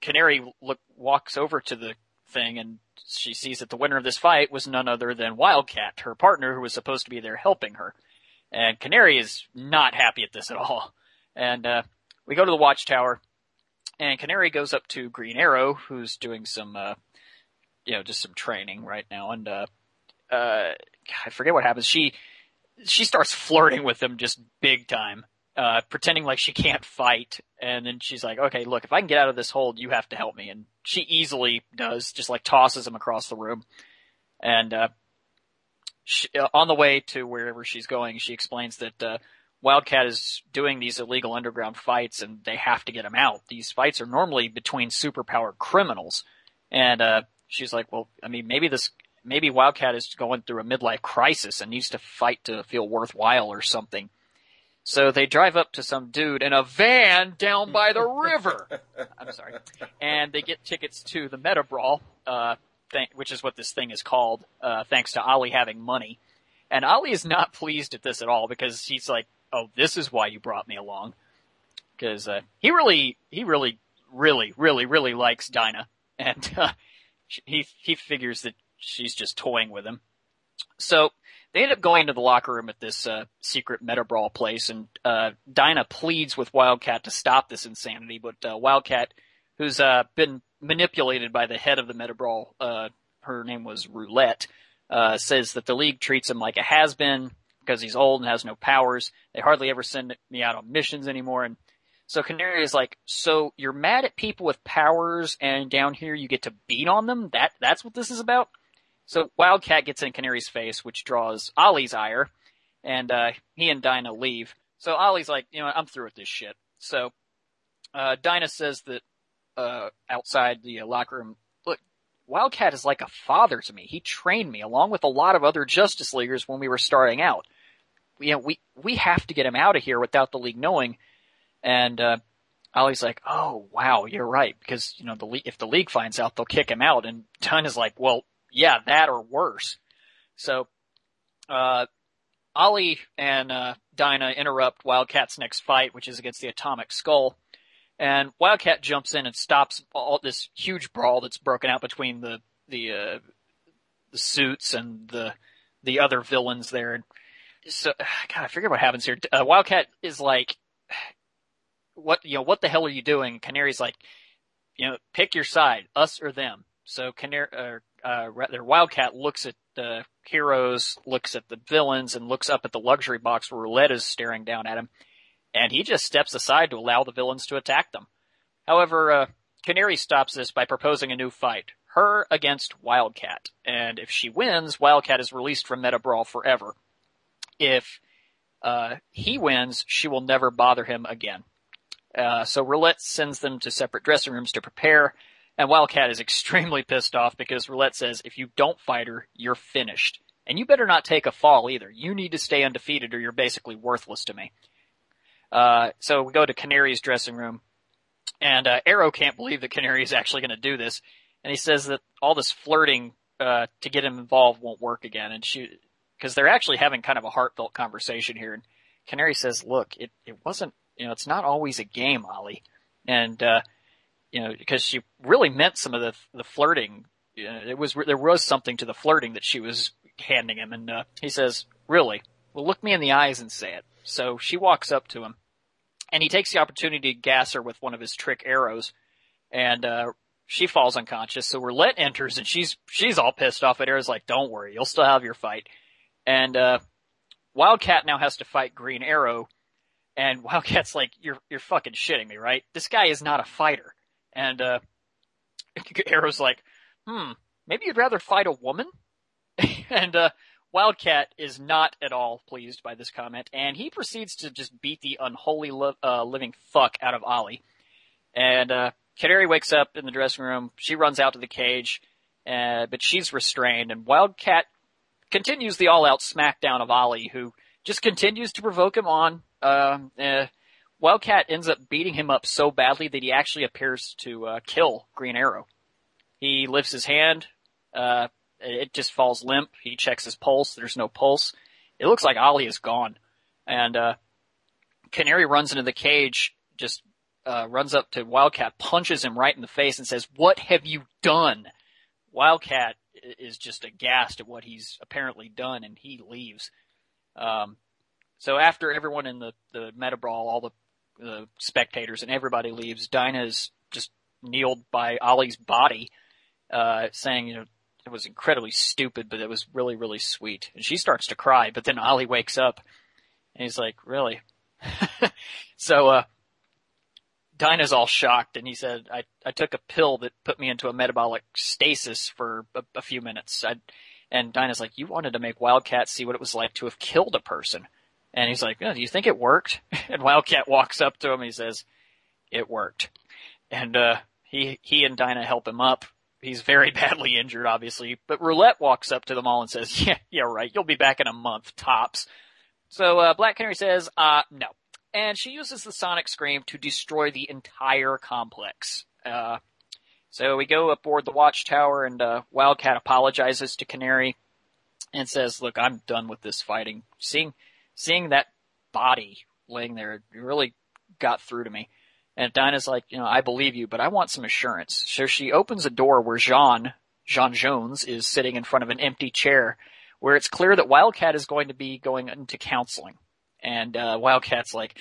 Canary 0.00 0.42
look 0.62 0.78
walks 0.96 1.36
over 1.36 1.60
to 1.60 1.76
the 1.76 1.94
thing 2.28 2.58
and 2.58 2.78
she 3.06 3.34
sees 3.34 3.58
that 3.58 3.68
the 3.68 3.76
winner 3.76 3.98
of 3.98 4.04
this 4.04 4.16
fight 4.16 4.50
was 4.50 4.66
none 4.66 4.88
other 4.88 5.12
than 5.12 5.36
Wildcat, 5.36 6.00
her 6.00 6.14
partner, 6.14 6.54
who 6.54 6.62
was 6.62 6.72
supposed 6.72 7.04
to 7.04 7.10
be 7.10 7.20
there 7.20 7.36
helping 7.36 7.74
her. 7.74 7.94
And 8.54 8.78
Canary 8.78 9.18
is 9.18 9.42
not 9.52 9.96
happy 9.96 10.22
at 10.22 10.32
this 10.32 10.52
at 10.52 10.56
all. 10.56 10.94
And 11.34 11.66
uh, 11.66 11.82
we 12.24 12.36
go 12.36 12.44
to 12.44 12.50
the 12.50 12.56
watchtower, 12.56 13.20
and 13.98 14.18
Canary 14.18 14.50
goes 14.50 14.72
up 14.72 14.86
to 14.88 15.10
Green 15.10 15.36
Arrow, 15.36 15.74
who's 15.74 16.16
doing 16.16 16.46
some, 16.46 16.76
uh, 16.76 16.94
you 17.84 17.94
know, 17.94 18.04
just 18.04 18.20
some 18.20 18.32
training 18.34 18.84
right 18.84 19.06
now. 19.10 19.32
And 19.32 19.48
uh, 19.48 19.66
uh, 20.30 20.70
I 21.26 21.30
forget 21.30 21.52
what 21.52 21.64
happens. 21.64 21.86
She 21.86 22.12
she 22.84 23.04
starts 23.04 23.32
flirting 23.32 23.82
with 23.82 24.00
him 24.00 24.18
just 24.18 24.40
big 24.60 24.86
time, 24.86 25.26
uh, 25.56 25.80
pretending 25.88 26.24
like 26.24 26.38
she 26.38 26.52
can't 26.52 26.84
fight. 26.84 27.40
And 27.60 27.84
then 27.84 27.98
she's 28.00 28.22
like, 28.22 28.38
"Okay, 28.38 28.64
look, 28.64 28.84
if 28.84 28.92
I 28.92 29.00
can 29.00 29.08
get 29.08 29.18
out 29.18 29.28
of 29.28 29.36
this 29.36 29.50
hold, 29.50 29.80
you 29.80 29.90
have 29.90 30.08
to 30.10 30.16
help 30.16 30.36
me." 30.36 30.48
And 30.50 30.66
she 30.84 31.00
easily 31.00 31.62
does, 31.74 32.12
just 32.12 32.30
like 32.30 32.44
tosses 32.44 32.86
him 32.86 32.94
across 32.94 33.28
the 33.28 33.36
room. 33.36 33.64
And 34.40 34.72
uh, 34.72 34.88
she, 36.04 36.28
uh, 36.38 36.48
on 36.52 36.68
the 36.68 36.74
way 36.74 37.00
to 37.08 37.26
wherever 37.26 37.64
she's 37.64 37.86
going, 37.86 38.18
she 38.18 38.34
explains 38.34 38.76
that 38.78 39.02
uh, 39.02 39.18
Wildcat 39.62 40.06
is 40.06 40.42
doing 40.52 40.78
these 40.78 41.00
illegal 41.00 41.32
underground 41.32 41.76
fights, 41.76 42.22
and 42.22 42.40
they 42.44 42.56
have 42.56 42.84
to 42.84 42.92
get 42.92 43.06
him 43.06 43.14
out. 43.14 43.40
These 43.48 43.72
fights 43.72 44.00
are 44.02 44.06
normally 44.06 44.48
between 44.48 44.90
superpowered 44.90 45.56
criminals, 45.58 46.22
and 46.70 47.00
uh, 47.00 47.22
she's 47.48 47.72
like, 47.72 47.90
"Well, 47.90 48.08
I 48.22 48.28
mean, 48.28 48.46
maybe 48.46 48.68
this, 48.68 48.90
maybe 49.24 49.48
Wildcat 49.48 49.94
is 49.94 50.14
going 50.18 50.42
through 50.42 50.60
a 50.60 50.64
midlife 50.64 51.00
crisis 51.00 51.62
and 51.62 51.70
needs 51.70 51.88
to 51.90 51.98
fight 51.98 52.44
to 52.44 52.62
feel 52.64 52.86
worthwhile 52.86 53.48
or 53.48 53.62
something." 53.62 54.10
So 54.86 55.10
they 55.10 55.24
drive 55.24 55.56
up 55.56 55.72
to 55.72 55.82
some 55.82 56.10
dude 56.10 56.42
in 56.42 56.52
a 56.52 56.62
van 56.62 57.36
down 57.38 57.72
by 57.72 57.94
the 57.94 58.06
river. 58.06 58.68
I'm 59.18 59.32
sorry, 59.32 59.54
and 60.02 60.30
they 60.30 60.42
get 60.42 60.62
tickets 60.62 61.02
to 61.04 61.30
the 61.30 61.38
Meta 61.38 61.62
Brawl. 61.62 62.02
Uh, 62.26 62.56
thing, 62.94 63.08
which 63.14 63.32
is 63.32 63.42
what 63.42 63.56
this 63.56 63.72
thing 63.72 63.90
is 63.90 64.02
called, 64.02 64.44
uh, 64.62 64.84
thanks 64.84 65.12
to 65.12 65.22
Ollie 65.22 65.50
having 65.50 65.80
money. 65.80 66.18
And 66.70 66.84
Ollie 66.84 67.10
is 67.10 67.24
not 67.24 67.52
pleased 67.52 67.92
at 67.94 68.02
this 68.02 68.22
at 68.22 68.28
all 68.28 68.48
because 68.48 68.86
he's 68.86 69.08
like, 69.08 69.26
"Oh, 69.52 69.68
this 69.76 69.96
is 69.96 70.12
why 70.12 70.28
you 70.28 70.40
brought 70.40 70.68
me 70.68 70.76
along," 70.76 71.14
because 71.96 72.26
uh, 72.28 72.40
he 72.58 72.70
really, 72.70 73.18
he 73.30 73.44
really, 73.44 73.78
really, 74.12 74.54
really, 74.56 74.86
really 74.86 75.12
likes 75.12 75.48
Dinah, 75.48 75.88
and 76.18 76.54
uh, 76.56 76.72
he 77.44 77.66
he 77.76 77.96
figures 77.96 78.42
that 78.42 78.54
she's 78.78 79.14
just 79.14 79.36
toying 79.36 79.70
with 79.70 79.84
him. 79.84 80.00
So 80.78 81.10
they 81.52 81.62
end 81.62 81.72
up 81.72 81.80
going 81.80 82.06
to 82.06 82.12
the 82.12 82.20
locker 82.20 82.54
room 82.54 82.68
at 82.68 82.80
this 82.80 83.06
uh, 83.06 83.24
secret 83.40 83.82
meta 83.82 84.04
brawl 84.04 84.30
place, 84.30 84.70
and 84.70 84.88
uh, 85.04 85.32
Dinah 85.52 85.84
pleads 85.84 86.36
with 86.36 86.54
Wildcat 86.54 87.04
to 87.04 87.10
stop 87.10 87.48
this 87.48 87.66
insanity, 87.66 88.18
but 88.18 88.36
uh, 88.48 88.56
Wildcat, 88.56 89.12
who's 89.58 89.80
uh, 89.80 90.04
been 90.14 90.42
manipulated 90.64 91.32
by 91.32 91.46
the 91.46 91.58
head 91.58 91.78
of 91.78 91.86
the 91.86 91.94
Metabrawl. 91.94 92.46
Uh, 92.58 92.88
her 93.20 93.44
name 93.44 93.64
was 93.64 93.88
Roulette. 93.88 94.46
Uh, 94.90 95.16
says 95.16 95.54
that 95.54 95.64
the 95.66 95.74
League 95.74 95.98
treats 95.98 96.28
him 96.28 96.38
like 96.38 96.56
a 96.56 96.62
has-been 96.62 97.30
because 97.60 97.80
he's 97.80 97.96
old 97.96 98.20
and 98.20 98.30
has 98.30 98.44
no 98.44 98.54
powers. 98.54 99.12
They 99.34 99.40
hardly 99.40 99.70
ever 99.70 99.82
send 99.82 100.16
me 100.30 100.42
out 100.42 100.56
on 100.56 100.70
missions 100.70 101.08
anymore. 101.08 101.44
And 101.44 101.56
so 102.06 102.22
Canary 102.22 102.62
is 102.62 102.74
like, 102.74 102.98
so 103.06 103.54
you're 103.56 103.72
mad 103.72 104.04
at 104.04 104.14
people 104.14 104.44
with 104.44 104.62
powers 104.62 105.38
and 105.40 105.70
down 105.70 105.94
here 105.94 106.14
you 106.14 106.28
get 106.28 106.42
to 106.42 106.54
beat 106.68 106.86
on 106.86 107.06
them? 107.06 107.30
That, 107.32 107.52
that's 107.60 107.82
what 107.82 107.94
this 107.94 108.10
is 108.10 108.20
about? 108.20 108.50
So 109.06 109.30
Wildcat 109.38 109.86
gets 109.86 110.02
in 110.02 110.12
Canary's 110.12 110.48
face, 110.48 110.84
which 110.84 111.04
draws 111.04 111.50
Ollie's 111.56 111.94
ire, 111.94 112.28
and, 112.82 113.10
uh, 113.10 113.30
he 113.54 113.70
and 113.70 113.80
Dinah 113.80 114.12
leave. 114.12 114.54
So 114.78 114.94
Ollie's 114.94 115.30
like, 115.30 115.46
you 115.50 115.60
know, 115.60 115.70
I'm 115.74 115.86
through 115.86 116.04
with 116.04 116.14
this 116.14 116.28
shit. 116.28 116.56
So, 116.78 117.10
uh, 117.94 118.16
Dinah 118.20 118.48
says 118.48 118.82
that, 118.86 119.00
uh, 119.56 119.90
outside 120.08 120.62
the 120.62 120.80
uh, 120.80 120.86
locker 120.86 121.16
room, 121.16 121.36
look, 121.66 121.78
Wildcat 122.26 122.74
is 122.74 122.84
like 122.84 123.00
a 123.00 123.08
father 123.26 123.60
to 123.60 123.72
me. 123.72 123.86
He 123.88 124.00
trained 124.00 124.50
me 124.50 124.62
along 124.62 124.90
with 124.90 125.04
a 125.04 125.08
lot 125.08 125.36
of 125.36 125.44
other 125.44 125.64
Justice 125.64 126.14
Leaguers 126.14 126.48
when 126.48 126.60
we 126.60 126.68
were 126.68 126.78
starting 126.78 127.20
out. 127.20 127.46
You 128.18 128.32
know, 128.32 128.38
we, 128.38 128.58
we 128.74 128.96
have 128.96 129.26
to 129.26 129.34
get 129.34 129.46
him 129.46 129.56
out 129.56 129.76
of 129.76 129.82
here 129.82 130.00
without 130.00 130.32
the 130.32 130.38
league 130.38 130.56
knowing. 130.56 130.98
And, 131.62 132.00
uh, 132.00 132.16
Ollie's 132.74 133.02
like, 133.02 133.20
oh 133.24 133.68
wow, 133.70 134.06
you're 134.06 134.26
right, 134.26 134.56
because, 134.58 134.94
you 134.96 135.06
know, 135.06 135.14
the 135.14 135.40
if 135.44 135.58
the 135.58 135.66
league 135.66 135.90
finds 135.90 136.18
out, 136.18 136.34
they'll 136.34 136.44
kick 136.44 136.70
him 136.70 136.82
out. 136.82 137.06
And 137.06 137.22
Dinah's 137.40 137.76
like, 137.76 137.94
well, 137.98 138.24
yeah, 138.50 138.78
that 138.86 139.08
or 139.08 139.22
worse. 139.22 139.78
So, 140.36 140.66
uh, 141.48 141.86
Ollie 142.56 142.98
and, 143.16 143.52
uh, 143.52 143.74
Dinah 143.94 144.30
interrupt 144.30 144.84
Wildcat's 144.84 145.38
next 145.38 145.60
fight, 145.60 145.94
which 145.94 146.08
is 146.08 146.18
against 146.18 146.40
the 146.40 146.48
Atomic 146.48 146.90
Skull. 146.90 147.36
And 147.98 148.30
Wildcat 148.40 148.82
jumps 148.82 149.14
in 149.14 149.26
and 149.26 149.36
stops 149.36 149.84
all 149.94 150.18
this 150.22 150.48
huge 150.54 150.92
brawl 150.92 151.20
that's 151.20 151.38
broken 151.38 151.70
out 151.70 151.80
between 151.80 152.20
the, 152.20 152.40
the, 152.68 152.92
uh, 152.92 153.18
the 154.10 154.18
suits 154.18 154.74
and 154.74 155.08
the, 155.08 155.34
the 155.82 156.00
other 156.00 156.20
villains 156.20 156.70
there. 156.70 156.94
And 156.94 157.04
so, 157.66 157.92
God, 158.34 158.44
I 158.44 158.48
forget 158.48 158.70
what 158.70 158.80
happens 158.80 159.04
here. 159.04 159.18
Uh, 159.32 159.44
Wildcat 159.44 159.86
is 160.02 160.20
like, 160.20 160.56
what, 161.94 162.24
you 162.24 162.34
know, 162.34 162.42
what 162.42 162.60
the 162.60 162.68
hell 162.68 162.86
are 162.86 162.90
you 162.90 163.02
doing? 163.02 163.38
Canary's 163.38 163.80
like, 163.80 163.94
you 164.76 164.88
know, 164.88 164.96
pick 165.12 165.34
your 165.34 165.44
side, 165.44 165.84
us 165.94 166.20
or 166.20 166.32
them. 166.32 166.64
So 166.84 167.12
Canary, 167.12 167.48
uh, 167.56 168.06
uh, 168.06 168.28
Wildcat 168.60 169.14
looks 169.14 169.46
at 169.46 169.54
the 169.74 170.04
heroes, 170.26 170.98
looks 171.06 171.34
at 171.34 171.48
the 171.48 171.58
villains, 171.68 172.14
and 172.14 172.28
looks 172.28 172.50
up 172.50 172.62
at 172.64 172.72
the 172.72 172.80
luxury 172.80 173.18
box 173.18 173.50
where 173.50 173.62
Roulette 173.62 173.90
is 173.90 174.04
staring 174.04 174.44
down 174.44 174.66
at 174.66 174.78
him, 174.78 174.88
and 175.54 175.72
he 175.72 175.82
just 175.82 176.04
steps 176.04 176.34
aside 176.34 176.70
to 176.70 176.76
allow 176.76 177.04
the 177.04 177.12
villains 177.12 177.46
to 177.46 177.56
attack 177.56 177.92
them. 177.92 178.06
However, 178.66 179.12
uh, 179.12 179.26
Canary 179.64 179.96
stops 179.96 180.34
this 180.34 180.50
by 180.50 180.64
proposing 180.64 181.12
a 181.12 181.16
new 181.16 181.30
fight. 181.30 181.72
Her 181.94 182.26
against 182.30 182.82
Wildcat. 182.82 183.50
And 183.64 183.98
if 183.98 184.10
she 184.10 184.28
wins, 184.28 184.80
Wildcat 184.80 185.20
is 185.20 185.32
released 185.32 185.66
from 185.66 185.80
Meta 185.80 185.98
Brawl 185.98 186.24
forever. 186.24 186.74
If, 187.58 188.00
uh, 188.62 188.96
he 189.10 189.38
wins, 189.38 189.84
she 189.86 190.08
will 190.08 190.20
never 190.20 190.50
bother 190.50 190.84
him 190.84 191.06
again. 191.08 191.44
Uh, 192.16 192.44
so 192.44 192.62
Roulette 192.62 193.00
sends 193.00 193.38
them 193.38 193.58
to 193.60 193.70
separate 193.70 194.04
dressing 194.04 194.32
rooms 194.32 194.52
to 194.52 194.60
prepare, 194.60 195.14
and 195.56 195.68
Wildcat 195.68 196.10
is 196.10 196.20
extremely 196.20 196.82
pissed 196.82 197.14
off 197.14 197.36
because 197.36 197.68
Roulette 197.68 197.94
says, 197.94 198.22
if 198.24 198.38
you 198.38 198.48
don't 198.56 198.80
fight 198.80 199.06
her, 199.06 199.28
you're 199.34 199.54
finished. 199.54 200.20
And 200.46 200.58
you 200.58 200.66
better 200.66 200.86
not 200.86 201.04
take 201.04 201.26
a 201.26 201.32
fall 201.32 201.70
either. 201.70 201.90
You 201.90 202.14
need 202.14 202.32
to 202.32 202.38
stay 202.38 202.64
undefeated 202.64 203.14
or 203.14 203.20
you're 203.20 203.32
basically 203.32 203.76
worthless 203.76 204.24
to 204.26 204.34
me. 204.34 204.52
Uh, 205.54 205.92
so 206.00 206.22
we 206.22 206.32
go 206.32 206.44
to 206.44 206.52
Canary's 206.52 207.00
dressing 207.00 207.36
room 207.36 207.60
and, 208.40 208.66
uh, 208.66 208.80
Arrow 208.84 209.10
can't 209.10 209.36
believe 209.36 209.60
that 209.60 209.70
Canary 209.70 210.02
is 210.02 210.12
actually 210.12 210.42
going 210.42 210.50
to 210.50 210.56
do 210.56 210.76
this. 210.76 211.00
And 211.42 211.50
he 211.50 211.56
says 211.56 211.86
that 211.86 212.00
all 212.20 212.34
this 212.34 212.50
flirting, 212.50 213.12
uh, 213.38 213.66
to 213.82 213.88
get 213.88 214.04
him 214.04 214.18
involved 214.18 214.60
won't 214.60 214.80
work 214.80 215.04
again. 215.04 215.32
And 215.32 215.44
she, 215.44 215.68
cause 216.20 216.34
they're 216.34 216.48
actually 216.48 216.78
having 216.78 217.02
kind 217.02 217.18
of 217.18 217.24
a 217.24 217.30
heartfelt 217.30 217.72
conversation 217.72 218.36
here. 218.36 218.52
And 218.52 218.62
Canary 219.06 219.34
says, 219.34 219.64
look, 219.64 219.94
it, 219.96 220.10
it 220.26 220.36
wasn't, 220.44 220.74
you 220.96 221.06
know, 221.06 221.12
it's 221.12 221.26
not 221.26 221.44
always 221.44 221.78
a 221.78 221.84
game, 221.84 222.26
Ollie. 222.26 222.62
And, 223.06 223.40
uh, 223.42 223.60
you 224.34 224.40
know, 224.40 224.52
because 224.58 224.82
she 224.82 225.00
really 225.22 225.48
meant 225.48 225.78
some 225.78 225.94
of 225.94 226.00
the 226.00 226.12
the 226.36 226.42
flirting. 226.42 227.04
It 227.36 227.78
was 227.78 227.94
there 228.06 228.16
was 228.16 228.42
something 228.42 228.76
to 228.78 228.84
the 228.84 228.92
flirting 228.92 229.34
that 229.34 229.44
she 229.44 229.60
was 229.60 229.92
handing 230.18 230.58
him, 230.58 230.72
and 230.72 230.90
uh, 230.90 231.04
he 231.20 231.28
says, 231.28 231.66
"Really? 231.86 232.20
Well, 232.52 232.66
look 232.66 232.82
me 232.82 232.92
in 232.92 233.00
the 233.00 233.12
eyes 233.12 233.40
and 233.40 233.50
say 233.50 233.74
it." 233.74 233.84
So 234.02 234.36
she 234.36 234.56
walks 234.56 234.90
up 234.90 235.06
to 235.08 235.22
him, 235.22 235.36
and 236.12 236.22
he 236.22 236.28
takes 236.28 236.52
the 236.52 236.58
opportunity 236.58 237.12
to 237.12 237.20
gas 237.20 237.52
her 237.52 237.62
with 237.62 237.80
one 237.80 237.94
of 237.94 238.00
his 238.00 238.14
trick 238.14 238.42
arrows, 238.46 238.92
and 239.50 239.84
uh, 239.84 240.12
she 240.46 240.66
falls 240.66 240.96
unconscious. 240.96 241.46
So 241.46 241.60
Roulette 241.60 241.94
enters, 241.96 242.38
and 242.38 242.46
she's 242.46 242.76
she's 242.88 243.18
all 243.18 243.32
pissed 243.32 243.64
off 243.64 243.80
at 243.80 243.88
Arrow's 243.88 244.08
like, 244.08 244.26
"Don't 244.26 244.50
worry, 244.50 244.74
you'll 244.74 244.84
still 244.84 245.04
have 245.04 245.24
your 245.24 245.34
fight." 245.34 245.68
And 246.26 246.56
uh, 246.56 246.78
Wildcat 247.54 248.06
now 248.06 248.18
has 248.18 248.38
to 248.38 248.44
fight 248.44 248.74
Green 248.74 249.02
Arrow, 249.02 249.48
and 250.16 250.42
Wildcat's 250.42 250.94
like, 250.94 251.10
"You're 251.20 251.38
you're 251.50 251.60
fucking 251.60 251.94
shitting 251.94 252.28
me, 252.28 252.36
right? 252.36 252.62
This 252.72 252.88
guy 252.88 253.06
is 253.06 253.22
not 253.22 253.40
a 253.40 253.44
fighter." 253.44 253.94
And, 254.34 254.60
uh, 254.60 254.80
Arrow's 256.06 256.40
like, 256.40 256.62
hmm, 257.06 257.32
maybe 257.66 257.84
you'd 257.86 257.96
rather 257.96 258.18
fight 258.18 258.46
a 258.46 258.52
woman? 258.52 258.86
and, 259.90 260.16
uh, 260.16 260.30
Wildcat 260.74 261.32
is 261.38 261.60
not 261.60 261.94
at 262.02 262.12
all 262.12 262.42
pleased 262.48 262.82
by 262.82 262.96
this 262.96 263.12
comment, 263.12 263.48
and 263.52 263.76
he 263.76 263.90
proceeds 263.90 264.34
to 264.36 264.50
just 264.50 264.80
beat 264.82 265.00
the 265.02 265.18
unholy 265.20 265.70
uh, 266.02 266.24
living 266.24 266.52
fuck 266.72 266.96
out 267.00 267.14
of 267.14 267.22
Ollie. 267.22 267.62
And, 268.34 268.72
uh, 268.72 268.90
Canary 269.20 269.46
wakes 269.46 269.72
up 269.72 269.90
in 269.94 270.04
the 270.04 270.10
dressing 270.10 270.44
room, 270.44 270.72
she 270.74 270.96
runs 270.96 271.20
out 271.20 271.34
to 271.34 271.38
the 271.38 271.46
cage, 271.46 272.02
uh, 272.44 272.86
but 272.86 273.00
she's 273.00 273.32
restrained, 273.32 273.92
and 273.92 274.04
Wildcat 274.04 274.64
continues 275.30 275.76
the 275.76 275.86
all-out 275.86 276.18
smackdown 276.18 276.80
of 276.80 276.90
Ollie, 276.90 277.30
who 277.32 277.52
just 277.84 278.02
continues 278.02 278.52
to 278.54 278.62
provoke 278.62 278.96
him 278.96 279.06
on, 279.06 279.42
uh, 279.62 279.98
uh 280.18 280.46
Wildcat 280.98 281.46
ends 281.50 281.68
up 281.68 281.88
beating 281.88 282.14
him 282.14 282.30
up 282.30 282.46
so 282.46 282.72
badly 282.72 283.06
that 283.06 283.22
he 283.22 283.30
actually 283.30 283.64
appears 283.64 284.16
to 284.22 284.46
uh, 284.46 284.60
kill 284.66 285.06
Green 285.14 285.36
Arrow. 285.36 285.66
He 286.40 286.66
lifts 286.66 286.90
his 286.90 287.04
hand, 287.04 287.46
uh, 287.94 288.26
it 288.64 288.92
just 288.92 289.12
falls 289.12 289.44
limp. 289.44 289.70
He 289.82 289.96
checks 289.96 290.24
his 290.24 290.36
pulse. 290.36 290.74
There's 290.74 290.96
no 290.96 291.08
pulse. 291.08 291.52
It 291.98 292.06
looks 292.06 292.24
like 292.24 292.36
Ollie 292.36 292.66
is 292.66 292.78
gone. 292.78 293.16
And, 293.66 293.96
uh, 293.96 294.14
Canary 295.12 295.46
runs 295.46 295.70
into 295.72 295.84
the 295.84 295.92
cage, 295.92 296.56
just, 296.76 297.02
uh, 297.46 297.66
runs 297.68 297.94
up 297.94 298.10
to 298.12 298.24
Wildcat, 298.24 298.78
punches 298.78 299.24
him 299.24 299.38
right 299.38 299.54
in 299.54 299.62
the 299.62 299.68
face 299.68 299.98
and 299.98 300.08
says, 300.08 300.26
what 300.36 300.58
have 300.58 300.84
you 300.84 301.02
done? 301.22 301.66
Wildcat 302.32 302.96
is 303.38 303.56
just 303.58 303.84
aghast 303.84 304.40
at 304.40 304.48
what 304.48 304.64
he's 304.64 304.98
apparently 305.00 305.48
done 305.48 305.84
and 305.84 305.96
he 305.98 306.20
leaves. 306.26 306.70
Um, 307.36 307.76
so 308.38 308.58
after 308.58 308.92
everyone 308.92 309.26
in 309.26 309.38
the, 309.38 309.52
the 309.72 309.92
meta 309.96 310.16
brawl, 310.16 310.48
all 310.48 310.60
the 310.60 310.70
the 311.18 311.48
spectators 311.58 312.22
and 312.22 312.30
everybody 312.30 312.70
leaves. 312.70 313.08
Dinah's 313.08 313.70
just 313.90 314.10
kneeled 314.42 314.80
by 314.90 315.18
Ollie's 315.20 315.56
body, 315.56 316.10
uh, 316.72 317.08
saying, 317.12 317.48
you 317.48 317.54
know, 317.54 317.64
it 318.06 318.12
was 318.12 318.26
incredibly 318.26 318.70
stupid, 318.70 319.28
but 319.28 319.40
it 319.40 319.48
was 319.48 319.66
really, 319.72 319.96
really 319.96 320.18
sweet. 320.18 320.70
And 320.74 320.84
she 320.84 320.96
starts 320.96 321.28
to 321.28 321.34
cry, 321.34 321.70
but 321.70 321.84
then 321.84 321.98
Ollie 321.98 322.26
wakes 322.26 322.58
up 322.58 322.80
and 323.54 323.62
he's 323.62 323.78
like, 323.78 323.96
really? 324.04 324.40
so, 325.76 326.08
uh, 326.08 326.22
Dinah's 327.56 327.92
all 327.92 328.06
shocked 328.06 328.56
and 328.56 328.66
he 328.66 328.74
said, 328.74 329.06
I, 329.12 329.22
I 329.46 329.52
took 329.52 329.74
a 329.74 329.80
pill 329.88 330.18
that 330.18 330.32
put 330.44 330.58
me 330.58 330.68
into 330.68 330.88
a 330.88 330.92
metabolic 330.92 331.44
stasis 331.54 332.28
for 332.28 332.66
a, 332.74 332.82
a 332.96 333.02
few 333.02 333.20
minutes. 333.20 333.64
I, 333.64 333.76
and 334.30 334.52
Dinah's 334.52 334.80
like, 334.80 334.98
you 334.98 335.06
wanted 335.06 335.34
to 335.34 335.38
make 335.38 335.60
Wildcat 335.60 336.08
see 336.08 336.24
what 336.24 336.34
it 336.34 336.40
was 336.40 336.54
like 336.54 336.74
to 336.74 336.86
have 336.86 336.98
killed 336.98 337.34
a 337.34 337.40
person. 337.40 337.86
And 338.34 338.48
he's 338.48 338.62
like, 338.62 338.78
oh, 338.82 338.92
do 338.92 339.00
you 339.00 339.08
think 339.08 339.26
it 339.26 339.38
worked? 339.38 339.80
And 340.08 340.22
Wildcat 340.22 340.68
walks 340.68 341.00
up 341.00 341.16
to 341.18 341.28
him 341.28 341.40
and 341.40 341.44
he 341.44 341.52
says, 341.52 341.84
it 342.50 342.68
worked. 342.68 343.10
And, 343.70 343.96
uh, 343.96 344.16
he, 344.42 344.78
he 344.82 345.04
and 345.04 345.16
Dinah 345.16 345.46
help 345.46 345.66
him 345.66 345.80
up. 345.80 346.04
He's 346.44 346.62
very 346.62 346.90
badly 346.94 347.36
injured, 347.38 347.66
obviously, 347.66 348.20
but 348.26 348.40
Roulette 348.40 348.80
walks 348.80 349.10
up 349.10 349.24
to 349.26 349.34
them 349.34 349.46
all 349.46 349.62
and 349.62 349.70
says, 349.70 350.00
yeah, 350.06 350.18
yeah, 350.30 350.42
right. 350.42 350.70
You'll 350.72 350.84
be 350.84 350.96
back 350.96 351.20
in 351.20 351.26
a 351.26 351.32
month, 351.32 351.74
tops. 351.76 352.26
So, 352.88 353.18
uh, 353.18 353.34
Black 353.34 353.56
Canary 353.56 353.74
says, 353.74 354.08
uh, 354.16 354.42
no. 354.50 354.66
And 355.12 355.38
she 355.38 355.50
uses 355.50 355.84
the 355.84 355.92
Sonic 355.92 356.28
Scream 356.28 356.62
to 356.66 356.78
destroy 356.78 357.30
the 357.30 357.48
entire 357.48 358.18
complex. 358.18 359.04
Uh, 359.24 359.58
so 360.30 360.56
we 360.56 360.66
go 360.66 360.90
aboard 360.90 361.24
the 361.24 361.32
watchtower 361.32 362.04
and, 362.04 362.20
uh, 362.20 362.42
Wildcat 362.50 362.96
apologizes 362.96 363.76
to 363.76 363.84
Canary 363.84 364.36
and 365.12 365.28
says, 365.28 365.62
look, 365.62 365.78
I'm 365.78 366.02
done 366.06 366.28
with 366.28 366.42
this 366.42 366.60
fighting. 366.60 367.04
Seeing, 367.18 367.54
seeing 367.94 368.30
that 368.30 368.46
body 368.92 369.38
laying 369.68 369.94
there 369.94 370.22
really 370.32 370.74
got 371.20 371.40
through 371.40 371.64
to 371.64 371.70
me. 371.70 371.88
And 372.36 372.52
Dinah's 372.52 372.88
like, 372.88 373.04
you 373.08 373.18
know, 373.18 373.26
I 373.26 373.40
believe 373.40 373.74
you, 373.74 373.86
but 373.86 374.00
I 374.00 374.08
want 374.08 374.30
some 374.30 374.44
assurance. 374.44 375.04
So 375.06 375.26
she 375.26 375.52
opens 375.52 375.86
a 375.86 375.90
door 375.90 376.20
where 376.20 376.36
J'onn, 376.36 376.92
J'onn 377.28 377.52
J'onzz 377.52 378.06
is 378.06 378.26
sitting 378.26 378.56
in 378.56 378.64
front 378.64 378.82
of 378.82 378.90
an 378.90 379.00
empty 379.00 379.30
chair 379.30 379.76
where 380.18 380.36
it's 380.36 380.48
clear 380.48 380.74
that 380.74 380.88
Wildcat 380.88 381.34
is 381.34 381.46
going 381.46 381.68
to 381.68 381.74
be 381.74 381.98
going 381.98 382.28
into 382.28 382.58
counseling. 382.58 383.14
And, 383.62 383.96
uh, 383.96 384.18
Wildcat's 384.20 384.74
like, 384.74 384.98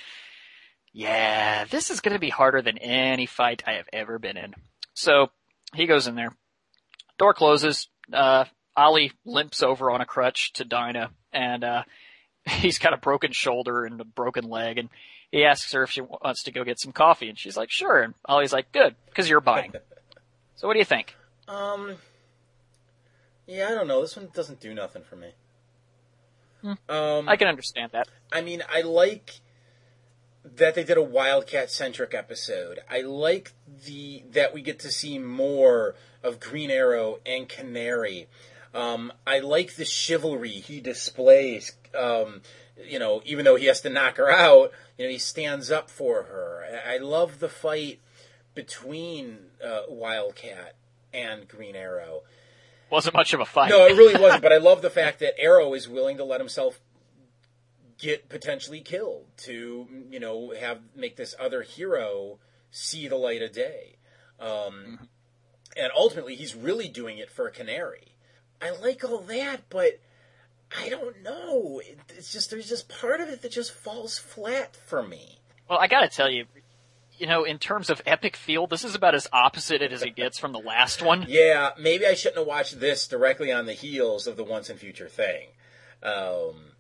yeah, 0.93 1.65
this 1.65 1.89
is 1.89 2.01
going 2.01 2.13
to 2.13 2.19
be 2.19 2.29
harder 2.29 2.61
than 2.61 2.77
any 2.77 3.25
fight 3.25 3.63
I 3.65 3.73
have 3.73 3.89
ever 3.91 4.19
been 4.19 4.37
in. 4.37 4.53
So 4.93 5.31
he 5.73 5.87
goes 5.87 6.07
in 6.07 6.15
there. 6.15 6.35
Door 7.17 7.33
closes. 7.33 7.87
Uh, 8.11 8.45
Ollie 8.75 9.11
limps 9.25 9.63
over 9.63 9.89
on 9.91 10.01
a 10.01 10.05
crutch 10.05 10.53
to 10.53 10.65
Dinah, 10.65 11.11
and 11.31 11.63
uh, 11.63 11.83
he's 12.49 12.79
got 12.79 12.93
a 12.93 12.97
broken 12.97 13.31
shoulder 13.31 13.85
and 13.85 13.99
a 13.99 14.05
broken 14.05 14.45
leg, 14.45 14.77
and 14.77 14.89
he 15.33 15.45
asks 15.45 15.71
her 15.73 15.81
if 15.81 15.89
she 15.89 16.01
wants 16.01 16.43
to 16.43 16.51
go 16.51 16.63
get 16.63 16.79
some 16.79 16.91
coffee, 16.91 17.27
and 17.27 17.39
she's 17.39 17.57
like, 17.57 17.71
"Sure." 17.71 18.03
And 18.03 18.13
Ollie's 18.25 18.53
like, 18.53 18.71
"Good, 18.71 18.95
because 19.07 19.27
you're 19.27 19.41
buying." 19.41 19.73
so, 20.55 20.67
what 20.67 20.73
do 20.73 20.79
you 20.79 20.85
think? 20.85 21.15
Um, 21.47 21.95
yeah, 23.47 23.69
I 23.69 23.71
don't 23.71 23.87
know. 23.87 24.01
This 24.01 24.15
one 24.15 24.29
doesn't 24.31 24.59
do 24.59 24.75
nothing 24.75 25.01
for 25.01 25.15
me. 25.15 25.29
Um, 26.87 27.27
I 27.27 27.35
can 27.35 27.47
understand 27.47 27.91
that. 27.93 28.07
I 28.31 28.41
mean, 28.41 28.61
I 28.71 28.81
like 28.81 29.41
that 30.45 30.75
they 30.75 30.83
did 30.83 30.97
a 30.97 31.03
Wildcat 31.03 31.71
centric 31.71 32.13
episode. 32.13 32.79
I 32.87 33.01
like 33.01 33.53
the 33.85 34.23
that 34.33 34.53
we 34.53 34.61
get 34.61 34.79
to 34.79 34.91
see 34.91 35.17
more 35.17 35.95
of 36.21 36.39
Green 36.39 36.69
Arrow 36.69 37.19
and 37.25 37.49
Canary. 37.49 38.27
Um, 38.71 39.11
I 39.25 39.39
like 39.39 39.77
the 39.77 39.85
chivalry 39.85 40.49
he 40.49 40.79
displays. 40.79 41.75
Um, 41.99 42.41
you 42.87 42.99
know, 42.99 43.21
even 43.25 43.45
though 43.45 43.55
he 43.55 43.65
has 43.65 43.81
to 43.81 43.89
knock 43.89 44.17
her 44.17 44.29
out, 44.31 44.71
you 44.97 45.05
know, 45.05 45.11
he 45.11 45.17
stands 45.17 45.71
up 45.71 45.89
for 45.89 46.23
her. 46.23 46.81
I 46.87 46.97
love 46.97 47.39
the 47.39 47.49
fight 47.49 47.99
between 48.53 49.37
uh, 49.63 49.81
Wildcat 49.89 50.75
and 51.13 51.47
Green 51.47 51.75
Arrow. 51.75 52.21
Wasn't 52.89 53.15
much 53.15 53.33
of 53.33 53.39
a 53.39 53.45
fight. 53.45 53.69
No, 53.69 53.85
it 53.85 53.97
really 53.97 54.19
wasn't. 54.21 54.43
But 54.47 54.53
I 54.53 54.57
love 54.57 54.81
the 54.81 54.89
fact 54.89 55.19
that 55.19 55.39
Arrow 55.39 55.73
is 55.73 55.89
willing 55.89 56.17
to 56.17 56.23
let 56.23 56.39
himself 56.39 56.79
get 57.97 58.29
potentially 58.29 58.81
killed 58.81 59.25
to, 59.37 59.87
you 60.09 60.19
know, 60.19 60.53
have 60.59 60.79
make 60.95 61.15
this 61.15 61.33
other 61.39 61.61
hero 61.63 62.39
see 62.69 63.07
the 63.07 63.15
light 63.15 63.41
of 63.41 63.51
day. 63.51 63.97
Um, 64.39 65.09
And 65.75 65.91
ultimately, 65.95 66.35
he's 66.35 66.53
really 66.53 66.87
doing 66.87 67.17
it 67.17 67.31
for 67.31 67.47
a 67.47 67.51
canary. 67.51 68.15
I 68.61 68.69
like 68.71 69.03
all 69.03 69.19
that, 69.19 69.61
but 69.69 69.99
I 70.79 70.89
don't 70.89 71.21
know. 71.23 71.81
It, 71.83 71.99
it's 72.17 72.31
just 72.31 72.49
there's 72.49 72.69
just 72.69 72.89
part 72.89 73.21
of 73.21 73.29
it 73.29 73.41
that 73.41 73.51
just 73.51 73.71
falls 73.71 74.17
flat 74.17 74.75
for 74.75 75.03
me. 75.03 75.39
Well, 75.69 75.79
I 75.79 75.87
gotta 75.87 76.07
tell 76.07 76.29
you, 76.29 76.45
you 77.17 77.27
know, 77.27 77.43
in 77.43 77.59
terms 77.59 77.89
of 77.89 78.01
epic 78.05 78.35
feel, 78.35 78.67
this 78.67 78.83
is 78.83 78.95
about 78.95 79.15
as 79.15 79.27
opposite 79.31 79.81
it 79.81 79.91
as 79.91 80.01
it 80.01 80.15
gets 80.15 80.39
from 80.39 80.51
the 80.51 80.59
last 80.59 81.01
one. 81.01 81.25
Yeah, 81.27 81.71
maybe 81.79 82.05
I 82.05 82.15
shouldn't 82.15 82.39
have 82.39 82.47
watched 82.47 82.79
this 82.79 83.07
directly 83.07 83.51
on 83.51 83.65
the 83.65 83.73
heels 83.73 84.27
of 84.27 84.35
the 84.37 84.43
Once 84.43 84.69
and 84.69 84.79
Future 84.79 85.07
thing. 85.07 85.47
Um, 86.01 86.73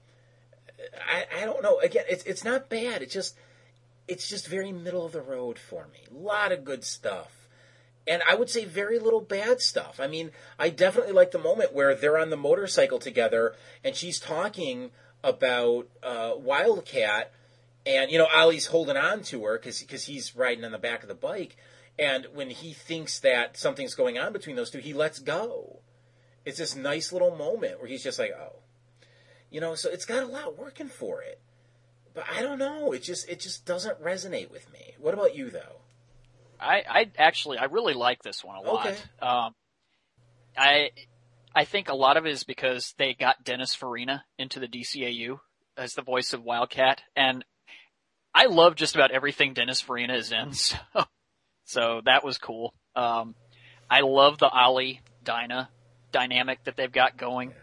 I, 1.07 1.41
I 1.41 1.45
don't 1.45 1.63
know. 1.63 1.79
Again, 1.79 2.05
it's 2.09 2.23
it's 2.25 2.43
not 2.43 2.69
bad. 2.69 3.01
It's 3.01 3.13
just 3.13 3.37
it's 4.07 4.27
just 4.27 4.47
very 4.47 4.71
middle 4.71 5.05
of 5.05 5.11
the 5.11 5.21
road 5.21 5.57
for 5.57 5.87
me. 5.93 5.99
A 6.11 6.21
lot 6.21 6.51
of 6.51 6.65
good 6.65 6.83
stuff, 6.83 7.42
and 8.07 8.21
I 8.27 8.35
would 8.35 8.49
say 8.49 8.65
very 8.65 8.99
little 8.99 9.21
bad 9.21 9.61
stuff. 9.61 9.99
I 9.99 10.07
mean, 10.07 10.31
I 10.59 10.69
definitely 10.69 11.13
like 11.13 11.31
the 11.31 11.39
moment 11.39 11.73
where 11.73 11.95
they're 11.95 12.17
on 12.17 12.29
the 12.29 12.37
motorcycle 12.37 12.99
together 12.99 13.55
and 13.83 13.95
she's 13.95 14.19
talking 14.19 14.91
about 15.23 15.87
uh, 16.03 16.33
Wildcat, 16.37 17.31
and 17.85 18.11
you 18.11 18.17
know 18.17 18.27
Ollie's 18.33 18.67
holding 18.67 18.97
on 18.97 19.21
to 19.23 19.45
her 19.45 19.57
because 19.57 20.05
he's 20.05 20.35
riding 20.35 20.65
on 20.65 20.71
the 20.71 20.77
back 20.77 21.01
of 21.01 21.07
the 21.07 21.15
bike, 21.15 21.55
and 21.97 22.27
when 22.33 22.49
he 22.49 22.73
thinks 22.73 23.19
that 23.19 23.57
something's 23.57 23.95
going 23.95 24.17
on 24.17 24.33
between 24.33 24.55
those 24.55 24.69
two, 24.69 24.79
he 24.79 24.93
lets 24.93 25.19
go. 25.19 25.79
It's 26.45 26.57
this 26.57 26.75
nice 26.75 27.13
little 27.13 27.35
moment 27.35 27.79
where 27.79 27.87
he's 27.87 28.03
just 28.03 28.19
like, 28.19 28.31
oh, 28.37 28.57
you 29.49 29.61
know. 29.61 29.75
So 29.75 29.89
it's 29.89 30.05
got 30.05 30.23
a 30.23 30.27
lot 30.27 30.57
working 30.57 30.89
for 30.89 31.21
it, 31.21 31.39
but 32.13 32.25
I 32.29 32.41
don't 32.41 32.59
know. 32.59 32.91
It 32.91 33.03
just 33.03 33.29
it 33.29 33.39
just 33.39 33.65
doesn't 33.65 34.03
resonate 34.03 34.51
with 34.51 34.71
me. 34.73 34.93
What 34.99 35.13
about 35.13 35.35
you 35.35 35.49
though? 35.49 35.82
I, 36.63 36.83
I 36.89 37.11
actually, 37.17 37.57
I 37.57 37.65
really 37.65 37.93
like 37.93 38.23
this 38.23 38.43
one 38.43 38.55
a 38.55 38.61
lot. 38.61 38.85
Okay. 38.87 38.97
Um, 39.21 39.53
I, 40.57 40.89
I 41.55 41.65
think 41.65 41.89
a 41.89 41.95
lot 41.95 42.17
of 42.17 42.25
it 42.25 42.31
is 42.31 42.43
because 42.43 42.93
they 42.97 43.13
got 43.13 43.43
Dennis 43.43 43.75
Farina 43.75 44.23
into 44.37 44.59
the 44.59 44.67
DCAU 44.67 45.39
as 45.77 45.93
the 45.93 46.01
voice 46.01 46.33
of 46.33 46.43
Wildcat, 46.43 47.01
and 47.15 47.43
I 48.33 48.45
love 48.45 48.75
just 48.75 48.95
about 48.95 49.11
everything 49.11 49.53
Dennis 49.53 49.81
Farina 49.81 50.15
is 50.15 50.31
in. 50.31 50.51
So, 50.93 51.05
so 51.65 52.01
that 52.05 52.23
was 52.25 52.37
cool. 52.37 52.73
Um, 52.95 53.35
I 53.89 54.01
love 54.01 54.37
the 54.37 54.49
Ollie 54.49 55.01
Dinah 55.23 55.69
dynamic 56.11 56.63
that 56.65 56.75
they've 56.75 56.91
got 56.91 57.17
going. 57.17 57.53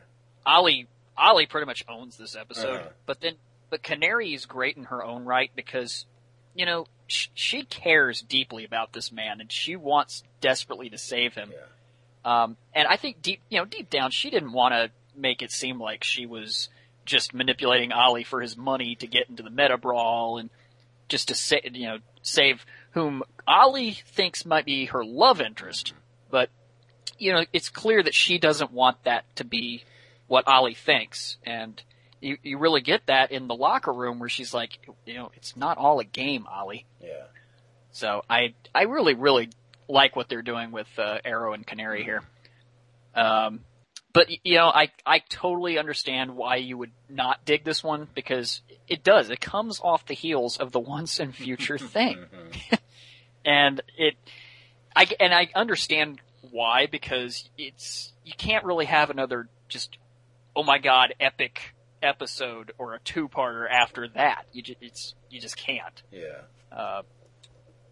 Ollie, 0.47 0.87
Ollie 1.19 1.47
pretty 1.47 1.67
much 1.67 1.85
owns 1.89 2.17
this 2.17 2.35
episode, 2.35 2.81
Uh-huh. 2.81 2.89
but 3.07 3.21
then, 3.21 3.35
but 3.69 3.83
Canary 3.83 4.33
is 4.33 4.47
great 4.47 4.77
in 4.77 4.85
her 4.85 5.05
own 5.05 5.25
right 5.25 5.51
because, 5.55 6.07
you 6.55 6.67
know, 6.67 6.87
sh- 7.07 7.29
she 7.35 7.65
cares 7.65 8.23
deeply 8.23 8.65
about 8.65 8.93
this 8.93 9.13
man 9.13 9.41
and 9.41 9.51
she 9.51 9.77
wants 9.77 10.23
desperately 10.41 10.91
to 10.91 10.99
save 10.99 11.35
him. 11.35 11.53
Um, 12.25 12.57
and 12.75 12.87
I 12.87 12.97
think 12.97 13.23
deep, 13.23 13.41
you 13.49 13.59
know, 13.59 13.65
deep 13.65 13.91
down, 13.91 14.11
she 14.11 14.31
didn't 14.31 14.53
want 14.53 14.75
to 14.75 14.91
make 15.17 15.43
it 15.43 15.51
seem 15.51 15.81
like 15.81 16.05
she 16.05 16.27
was 16.27 16.69
just 17.05 17.35
manipulating 17.35 17.93
Ollie 17.93 18.25
for 18.25 18.41
his 18.41 18.57
money 18.57 18.95
to 18.97 19.07
get 19.07 19.29
into 19.29 19.43
the 19.43 19.51
meta 19.51 19.77
brawl 19.77 20.39
and 20.39 20.51
just 21.09 21.29
to 21.29 21.35
say, 21.35 21.61
you 21.73 21.87
know, 21.87 21.99
save 22.23 22.65
whom 22.93 23.23
Ollie 23.47 23.99
thinks 24.07 24.45
might 24.45 24.65
be 24.65 24.87
her 24.87 25.05
love 25.05 25.41
interest. 25.41 25.93
But, 26.31 26.51
you 27.19 27.33
know, 27.33 27.45
it's 27.53 27.69
clear 27.69 28.03
that 28.03 28.15
she 28.15 28.39
doesn't 28.39 28.73
want 28.73 29.03
that 29.05 29.25
to 29.37 29.45
be 29.45 29.85
what 30.29 30.47
Ollie 30.47 30.75
thinks. 30.75 31.37
And 31.45 31.83
you, 32.21 32.39
you 32.43 32.59
really 32.59 32.81
get 32.81 33.07
that 33.07 33.33
in 33.33 33.49
the 33.49 33.55
locker 33.55 33.93
room 33.93 34.19
where 34.19 34.29
she's 34.29 34.53
like, 34.53 34.79
you 35.07 35.15
know, 35.15 35.31
it's 35.37 35.57
not 35.57 35.79
all 35.79 36.01
a 36.01 36.05
game, 36.05 36.47
Ollie. 36.47 36.87
Yeah. 37.03 37.25
So 37.93 38.23
I, 38.29 38.55
I 38.75 38.83
really, 38.83 39.15
really 39.15 39.51
like 39.89 40.15
what 40.15 40.29
they're 40.29 40.43
doing 40.43 40.71
with, 40.71 40.89
uh, 40.99 41.19
Arrow 41.25 41.53
and 41.53 41.67
Canary 41.67 42.05
here. 42.05 42.23
Um, 43.15 43.61
but 44.13 44.29
you 44.45 44.57
know, 44.57 44.67
I, 44.67 44.91
I 45.07 45.21
totally 45.21 45.79
understand 45.79 46.37
why 46.37 46.57
you 46.57 46.77
would 46.77 46.93
not 47.09 47.45
dig 47.45 47.65
this 47.65 47.83
one 47.83 48.09
because 48.15 48.61
it 48.89 49.03
does. 49.03 49.31
It 49.31 49.41
comes 49.41 49.81
off 49.81 50.07
the 50.07 50.15
heels 50.15 50.59
of 50.59 50.73
the 50.73 50.81
once 50.81 51.21
and 51.21 51.35
future 51.35 51.79
thing. 51.79 52.25
and 53.45 53.81
it, 53.97 54.15
I, 54.95 55.07
and 55.19 55.33
I 55.33 55.49
understand 55.55 56.21
why 56.51 56.87
because 56.87 57.49
it's, 57.57 58.13
you 58.25 58.33
can't 58.37 58.65
really 58.65 58.87
have 58.87 59.11
another 59.11 59.49
just, 59.69 59.97
oh 60.55 60.63
my 60.63 60.79
god, 60.79 61.15
epic 61.21 61.75
episode 62.03 62.73
or 62.79 62.95
a 62.95 63.01
two-parter 63.01 63.67
after 63.71 64.09
that. 64.09 64.47
You 64.53 64.63
just, 64.63 64.79
it's, 64.81 65.15
you 65.29 65.41
just 65.41 65.57
can't. 65.57 66.03
Yeah. 66.11 66.43
Uh, 66.71 67.03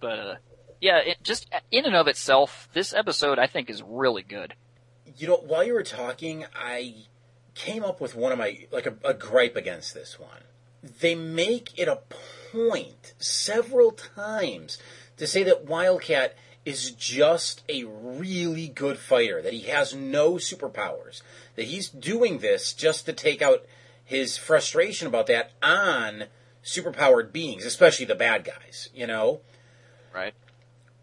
but, 0.01 0.19
uh, 0.19 0.35
yeah, 0.81 0.99
it 0.99 1.19
just, 1.23 1.49
in 1.71 1.85
and 1.85 1.97
of 1.97 2.07
itself, 2.07 2.69
this 2.73 2.95
episode 2.95 3.39
I 3.39 3.47
think 3.47 3.69
is 3.69 3.83
really 3.83 4.23
good. 4.23 4.55
You 5.17 5.29
know, 5.29 5.37
while 5.37 5.65
you 5.65 5.75
were 5.75 5.83
talking, 5.83 6.45
I 6.55 6.95
came 7.55 7.83
up 7.83 8.01
with 8.01 8.15
one 8.15 8.31
of 8.31 8.39
my 8.39 8.67
like 8.71 8.87
a, 8.87 8.95
a 9.05 9.13
gripe 9.13 9.57
against 9.57 9.93
this 9.93 10.19
one. 10.19 10.43
They 11.01 11.17
make 11.17 11.77
it 11.77 11.89
a 11.89 12.01
point 12.53 13.15
several 13.19 13.91
times 13.91 14.79
to 15.17 15.27
say 15.27 15.43
that 15.43 15.65
Wildcat 15.65 16.37
is 16.65 16.93
just 16.93 17.65
a 17.69 17.83
really 17.85 18.69
good 18.69 18.99
fighter, 18.99 19.43
that 19.43 19.53
he 19.53 19.63
has 19.63 19.93
no 19.93 20.35
superpowers, 20.35 21.23
that 21.57 21.65
he's 21.65 21.89
doing 21.89 22.39
this 22.39 22.73
just 22.73 23.07
to 23.07 23.13
take 23.13 23.43
out 23.43 23.65
his 24.09 24.39
frustration 24.39 25.07
about 25.07 25.27
that 25.27 25.53
on 25.63 26.25
superpowered 26.65 27.31
beings, 27.31 27.67
especially 27.67 28.07
the 28.07 28.15
bad 28.15 28.43
guys, 28.43 28.89
you 28.95 29.07
know? 29.07 29.43
Right. 30.15 30.33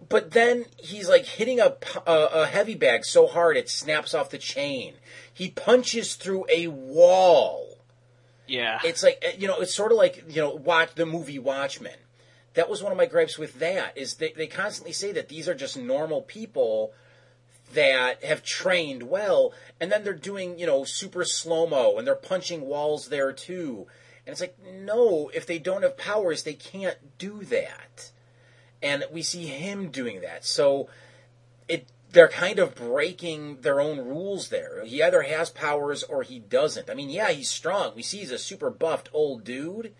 But 0.09 0.31
then 0.31 0.65
he's 0.77 1.07
like 1.07 1.25
hitting 1.25 1.59
a 1.59 1.75
a 2.07 2.47
heavy 2.47 2.73
bag 2.73 3.05
so 3.05 3.27
hard 3.27 3.57
it 3.57 3.69
snaps 3.69 4.15
off 4.15 4.31
the 4.31 4.39
chain. 4.39 4.95
He 5.31 5.51
punches 5.51 6.15
through 6.15 6.47
a 6.51 6.67
wall. 6.67 7.77
Yeah. 8.47 8.79
It's 8.83 9.03
like 9.03 9.23
uh, 9.23 9.37
you 9.37 9.47
know, 9.47 9.59
it's 9.59 9.73
sort 9.73 9.91
of 9.91 9.99
like 9.99 10.23
you 10.27 10.41
know, 10.41 10.49
watch 10.49 10.95
the 10.95 11.05
movie 11.05 11.37
Watchmen. 11.37 11.97
That 12.55 12.69
was 12.69 12.81
one 12.81 12.91
of 12.91 12.97
my 12.97 13.05
gripes 13.05 13.37
with 13.37 13.59
that. 13.59 13.95
Is 13.95 14.15
they 14.15 14.31
they 14.31 14.47
constantly 14.47 14.93
say 14.93 15.11
that 15.11 15.29
these 15.29 15.47
are 15.47 15.55
just 15.55 15.77
normal 15.77 16.23
people 16.23 16.91
that 17.75 18.23
have 18.23 18.43
trained 18.43 19.03
well, 19.03 19.53
and 19.79 19.91
then 19.91 20.03
they're 20.03 20.13
doing 20.13 20.59
you 20.59 20.65
know 20.65 20.83
super 20.83 21.23
slow 21.23 21.67
mo 21.67 21.97
and 21.97 22.07
they're 22.07 22.15
punching 22.15 22.61
walls 22.61 23.07
there 23.07 23.31
too. 23.31 23.87
And 24.25 24.31
it's 24.31 24.41
like 24.41 24.57
no, 24.59 25.29
if 25.33 25.45
they 25.45 25.59
don't 25.59 25.83
have 25.83 25.97
powers, 25.97 26.43
they 26.43 26.53
can't 26.53 26.97
do 27.17 27.43
that 27.43 28.11
and 28.85 29.03
we 29.11 29.23
see 29.23 29.47
him 29.47 29.89
doing 29.89 30.21
that. 30.21 30.45
So 30.45 30.87
it 31.67 31.87
they're 32.11 32.29
kind 32.29 32.59
of 32.59 32.75
breaking 32.75 33.61
their 33.61 33.81
own 33.81 33.97
rules 33.97 34.49
there. 34.49 34.85
He 34.85 35.03
either 35.03 35.23
has 35.23 35.49
powers 35.49 36.03
or 36.03 36.23
he 36.23 36.39
doesn't. 36.39 36.89
I 36.89 36.93
mean, 36.93 37.09
yeah, 37.09 37.31
he's 37.31 37.49
strong. 37.49 37.93
We 37.95 38.03
see 38.03 38.19
he's 38.19 38.31
a 38.31 38.37
super 38.37 38.69
buffed 38.69 39.09
old 39.11 39.43
dude, 39.43 39.93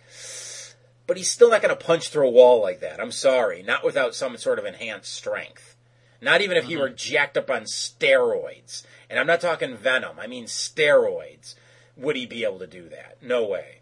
but 1.07 1.18
he's 1.18 1.30
still 1.30 1.49
not 1.49 1.61
going 1.61 1.76
to 1.76 1.85
punch 1.85 2.10
through 2.10 2.27
a 2.27 2.31
wall 2.31 2.61
like 2.61 2.80
that. 2.81 3.02
I'm 3.02 3.11
sorry, 3.11 3.64
not 3.64 3.84
without 3.84 4.15
some 4.15 4.38
sort 4.38 4.60
of 4.60 4.65
enhanced 4.65 5.14
strength. 5.14 5.74
Not 6.21 6.41
even 6.41 6.57
if 6.57 6.65
he 6.65 6.77
were 6.77 6.89
jacked 6.89 7.37
up 7.37 7.49
on 7.49 7.63
steroids. 7.63 8.83
And 9.09 9.19
I'm 9.19 9.27
not 9.27 9.41
talking 9.41 9.75
venom. 9.75 10.19
I 10.19 10.27
mean 10.27 10.45
steroids. 10.45 11.55
Would 11.97 12.15
he 12.15 12.25
be 12.25 12.43
able 12.43 12.59
to 12.59 12.67
do 12.67 12.89
that? 12.89 13.17
No 13.21 13.45
way. 13.45 13.81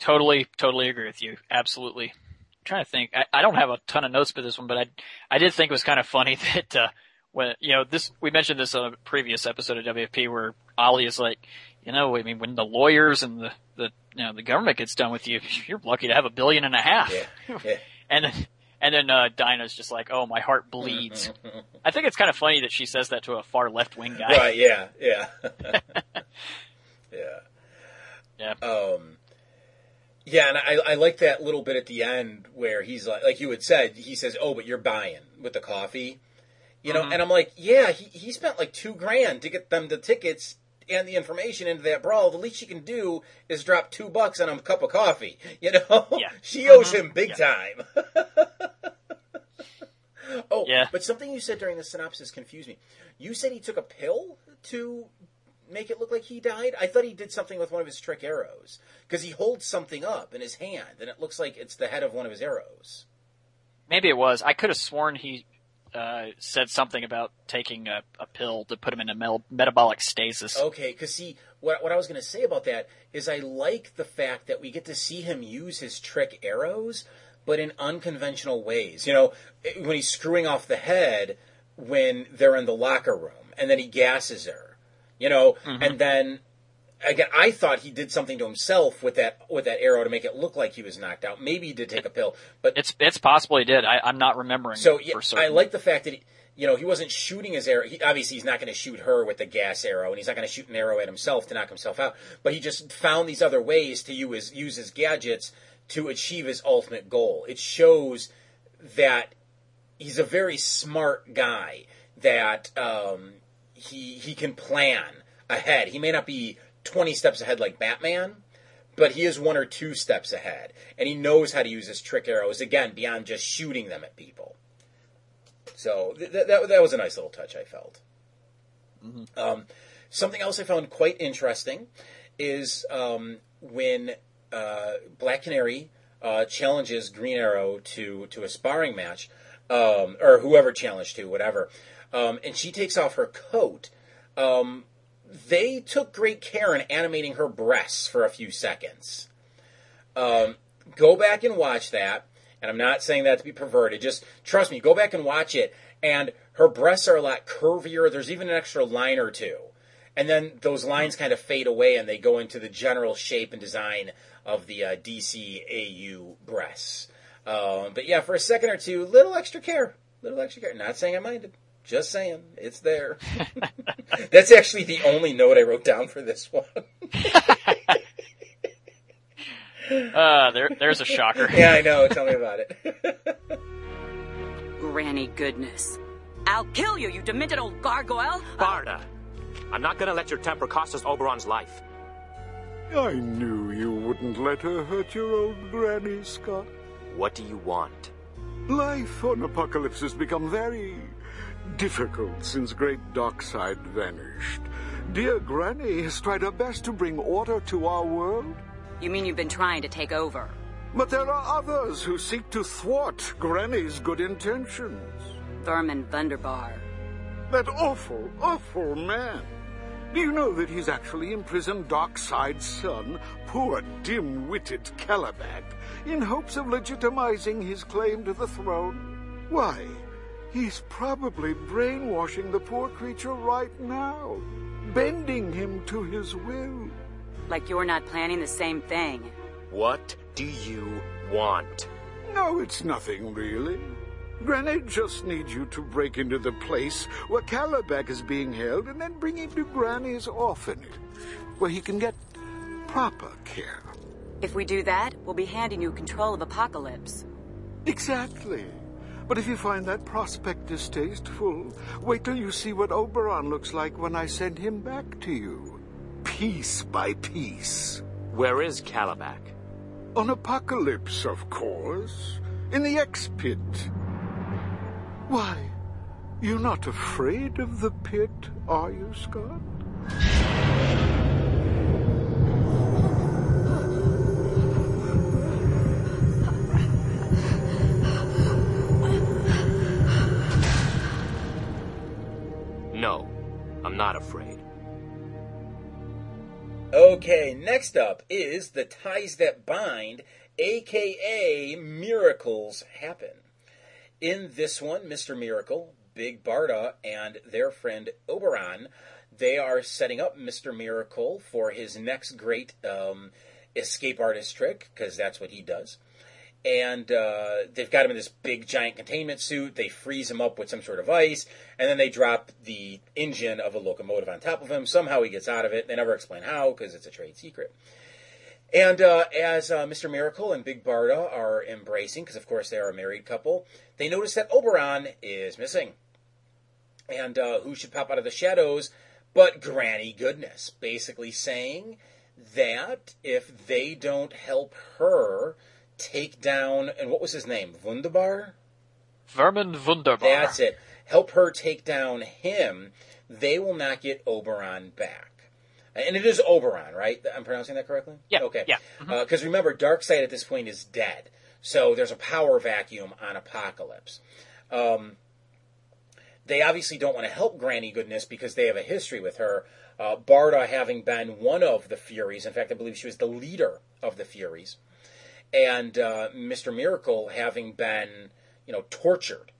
Totally, 0.00 0.46
totally 0.56 0.88
agree 0.88 1.06
with 1.06 1.22
you. 1.22 1.36
Absolutely. 1.50 2.12
I'm 2.12 2.64
trying 2.64 2.84
to 2.84 2.90
think. 2.90 3.10
I, 3.14 3.24
I 3.32 3.42
don't 3.42 3.56
have 3.56 3.70
a 3.70 3.78
ton 3.86 4.04
of 4.04 4.12
notes 4.12 4.32
for 4.32 4.42
this 4.42 4.58
one, 4.58 4.66
but 4.66 4.78
I, 4.78 4.86
I 5.30 5.38
did 5.38 5.52
think 5.54 5.70
it 5.70 5.74
was 5.74 5.84
kind 5.84 5.98
of 5.98 6.06
funny 6.06 6.38
that, 6.54 6.76
uh, 6.76 6.88
when 7.32 7.54
you 7.60 7.74
know 7.74 7.84
this, 7.84 8.10
we 8.20 8.30
mentioned 8.30 8.58
this 8.58 8.74
on 8.74 8.94
a 8.94 8.96
previous 9.04 9.46
episode 9.46 9.78
of 9.78 9.96
WFP 9.96 10.30
where 10.30 10.54
Ollie 10.76 11.04
is 11.04 11.18
like, 11.18 11.38
you 11.84 11.92
know, 11.92 12.16
I 12.16 12.22
mean, 12.22 12.38
when 12.38 12.54
the 12.54 12.64
lawyers 12.64 13.22
and 13.22 13.40
the 13.40 13.52
the 13.76 13.90
you 14.14 14.24
know 14.24 14.32
the 14.32 14.42
government 14.42 14.76
gets 14.76 14.94
done 14.94 15.12
with 15.12 15.28
you, 15.28 15.40
you're 15.66 15.80
lucky 15.84 16.08
to 16.08 16.14
have 16.14 16.24
a 16.24 16.30
billion 16.30 16.64
and 16.64 16.74
a 16.74 16.80
half. 16.80 17.12
Yeah. 17.12 17.58
yeah. 17.64 17.76
and 18.10 18.24
then 18.24 18.32
and 18.80 18.94
then 18.94 19.10
uh, 19.10 19.28
Dinah's 19.34 19.74
just 19.74 19.90
like, 19.90 20.08
oh, 20.12 20.26
my 20.26 20.40
heart 20.40 20.70
bleeds. 20.70 21.30
I 21.84 21.90
think 21.90 22.06
it's 22.06 22.16
kind 22.16 22.30
of 22.30 22.36
funny 22.36 22.60
that 22.62 22.72
she 22.72 22.86
says 22.86 23.08
that 23.10 23.24
to 23.24 23.34
a 23.34 23.42
far 23.42 23.70
left 23.70 23.96
wing 23.96 24.16
guy. 24.18 24.36
Right? 24.36 24.56
Yeah. 24.56 24.88
Yeah. 25.00 25.26
yeah. 27.12 27.40
Yeah. 28.38 28.54
Um, 28.62 29.16
yeah, 30.24 30.48
and 30.48 30.58
I, 30.58 30.92
I 30.92 30.94
like 30.94 31.18
that 31.18 31.42
little 31.42 31.62
bit 31.62 31.76
at 31.76 31.86
the 31.86 32.02
end 32.02 32.46
where 32.54 32.82
he's 32.82 33.06
like, 33.08 33.22
like 33.24 33.40
you 33.40 33.50
had 33.50 33.62
said, 33.62 33.96
he 33.96 34.14
says, 34.14 34.36
"Oh, 34.40 34.54
but 34.54 34.66
you're 34.66 34.76
buying 34.78 35.20
with 35.40 35.54
the 35.54 35.60
coffee," 35.60 36.20
you 36.82 36.92
know, 36.92 37.02
Mhm. 37.02 37.12
and 37.14 37.22
I'm 37.22 37.30
like, 37.30 37.52
"Yeah, 37.56 37.92
he, 37.92 38.04
he 38.16 38.30
spent 38.32 38.58
like 38.58 38.72
two 38.74 38.92
grand 38.94 39.40
to 39.42 39.48
get 39.48 39.70
them 39.70 39.88
the 39.88 39.96
tickets 39.96 40.56
and 40.90 41.06
the 41.08 41.16
information 41.16 41.66
into 41.68 41.82
that 41.84 42.02
brawl. 42.02 42.30
The 42.30 42.38
least 42.38 42.56
she 42.56 42.66
can 42.66 42.80
do 42.84 43.22
is 43.48 43.64
drop 43.64 43.90
two 43.90 44.08
bucks 44.08 44.40
on 44.40 44.48
a 44.48 44.58
cup 44.58 44.82
of 44.82 44.90
coffee, 44.90 45.38
you 45.60 45.72
know. 45.72 46.06
Yeah. 46.12 46.30
she 46.42 46.68
owes 46.68 46.92
Mhm. 46.92 47.00
him 47.00 47.12
big 47.14 47.36
time." 47.36 47.84
oh, 50.50 50.64
Yeah. 50.66 50.86
but 50.92 51.02
something 51.04 51.32
you 51.32 51.40
said 51.40 51.58
during 51.58 51.76
the 51.76 51.84
synopsis 51.84 52.30
confused 52.30 52.68
me. 52.68 52.78
You 53.18 53.34
said 53.34 53.52
he 53.52 53.60
took 53.60 53.76
a 53.76 53.82
pill 53.82 54.38
to 54.64 55.06
make 55.70 55.90
it 55.90 56.00
look 56.00 56.10
like 56.10 56.22
he 56.22 56.40
died? 56.40 56.74
I 56.80 56.86
thought 56.86 57.04
he 57.04 57.14
did 57.14 57.32
something 57.32 57.58
with 57.58 57.70
one 57.70 57.80
of 57.80 57.86
his 57.86 58.00
trick 58.00 58.24
arrows 58.24 58.78
because 59.06 59.22
he 59.22 59.30
holds 59.30 59.64
something 59.66 60.04
up 60.04 60.34
in 60.34 60.40
his 60.40 60.56
hand 60.56 60.96
and 61.00 61.08
it 61.10 61.20
looks 61.20 61.38
like 61.38 61.56
it's 61.56 61.76
the 61.76 61.88
head 61.88 62.02
of 62.02 62.12
one 62.14 62.26
of 62.26 62.32
his 62.32 62.42
arrows. 62.42 63.06
Maybe 63.88 64.08
it 64.08 64.16
was. 64.16 64.42
I 64.42 64.52
could 64.52 64.70
have 64.70 64.76
sworn 64.76 65.16
he 65.16 65.46
uh, 65.94 66.26
said 66.38 66.70
something 66.70 67.04
about 67.04 67.32
taking 67.46 67.88
a, 67.88 68.02
a 68.18 68.26
pill 68.26 68.64
to 68.66 68.76
put 68.76 68.92
him 68.92 69.00
in 69.00 69.08
a 69.08 69.14
mel- 69.14 69.44
metabolic 69.50 70.00
stasis. 70.00 70.58
Okay, 70.58 70.92
because 70.92 71.14
see, 71.14 71.36
what 71.60 71.82
what 71.82 71.92
I 71.92 71.96
was 71.96 72.06
going 72.06 72.20
to 72.20 72.26
say 72.26 72.42
about 72.42 72.64
that 72.64 72.88
is 73.12 73.28
I 73.28 73.38
like 73.38 73.96
the 73.96 74.04
fact 74.04 74.46
that 74.46 74.60
we 74.60 74.70
get 74.70 74.84
to 74.86 74.94
see 74.94 75.22
him 75.22 75.42
use 75.42 75.80
his 75.80 75.98
trick 75.98 76.38
arrows, 76.42 77.04
but 77.46 77.58
in 77.58 77.72
unconventional 77.78 78.62
ways. 78.62 79.06
You 79.06 79.12
know, 79.12 79.32
when 79.80 79.96
he's 79.96 80.08
screwing 80.08 80.46
off 80.46 80.66
the 80.66 80.76
head 80.76 81.36
when 81.76 82.26
they're 82.32 82.56
in 82.56 82.66
the 82.66 82.74
locker 82.74 83.16
room, 83.16 83.52
and 83.56 83.70
then 83.70 83.78
he 83.78 83.86
gasses 83.86 84.46
her. 84.46 84.76
You 85.18 85.28
know, 85.28 85.56
and 85.64 85.98
then 85.98 86.40
again, 87.06 87.28
I 87.36 87.50
thought 87.50 87.80
he 87.80 87.90
did 87.90 88.10
something 88.10 88.38
to 88.38 88.44
himself 88.44 89.02
with 89.02 89.16
that 89.16 89.40
with 89.48 89.64
that 89.66 89.80
arrow 89.80 90.02
to 90.04 90.10
make 90.10 90.24
it 90.24 90.36
look 90.36 90.56
like 90.56 90.72
he 90.72 90.82
was 90.82 90.98
knocked 90.98 91.24
out. 91.24 91.40
Maybe 91.42 91.68
he 91.68 91.72
did 91.72 91.88
take 91.88 92.04
a 92.04 92.10
pill, 92.10 92.36
but 92.62 92.74
It's 92.76 92.94
it's 92.98 93.18
possible 93.18 93.58
he 93.58 93.64
did. 93.64 93.84
I, 93.84 94.00
I'm 94.02 94.18
not 94.18 94.36
remembering. 94.36 94.76
so 94.76 94.98
yeah. 95.00 95.14
I 95.36 95.48
like 95.48 95.70
the 95.70 95.78
fact 95.78 96.04
that 96.04 96.14
he, 96.14 96.22
you 96.56 96.66
know 96.66 96.76
he 96.76 96.84
wasn't 96.84 97.10
shooting 97.10 97.52
his 97.52 97.68
arrow. 97.68 97.86
He, 97.86 98.00
obviously, 98.02 98.36
he's 98.36 98.44
not 98.44 98.58
going 98.60 98.72
to 98.72 98.78
shoot 98.78 99.00
her 99.00 99.24
with 99.24 99.38
the 99.38 99.46
gas 99.46 99.84
arrow, 99.84 100.08
and 100.08 100.16
he's 100.18 100.26
not 100.26 100.36
going 100.36 100.46
to 100.46 100.52
shoot 100.52 100.68
an 100.68 100.76
arrow 100.76 100.98
at 100.98 101.06
himself 101.06 101.46
to 101.48 101.54
knock 101.54 101.68
himself 101.68 102.00
out. 102.00 102.14
But 102.42 102.52
he 102.54 102.60
just 102.60 102.92
found 102.92 103.28
these 103.28 103.42
other 103.42 103.62
ways 103.62 104.02
to 104.04 104.12
use 104.12 104.52
use 104.54 104.76
his 104.76 104.90
gadgets 104.90 105.52
to 105.88 106.08
achieve 106.08 106.46
his 106.46 106.62
ultimate 106.64 107.08
goal. 107.08 107.46
It 107.48 107.58
shows 107.58 108.28
that 108.96 109.34
he's 109.98 110.18
a 110.18 110.24
very 110.24 110.56
smart 110.56 111.34
guy. 111.34 111.84
That 112.20 112.76
um, 112.76 113.34
he 113.74 114.14
he 114.14 114.34
can 114.34 114.54
plan 114.54 115.04
ahead. 115.48 115.88
He 115.88 115.98
may 116.00 116.10
not 116.10 116.26
be 116.26 116.58
twenty 116.92 117.14
steps 117.14 117.40
ahead 117.40 117.60
like 117.60 117.78
Batman, 117.78 118.36
but 118.96 119.12
he 119.12 119.22
is 119.24 119.38
one 119.38 119.56
or 119.56 119.64
two 119.64 119.94
steps 119.94 120.32
ahead, 120.32 120.72
and 120.96 121.06
he 121.08 121.14
knows 121.14 121.52
how 121.52 121.62
to 121.62 121.68
use 121.68 121.86
his 121.86 122.00
trick 122.00 122.26
arrows 122.28 122.60
again 122.60 122.92
beyond 122.94 123.26
just 123.26 123.44
shooting 123.44 123.88
them 123.88 124.04
at 124.04 124.16
people. 124.16 124.56
So 125.76 126.14
th- 126.18 126.32
th- 126.32 126.46
that 126.46 126.68
that 126.68 126.82
was 126.82 126.92
a 126.92 126.96
nice 126.96 127.16
little 127.16 127.30
touch 127.30 127.54
I 127.54 127.64
felt. 127.64 128.00
Um, 129.36 129.66
something 130.10 130.40
else 130.40 130.58
I 130.58 130.64
found 130.64 130.90
quite 130.90 131.16
interesting 131.20 131.86
is 132.38 132.84
um, 132.90 133.38
when 133.60 134.12
uh, 134.52 134.94
Black 135.18 135.42
Canary 135.42 135.90
uh, 136.20 136.44
challenges 136.46 137.10
Green 137.10 137.36
Arrow 137.36 137.78
to 137.94 138.26
to 138.26 138.42
a 138.42 138.48
sparring 138.48 138.96
match, 138.96 139.30
um, 139.70 140.16
or 140.20 140.40
whoever 140.40 140.72
challenged 140.72 141.14
to 141.16 141.28
whatever, 141.28 141.68
um, 142.12 142.40
and 142.44 142.56
she 142.56 142.72
takes 142.72 142.96
off 142.96 143.14
her 143.14 143.26
coat. 143.26 143.90
Um, 144.36 144.84
they 145.48 145.80
took 145.80 146.12
great 146.12 146.40
care 146.40 146.74
in 146.74 146.82
animating 146.82 147.34
her 147.34 147.48
breasts 147.48 148.06
for 148.06 148.24
a 148.24 148.30
few 148.30 148.50
seconds. 148.50 149.28
Um, 150.16 150.56
go 150.96 151.16
back 151.16 151.44
and 151.44 151.56
watch 151.56 151.90
that. 151.90 152.26
And 152.60 152.70
I'm 152.70 152.78
not 152.78 153.02
saying 153.02 153.24
that 153.24 153.38
to 153.38 153.44
be 153.44 153.52
perverted. 153.52 154.00
Just 154.00 154.24
trust 154.42 154.70
me, 154.70 154.80
go 154.80 154.94
back 154.94 155.14
and 155.14 155.24
watch 155.24 155.54
it. 155.54 155.74
And 156.02 156.32
her 156.52 156.68
breasts 156.68 157.06
are 157.06 157.16
a 157.16 157.22
lot 157.22 157.46
curvier. 157.46 158.10
There's 158.10 158.30
even 158.30 158.48
an 158.48 158.54
extra 158.54 158.84
line 158.84 159.18
or 159.18 159.30
two. 159.30 159.56
And 160.16 160.28
then 160.28 160.52
those 160.62 160.84
lines 160.84 161.14
kind 161.14 161.32
of 161.32 161.38
fade 161.38 161.68
away 161.68 161.96
and 161.96 162.08
they 162.08 162.18
go 162.18 162.38
into 162.38 162.58
the 162.58 162.68
general 162.68 163.14
shape 163.14 163.52
and 163.52 163.60
design 163.60 164.10
of 164.44 164.66
the 164.66 164.84
uh, 164.84 164.96
DCAU 164.96 166.34
breasts. 166.44 167.08
Um, 167.46 167.92
but 167.94 168.06
yeah, 168.06 168.20
for 168.20 168.34
a 168.34 168.40
second 168.40 168.70
or 168.70 168.76
two, 168.76 169.04
little 169.06 169.34
extra 169.34 169.60
care. 169.60 169.94
Little 170.22 170.40
extra 170.40 170.62
care. 170.62 170.74
Not 170.74 170.96
saying 170.96 171.14
I 171.14 171.20
minded. 171.20 171.52
Just 171.88 172.12
saying. 172.12 172.42
It's 172.58 172.80
there. 172.80 173.16
That's 174.30 174.52
actually 174.52 174.84
the 174.84 175.00
only 175.06 175.32
note 175.32 175.56
I 175.56 175.62
wrote 175.62 175.84
down 175.84 176.06
for 176.06 176.22
this 176.22 176.52
one. 176.52 176.64
Uh, 179.90 180.50
there, 180.50 180.68
there's 180.78 181.00
a 181.00 181.04
shocker. 181.06 181.48
yeah, 181.56 181.72
I 181.72 181.80
know. 181.80 182.06
Tell 182.08 182.26
me 182.26 182.34
about 182.34 182.58
it. 182.60 183.40
Granny 184.78 185.28
goodness. 185.28 185.98
I'll 186.46 186.66
kill 186.66 186.98
you, 186.98 187.08
you 187.08 187.22
demented 187.22 187.58
old 187.58 187.80
gargoyle! 187.80 188.42
Barda, 188.58 189.00
I'm 189.72 189.80
not 189.80 189.96
gonna 189.98 190.12
let 190.12 190.30
your 190.30 190.40
temper 190.40 190.66
cost 190.66 190.94
us 190.94 191.06
Oberon's 191.06 191.46
life. 191.46 191.80
I 192.94 193.14
knew 193.14 193.70
you 193.70 193.90
wouldn't 193.90 194.36
let 194.36 194.60
her 194.60 194.84
hurt 194.84 195.14
your 195.14 195.34
old 195.34 195.70
granny, 195.70 196.22
Scott. 196.22 196.66
What 197.16 197.34
do 197.34 197.42
you 197.42 197.56
want? 197.56 198.10
Life 198.68 199.24
on 199.24 199.38
Apokolips 199.38 200.00
has 200.00 200.12
become 200.12 200.50
very 200.50 200.96
difficult 201.78 202.44
since 202.44 202.72
Great 202.72 203.00
Darkseid 203.14 203.78
vanished. 203.94 204.60
Dear 205.12 205.38
Granny 205.38 206.02
has 206.02 206.20
tried 206.20 206.42
her 206.42 206.50
best 206.50 206.84
to 206.84 206.92
bring 206.92 207.18
order 207.18 207.60
to 207.60 207.86
our 207.86 208.04
world. 208.04 208.54
You 209.00 209.10
mean 209.10 209.24
you've 209.24 209.36
been 209.36 209.48
trying 209.48 209.82
to 209.82 209.88
take 209.88 210.10
over? 210.10 210.50
But 210.94 211.08
there 211.08 211.30
are 211.30 211.58
others 211.58 212.02
who 212.02 212.18
seek 212.18 212.50
to 212.50 212.64
thwart 212.64 213.32
Granny's 213.38 214.00
good 214.00 214.20
intentions. 214.20 215.22
Vermin 215.62 216.04
Vundabar. 216.06 216.72
That 217.52 217.68
awful, 217.68 218.28
awful 218.42 218.96
man. 218.96 219.42
Do 220.12 220.20
you 220.20 220.32
know 220.32 220.52
that 220.54 220.68
he's 220.68 220.88
actually 220.88 221.32
imprisoned 221.32 221.88
Darkseid's 221.88 222.66
son, 222.66 223.20
poor 223.46 223.82
dim-witted 224.02 224.90
Kalibak, 224.96 225.64
in 226.06 226.22
hopes 226.22 226.56
of 226.56 226.66
legitimizing 226.66 227.62
his 227.62 227.84
claim 227.84 228.24
to 228.24 228.32
the 228.32 228.48
throne? 228.48 229.46
Why, 229.48 229.86
he's 230.52 230.82
probably 230.88 231.54
brainwashing 231.54 232.50
the 232.50 232.60
poor 232.60 232.88
creature 232.88 233.34
right 233.34 233.78
now, 233.80 234.36
bending 234.94 235.52
him 235.52 235.84
to 235.86 236.02
his 236.02 236.34
will. 236.34 236.88
Like 237.48 237.68
you're 237.68 237.84
not 237.84 238.04
planning 238.06 238.40
the 238.40 238.46
same 238.46 238.80
thing. 238.82 239.30
What 239.70 240.16
do 240.34 240.44
you 240.44 241.00
want? 241.32 241.88
No, 242.34 242.60
it's 242.60 242.84
nothing 242.84 243.34
really. 243.34 243.80
Granny 244.44 244.80
just 244.82 245.24
needs 245.24 245.52
you 245.52 245.66
to 245.66 245.82
break 245.82 246.16
into 246.16 246.38
the 246.38 246.52
place 246.52 247.06
where 247.26 247.42
Kalibak 247.42 248.08
is 248.08 248.22
being 248.22 248.52
held 248.52 248.86
and 248.86 249.00
then 249.00 249.18
bring 249.18 249.36
him 249.36 249.50
to 249.50 249.64
Granny's 249.64 250.28
orphanage, 250.28 250.88
where 251.58 251.70
he 251.70 251.80
can 251.80 251.98
get 251.98 252.14
proper 252.86 253.32
care. 253.44 253.82
If 254.40 254.54
we 254.54 254.64
do 254.64 254.84
that, 254.84 255.14
we'll 255.24 255.34
be 255.34 255.44
handing 255.44 255.82
you 255.82 255.90
control 255.90 256.34
of 256.34 256.40
Apokolips. 256.40 257.24
Exactly. 257.86 258.64
But 259.28 259.36
if 259.36 259.46
you 259.46 259.58
find 259.58 259.84
that 259.84 260.06
prospect 260.06 260.66
distasteful, 260.66 261.76
wait 262.00 262.24
till 262.24 262.34
you 262.34 262.50
see 262.50 262.72
what 262.72 262.90
Oberon 262.90 263.50
looks 263.50 263.74
like 263.74 263.98
when 263.98 264.16
I 264.16 264.24
send 264.24 264.58
him 264.58 264.80
back 264.80 265.20
to 265.20 265.30
you. 265.30 265.80
Piece 266.24 266.82
by 266.84 267.12
piece. 267.14 268.02
Where 268.32 268.62
is 268.62 268.80
Kalibak? 268.80 269.52
On 270.16 270.28
Apokolips, 270.28 271.26
of 271.26 271.50
course. 271.50 272.40
In 272.72 272.82
the 272.82 272.98
X-Pit. 272.98 273.58
Why, 275.28 275.70
you're 276.40 276.58
not 276.58 276.86
afraid 276.86 277.58
of 277.58 277.80
the 277.80 277.90
pit, 277.90 278.30
are 278.66 278.90
you, 278.90 279.12
Scott? 279.14 279.60
No, 293.08 293.26
I'm 293.86 293.96
not 293.96 294.16
afraid. 294.16 294.60
Okay, 296.92 297.54
next 297.58 297.96
up 297.96 298.22
is 298.28 298.72
The 298.72 298.84
Ties 298.84 299.36
That 299.36 299.64
Bind, 299.64 300.24
aka 300.58 301.74
Miracles 301.76 302.84
Happen. 303.00 303.40
In 304.20 304.50
this 304.54 304.82
one, 304.82 305.04
Mr. 305.04 305.38
Miracle, 305.38 305.94
Big 306.12 306.44
Barda 306.44 306.96
and 307.02 307.38
their 307.50 307.70
friend 307.70 308.10
Oberon. 308.28 308.88
They 309.34 309.56
are 309.56 309.82
setting 309.82 310.20
up 310.20 310.36
Mr. 310.36 310.76
Miracle 310.76 311.38
for 311.38 311.70
his 311.70 311.96
next 311.96 312.32
great 312.32 312.74
um, 312.84 313.30
escape 313.74 314.20
artist 314.20 314.54
trick, 314.54 314.90
because 314.94 315.16
that's 315.16 315.40
what 315.40 315.48
he 315.48 315.62
does. 315.62 315.96
And 316.64 317.10
uh, 317.10 317.66
they've 317.72 317.90
got 317.90 318.04
him 318.04 318.10
in 318.10 318.16
this 318.16 318.28
big 318.28 318.66
giant 318.66 318.96
containment 318.96 319.40
suit. 319.40 319.76
They 319.76 319.88
freeze 319.88 320.30
him 320.30 320.40
up 320.40 320.58
with 320.58 320.68
some 320.68 320.82
sort 320.82 320.98
of 320.98 321.08
ice, 321.08 321.46
and 321.78 321.88
then 321.88 321.98
they 321.98 322.10
drop 322.10 322.50
the 322.64 323.00
engine 323.14 323.60
of 323.60 323.74
a 323.74 323.78
locomotive 323.78 324.28
on 324.28 324.40
top 324.40 324.60
of 324.60 324.70
him. 324.70 324.84
Somehow 324.84 325.22
he 325.22 325.30
gets 325.30 325.48
out 325.48 325.64
of 325.64 325.72
it. 325.72 325.88
They 325.88 325.96
never 325.96 326.14
explain 326.14 326.42
how, 326.42 326.70
because 326.70 326.94
it's 326.94 327.06
a 327.06 327.10
trade 327.10 327.36
secret. 327.36 327.74
And 328.74 329.00
uh, 329.00 329.24
as 329.34 329.70
uh, 329.70 329.86
Mr. 329.86 330.10
Miracle 330.10 330.52
and 330.52 330.64
Big 330.64 330.84
Barda 330.84 331.32
are 331.32 331.64
embracing, 331.64 332.24
because 332.24 332.36
of 332.36 332.46
course 332.46 332.68
they 332.68 332.76
are 332.76 332.90
a 332.90 332.94
married 332.94 333.24
couple, 333.24 333.64
they 333.96 334.08
notice 334.08 334.34
that 334.34 334.50
Oberon 334.52 335.08
is 335.22 335.58
missing. 335.58 335.92
And 337.08 337.38
uh, 337.38 337.60
who 337.60 337.74
should 337.74 337.92
pop 337.92 338.10
out 338.10 338.18
of 338.18 338.24
the 338.24 338.30
shadows 338.30 338.90
but 339.34 339.60
Granny 339.60 340.12
Goodness, 340.12 340.70
basically 340.80 341.30
saying 341.30 341.98
that 342.54 343.14
if 343.22 343.66
they 343.66 343.94
don't 343.94 344.32
help 344.32 344.74
her 344.98 345.56
take 345.98 346.40
down, 346.40 346.90
and 346.98 347.10
what 347.10 347.20
was 347.20 347.32
his 347.32 347.46
name? 347.46 347.74
Vundabar? 347.84 348.54
Vermin 349.28 349.74
Vundabar. 349.74 350.20
That's 350.20 350.60
it. 350.60 350.78
Help 351.04 351.32
her 351.32 351.50
take 351.50 351.84
down 351.84 352.22
him, 352.22 352.92
they 353.28 353.58
will 353.58 353.74
not 353.74 354.00
get 354.00 354.22
Oberon 354.26 354.92
back. 354.96 355.50
And 355.94 356.16
it 356.16 356.24
is 356.24 356.40
Oberon, 356.46 356.94
right? 356.94 357.22
I'm 357.34 357.44
pronouncing 357.44 357.74
that 357.74 357.86
correctly? 357.86 358.16
Yeah. 358.28 358.42
Okay. 358.42 358.64
Yeah. 358.68 358.76
Because 359.00 359.44
remember, 359.44 359.74
Darkseid 359.74 360.22
at 360.22 360.30
this 360.30 360.44
point 360.44 360.68
is 360.68 360.84
dead. 360.84 361.30
So 361.60 361.94
there's 361.94 362.12
a 362.12 362.16
power 362.16 362.60
vacuum 362.60 363.14
on 363.20 363.36
Apokolips. 363.36 364.20
Um, 364.70 365.16
they 366.46 366.62
obviously 366.62 366.98
don't 366.98 367.14
want 367.14 367.26
to 367.26 367.32
help 367.32 367.58
Granny 367.58 367.90
Goodness 367.90 368.24
because 368.24 368.54
they 368.54 368.66
have 368.66 368.76
a 368.76 368.82
history 368.82 369.20
with 369.20 369.38
her. 369.38 369.64
Uh, 369.98 370.16
Barda 370.16 370.66
having 370.66 371.02
been 371.02 371.40
one 371.40 371.62
of 371.62 371.88
the 371.88 371.96
Furies. 371.96 372.46
In 372.46 372.52
fact, 372.52 372.70
I 372.70 372.74
believe 372.74 372.96
she 372.96 373.06
was 373.06 373.16
the 373.16 373.26
leader 373.26 373.80
of 374.02 374.16
the 374.16 374.24
Furies. 374.24 374.76
And 375.52 375.98
uh, 375.98 376.28
Mr. 376.34 376.74
Miracle 376.74 377.28
having 377.28 377.72
been, 377.72 378.30
you 378.66 378.72
know, 378.72 378.84
tortured 378.90 379.52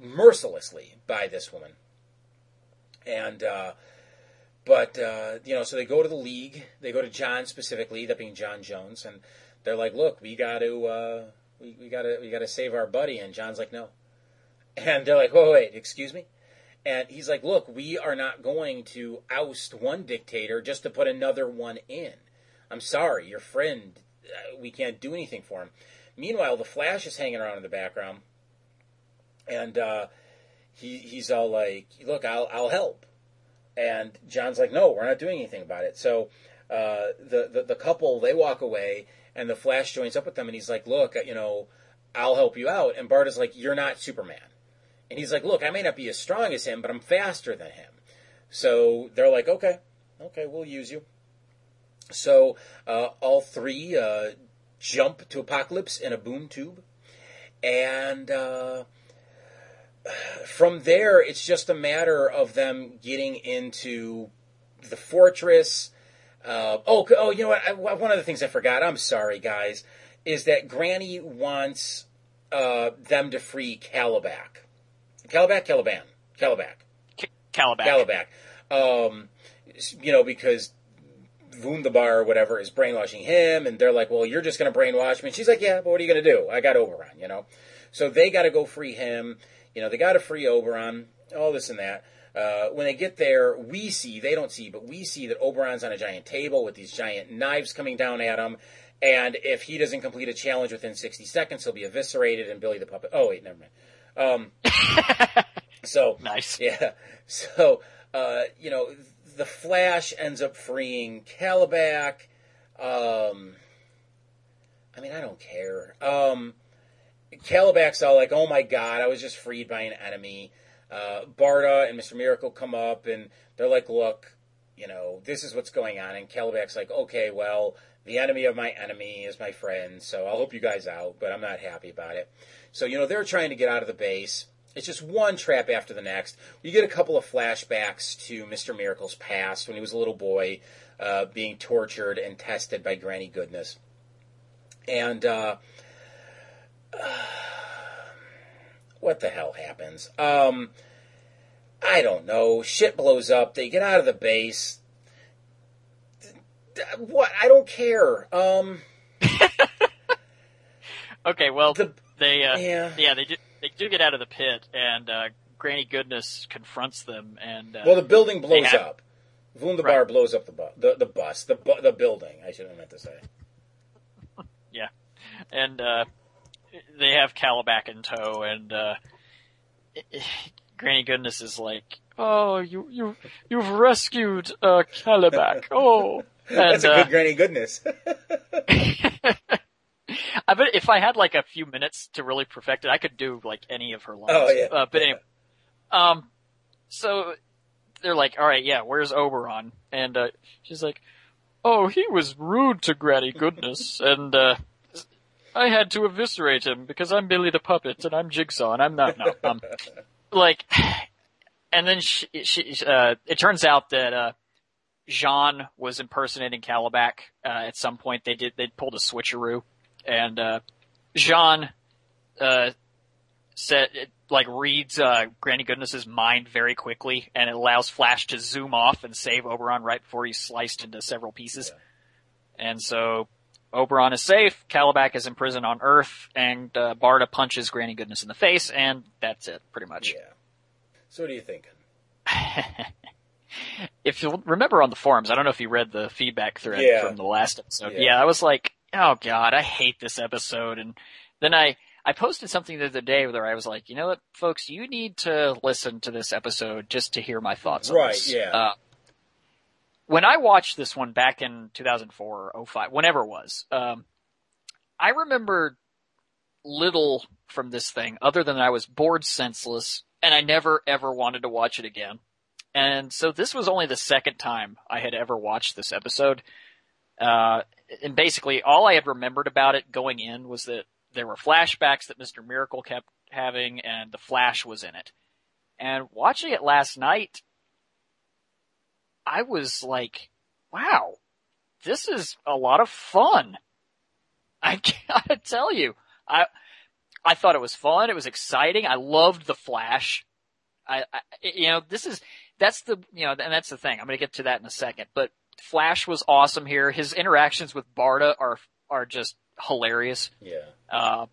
mercilessly 0.00 0.94
by 1.06 1.26
this 1.26 1.52
woman. 1.52 1.72
And, 3.06 3.42
uh, 3.42 3.72
but, 4.64 4.98
uh, 4.98 5.38
you 5.44 5.54
know, 5.54 5.64
so 5.64 5.76
they 5.76 5.84
go 5.84 6.02
to 6.02 6.08
the 6.08 6.14
league. 6.14 6.64
They 6.80 6.92
go 6.92 7.02
to 7.02 7.08
J'onn 7.08 7.46
specifically, 7.46 8.06
that 8.06 8.18
being 8.18 8.34
J'onn 8.34 8.60
J'onzz. 8.60 9.04
And 9.06 9.20
they're 9.64 9.76
like, 9.76 9.94
look, 9.94 10.20
we 10.20 10.36
got 10.36 10.60
to, 10.60 10.86
uh, 10.86 11.24
we, 11.58 11.76
we 11.80 11.88
got 11.88 12.02
to, 12.02 12.18
we 12.20 12.30
got 12.30 12.40
to 12.40 12.48
save 12.48 12.74
our 12.74 12.86
buddy. 12.86 13.18
And 13.18 13.34
J'onn's 13.34 13.58
like, 13.58 13.72
no. 13.72 13.88
And 14.76 15.04
they're 15.04 15.16
like, 15.16 15.32
wait, 15.32 15.50
wait, 15.50 15.70
excuse 15.74 16.14
me? 16.14 16.26
And 16.86 17.08
he's 17.10 17.28
like, 17.28 17.42
look, 17.42 17.68
we 17.68 17.98
are 17.98 18.14
not 18.14 18.42
going 18.42 18.84
to 18.84 19.22
oust 19.30 19.74
one 19.74 20.04
dictator 20.04 20.62
just 20.62 20.84
to 20.84 20.90
put 20.90 21.08
another 21.08 21.48
one 21.48 21.78
in. 21.88 22.12
I'm 22.70 22.80
sorry, 22.80 23.28
your 23.28 23.40
friend, 23.40 23.98
we 24.58 24.70
can't 24.70 25.00
do 25.00 25.14
anything 25.14 25.42
for 25.42 25.62
him. 25.62 25.70
Meanwhile, 26.16 26.56
the 26.56 26.64
Flash 26.64 27.06
is 27.06 27.16
hanging 27.16 27.40
around 27.40 27.58
in 27.58 27.62
the 27.62 27.68
background, 27.68 28.20
and 29.46 29.78
uh, 29.78 30.06
he 30.74 30.98
he's 30.98 31.30
all 31.30 31.48
like, 31.48 31.86
"Look, 32.04 32.24
I'll 32.24 32.48
I'll 32.52 32.70
help," 32.70 33.06
and 33.76 34.18
J'onn's 34.28 34.58
like, 34.58 34.72
"No, 34.72 34.90
we're 34.90 35.06
not 35.06 35.18
doing 35.18 35.38
anything 35.38 35.62
about 35.62 35.84
it." 35.84 35.96
So 35.96 36.28
uh, 36.70 37.08
the, 37.20 37.48
the 37.52 37.64
the 37.68 37.74
couple 37.74 38.20
they 38.20 38.34
walk 38.34 38.60
away, 38.60 39.06
and 39.34 39.48
the 39.48 39.56
Flash 39.56 39.94
joins 39.94 40.16
up 40.16 40.26
with 40.26 40.34
them, 40.34 40.48
and 40.48 40.54
he's 40.54 40.68
like, 40.68 40.86
"Look, 40.86 41.14
you 41.24 41.34
know, 41.34 41.68
I'll 42.14 42.34
help 42.34 42.56
you 42.56 42.68
out," 42.68 42.96
and 42.98 43.08
Bart 43.08 43.28
is 43.28 43.38
like, 43.38 43.56
"You're 43.56 43.74
not 43.74 44.00
Superman," 44.00 44.50
and 45.10 45.18
he's 45.18 45.32
like, 45.32 45.44
"Look, 45.44 45.62
I 45.62 45.70
may 45.70 45.82
not 45.82 45.96
be 45.96 46.08
as 46.08 46.18
strong 46.18 46.52
as 46.52 46.66
him, 46.66 46.82
but 46.82 46.90
I'm 46.90 47.00
faster 47.00 47.54
than 47.54 47.70
him." 47.70 47.92
So 48.50 49.10
they're 49.14 49.30
like, 49.30 49.48
"Okay, 49.48 49.78
okay, 50.20 50.46
we'll 50.46 50.64
use 50.64 50.90
you." 50.90 51.02
So 52.10 52.56
uh, 52.86 53.08
all 53.20 53.40
three 53.40 53.96
uh, 53.96 54.30
jump 54.78 55.28
to 55.28 55.42
Apokolips 55.42 56.00
in 56.00 56.12
a 56.12 56.18
boom 56.18 56.48
tube, 56.48 56.82
and 57.62 58.30
uh, 58.30 58.84
from 60.46 60.82
there 60.82 61.20
it's 61.20 61.44
just 61.44 61.68
a 61.68 61.74
matter 61.74 62.28
of 62.28 62.54
them 62.54 62.92
getting 63.02 63.36
into 63.36 64.30
the 64.88 64.96
fortress. 64.96 65.90
Uh, 66.44 66.78
oh, 66.86 67.06
oh, 67.16 67.30
you 67.30 67.42
know 67.42 67.48
what? 67.48 67.62
I, 67.68 67.72
one 67.72 68.10
of 68.10 68.16
the 68.16 68.22
things 68.22 68.42
I 68.42 68.46
forgot. 68.46 68.82
I'm 68.82 68.96
sorry, 68.96 69.38
guys. 69.38 69.84
Is 70.24 70.44
that 70.44 70.68
Granny 70.68 71.20
wants 71.20 72.06
uh, 72.52 72.90
them 72.98 73.30
to 73.30 73.38
free 73.38 73.78
Kalibak? 73.78 74.64
Kalibak, 75.28 75.64
Caliban, 75.64 76.02
Kalibak, 76.38 76.76
Kalibak. 77.52 77.86
Kalibak. 77.86 78.26
Um, 78.70 79.28
you 80.02 80.12
know 80.12 80.24
because 80.24 80.72
Vundabar 81.58 82.16
or 82.16 82.24
whatever 82.24 82.58
is 82.58 82.70
brainwashing 82.70 83.22
him, 83.22 83.66
and 83.66 83.78
they're 83.78 83.92
like, 83.92 84.10
"Well, 84.10 84.26
you're 84.26 84.42
just 84.42 84.58
going 84.58 84.72
to 84.72 84.78
brainwash 84.78 85.22
me." 85.22 85.28
And 85.28 85.36
she's 85.36 85.48
like, 85.48 85.60
"Yeah, 85.60 85.80
but 85.80 85.90
what 85.90 86.00
are 86.00 86.04
you 86.04 86.12
going 86.12 86.22
to 86.22 86.30
do? 86.30 86.48
I 86.48 86.60
got 86.60 86.76
Oberon, 86.76 87.18
you 87.18 87.28
know." 87.28 87.46
So 87.92 88.10
they 88.10 88.30
got 88.30 88.42
to 88.42 88.50
go 88.50 88.64
free 88.64 88.92
him. 88.92 89.38
You 89.74 89.82
know, 89.82 89.88
they 89.88 89.96
got 89.96 90.14
to 90.14 90.20
free 90.20 90.46
Oberon. 90.46 91.06
All 91.36 91.52
this 91.52 91.70
and 91.70 91.78
that. 91.78 92.04
Uh, 92.34 92.68
when 92.68 92.86
they 92.86 92.94
get 92.94 93.16
there, 93.16 93.58
we 93.58 93.90
see 93.90 94.20
they 94.20 94.34
don't 94.34 94.52
see, 94.52 94.70
but 94.70 94.86
we 94.86 95.04
see 95.04 95.26
that 95.26 95.40
Oberon's 95.40 95.82
on 95.82 95.92
a 95.92 95.98
giant 95.98 96.24
table 96.24 96.64
with 96.64 96.74
these 96.74 96.92
giant 96.92 97.32
knives 97.32 97.72
coming 97.72 97.96
down 97.96 98.20
at 98.20 98.38
him. 98.38 98.56
And 99.00 99.36
if 99.42 99.62
he 99.62 99.78
doesn't 99.78 100.00
complete 100.00 100.28
a 100.28 100.34
challenge 100.34 100.72
within 100.72 100.94
60 100.94 101.24
seconds, 101.24 101.64
he'll 101.64 101.72
be 101.72 101.84
eviscerated. 101.84 102.48
And 102.48 102.60
Billy 102.60 102.78
the 102.78 102.86
puppet. 102.86 103.10
Oh 103.12 103.28
wait, 103.28 103.44
never 103.44 103.58
mind. 103.58 103.70
Um, 104.16 104.52
so 105.84 106.18
nice. 106.22 106.58
Yeah. 106.60 106.92
So 107.30 107.82
uh, 108.14 108.44
you 108.58 108.70
know 108.70 108.88
the 109.38 109.46
Flash 109.46 110.12
ends 110.18 110.42
up 110.42 110.56
freeing 110.56 111.22
Kalibak. 111.22 112.26
Um, 112.78 113.54
I 114.96 115.00
mean, 115.00 115.12
I 115.12 115.20
don't 115.20 115.38
care. 115.38 115.94
Um, 116.02 116.54
Kalibak's 117.32 118.02
all 118.02 118.16
like, 118.16 118.32
"Oh 118.32 118.46
my 118.46 118.62
god, 118.62 119.00
I 119.00 119.06
was 119.06 119.20
just 119.20 119.36
freed 119.36 119.68
by 119.68 119.82
an 119.82 119.92
enemy." 119.92 120.52
Uh, 120.90 121.22
Barda 121.36 121.88
and 121.88 121.98
Mr. 121.98 122.14
Miracle 122.14 122.50
come 122.50 122.74
up 122.74 123.06
and 123.06 123.30
they're 123.56 123.68
like, 123.68 123.88
"Look, 123.88 124.36
you 124.76 124.88
know, 124.88 125.20
this 125.24 125.44
is 125.44 125.54
what's 125.54 125.70
going 125.70 126.00
on." 126.00 126.16
And 126.16 126.28
Kalibak's 126.28 126.74
like, 126.74 126.90
"Okay, 126.90 127.30
well, 127.30 127.76
the 128.04 128.18
enemy 128.18 128.44
of 128.44 128.56
my 128.56 128.70
enemy 128.70 129.24
is 129.24 129.38
my 129.38 129.52
friend, 129.52 130.02
so 130.02 130.26
I'll 130.26 130.38
help 130.38 130.52
you 130.52 130.60
guys 130.60 130.88
out, 130.88 131.16
but 131.20 131.30
I'm 131.30 131.40
not 131.40 131.60
happy 131.60 131.90
about 131.90 132.16
it." 132.16 132.28
So 132.72 132.86
you 132.86 132.98
know, 132.98 133.06
they're 133.06 133.24
trying 133.24 133.50
to 133.50 133.56
get 133.56 133.68
out 133.68 133.82
of 133.82 133.88
the 133.88 133.94
base. 133.94 134.46
It's 134.78 134.86
just 134.86 135.02
one 135.02 135.36
trap 135.36 135.68
after 135.68 135.92
the 135.92 136.00
next. 136.00 136.36
You 136.62 136.70
get 136.70 136.84
a 136.84 136.88
couple 136.88 137.16
of 137.16 137.26
flashbacks 137.26 138.16
to 138.28 138.44
Mr. 138.46 138.76
Miracle's 138.76 139.16
past 139.16 139.66
when 139.66 139.74
he 139.74 139.80
was 139.80 139.92
a 139.92 139.98
little 139.98 140.14
boy, 140.14 140.60
uh, 141.00 141.24
being 141.24 141.56
tortured 141.56 142.16
and 142.16 142.38
tested 142.38 142.84
by 142.84 142.94
Granny 142.94 143.26
Goodness. 143.26 143.76
And 144.86 145.26
uh, 145.26 145.56
what 149.00 149.18
the 149.18 149.30
hell 149.30 149.54
happens? 149.54 150.10
Um, 150.16 150.70
I 151.84 152.00
don't 152.00 152.24
know. 152.24 152.62
Shit 152.62 152.96
blows 152.96 153.32
up. 153.32 153.54
They 153.54 153.68
get 153.68 153.82
out 153.82 153.98
of 153.98 154.06
the 154.06 154.12
base. 154.12 154.78
What? 156.98 157.32
I 157.42 157.48
don't 157.48 157.66
care. 157.66 158.32
Um. 158.32 158.78
okay, 161.26 161.50
well, 161.50 161.74
the, 161.74 161.94
they 162.20 162.44
uh, 162.44 162.56
yeah. 162.58 162.92
yeah 162.96 163.14
they 163.14 163.24
do 163.24 163.34
they 163.60 163.70
do 163.76 163.88
get 163.88 164.00
out 164.00 164.14
of 164.14 164.20
the 164.20 164.26
pit, 164.26 164.66
and 164.72 165.08
uh, 165.08 165.28
Granny 165.58 165.84
Goodness 165.84 166.46
confronts 166.48 167.02
them, 167.02 167.38
and 167.42 167.76
uh, 167.76 167.82
well, 167.84 167.96
the 167.96 168.02
building 168.02 168.40
blows 168.40 168.66
have, 168.66 168.80
up. 168.80 169.02
Vundabar 169.58 169.98
right. 169.98 170.08
blows 170.08 170.34
up 170.34 170.46
the, 170.46 170.52
bu- 170.52 170.76
the 170.76 170.94
the 170.98 171.06
bus, 171.06 171.44
the 171.44 171.56
bu- 171.56 171.82
the 171.82 171.92
building. 171.92 172.36
I 172.46 172.52
should 172.52 172.68
have 172.68 172.76
meant 172.76 172.90
to 172.90 172.98
say. 172.98 173.14
yeah, 174.72 174.88
and 175.50 175.80
uh, 175.80 176.04
they 176.98 177.12
have 177.12 177.34
Kalibak 177.34 177.88
in 177.88 178.02
tow, 178.02 178.42
and 178.42 178.72
uh, 178.72 178.94
Granny 180.76 181.02
Goodness 181.02 181.40
is 181.40 181.58
like, 181.58 181.98
"Oh, 182.16 182.58
you 182.58 182.88
you 182.90 183.16
you've 183.50 183.68
rescued 183.70 184.52
uh, 184.62 184.84
Kalibak! 185.02 185.64
Oh, 185.72 186.22
and, 186.48 186.56
that's 186.58 186.84
a 186.84 186.88
good 186.88 187.10
Granny 187.10 187.34
Goodness." 187.34 187.80
I 190.46 190.54
bet 190.54 190.68
if 190.74 190.88
I 190.88 191.00
had 191.00 191.16
like 191.16 191.34
a 191.34 191.42
few 191.42 191.66
minutes 191.66 192.08
to 192.14 192.24
really 192.24 192.44
perfect 192.44 192.84
it, 192.84 192.90
I 192.90 192.98
could 192.98 193.16
do 193.16 193.40
like 193.44 193.60
any 193.68 193.92
of 193.92 194.04
her 194.04 194.16
lines. 194.16 194.32
Oh 194.32 194.48
yeah. 194.50 194.64
Uh, 194.64 194.86
but 194.90 195.02
anyway, 195.02 195.20
um, 195.90 196.28
so 196.88 197.34
they're 198.02 198.14
like, 198.14 198.36
"All 198.38 198.46
right, 198.46 198.64
yeah, 198.64 198.82
where's 198.82 199.12
Oberon?" 199.12 199.72
And 199.92 200.16
uh, 200.16 200.28
she's 200.62 200.82
like, 200.82 201.00
"Oh, 201.64 201.88
he 201.88 202.06
was 202.08 202.38
rude 202.38 202.82
to 202.82 202.94
Granny 202.94 203.32
Goodness, 203.32 204.00
and 204.04 204.34
uh, 204.34 204.56
I 205.54 205.68
had 205.68 205.90
to 205.92 206.04
eviscerate 206.06 206.66
him 206.66 206.86
because 206.86 207.12
I'm 207.12 207.28
Billy 207.28 207.50
the 207.50 207.58
puppet 207.58 208.04
and 208.04 208.14
I'm 208.14 208.30
Jigsaw 208.30 208.72
and 208.72 208.82
I'm 208.82 208.96
not 208.96 209.18
no 209.18 209.34
um 209.44 209.60
like." 210.32 210.64
And 211.70 211.86
then 211.86 212.00
she, 212.00 212.26
she 212.44 212.82
uh, 212.86 213.16
it 213.26 213.38
turns 213.38 213.62
out 213.62 213.90
that 213.90 214.14
uh, 214.14 214.32
J'onn 215.06 215.68
was 215.76 216.00
impersonating 216.00 216.62
Kalibak. 216.62 217.18
Uh, 217.44 217.48
at 217.48 217.76
some 217.76 217.98
point, 217.98 218.24
they 218.24 218.32
did 218.32 218.54
they 218.56 218.68
pulled 218.68 218.94
a 218.94 218.98
switcheroo 218.98 219.62
and 220.08 220.38
uh, 220.38 220.60
J'onn 221.14 221.68
uh, 222.40 222.70
said 223.54 223.88
like 224.30 224.46
reads 224.48 224.98
uh, 224.98 225.26
Granny 225.40 225.64
Goodness's 225.64 226.06
mind 226.06 226.48
very 226.48 226.74
quickly, 226.74 227.30
and 227.34 227.48
it 227.48 227.54
allows 227.56 227.88
Flash 227.88 228.26
to 228.28 228.38
zoom 228.38 228.74
off 228.74 229.04
and 229.04 229.14
save 229.16 229.46
Oberon 229.46 229.82
right 229.82 230.02
before 230.02 230.26
he's 230.26 230.38
sliced 230.38 230.84
into 230.84 231.00
several 231.00 231.32
pieces. 231.32 231.72
And 232.58 232.80
so 232.82 233.28
Oberon 233.72 234.12
is 234.12 234.22
safe, 234.22 234.64
Kalibak 234.68 235.14
is 235.14 235.26
imprisoned 235.26 235.64
on 235.64 235.78
Earth, 235.80 236.28
and 236.34 236.74
uh, 236.76 236.94
Barda 236.94 237.30
punches 237.30 237.70
Granny 237.70 237.94
Goodness 237.94 238.22
in 238.22 238.28
the 238.28 238.34
face, 238.34 238.70
and 238.70 239.04
that's 239.20 239.48
it, 239.48 239.62
pretty 239.72 239.86
much. 239.88 240.12
Yeah. 240.14 240.20
So 241.10 241.22
what 241.22 241.30
are 241.30 241.34
you 241.34 241.40
thinking? 241.40 241.70
if 244.04 244.22
you 244.22 244.42
remember 244.44 244.82
on 244.82 244.90
the 244.90 244.96
forums, 244.96 245.30
I 245.30 245.34
don't 245.34 245.44
know 245.44 245.50
if 245.50 245.60
you 245.60 245.68
read 245.68 245.92
the 245.92 246.08
feedback 246.10 246.58
thread 246.58 246.82
Yeah. 246.82 247.06
from 247.06 247.16
the 247.16 247.22
last 247.24 247.58
episode. 247.58 247.92
Yeah. 247.94 248.00
Yeah. 248.00 248.20
I 248.22 248.24
was 248.24 248.42
like, 248.42 248.72
oh 248.94 249.16
god, 249.20 249.54
I 249.54 249.62
hate 249.62 250.00
this 250.00 250.18
episode. 250.18 250.78
And 250.78 250.94
then 251.40 251.54
I, 251.54 251.76
I 252.04 252.12
posted 252.12 252.50
something 252.50 252.78
the 252.78 252.86
other 252.86 253.00
day 253.00 253.26
where 253.26 253.46
I 253.46 253.54
was 253.54 253.66
like, 253.66 253.88
you 253.88 253.94
know 253.96 254.08
what, 254.08 254.20
folks, 254.32 254.68
you 254.68 254.88
need 254.88 255.16
to 255.18 255.56
listen 255.62 256.00
to 256.00 256.10
this 256.10 256.32
episode 256.32 256.88
just 256.90 257.14
to 257.14 257.20
hear 257.20 257.40
my 257.40 257.54
thoughts 257.54 257.90
on 257.90 257.96
Right, 257.96 258.12
this. 258.14 258.32
yeah. 258.32 258.50
Uh, 258.50 258.72
when 260.06 260.24
I 260.24 260.38
watched 260.38 260.76
this 260.76 260.96
one 260.96 261.12
back 261.12 261.42
in 261.42 261.70
2004 261.74 262.50
or 262.54 262.66
05, 262.66 262.92
whenever 262.92 263.20
it 263.24 263.28
was, 263.28 263.66
um, 263.70 264.04
I 264.98 265.10
remember 265.10 265.76
little 266.64 267.24
from 267.46 267.70
this 267.70 267.90
thing 267.90 268.18
other 268.22 268.42
than 268.42 268.56
I 268.58 268.70
was 268.70 268.84
bored 268.86 269.24
senseless 269.24 270.02
and 270.22 270.34
I 270.34 270.40
never 270.40 270.82
ever 270.86 271.12
wanted 271.12 271.42
to 271.42 271.48
watch 271.48 271.78
it 271.78 271.84
again. 271.84 272.18
And 272.74 273.12
so 273.12 273.32
this 273.32 273.54
was 273.54 273.68
only 273.68 273.86
the 273.86 273.96
second 273.96 274.36
time 274.38 274.76
I 274.90 275.00
had 275.00 275.14
ever 275.14 275.36
watched 275.36 275.76
this 275.76 275.92
episode. 275.92 276.42
Uh, 277.20 277.62
and 278.02 278.14
basically 278.14 278.62
all 278.62 278.86
I 278.86 278.94
had 278.94 279.06
remembered 279.06 279.46
about 279.46 279.74
it 279.74 279.90
going 279.90 280.18
in 280.18 280.48
was 280.48 280.64
that 280.64 280.84
there 281.14 281.26
were 281.26 281.36
flashbacks 281.36 282.06
that 282.06 282.18
Mr. 282.18 282.46
Miracle 282.46 282.82
kept 282.82 283.08
having 283.30 283.80
and 283.80 284.12
the 284.12 284.18
Flash 284.18 284.64
was 284.64 284.82
in 284.82 284.94
it. 284.94 285.12
And 285.78 286.08
watching 286.12 286.52
it 286.52 286.62
last 286.62 286.98
night, 286.98 287.42
I 289.26 289.42
was 289.42 289.82
like, 289.82 290.30
wow, 290.72 291.14
this 291.84 292.08
is 292.08 292.36
a 292.46 292.56
lot 292.56 292.80
of 292.80 292.88
fun. 292.88 293.56
I 294.62 294.80
gotta 295.08 295.36
tell 295.36 295.72
you, 295.72 295.94
I, 296.28 296.46
I 297.24 297.34
thought 297.34 297.54
it 297.54 297.60
was 297.60 297.74
fun. 297.74 298.10
It 298.10 298.16
was 298.16 298.26
exciting. 298.26 298.86
I 298.86 298.96
loved 298.96 299.46
the 299.46 299.54
Flash. 299.54 300.24
I, 300.86 301.04
I, 301.12 301.20
you 301.42 301.68
know, 301.68 301.82
this 301.88 302.06
is, 302.06 302.20
that's 302.58 302.82
the, 302.82 302.98
you 303.12 303.26
know, 303.26 303.32
and 303.32 303.52
that's 303.52 303.68
the 303.68 303.76
thing. 303.76 304.00
I'm 304.00 304.06
going 304.06 304.18
to 304.18 304.20
get 304.20 304.34
to 304.34 304.44
that 304.44 304.60
in 304.60 304.66
a 304.66 304.70
second, 304.70 305.06
but 305.14 305.30
Flash 305.60 306.06
was 306.06 306.22
awesome 306.28 306.66
here. 306.66 306.90
His 306.90 307.12
interactions 307.12 307.74
with 307.74 307.84
Barda 307.94 308.34
are, 308.38 308.58
are 308.90 309.06
just 309.06 309.36
hilarious. 309.60 310.30
Yeah. 310.40 310.64
Uh, 310.90 311.26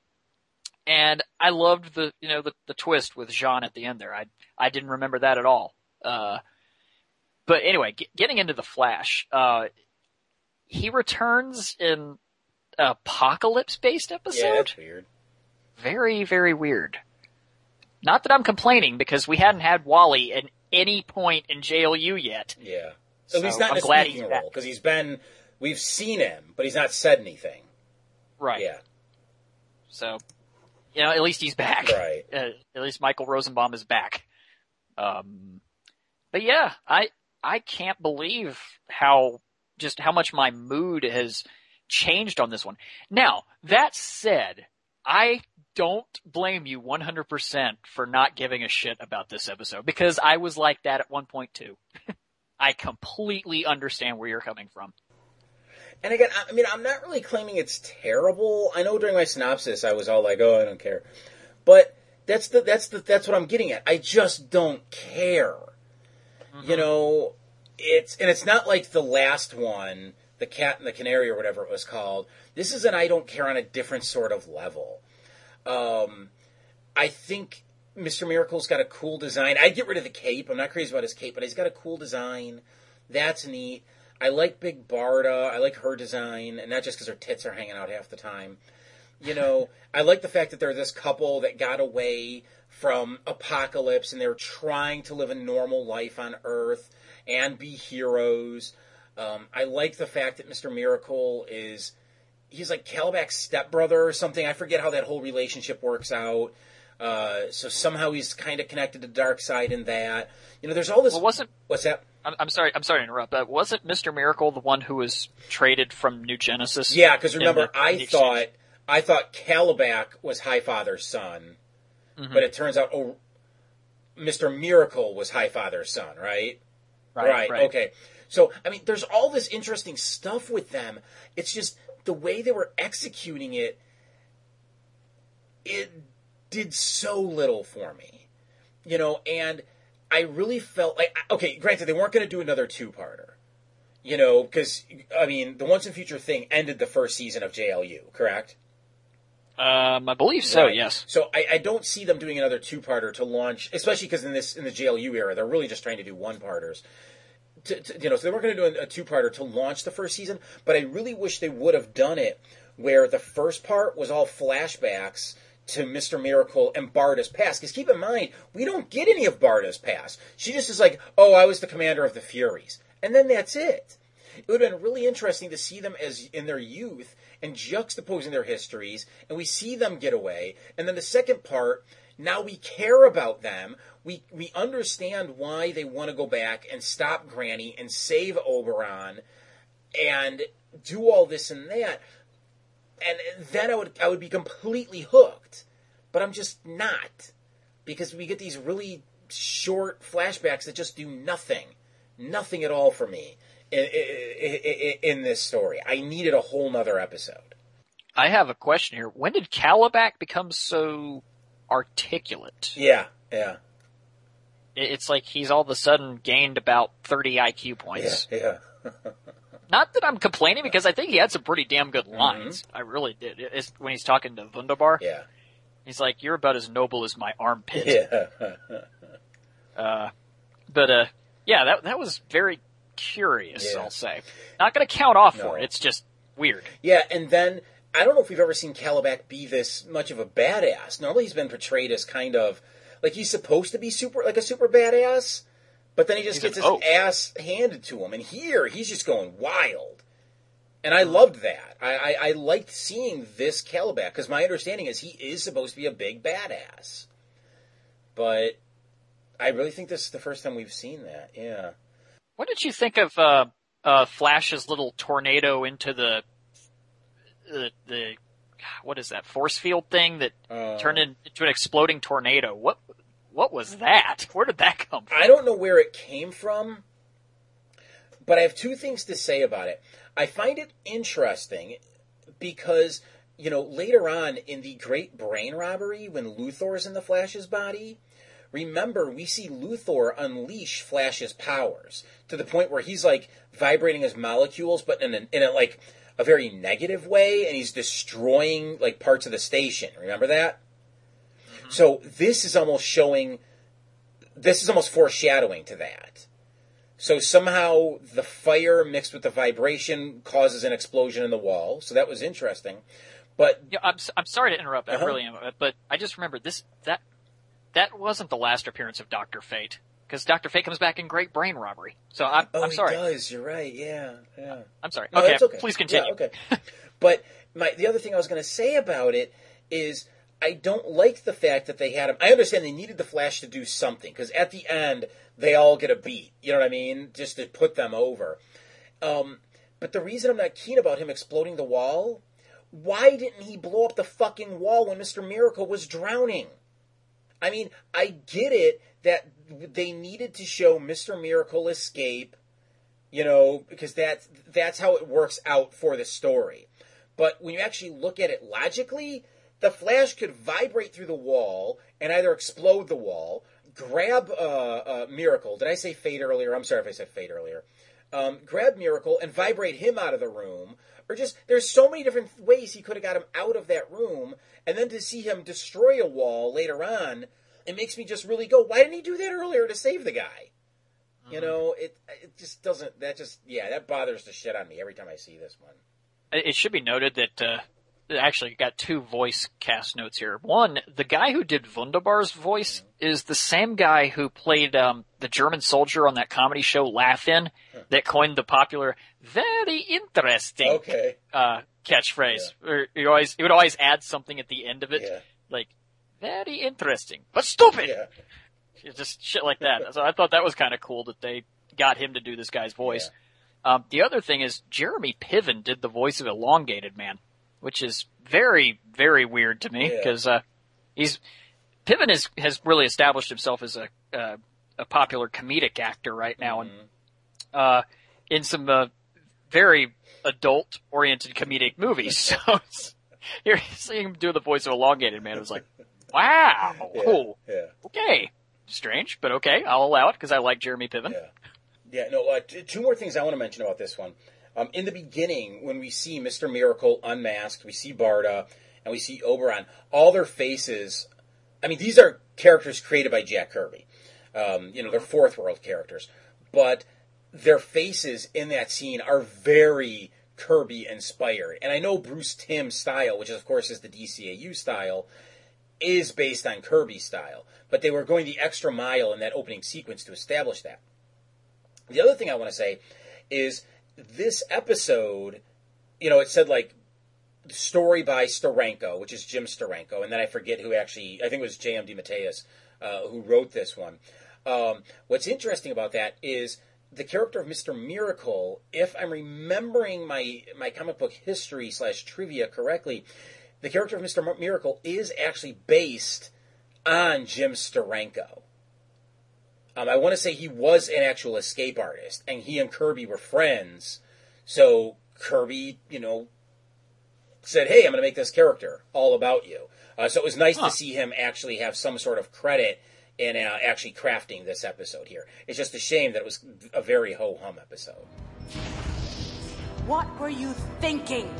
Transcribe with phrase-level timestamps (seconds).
[0.87, 4.13] and I loved the, you know, the, the twist with J'onn at the end there.
[4.13, 4.25] I,
[4.57, 5.73] I didn't remember that at all.
[6.03, 6.39] Uh,
[7.47, 9.65] but anyway, get, getting into the Flash, uh,
[10.67, 12.17] he returns in
[12.79, 14.43] Apokolips based episode.
[14.45, 15.05] Yeah, that's weird.
[15.77, 16.97] Very, very weird.
[18.03, 22.55] Not that I'm complaining because we hadn't had Wally at any point in JLU yet.
[22.61, 22.91] Yeah.
[23.27, 25.19] So At least not I'm glad speaking he's role because he's been.
[25.59, 27.61] We've seen him, but he's not said anything.
[28.39, 28.61] Right.
[28.61, 28.77] Yeah.
[29.87, 30.17] So,
[30.93, 31.89] you know, at least he's back.
[31.89, 32.25] Right.
[32.33, 34.25] Uh, at least Michael Rosenbaum is back.
[34.97, 35.61] Um,
[36.33, 37.09] but yeah, I,
[37.41, 39.39] I can't believe how,
[39.77, 41.45] just how much my mood has
[41.87, 42.75] changed on this one.
[43.09, 44.65] Now, that said,
[45.05, 45.41] I
[45.75, 50.57] don't blame you 100% for not giving a shit about this episode because I was
[50.57, 51.77] like that at one point too.
[52.59, 54.93] I completely understand where you're coming from.
[56.03, 58.71] And again, I mean, I'm not really claiming it's terrible.
[58.75, 61.03] I know during my synopsis I was all like, "Oh, I don't care,"
[61.63, 63.83] but that's the that's the that's what I'm getting at.
[63.87, 65.55] I just don't care.
[66.63, 67.33] You know,
[67.77, 71.63] it's and it's not like the last one, the Cat and the Canary or whatever
[71.63, 72.27] it was called.
[72.55, 75.01] This is an I don't care on a different sort of level.
[75.65, 76.29] Um,
[76.95, 77.64] I think
[77.97, 78.27] Mr.
[78.27, 79.55] Miracle's got a cool design.
[79.59, 80.49] I'd get rid of the cape.
[80.49, 82.61] I'm not crazy about his cape, but he's got a cool design.
[83.09, 83.83] That's neat.
[84.19, 85.51] I like Big Barda.
[85.51, 88.15] I like her design, and not just because her tits are hanging out half the
[88.15, 88.57] time.
[89.21, 94.11] You know, I like the fact that they're this couple that got away from Apokolips
[94.11, 96.89] and they're trying to live a normal life on Earth
[97.27, 98.73] and be heroes.
[99.17, 100.73] Um, I like the fact that Mr.
[100.73, 101.93] Miracle is
[102.49, 104.45] he's like Kalibak's stepbrother or something.
[104.45, 106.53] I forget how that whole relationship works out.
[106.99, 110.29] Uh, so somehow he's kind of connected to Darkseid in that.
[110.61, 111.13] You know, there's all this.
[111.13, 112.03] Well, wasn't what's that?
[112.23, 112.71] I'm, I'm sorry.
[112.73, 113.31] I'm sorry to interrupt.
[113.31, 114.13] But wasn't Mr.
[114.13, 116.95] Miracle the one who was traded from New Genesis?
[116.95, 118.21] Yeah, because remember, the- I in the exchange?
[118.23, 118.45] thought
[118.87, 121.57] I thought Kalibak was Highfather's son,
[122.17, 122.33] Mhm.
[122.33, 123.17] but it turns out oh,
[124.17, 124.55] Mr.
[124.57, 126.59] Miracle was Highfather's son, right?
[127.13, 127.63] Right, right.
[127.63, 127.91] Okay.
[128.29, 130.99] So I mean, there's all this interesting stuff with them.
[131.35, 133.79] It's just the way they were executing it.
[135.65, 135.91] It
[136.55, 138.27] did so little for me,
[138.83, 139.61] you know, and
[140.11, 141.57] I really felt like okay.
[141.57, 143.35] Granted, they weren't going to do another two-parter
[144.05, 144.85] you know, because
[145.19, 148.55] I mean, the Once and Future thing ended the first season of JLU, correct?
[149.57, 150.65] Um, I believe so.
[150.65, 150.75] Right.
[150.75, 151.05] Yes.
[151.07, 154.55] So I, I don't see them doing another two-parter to launch, especially because in this
[154.55, 156.83] in the JLU era, they're really just trying to do one-parters.
[157.63, 159.85] To, to, you know, so they weren't going to do a, a two-parter to launch
[159.85, 162.39] the first season, but I really wish they would have done it
[162.75, 165.33] where the first part was all flashbacks
[165.67, 166.21] to Mr.
[166.21, 167.61] Miracle and Barda's past.
[167.61, 170.19] Because keep in mind, we don't get any of Barda's past.
[170.37, 172.79] She just is like, oh, I was the commander of the Furies.
[173.01, 173.97] And then that's it.
[174.37, 178.31] It would have been really interesting to see them as in their youth and juxtaposing
[178.31, 180.55] their histories, and we see them get away.
[180.77, 181.85] And then the second part,
[182.17, 183.75] now we care about them.
[184.03, 189.21] We we understand why they want to go back and stop Granny and save Oberon
[189.99, 190.43] and
[190.83, 192.01] do all this and that.
[193.05, 193.17] And
[193.51, 195.65] then I would I would be completely hooked.
[196.11, 197.31] But I'm just not.
[197.83, 201.67] Because we get these really short flashbacks that just do nothing.
[202.17, 203.37] Nothing at all for me
[203.71, 205.79] in, in, in this story.
[205.85, 207.55] I needed a whole nother episode.
[208.15, 209.09] I have a question here.
[209.09, 211.23] When did Kalibak become so
[211.69, 212.73] articulate.
[212.75, 213.57] Yeah, yeah,
[214.75, 218.27] It's like he's all of a sudden gained about 30 IQ points.
[218.31, 218.57] yeah.
[219.71, 222.63] Not that I'm complaining because I think he had some pretty damn good lines.
[222.73, 223.39] I really did.
[223.39, 224.97] It's when he's talking to Vundabar.
[225.01, 225.23] Yeah.
[225.85, 228.25] He's like, "You're about as noble as my armpit." Yeah.
[229.75, 230.09] Uh,
[230.73, 231.05] but uh,
[231.45, 232.59] yeah, that that was very
[232.95, 233.73] curious.
[233.73, 233.81] Yeah.
[233.81, 234.21] I'll say.
[234.59, 235.43] Not going to count off No.
[235.43, 235.65] for it.
[235.65, 236.05] It's just
[236.37, 236.63] weird.
[236.81, 237.59] Yeah, and then
[237.93, 241.01] I don't know if we've ever seen Kalibak be this much of a badass.
[241.01, 242.61] Normally, he's been portrayed as kind of
[243.03, 245.41] like he's supposed to be super, like a super badass,
[245.95, 246.83] but then he just He's gets an his oaf.
[246.83, 248.13] ass handed to him.
[248.13, 250.03] And here, he's just going wild.
[250.83, 251.77] And I loved that.
[251.81, 255.79] I, I, I liked seeing this Kalibak because my understanding is he is supposed to
[255.81, 257.07] be a big badass.
[258.13, 258.59] But
[259.39, 261.31] I really think this is the first time we've seen that.
[261.35, 261.71] Yeah.
[262.35, 263.45] What did you think of uh,
[263.83, 266.21] uh, Flash's little tornado into the
[267.51, 268.13] the, the
[268.83, 272.53] what is that force field thing that Uh, turned in- into an exploding tornado?
[272.55, 272.77] What
[273.35, 274.27] what was that?
[274.33, 275.17] Where did that come from?
[275.21, 276.83] I don't know where it came from,
[278.25, 279.83] but I have two things to say about it.
[280.17, 281.75] I find it interesting
[282.39, 283.01] because,
[283.37, 287.97] you know, later on in the Great Brain Robbery, when Luthor's in the Flash's body,
[288.53, 294.15] remember we see Luthor unleash Flash's powers to the point where he's like vibrating his
[294.15, 295.79] molecules, but in a, in a like
[296.17, 299.89] a very negative way, and he's destroying like parts of the station.
[299.99, 300.61] Remember that?
[301.65, 301.71] Mm-hmm.
[301.71, 303.39] So this is almost showing
[304.35, 306.27] this is almost foreshadowing to that.
[306.97, 311.81] So somehow the fire mixed with the vibration causes an explosion in the wall.
[311.81, 312.77] So that was interesting.
[313.37, 314.89] But Yeah, I'm I'm sorry to interrupt.
[314.89, 315.05] I Uh-huh.
[315.05, 317.01] really am, uh, but I just remembered this that
[317.73, 321.33] that wasn't the last appearance of Doctor Fate because Doctor Fate comes back in Great
[321.33, 321.97] Brain Robbery.
[322.13, 322.95] So I'm oh, I'm sorry.
[322.95, 323.29] he does.
[323.29, 323.73] You're right.
[323.73, 324.53] Yeah, yeah.
[324.53, 325.09] Uh, I'm sorry.
[325.11, 325.57] No, okay, okay.
[325.59, 326.05] please continue.
[326.07, 326.31] Yeah, okay.
[327.01, 327.23] but
[327.53, 329.33] my the other thing I was going to say about it
[329.69, 330.07] is
[330.41, 332.17] I don't like the fact that they had him.
[332.21, 335.05] I understand they needed the Flash to do something because at the end
[335.37, 336.31] they all get a beat.
[336.41, 337.09] You know what I mean?
[337.13, 338.37] Just to put them over.
[339.01, 339.39] Um,
[339.79, 342.21] but the reason I'm not keen about him exploding the wall,
[342.71, 346.47] why didn't he blow up the fucking wall when Mister Miracle was drowning?
[347.41, 352.35] I mean, I get it that they needed to show Mister Miracle escape
[353.15, 356.67] you know, because that's that's how it works out for the story.
[357.15, 359.23] But when you actually look at it logically,
[359.65, 363.43] the Flash could vibrate through the wall and either explode the wall,
[363.73, 365.57] grab uh, uh, Miracle.
[365.57, 366.53] Did I say Fate earlier?
[366.53, 367.63] I'm sorry if I said Fate earlier.
[368.13, 370.75] Um, grab Miracle and vibrate him out of the room,
[371.09, 373.91] or just there's so many different ways he could have got him out of that
[373.91, 374.35] room,
[374.67, 377.25] and then to see him destroy a wall later on,
[377.65, 380.11] it makes me just really go, why didn't he do that earlier to save the
[380.11, 380.51] guy?
[381.31, 382.99] You know, it it just doesn't.
[382.99, 385.73] That just yeah, that bothers the shit on me every time I see this one.
[386.31, 387.61] It it should be noted that uh, it
[388.09, 390.39] actually got two voice cast notes here.
[390.41, 395.27] One, the guy who did Vundabar's voice is the same guy who played um, the
[395.27, 397.49] German soldier on that comedy show Laugh In
[397.89, 401.15] that coined the popular "very interesting" Okay.
[401.33, 402.53] uh, catchphrase.
[402.63, 405.19] Or he always he would always add something at the end of it, Yeah.
[405.49, 405.67] like
[406.21, 407.89] "very interesting" but stupid.
[407.89, 408.91] Yeah.
[408.95, 409.93] Just shit like that.
[409.95, 411.43] so I thought that was kind of cool that they
[411.75, 413.09] got him to do this guy's voice.
[413.63, 417.17] Um, the other thing is Jeremy Piven did the voice of Elongated Man,
[417.59, 419.97] which is very, very weird to me Yeah.
[419.97, 420.41] because uh,
[420.95, 421.19] he's
[421.85, 423.87] Piven is, has really established himself as a
[424.17, 424.37] uh,
[424.77, 426.71] a popular comedic actor right now, and
[427.53, 427.83] uh,
[428.29, 428.87] in some uh,
[429.51, 429.93] very
[430.25, 432.33] adult oriented comedic movies.
[432.45, 432.59] So
[433.43, 435.63] here seeing him do the voice of Elongated Man was like,
[436.13, 436.73] wow,
[437.03, 437.65] cool, Yeah.
[437.85, 438.31] okay,
[438.67, 441.11] strange, but okay, I'll allow it because I like Jeremy Piven.
[441.11, 441.19] Yeah.
[441.91, 444.13] Yeah, no, uh, t- two more things I want to mention about this one.
[444.57, 446.51] Um, in the beginning, when we see Mr.
[446.51, 448.47] Miracle unmasked, we see Barda,
[448.85, 451.07] and we see Oberon, all their faces,
[451.61, 453.85] I mean, these are characters created by Jack Kirby.
[454.33, 456.09] Um, you know, they're fourth world characters.
[456.51, 456.85] But
[457.33, 461.57] their faces in that scene are very Kirby inspired.
[461.61, 465.07] And I know Bruce Timm's style, which of course is the DCAU style,
[465.81, 467.45] is based on Kirby style.
[467.69, 470.79] But they were going the extra mile in that opening sequence to establish that.
[471.89, 472.79] The other thing I want to say
[473.29, 473.63] is
[473.97, 475.41] this episode,
[475.99, 476.73] you know, it said like
[477.45, 481.29] the story by Steranko, which is Jim Steranko, and then I forget who actually, I
[481.29, 481.85] think it was J.M.
[481.85, 482.43] DeMatteis
[482.81, 483.99] uh, who wrote this one.
[484.45, 486.57] Um, what's interesting about that is
[486.91, 487.75] the character of Mr.
[487.77, 493.05] Miracle, if I'm remembering my, my comic book history slash trivia correctly,
[493.61, 494.37] the character of Mr.
[494.39, 496.29] Miracle is actually based
[496.85, 498.41] on Jim Steranko.
[499.77, 503.05] Um, I want to say he was an actual escape artist, and he and Kirby
[503.05, 503.99] were friends.
[504.45, 506.27] So Kirby, you know,
[507.41, 510.37] said, "Hey, I'm going to make this character all about you." Uh, so it was
[510.37, 510.65] nice Huh.
[510.69, 512.81] to see him actually have some sort of credit
[513.17, 515.25] in uh, actually crafting this episode here.
[515.47, 516.39] It's just a shame that it was
[516.73, 518.05] a very ho hum episode.
[519.87, 521.33] What were you thinking?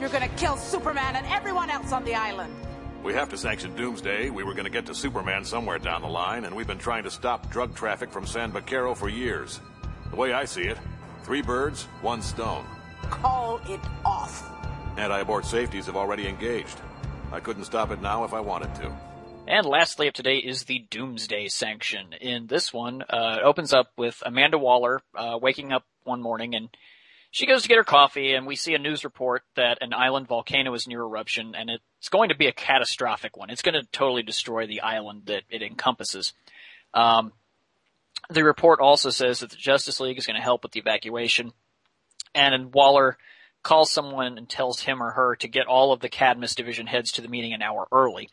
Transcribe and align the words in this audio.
You're 0.00 0.08
gonna 0.10 0.28
kill 0.28 0.56
Superman 0.56 1.16
and 1.16 1.26
everyone 1.26 1.68
else 1.70 1.92
on 1.92 2.04
the 2.04 2.14
island. 2.14 2.54
We 3.02 3.14
have 3.14 3.30
to 3.30 3.38
sanction 3.38 3.74
Doomsday. 3.76 4.28
We 4.28 4.44
were 4.44 4.52
going 4.52 4.66
to 4.66 4.70
get 4.70 4.84
to 4.86 4.94
Superman 4.94 5.42
somewhere 5.42 5.78
down 5.78 6.02
the 6.02 6.08
line, 6.08 6.44
and 6.44 6.54
we've 6.54 6.66
been 6.66 6.78
trying 6.78 7.04
to 7.04 7.10
stop 7.10 7.50
drug 7.50 7.74
traffic 7.74 8.10
from 8.10 8.26
San 8.26 8.52
Vaquero 8.52 8.94
for 8.94 9.08
years. 9.08 9.58
The 10.10 10.16
way 10.16 10.34
I 10.34 10.44
see 10.44 10.64
it, 10.64 10.76
three 11.22 11.40
birds, 11.40 11.84
one 12.02 12.20
stone. 12.20 12.64
Call 13.08 13.58
it 13.66 13.80
off. 14.04 14.46
Anti-abort 14.98 15.46
safeties 15.46 15.86
have 15.86 15.96
already 15.96 16.28
engaged. 16.28 16.78
I 17.32 17.40
couldn't 17.40 17.64
stop 17.64 17.90
it 17.90 18.02
now 18.02 18.24
if 18.24 18.34
I 18.34 18.40
wanted 18.40 18.74
to. 18.76 18.92
And 19.48 19.64
lastly 19.64 20.06
up 20.06 20.14
today 20.14 20.36
is 20.36 20.64
the 20.64 20.80
Doomsday 20.90 21.48
Sanction. 21.48 22.12
In 22.20 22.48
this 22.48 22.70
one, 22.70 23.02
uh, 23.08 23.38
it 23.38 23.44
opens 23.44 23.72
up 23.72 23.92
with 23.96 24.22
Amanda 24.26 24.58
Waller 24.58 25.00
uh, 25.14 25.38
waking 25.40 25.72
up 25.72 25.84
one 26.04 26.20
morning 26.20 26.54
and 26.54 26.68
she 27.30 27.46
goes 27.46 27.62
to 27.62 27.68
get 27.68 27.76
her 27.76 27.84
coffee 27.84 28.34
and 28.34 28.46
we 28.46 28.56
see 28.56 28.74
a 28.74 28.78
news 28.78 29.04
report 29.04 29.42
that 29.54 29.78
an 29.80 29.94
island 29.94 30.26
volcano 30.26 30.74
is 30.74 30.88
near 30.88 31.00
eruption 31.00 31.54
and 31.54 31.70
it's 31.70 32.08
going 32.08 32.30
to 32.30 32.36
be 32.36 32.46
a 32.46 32.52
catastrophic 32.52 33.36
one. 33.36 33.50
It's 33.50 33.62
going 33.62 33.74
to 33.74 33.86
totally 33.92 34.22
destroy 34.22 34.66
the 34.66 34.80
island 34.80 35.22
that 35.26 35.42
it 35.48 35.62
encompasses. 35.62 36.32
Um, 36.92 37.32
the 38.28 38.44
report 38.44 38.80
also 38.80 39.10
says 39.10 39.40
that 39.40 39.50
the 39.50 39.56
Justice 39.56 40.00
League 40.00 40.18
is 40.18 40.26
going 40.26 40.36
to 40.36 40.42
help 40.42 40.62
with 40.62 40.72
the 40.72 40.80
evacuation 40.80 41.52
and 42.34 42.72
Waller 42.72 43.16
calls 43.62 43.92
someone 43.92 44.38
and 44.38 44.48
tells 44.48 44.80
him 44.80 45.02
or 45.02 45.10
her 45.10 45.36
to 45.36 45.48
get 45.48 45.66
all 45.66 45.92
of 45.92 46.00
the 46.00 46.08
Cadmus 46.08 46.54
division 46.54 46.86
heads 46.86 47.12
to 47.12 47.22
the 47.22 47.28
meeting 47.28 47.52
an 47.52 47.62
hour 47.62 47.86
early. 47.92 48.28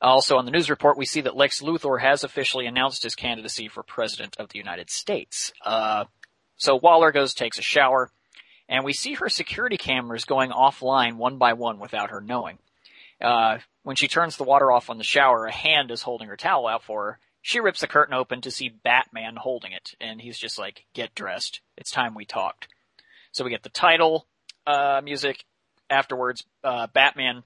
Also 0.00 0.36
on 0.36 0.44
the 0.44 0.50
news 0.50 0.68
report, 0.68 0.98
we 0.98 1.06
see 1.06 1.20
that 1.20 1.36
Lex 1.36 1.60
Luthor 1.60 2.00
has 2.00 2.24
officially 2.24 2.66
announced 2.66 3.04
his 3.04 3.14
candidacy 3.14 3.68
for 3.68 3.84
president 3.84 4.36
of 4.38 4.48
the 4.48 4.58
United 4.58 4.90
States. 4.90 5.52
Uh, 5.64 6.06
so 6.56 6.74
Waller 6.76 7.12
goes, 7.12 7.34
takes 7.34 7.58
a 7.58 7.62
shower, 7.62 8.10
and 8.72 8.84
we 8.84 8.94
see 8.94 9.12
her 9.12 9.28
security 9.28 9.76
cameras 9.76 10.24
going 10.24 10.50
offline 10.50 11.16
one 11.16 11.36
by 11.36 11.52
one 11.52 11.78
without 11.78 12.08
her 12.08 12.22
knowing. 12.22 12.58
Uh, 13.20 13.58
when 13.82 13.96
she 13.96 14.08
turns 14.08 14.38
the 14.38 14.44
water 14.44 14.72
off 14.72 14.88
on 14.88 14.96
the 14.96 15.04
shower, 15.04 15.44
a 15.44 15.52
hand 15.52 15.90
is 15.90 16.00
holding 16.00 16.28
her 16.28 16.38
towel 16.38 16.66
out 16.66 16.82
for 16.82 17.04
her. 17.04 17.18
She 17.42 17.60
rips 17.60 17.80
the 17.80 17.86
curtain 17.86 18.14
open 18.14 18.40
to 18.40 18.50
see 18.50 18.70
Batman 18.70 19.36
holding 19.36 19.72
it, 19.72 19.94
and 20.00 20.22
he's 20.22 20.38
just 20.38 20.58
like, 20.58 20.86
get 20.94 21.14
dressed. 21.14 21.60
It's 21.76 21.90
time 21.90 22.14
we 22.14 22.24
talked. 22.24 22.68
So 23.32 23.44
we 23.44 23.50
get 23.50 23.62
the 23.62 23.68
title, 23.68 24.26
uh, 24.66 25.02
music. 25.04 25.44
Afterwards, 25.90 26.42
uh, 26.64 26.86
Batman, 26.86 27.42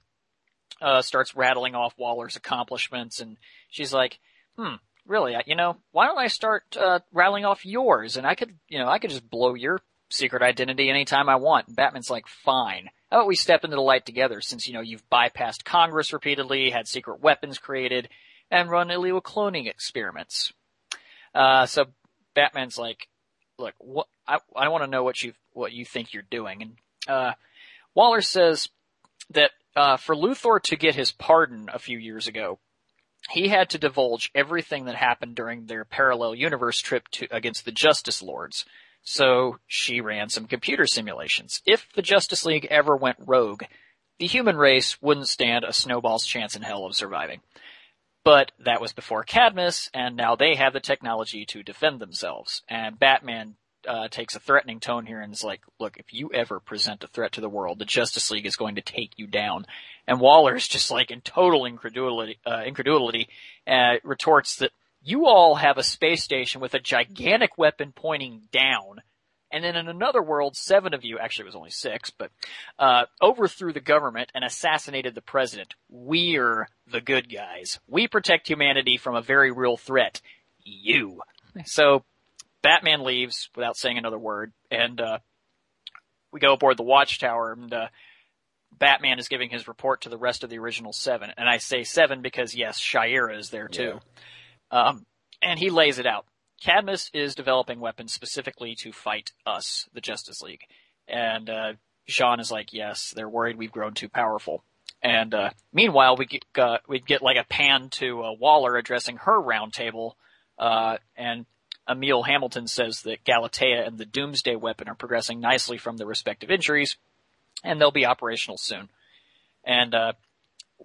uh, 0.81 1.03
starts 1.03 1.35
rattling 1.35 1.75
off 1.75 1.99
Waller's 1.99 2.37
accomplishments 2.37 3.21
and 3.21 3.37
she's 3.69 3.93
like, 3.93 4.21
hmm, 4.57 4.75
really, 5.05 5.35
you 5.47 5.57
know, 5.57 5.79
why 5.91 6.07
don't 6.07 6.19
I 6.19 6.29
start, 6.29 6.77
uh, 6.77 7.01
rattling 7.13 7.45
off 7.45 7.67
yours 7.67 8.17
and 8.17 8.25
I 8.25 8.37
could, 8.37 8.55
you 8.69 8.79
know, 8.79 8.87
I 8.87 9.01
could 9.01 9.11
just 9.11 9.29
blow 9.29 9.55
your 9.55 9.81
secret 10.11 10.43
identity 10.43 10.89
anytime 10.89 11.29
I 11.29 11.37
want. 11.37 11.75
Batman's 11.75 12.11
like, 12.11 12.27
fine. 12.29 12.91
How 13.11 13.19
about 13.19 13.29
we 13.29 13.37
step 13.37 13.65
into 13.65 13.77
the 13.77 13.83
light 13.83 14.07
together 14.07 14.41
since, 14.41 14.67
you 14.67 14.75
know, 14.75 14.81
you've 14.81 15.09
bypassed 15.11 15.65
Congress 15.65 16.13
repeatedly, 16.13 16.71
had 16.71 16.89
secret 16.89 17.21
weapons 17.21 17.59
created, 17.59 18.09
and 18.51 18.71
run 18.71 18.91
illegal 18.91 19.21
cloning 19.21 19.69
experiments. 19.69 20.53
Uh, 21.35 21.67
so 21.67 21.87
Batman's 22.35 22.79
like, 22.79 23.09
look, 23.59 23.75
what, 23.79 24.07
I, 24.27 24.39
I 24.55 24.69
want 24.69 24.85
to 24.85 24.91
know 24.91 25.03
what 25.03 25.23
you, 25.23 25.33
what 25.53 25.73
you 25.73 25.85
think 25.85 26.13
you're 26.13 26.25
doing. 26.31 26.63
And, 26.63 26.77
uh, 27.09 27.33
Waller 27.95 28.21
says 28.21 28.69
that, 29.31 29.51
uh, 29.75 29.97
for 29.97 30.15
Luthor 30.15 30.61
to 30.63 30.77
get 30.77 30.95
his 30.95 31.13
pardon 31.13 31.69
a 31.73 31.79
few 31.79 31.99
years 31.99 32.29
ago, 32.29 32.59
he 33.31 33.49
had 33.49 33.71
to 33.71 33.79
divulge 33.79 34.31
everything 34.35 34.85
that 34.85 34.95
happened 34.95 35.35
during 35.35 35.67
their 35.67 35.85
parallel 35.85 36.35
universe 36.35 36.81
trip 36.81 37.09
to, 37.09 37.27
against 37.31 37.65
the 37.65 37.73
Justice 37.73 38.23
Lords. 38.23 38.65
So 39.09 39.59
she 39.69 40.01
ran 40.01 40.29
some 40.31 40.47
computer 40.47 40.85
simulations. 40.85 41.63
If 41.65 41.87
the 41.95 42.03
Justice 42.03 42.45
League 42.45 42.67
ever 42.69 42.97
went 42.97 43.19
rogue, 43.21 43.63
the 44.19 44.27
human 44.27 44.57
race 44.57 45.01
wouldn't 45.01 45.29
stand 45.29 45.65
a 45.65 45.73
snowball's 45.73 46.27
chance 46.27 46.57
in 46.57 46.63
hell 46.63 46.85
of 46.85 46.97
surviving. 46.97 47.41
But 48.25 48.51
that 48.59 48.81
was 48.81 48.93
before 48.93 49.23
Cadmus, 49.23 49.89
and 49.95 50.17
now 50.17 50.35
they 50.35 50.57
have 50.57 50.73
the 50.73 50.81
technology 50.81 51.47
to 51.47 51.63
defend 51.63 52.01
themselves. 52.01 52.63
And 52.69 52.99
Batman 52.99 53.55
uh, 53.87 54.09
takes 54.09 54.35
a 54.35 54.41
threatening 54.41 54.81
tone 54.81 55.07
here 55.07 55.21
and 55.21 55.33
is 55.33 55.45
like, 55.45 55.61
"Look, 55.79 55.99
if 55.99 56.13
you 56.13 56.33
ever 56.35 56.59
present 56.59 57.05
a 57.05 57.07
threat 57.07 57.31
to 57.33 57.41
the 57.41 57.49
world, 57.49 57.79
the 57.79 57.85
Justice 57.85 58.33
League 58.33 58.47
is 58.47 58.57
going 58.57 58.75
to 58.75 58.83
take 58.83 59.13
you 59.17 59.29
down." 59.29 59.67
And 60.09 60.19
Waller 60.19 60.57
is 60.57 60.67
just 60.67 60.91
like 60.91 61.13
in 61.13 61.21
total 61.21 61.65
incredulity, 61.65 62.41
uh, 62.45 62.63
incredulity, 62.67 63.29
uh, 63.69 63.99
retorts 64.03 64.57
that 64.57 64.73
you 65.07 65.27
all 65.27 65.55
have 65.55 65.79
a 65.79 65.85
space 65.85 66.25
station 66.25 66.61
with 66.61 66.75
a 66.75 66.81
gigantic 66.81 67.57
weapon 67.57 67.93
pointing 67.95 68.43
down. 68.51 69.03
And 69.53 69.63
then 69.63 69.77
in 69.77 69.87
another 69.87 70.21
world, 70.21 70.57
seven 70.57 70.95
of 70.95 71.05
you, 71.05 71.19
actually 71.19 71.45
it 71.45 71.47
was 71.47 71.55
only 71.55 71.71
six, 71.71 72.11
but, 72.11 72.33
uh, 72.81 73.05
overthrew 73.23 73.73
the 73.73 73.81
government 73.81 74.33
and 74.35 74.45
assassinated 74.45 75.15
the 75.15 75.23
president. 75.23 75.75
We're 75.89 76.69
the 76.91 77.01
good 77.01 77.33
guys. 77.33 77.79
We 77.87 78.09
protect 78.09 78.49
humanity 78.49 78.97
from 78.97 79.15
a 79.15 79.23
very 79.23 79.53
real 79.53 79.77
threat. 79.77 80.21
You. 80.65 81.23
So, 81.65 82.05
Batman 82.63 83.05
leaves 83.05 83.49
without 83.55 83.77
saying 83.77 83.99
another 83.99 84.19
word, 84.19 84.53
and, 84.73 85.01
uh, 85.01 85.19
we 86.33 86.41
go 86.41 86.55
aboard 86.55 86.77
the 86.77 86.83
watchtower, 86.83 87.53
and, 87.53 87.73
uh, 87.73 87.89
Batman 88.77 89.21
is 89.21 89.29
giving 89.29 89.51
his 89.51 89.69
report 89.69 90.01
to 90.01 90.09
the 90.09 90.19
rest 90.19 90.43
of 90.43 90.51
the 90.51 90.59
original 90.59 90.93
seven. 90.93 91.33
And 91.37 91.49
I 91.49 91.59
say 91.59 91.85
seven 91.85 92.21
because 92.21 92.57
yes, 92.57 92.81
Shayera 92.81 93.39
is 93.39 93.51
there 93.51 93.69
too. 93.69 94.01
Um, 94.71 95.07
and 95.43 95.59
he 95.59 95.71
lays 95.71 95.99
it 95.99 96.07
out. 96.07 96.27
Cadmus 96.63 97.11
is 97.13 97.35
developing 97.35 97.81
weapons 97.81 98.13
specifically 98.13 98.75
to 98.77 98.93
fight 98.93 99.33
us, 99.45 99.89
the 99.93 100.01
Justice 100.01 100.43
League. 100.43 100.63
And, 101.07 101.51
uh, 101.51 101.73
J'onn 102.09 102.41
is 102.41 102.51
like, 102.51 102.73
yes, 102.73 103.13
they're 103.15 103.29
worried 103.29 103.57
we've 103.57 103.73
grown 103.73 103.95
too 103.95 104.09
powerful. 104.09 104.65
And, 105.03 105.35
uh, 105.35 105.51
meanwhile, 105.73 106.17
we 106.17 106.27
get, 106.27 106.45
uh, 106.57 106.79
we 106.89 107.01
get 107.01 107.23
like 107.23 107.37
a 107.37 107.45
pan 107.45 107.91
to, 107.91 108.25
uh, 108.25 108.33
Waller 108.33 108.77
addressing 108.77 109.19
her 109.19 109.41
roundtable, 109.41 110.15
uh, 110.59 110.99
and 111.17 111.47
Emil 111.89 112.25
Hamilton 112.25 112.67
says 112.67 113.03
that 113.03 113.25
Galatea 113.25 113.87
and 113.87 113.99
the 113.99 114.07
Doomsday 114.07 114.57
weapon 114.57 114.89
are 114.89 114.95
progressing 114.95 115.39
nicely 115.39 115.79
from 115.79 115.97
their 115.97 116.07
respective 116.07 116.51
injuries, 116.51 116.97
and 117.63 117.81
they'll 117.81 117.91
be 117.91 118.07
operational 118.07 118.57
soon. 118.57 118.89
And, 119.63 119.95
uh, 119.95 120.13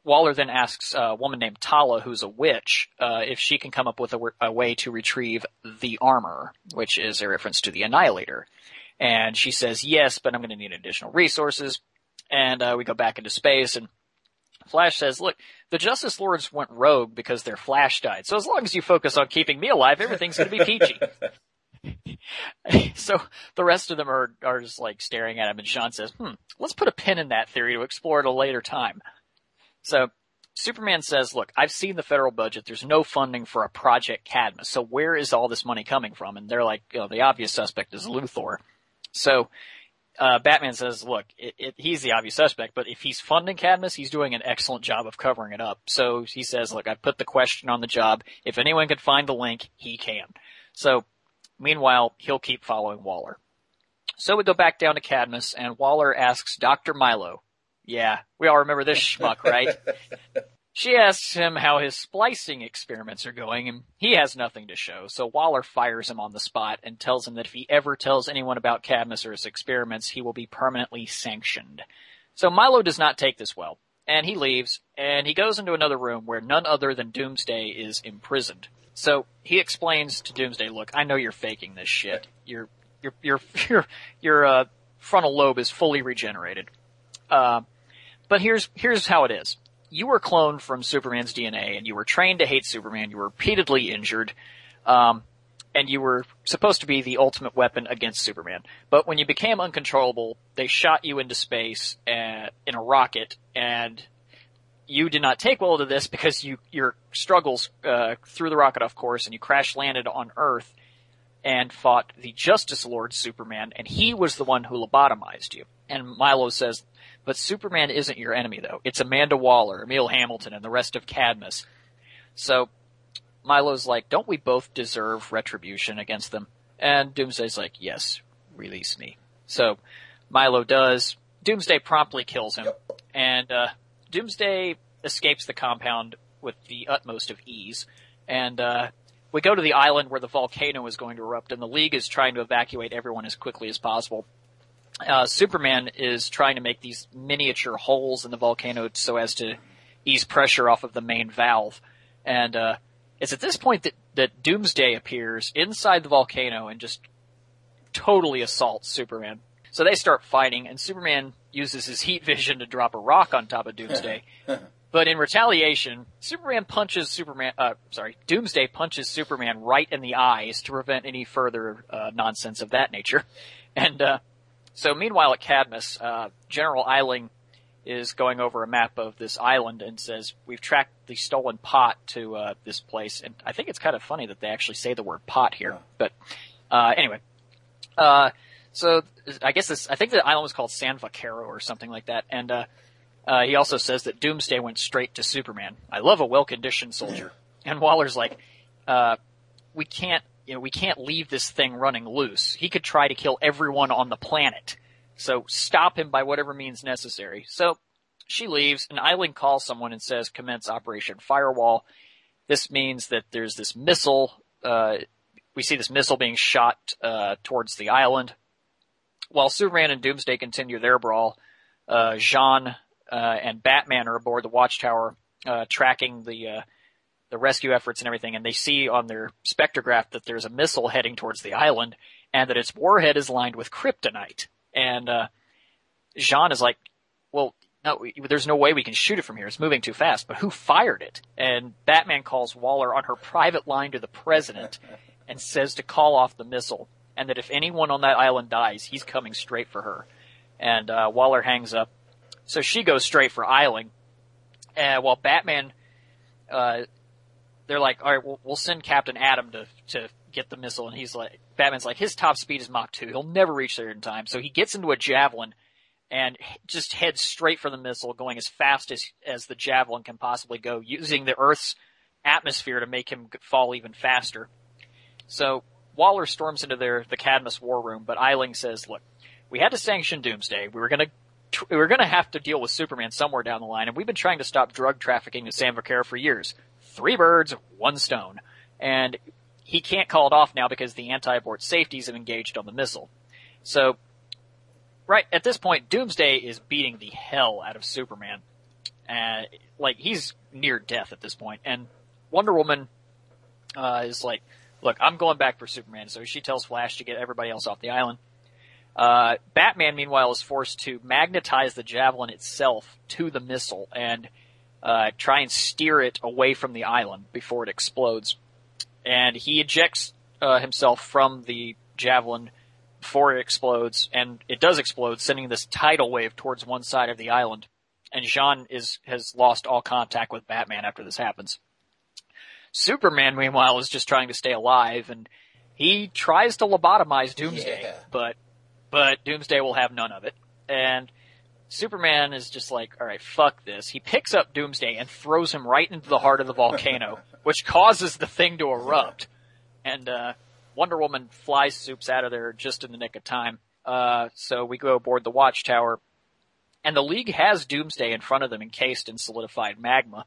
Waller 0.04 0.34
then 0.34 0.50
asks 0.50 0.96
a 0.98 1.16
woman 1.16 1.40
named 1.40 1.60
Tala, 1.60 2.02
who's 2.02 2.24
a 2.24 2.28
witch, 2.28 2.90
uh, 3.00 3.22
if 3.26 3.40
she 3.40 3.58
can 3.58 3.72
come 3.72 3.88
up 3.88 4.00
with 4.00 4.14
a, 4.14 4.52
way 4.52 4.76
to 4.76 4.92
retrieve 4.92 5.46
the 5.64 5.98
armor, 6.02 6.54
which 6.74 6.98
is 6.98 7.22
a 7.22 7.30
reference 7.30 7.62
to 7.62 7.72
the 7.72 7.84
Annihilator. 7.84 8.48
And 9.00 9.36
she 9.36 9.52
says 9.52 9.84
yes, 9.84 10.20
but 10.20 10.34
I'm 10.34 10.42
going 10.42 10.50
to 10.50 10.56
need 10.56 10.72
additional 10.72 11.12
resources. 11.12 11.80
And 12.30 12.62
uh, 12.62 12.76
we 12.78 12.84
go 12.84 12.94
back 12.94 13.18
into 13.18 13.30
space, 13.30 13.76
and 13.76 13.90
Flash 14.68 14.98
says, 14.98 15.20
"Look, 15.20 15.36
the 15.70 15.78
Justice 15.78 16.20
Lords 16.20 16.54
went 16.54 16.70
rogue 16.72 17.14
because 17.14 17.44
their 17.44 17.58
Flash 17.58 18.02
died. 18.02 18.26
So 18.26 18.38
as 18.38 18.46
long 18.46 18.62
as 18.64 18.74
you 18.74 18.82
focus 18.82 19.18
on 19.18 19.28
keeping 19.28 19.60
me 19.60 19.70
alive, 19.70 20.00
everything's 20.00 20.38
going 20.38 20.50
to 20.50 20.58
be 20.58 20.64
peachy." 20.64 21.00
so 22.96 23.20
the 23.56 23.64
rest 23.64 23.92
of 23.92 23.98
them 23.98 24.10
are 24.10 24.34
are 24.44 24.60
just 24.60 24.80
like 24.80 25.02
staring 25.02 25.40
at 25.40 25.50
him, 25.50 25.60
and 25.60 25.68
J'onn 25.68 25.94
says, 25.94 26.12
"Hmm, 26.12 26.36
let's 26.60 26.74
put 26.74 26.88
a 26.88 26.94
pin 26.94 27.18
in 27.18 27.30
that 27.30 27.50
theory 27.50 27.74
to 27.74 27.82
explore 27.82 28.20
at 28.20 28.26
a 28.26 28.32
later 28.32 28.62
time." 28.62 29.02
So 29.84 30.08
Superman 30.54 31.02
says, 31.02 31.34
look, 31.34 31.52
I've 31.58 31.72
seen 31.72 31.96
the 31.96 32.04
federal 32.04 32.32
budget. 32.32 32.66
There's 32.66 32.86
no 32.86 33.04
funding 33.04 33.46
for 33.46 33.64
a 33.64 33.70
Project 33.70 34.26
Cadmus. 34.26 34.70
So 34.70 34.84
where 34.84 35.16
is 35.16 35.34
all 35.34 35.48
this 35.48 35.66
money 35.66 35.84
coming 35.84 36.14
from? 36.14 36.38
And 36.38 36.50
they're 36.50 36.64
like, 36.64 36.84
you 36.94 37.00
know, 37.00 37.08
the 37.08 37.22
obvious 37.22 37.52
suspect 37.52 37.94
is 37.94 38.06
Luthor. 38.06 38.58
So, 39.12 39.50
uh, 40.20 40.40
Batman 40.40 40.74
says, 40.74 41.04
look, 41.04 41.26
it, 41.38 41.56
it, 41.58 41.74
he's 41.78 42.02
the 42.02 42.12
obvious 42.12 42.36
suspect, 42.36 42.76
but 42.76 42.88
if 42.88 43.02
he's 43.02 43.22
funding 43.22 43.56
Cadmus, 43.56 43.96
he's 43.96 44.10
doing 44.10 44.36
an 44.36 44.42
excellent 44.44 44.84
job 44.84 45.08
of 45.08 45.18
covering 45.18 45.54
it 45.54 45.62
up. 45.62 45.82
So 45.88 46.26
he 46.28 46.44
says, 46.44 46.74
look, 46.74 46.88
I 46.88 46.96
put 46.96 47.18
the 47.18 47.26
question 47.26 47.70
on 47.70 47.82
the 47.82 47.88
job. 47.88 48.24
If 48.46 48.58
anyone 48.58 48.88
can 48.88 48.98
find 48.98 49.28
the 49.28 49.34
link, 49.34 49.70
he 49.78 49.98
can. 49.98 50.26
So 50.74 51.06
meanwhile, 51.60 52.14
he'll 52.18 52.40
keep 52.40 52.66
following 52.66 53.04
Waller. 53.04 53.38
So 54.18 54.36
we 54.36 54.44
go 54.44 54.54
back 54.54 54.78
down 54.78 54.96
to 54.96 55.02
Cadmus 55.02 55.54
and 55.54 55.80
Waller 55.80 56.16
asks 56.16 56.58
Dr. 56.58 56.94
Milo, 56.94 57.42
yeah, 57.86 58.20
we 58.40 58.48
all 58.48 58.60
remember 58.60 58.84
this 58.84 59.00
schmuck, 59.00 59.44
right? 59.44 59.70
She 60.74 60.96
asks 60.96 61.34
him 61.34 61.58
how 61.58 61.80
his 61.80 61.98
splicing 61.98 62.62
experiments 62.62 63.26
are 63.26 63.34
going, 63.34 63.68
and 63.68 63.84
he 63.98 64.14
has 64.14 64.38
nothing 64.38 64.68
to 64.68 64.76
show, 64.78 65.08
so 65.08 65.28
Waller 65.28 65.64
fires 65.64 66.10
him 66.10 66.20
on 66.20 66.32
the 66.32 66.40
spot 66.40 66.80
and 66.82 66.98
tells 66.98 67.28
him 67.28 67.34
that 67.34 67.46
if 67.46 67.52
he 67.52 67.68
ever 67.70 67.98
tells 67.98 68.30
anyone 68.30 68.58
about 68.58 68.82
Cadmus 68.82 69.26
or 69.26 69.32
his 69.32 69.46
experiments, 69.46 70.08
he 70.08 70.22
will 70.22 70.32
be 70.32 70.48
permanently 70.48 71.06
sanctioned. 71.06 71.82
So 72.36 72.50
Milo 72.50 72.82
does 72.82 72.98
not 72.98 73.18
take 73.18 73.38
this 73.38 73.58
well, 73.58 73.80
and 74.08 74.26
he 74.26 74.36
leaves, 74.36 74.80
and 74.98 75.28
he 75.28 75.34
goes 75.34 75.60
into 75.60 75.74
another 75.74 75.98
room 75.98 76.26
where 76.26 76.40
none 76.40 76.66
other 76.66 76.96
than 76.96 77.12
Doomsday 77.12 77.68
is 77.68 78.00
imprisoned. 78.06 78.70
So 78.94 79.26
he 79.44 79.60
explains 79.60 80.22
to 80.22 80.34
Doomsday, 80.34 80.70
look, 80.70 80.92
I 80.94 81.04
know 81.04 81.16
you're 81.16 81.34
faking 81.34 81.76
this 81.76 81.90
shit. 81.90 82.28
Your, 82.46 82.70
your, 83.02 83.14
your, 83.22 83.42
your, 83.70 83.86
your, 84.22 84.46
uh, 84.46 84.66
frontal 85.00 85.36
lobe 85.36 85.60
is 85.60 85.70
fully 85.70 86.02
regenerated. 86.02 86.70
Uh, 87.32 87.62
but 88.28 88.42
here's 88.42 88.70
here's 88.76 89.08
how 89.08 89.24
it 89.24 89.32
is. 89.32 89.58
You 89.90 90.08
were 90.08 90.20
cloned 90.20 90.62
from 90.62 90.84
Superman's 90.84 91.34
DNA, 91.34 91.78
and 91.78 91.88
you 91.88 91.96
were 91.96 92.06
trained 92.06 92.40
to 92.40 92.46
hate 92.46 92.66
Superman. 92.66 93.10
You 93.10 93.18
were 93.18 93.26
repeatedly 93.26 93.92
injured, 93.92 94.34
um, 94.86 95.24
and 95.74 95.90
you 95.90 96.00
were 96.00 96.26
supposed 96.46 96.82
to 96.82 96.88
be 96.88 97.02
the 97.02 97.18
ultimate 97.18 97.56
weapon 97.56 97.88
against 97.88 98.22
Superman. 98.22 98.62
But 98.90 99.08
when 99.08 99.18
you 99.18 99.26
became 99.26 99.60
uncontrollable, 99.60 100.38
they 100.56 100.68
shot 100.68 101.04
you 101.04 101.20
into 101.20 101.36
space 101.36 101.98
uh, 102.08 102.48
in 102.66 102.76
a 102.76 102.82
rocket, 102.82 103.36
and 103.56 104.02
you 104.88 105.10
did 105.10 105.22
not 105.22 105.40
take 105.40 105.62
well 105.62 105.78
to 105.78 105.86
this 105.86 106.08
because 106.08 106.44
you 106.44 106.58
your 106.72 106.96
struggles 107.14 107.70
uh, 107.84 108.16
threw 108.28 108.50
the 108.50 108.58
rocket 108.58 108.82
off 108.82 108.96
course, 108.96 109.26
and 109.26 109.34
you 109.34 109.40
crash 109.40 109.76
landed 109.76 110.08
on 110.08 110.32
Earth 110.38 110.74
and 111.44 111.74
fought 111.74 112.12
the 112.22 112.32
Justice 112.34 112.86
Lord 112.86 113.14
Superman, 113.14 113.74
and 113.76 113.88
he 113.88 114.14
was 114.14 114.36
the 114.36 114.44
one 114.44 114.64
who 114.64 114.86
lobotomized 114.86 115.54
you. 115.54 115.66
And 115.90 116.16
Milo 116.16 116.50
says, 116.50 116.84
but 117.26 117.38
Superman 117.38 117.90
isn't 117.90 118.18
your 118.18 118.34
enemy 118.34 118.60
though. 118.62 118.82
It's 118.84 119.00
Amanda 119.00 119.38
Waller, 119.38 119.84
Emil 119.84 120.08
Hamilton, 120.08 120.54
and 120.54 120.64
the 120.64 120.70
rest 120.70 120.96
of 120.96 121.06
Cadmus. 121.06 121.66
So 122.36 122.70
Milo's 123.44 123.86
like, 123.86 124.10
don't 124.10 124.28
we 124.28 124.38
both 124.38 124.74
deserve 124.74 125.32
retribution 125.32 126.00
against 126.00 126.32
them? 126.32 126.48
And 126.80 127.14
Doomsday's 127.14 127.58
like, 127.58 127.74
yes, 127.80 128.22
release 128.56 128.98
me. 128.98 129.18
So 129.48 129.78
Milo 130.30 130.64
does. 130.64 131.18
Doomsday 131.44 131.80
promptly 131.80 132.24
kills 132.24 132.56
him, 132.56 132.68
and 133.14 133.52
uh, 133.52 133.68
Doomsday 134.12 134.76
escapes 135.04 135.46
the 135.46 135.54
compound 135.54 136.16
with 136.42 136.56
the 136.68 136.88
utmost 136.88 137.32
of 137.32 137.38
ease. 137.46 137.88
And 138.28 138.62
uh, 138.62 138.90
we 139.32 139.42
go 139.42 139.56
to 139.56 139.62
the 139.62 139.74
island 139.74 140.10
where 140.10 140.20
the 140.20 140.28
volcano 140.28 140.86
is 140.86 140.98
going 140.98 141.18
to 141.18 141.24
erupt, 141.24 141.52
and 141.52 141.62
the 141.62 141.68
League 141.68 141.96
is 141.96 142.08
trying 142.08 142.36
to 142.36 142.42
evacuate 142.42 142.94
everyone 142.94 143.26
as 143.26 143.36
quickly 143.36 143.70
as 143.70 143.78
possible. 143.78 144.26
Uh, 145.08 145.26
Superman 145.26 145.90
is 145.96 146.30
trying 146.30 146.56
to 146.56 146.62
make 146.62 146.82
these 146.82 147.08
miniature 147.14 147.78
holes 147.78 148.26
in 148.26 148.32
the 148.32 148.38
volcano 148.38 148.90
so 148.94 149.18
as 149.18 149.36
to 149.36 149.56
ease 150.06 150.24
pressure 150.24 150.70
off 150.70 150.84
of 150.84 150.94
the 150.94 151.02
main 151.02 151.30
valve. 151.30 151.82
And 152.26 152.56
uh, 152.56 152.76
it's 153.20 153.34
at 153.34 153.40
this 153.40 153.58
point 153.58 153.84
that, 153.84 153.94
that 154.16 154.44
Doomsday 154.44 154.94
appears 154.96 155.52
inside 155.56 156.04
the 156.04 156.10
volcano 156.10 156.68
and 156.68 156.80
just 156.80 157.02
totally 157.94 158.42
assaults 158.42 158.90
Superman. 158.90 159.40
So 159.72 159.84
they 159.84 159.96
start 159.96 160.24
fighting, 160.24 160.68
and 160.68 160.80
Superman 160.80 161.34
uses 161.52 161.86
his 161.86 162.02
heat 162.02 162.26
vision 162.26 162.60
to 162.60 162.66
drop 162.66 162.94
a 162.94 163.00
rock 163.00 163.34
on 163.34 163.48
top 163.48 163.68
of 163.68 163.76
Doomsday. 163.76 164.24
but 164.92 165.08
in 165.08 165.18
retaliation, 165.18 166.06
Superman 166.20 166.66
punches 166.66 167.10
Superman, 167.10 167.54
uh, 167.58 167.76
sorry, 167.92 168.18
Doomsday 168.28 168.68
punches 168.68 169.10
Superman 169.10 169.62
right 169.62 169.88
in 169.90 170.02
the 170.02 170.16
eyes 170.16 170.62
to 170.64 170.72
prevent 170.74 171.06
any 171.06 171.24
further, 171.24 171.86
uh, 171.90 172.12
nonsense 172.14 172.62
of 172.62 172.72
that 172.72 172.92
nature. 172.92 173.24
And, 173.74 174.02
uh, 174.02 174.20
so 174.74 174.94
meanwhile 174.94 175.34
at 175.34 175.40
Cadmus, 175.40 176.00
uh, 176.02 176.30
General 176.50 176.84
Eiling 176.84 177.30
is 177.86 178.14
going 178.14 178.40
over 178.40 178.64
a 178.64 178.68
map 178.68 179.00
of 179.00 179.18
this 179.18 179.38
island 179.40 179.82
and 179.82 180.00
says, 180.00 180.34
we've 180.46 180.62
tracked 180.62 180.92
the 181.08 181.16
stolen 181.16 181.58
pot 181.58 181.98
to, 182.06 182.36
uh, 182.36 182.54
this 182.64 182.80
place. 182.80 183.22
And 183.22 183.34
I 183.46 183.54
think 183.54 183.70
it's 183.70 183.80
kind 183.80 183.96
of 183.96 184.04
funny 184.04 184.28
that 184.28 184.40
they 184.40 184.48
actually 184.48 184.76
say 184.76 184.94
the 184.94 185.04
word 185.04 185.26
pot 185.26 185.56
here. 185.56 185.80
But, 185.98 186.12
uh, 186.70 186.94
anyway, 186.96 187.20
uh, 187.98 188.30
so 188.72 189.02
I 189.42 189.52
guess 189.52 189.68
this, 189.68 189.90
I 189.90 189.96
think 189.96 190.12
the 190.12 190.26
island 190.26 190.44
was 190.44 190.54
called 190.54 190.72
San 190.72 191.00
Vaquero 191.00 191.44
or 191.46 191.60
something 191.60 191.90
like 191.90 192.06
that. 192.06 192.26
And, 192.30 192.52
uh, 192.52 192.66
uh, 193.28 193.42
he 193.44 193.56
also 193.56 193.78
says 193.78 194.04
that 194.04 194.20
Doomsday 194.20 194.60
went 194.60 194.78
straight 194.78 195.16
to 195.16 195.24
Superman. 195.24 195.76
I 195.92 196.00
love 196.00 196.22
a 196.22 196.26
well-conditioned 196.26 196.94
soldier. 196.94 197.32
And 197.66 197.80
Waller's 197.80 198.16
like, 198.16 198.38
uh, 198.88 199.16
we 199.74 199.86
can't, 199.86 200.24
you 200.52 200.58
know, 200.58 200.60
we 200.60 200.70
can't 200.70 201.00
leave 201.00 201.30
this 201.30 201.50
thing 201.50 201.74
running 201.74 202.06
loose. 202.06 202.54
He 202.54 202.68
could 202.68 202.84
try 202.84 203.08
to 203.08 203.16
kill 203.16 203.38
everyone 203.42 203.90
on 203.90 204.10
the 204.10 204.18
planet. 204.18 204.76
So 205.16 205.46
stop 205.48 205.98
him 205.98 206.10
by 206.10 206.24
whatever 206.24 206.54
means 206.54 206.84
necessary. 206.84 207.46
So 207.48 207.78
she 208.28 208.48
leaves 208.48 208.86
and 208.90 209.00
Eiling 209.00 209.34
calls 209.34 209.66
someone 209.66 209.94
and 209.94 210.02
says 210.02 210.28
commence 210.28 210.70
Operation 210.70 211.20
Firewall. 211.22 211.86
This 212.50 212.70
means 212.70 213.08
that 213.08 213.24
there's 213.32 213.56
this 213.56 213.78
missile, 213.78 214.44
uh, 214.62 214.98
we 215.56 215.64
see 215.64 215.78
this 215.78 215.90
missile 215.90 216.18
being 216.18 216.36
shot, 216.38 216.96
uh, 217.02 217.38
towards 217.46 217.78
the 217.78 217.88
island. 217.88 218.34
While 219.30 219.48
Superman 219.48 219.92
and 219.92 220.02
Doomsday 220.02 220.36
continue 220.36 220.80
their 220.80 221.00
brawl, 221.00 221.38
uh, 221.88 222.16
J'onn, 222.16 222.76
uh, 223.10 223.16
and 223.16 223.64
Batman 223.64 224.10
are 224.10 224.18
aboard 224.18 224.44
the 224.44 224.50
watchtower, 224.50 225.16
uh, 225.46 225.64
tracking 225.70 226.24
the, 226.24 226.48
uh, 226.48 226.62
the 227.32 227.38
rescue 227.38 227.74
efforts 227.74 228.02
and 228.02 228.08
everything, 228.08 228.36
and 228.36 228.46
they 228.46 228.52
see 228.52 228.88
on 228.88 229.08
their 229.08 229.32
spectrograph 229.46 230.12
that 230.12 230.26
there's 230.26 230.46
a 230.46 230.50
missile 230.50 230.90
heading 230.90 231.16
towards 231.16 231.42
the 231.42 231.54
island, 231.54 231.96
and 232.34 232.50
that 232.50 232.58
its 232.58 232.76
warhead 232.76 233.18
is 233.18 233.30
lined 233.30 233.56
with 233.56 233.72
kryptonite. 233.72 234.48
And, 234.76 235.10
uh, 235.10 235.28
J'onn 236.18 236.52
is 236.52 236.62
like, 236.62 236.78
well, 237.32 237.56
no, 237.84 238.06
there's 238.30 238.48
no 238.48 238.58
way 238.58 238.74
we 238.74 238.84
can 238.84 238.94
shoot 238.94 239.18
it 239.18 239.24
from 239.24 239.38
here. 239.38 239.48
It's 239.48 239.60
moving 239.60 239.82
too 239.82 239.94
fast. 239.94 240.28
But 240.28 240.38
who 240.38 240.50
fired 240.50 241.02
it? 241.02 241.22
And 241.38 241.74
Batman 241.86 242.24
calls 242.24 242.56
Waller 242.56 242.94
on 242.94 243.06
her 243.06 243.16
private 243.16 243.68
line 243.68 243.94
to 243.94 244.00
the 244.00 244.08
president 244.08 244.78
and 245.28 245.40
says 245.40 245.76
to 245.76 245.84
call 245.84 246.16
off 246.16 246.38
the 246.38 246.44
missile 246.44 246.88
and 247.18 247.30
that 247.30 247.38
if 247.38 247.50
anyone 247.50 247.92
on 247.92 248.02
that 248.02 248.18
island 248.18 248.50
dies, 248.50 248.84
he's 248.84 249.04
coming 249.04 249.34
straight 249.34 249.70
for 249.70 249.82
her. 249.82 250.06
And, 250.60 250.90
uh, 250.90 251.10
Waller 251.14 251.42
hangs 251.42 251.74
up. 251.74 251.90
So 252.46 252.62
she 252.62 252.84
goes 252.84 253.04
straight 253.04 253.32
for 253.32 253.46
Eiling. 253.46 253.90
And 254.76 255.04
while 255.04 255.16
Batman, 255.16 255.74
uh, 256.52 256.84
they're 257.68 257.80
like, 257.80 258.04
all 258.04 258.12
right, 258.12 258.26
we'll, 258.26 258.40
we'll 258.44 258.56
send 258.56 258.84
Captain 258.84 259.18
Atom 259.18 259.52
to, 259.52 259.66
to 259.90 260.10
get 260.32 260.50
the 260.50 260.58
missile. 260.58 260.88
And 260.88 260.98
he's 260.98 261.16
like, 261.16 261.40
Batman's 261.58 261.86
like, 261.86 261.98
his 261.98 262.16
top 262.16 262.38
speed 262.38 262.62
is 262.62 262.70
Mach 262.70 262.92
2. 262.92 263.08
He'll 263.08 263.24
never 263.24 263.54
reach 263.54 263.78
there 263.78 263.90
in 263.90 264.02
time. 264.02 264.28
So 264.28 264.40
he 264.40 264.50
gets 264.50 264.76
into 264.76 264.92
a 264.92 264.98
javelin 264.98 265.54
and 266.10 266.38
just 266.68 266.94
heads 266.94 267.22
straight 267.22 267.60
for 267.60 267.70
the 267.70 267.78
missile, 267.78 268.14
going 268.14 268.38
as 268.38 268.48
fast 268.48 268.92
as, 268.92 269.06
as 269.26 269.46
the 269.46 269.56
javelin 269.56 270.04
can 270.04 270.18
possibly 270.18 270.58
go, 270.58 270.82
using 270.82 271.26
the 271.26 271.38
Earth's 271.38 271.76
atmosphere 272.26 272.82
to 272.82 272.88
make 272.88 273.10
him 273.10 273.28
fall 273.42 273.74
even 273.74 273.94
faster. 273.94 274.50
So 275.28 275.64
Waller 275.96 276.26
storms 276.26 276.64
into 276.64 276.76
their, 276.76 277.06
the 277.10 277.18
Cadmus 277.18 277.62
war 277.62 277.82
room, 277.82 278.04
but 278.06 278.18
Eiling 278.18 278.56
says, 278.56 278.90
look, 278.90 279.02
we 279.50 279.60
had 279.60 279.70
to 279.70 279.78
sanction 279.78 280.22
Doomsday. 280.22 280.68
We 280.68 280.82
were 280.82 280.90
gonna, 280.90 281.08
we 281.70 281.78
were 281.78 281.88
gonna 281.88 282.08
have 282.08 282.32
to 282.32 282.40
deal 282.40 282.60
with 282.60 282.72
Superman 282.72 283.12
somewhere 283.12 283.44
down 283.44 283.62
the 283.62 283.68
line, 283.68 283.88
and 283.88 283.98
we've 283.98 284.06
been 284.06 284.16
trying 284.16 284.38
to 284.38 284.44
stop 284.44 284.74
drug 284.74 285.00
trafficking 285.00 285.46
in 285.46 285.52
San 285.52 285.76
Vaquero 285.76 286.04
for 286.04 286.18
years. 286.18 286.54
Three 286.82 287.16
birds, 287.16 287.56
one 287.78 287.98
stone. 287.98 288.40
And 288.80 289.18
he 289.64 289.80
can't 289.80 290.10
call 290.10 290.28
it 290.28 290.34
off 290.34 290.54
now 290.56 290.68
because 290.68 290.96
the 290.96 291.12
anti-abort 291.12 291.62
safeties 291.62 292.08
have 292.08 292.16
engaged 292.16 292.58
on 292.58 292.66
the 292.66 292.72
missile. 292.72 293.10
So, 293.64 293.98
right 295.08 295.26
at 295.32 295.44
this 295.44 295.58
point, 295.58 295.90
Doomsday 295.90 296.38
is 296.38 296.60
beating 296.60 296.98
the 296.98 297.10
hell 297.10 297.64
out 297.66 297.76
of 297.76 297.86
Superman. 297.86 298.42
Uh, 299.08 299.44
like, 299.78 299.98
he's 299.98 300.34
near 300.52 300.80
death 300.80 301.14
at 301.14 301.22
this 301.22 301.36
point. 301.36 301.62
And 301.64 301.88
Wonder 302.32 302.54
Woman, 302.54 302.88
uh, 303.76 304.04
is 304.06 304.24
like, 304.24 304.42
look, 304.82 304.98
I'm 305.00 305.18
going 305.18 305.38
back 305.38 305.60
for 305.60 305.68
Superman. 305.68 306.10
So 306.10 306.24
she 306.24 306.42
tells 306.42 306.66
Flash 306.66 306.98
to 306.98 307.04
get 307.04 307.18
everybody 307.18 307.50
else 307.50 307.68
off 307.68 307.80
the 307.80 307.92
island. 307.92 308.18
Uh, 308.96 309.36
Batman, 309.54 309.96
meanwhile, 309.96 310.32
is 310.32 310.42
forced 310.42 310.80
to 310.82 311.00
magnetize 311.04 311.74
the 311.74 311.84
javelin 311.84 312.30
itself 312.30 312.98
to 313.10 313.32
the 313.32 313.40
missile 313.40 313.88
and 313.94 314.28
uh, 314.84 315.12
try 315.18 315.40
and 315.42 315.52
steer 315.52 316.02
it 316.02 316.20
away 316.24 316.54
from 316.54 316.74
the 316.74 316.84
island 316.84 317.26
before 317.32 317.64
it 317.64 317.70
explodes. 317.70 318.36
And 319.06 319.36
he 319.36 319.62
ejects 319.62 320.14
uh, 320.42 320.60
himself 320.60 321.02
from 321.06 321.44
the 321.44 321.76
javelin 321.98 322.50
before 323.00 323.36
it 323.36 323.42
explodes, 323.42 324.10
and 324.14 324.40
it 324.48 324.60
does 324.60 324.78
explode, 324.78 325.20
sending 325.20 325.50
this 325.50 325.66
tidal 325.66 326.12
wave 326.12 326.36
towards 326.36 326.66
one 326.68 326.84
side 326.84 327.10
of 327.10 327.18
the 327.18 327.32
island. 327.32 327.68
And 328.14 328.26
J'onn 328.26 328.68
is 328.70 329.00
has 329.06 329.34
lost 329.36 329.66
all 329.66 329.82
contact 329.82 330.32
with 330.32 330.46
Batman 330.46 330.86
after 330.86 331.04
this 331.04 331.18
happens. 331.18 331.60
Superman, 332.72 333.36
meanwhile, 333.36 333.80
is 333.80 333.90
just 333.90 334.08
trying 334.08 334.28
to 334.28 334.34
stay 334.34 334.54
alive, 334.54 335.10
and 335.10 335.28
he 335.74 336.08
tries 336.14 336.58
to 336.58 336.66
lobotomize 336.66 337.34
Doomsday, 337.34 337.82
Yeah. 337.84 337.96
but 338.12 338.36
but 338.92 339.24
Doomsday 339.24 339.62
will 339.62 339.74
have 339.74 339.92
none 339.92 340.12
of 340.12 340.24
it. 340.26 340.34
And 340.70 341.12
Superman 341.70 342.34
is 342.34 342.50
just 342.50 342.70
like, 342.70 342.98
all 343.00 343.08
right, 343.08 343.22
fuck 343.22 343.64
this. 343.64 343.88
He 343.88 344.00
picks 344.00 344.34
up 344.34 344.54
Doomsday 344.54 344.96
and 344.98 345.10
throws 345.10 345.54
him 345.54 345.66
right 345.66 345.90
into 345.90 346.10
the 346.10 346.20
heart 346.20 346.42
of 346.42 346.48
the 346.48 346.54
volcano, 346.54 347.20
which 347.44 347.66
causes 347.66 348.18
the 348.18 348.28
thing 348.28 348.58
to 348.58 348.70
erupt. 348.70 349.28
And 349.86 350.08
uh, 350.08 350.34
Wonder 350.76 350.98
Woman 350.98 351.30
flies 351.32 351.76
Soups 351.76 352.10
out 352.10 352.26
of 352.26 352.32
there 352.32 352.54
just 352.54 352.84
in 352.84 352.92
the 352.92 352.98
nick 352.98 353.16
of 353.16 353.24
time. 353.24 353.60
Uh, 353.86 354.30
so 354.36 354.66
we 354.66 354.78
go 354.78 354.96
aboard 354.96 355.24
the 355.24 355.32
Watchtower, 355.32 356.00
and 356.84 356.96
the 356.96 357.02
League 357.02 357.34
has 357.34 357.66
Doomsday 357.66 358.12
in 358.12 358.22
front 358.22 358.44
of 358.44 358.50
them, 358.50 358.62
encased 358.62 359.10
in 359.10 359.18
solidified 359.18 359.80
magma, 359.80 360.26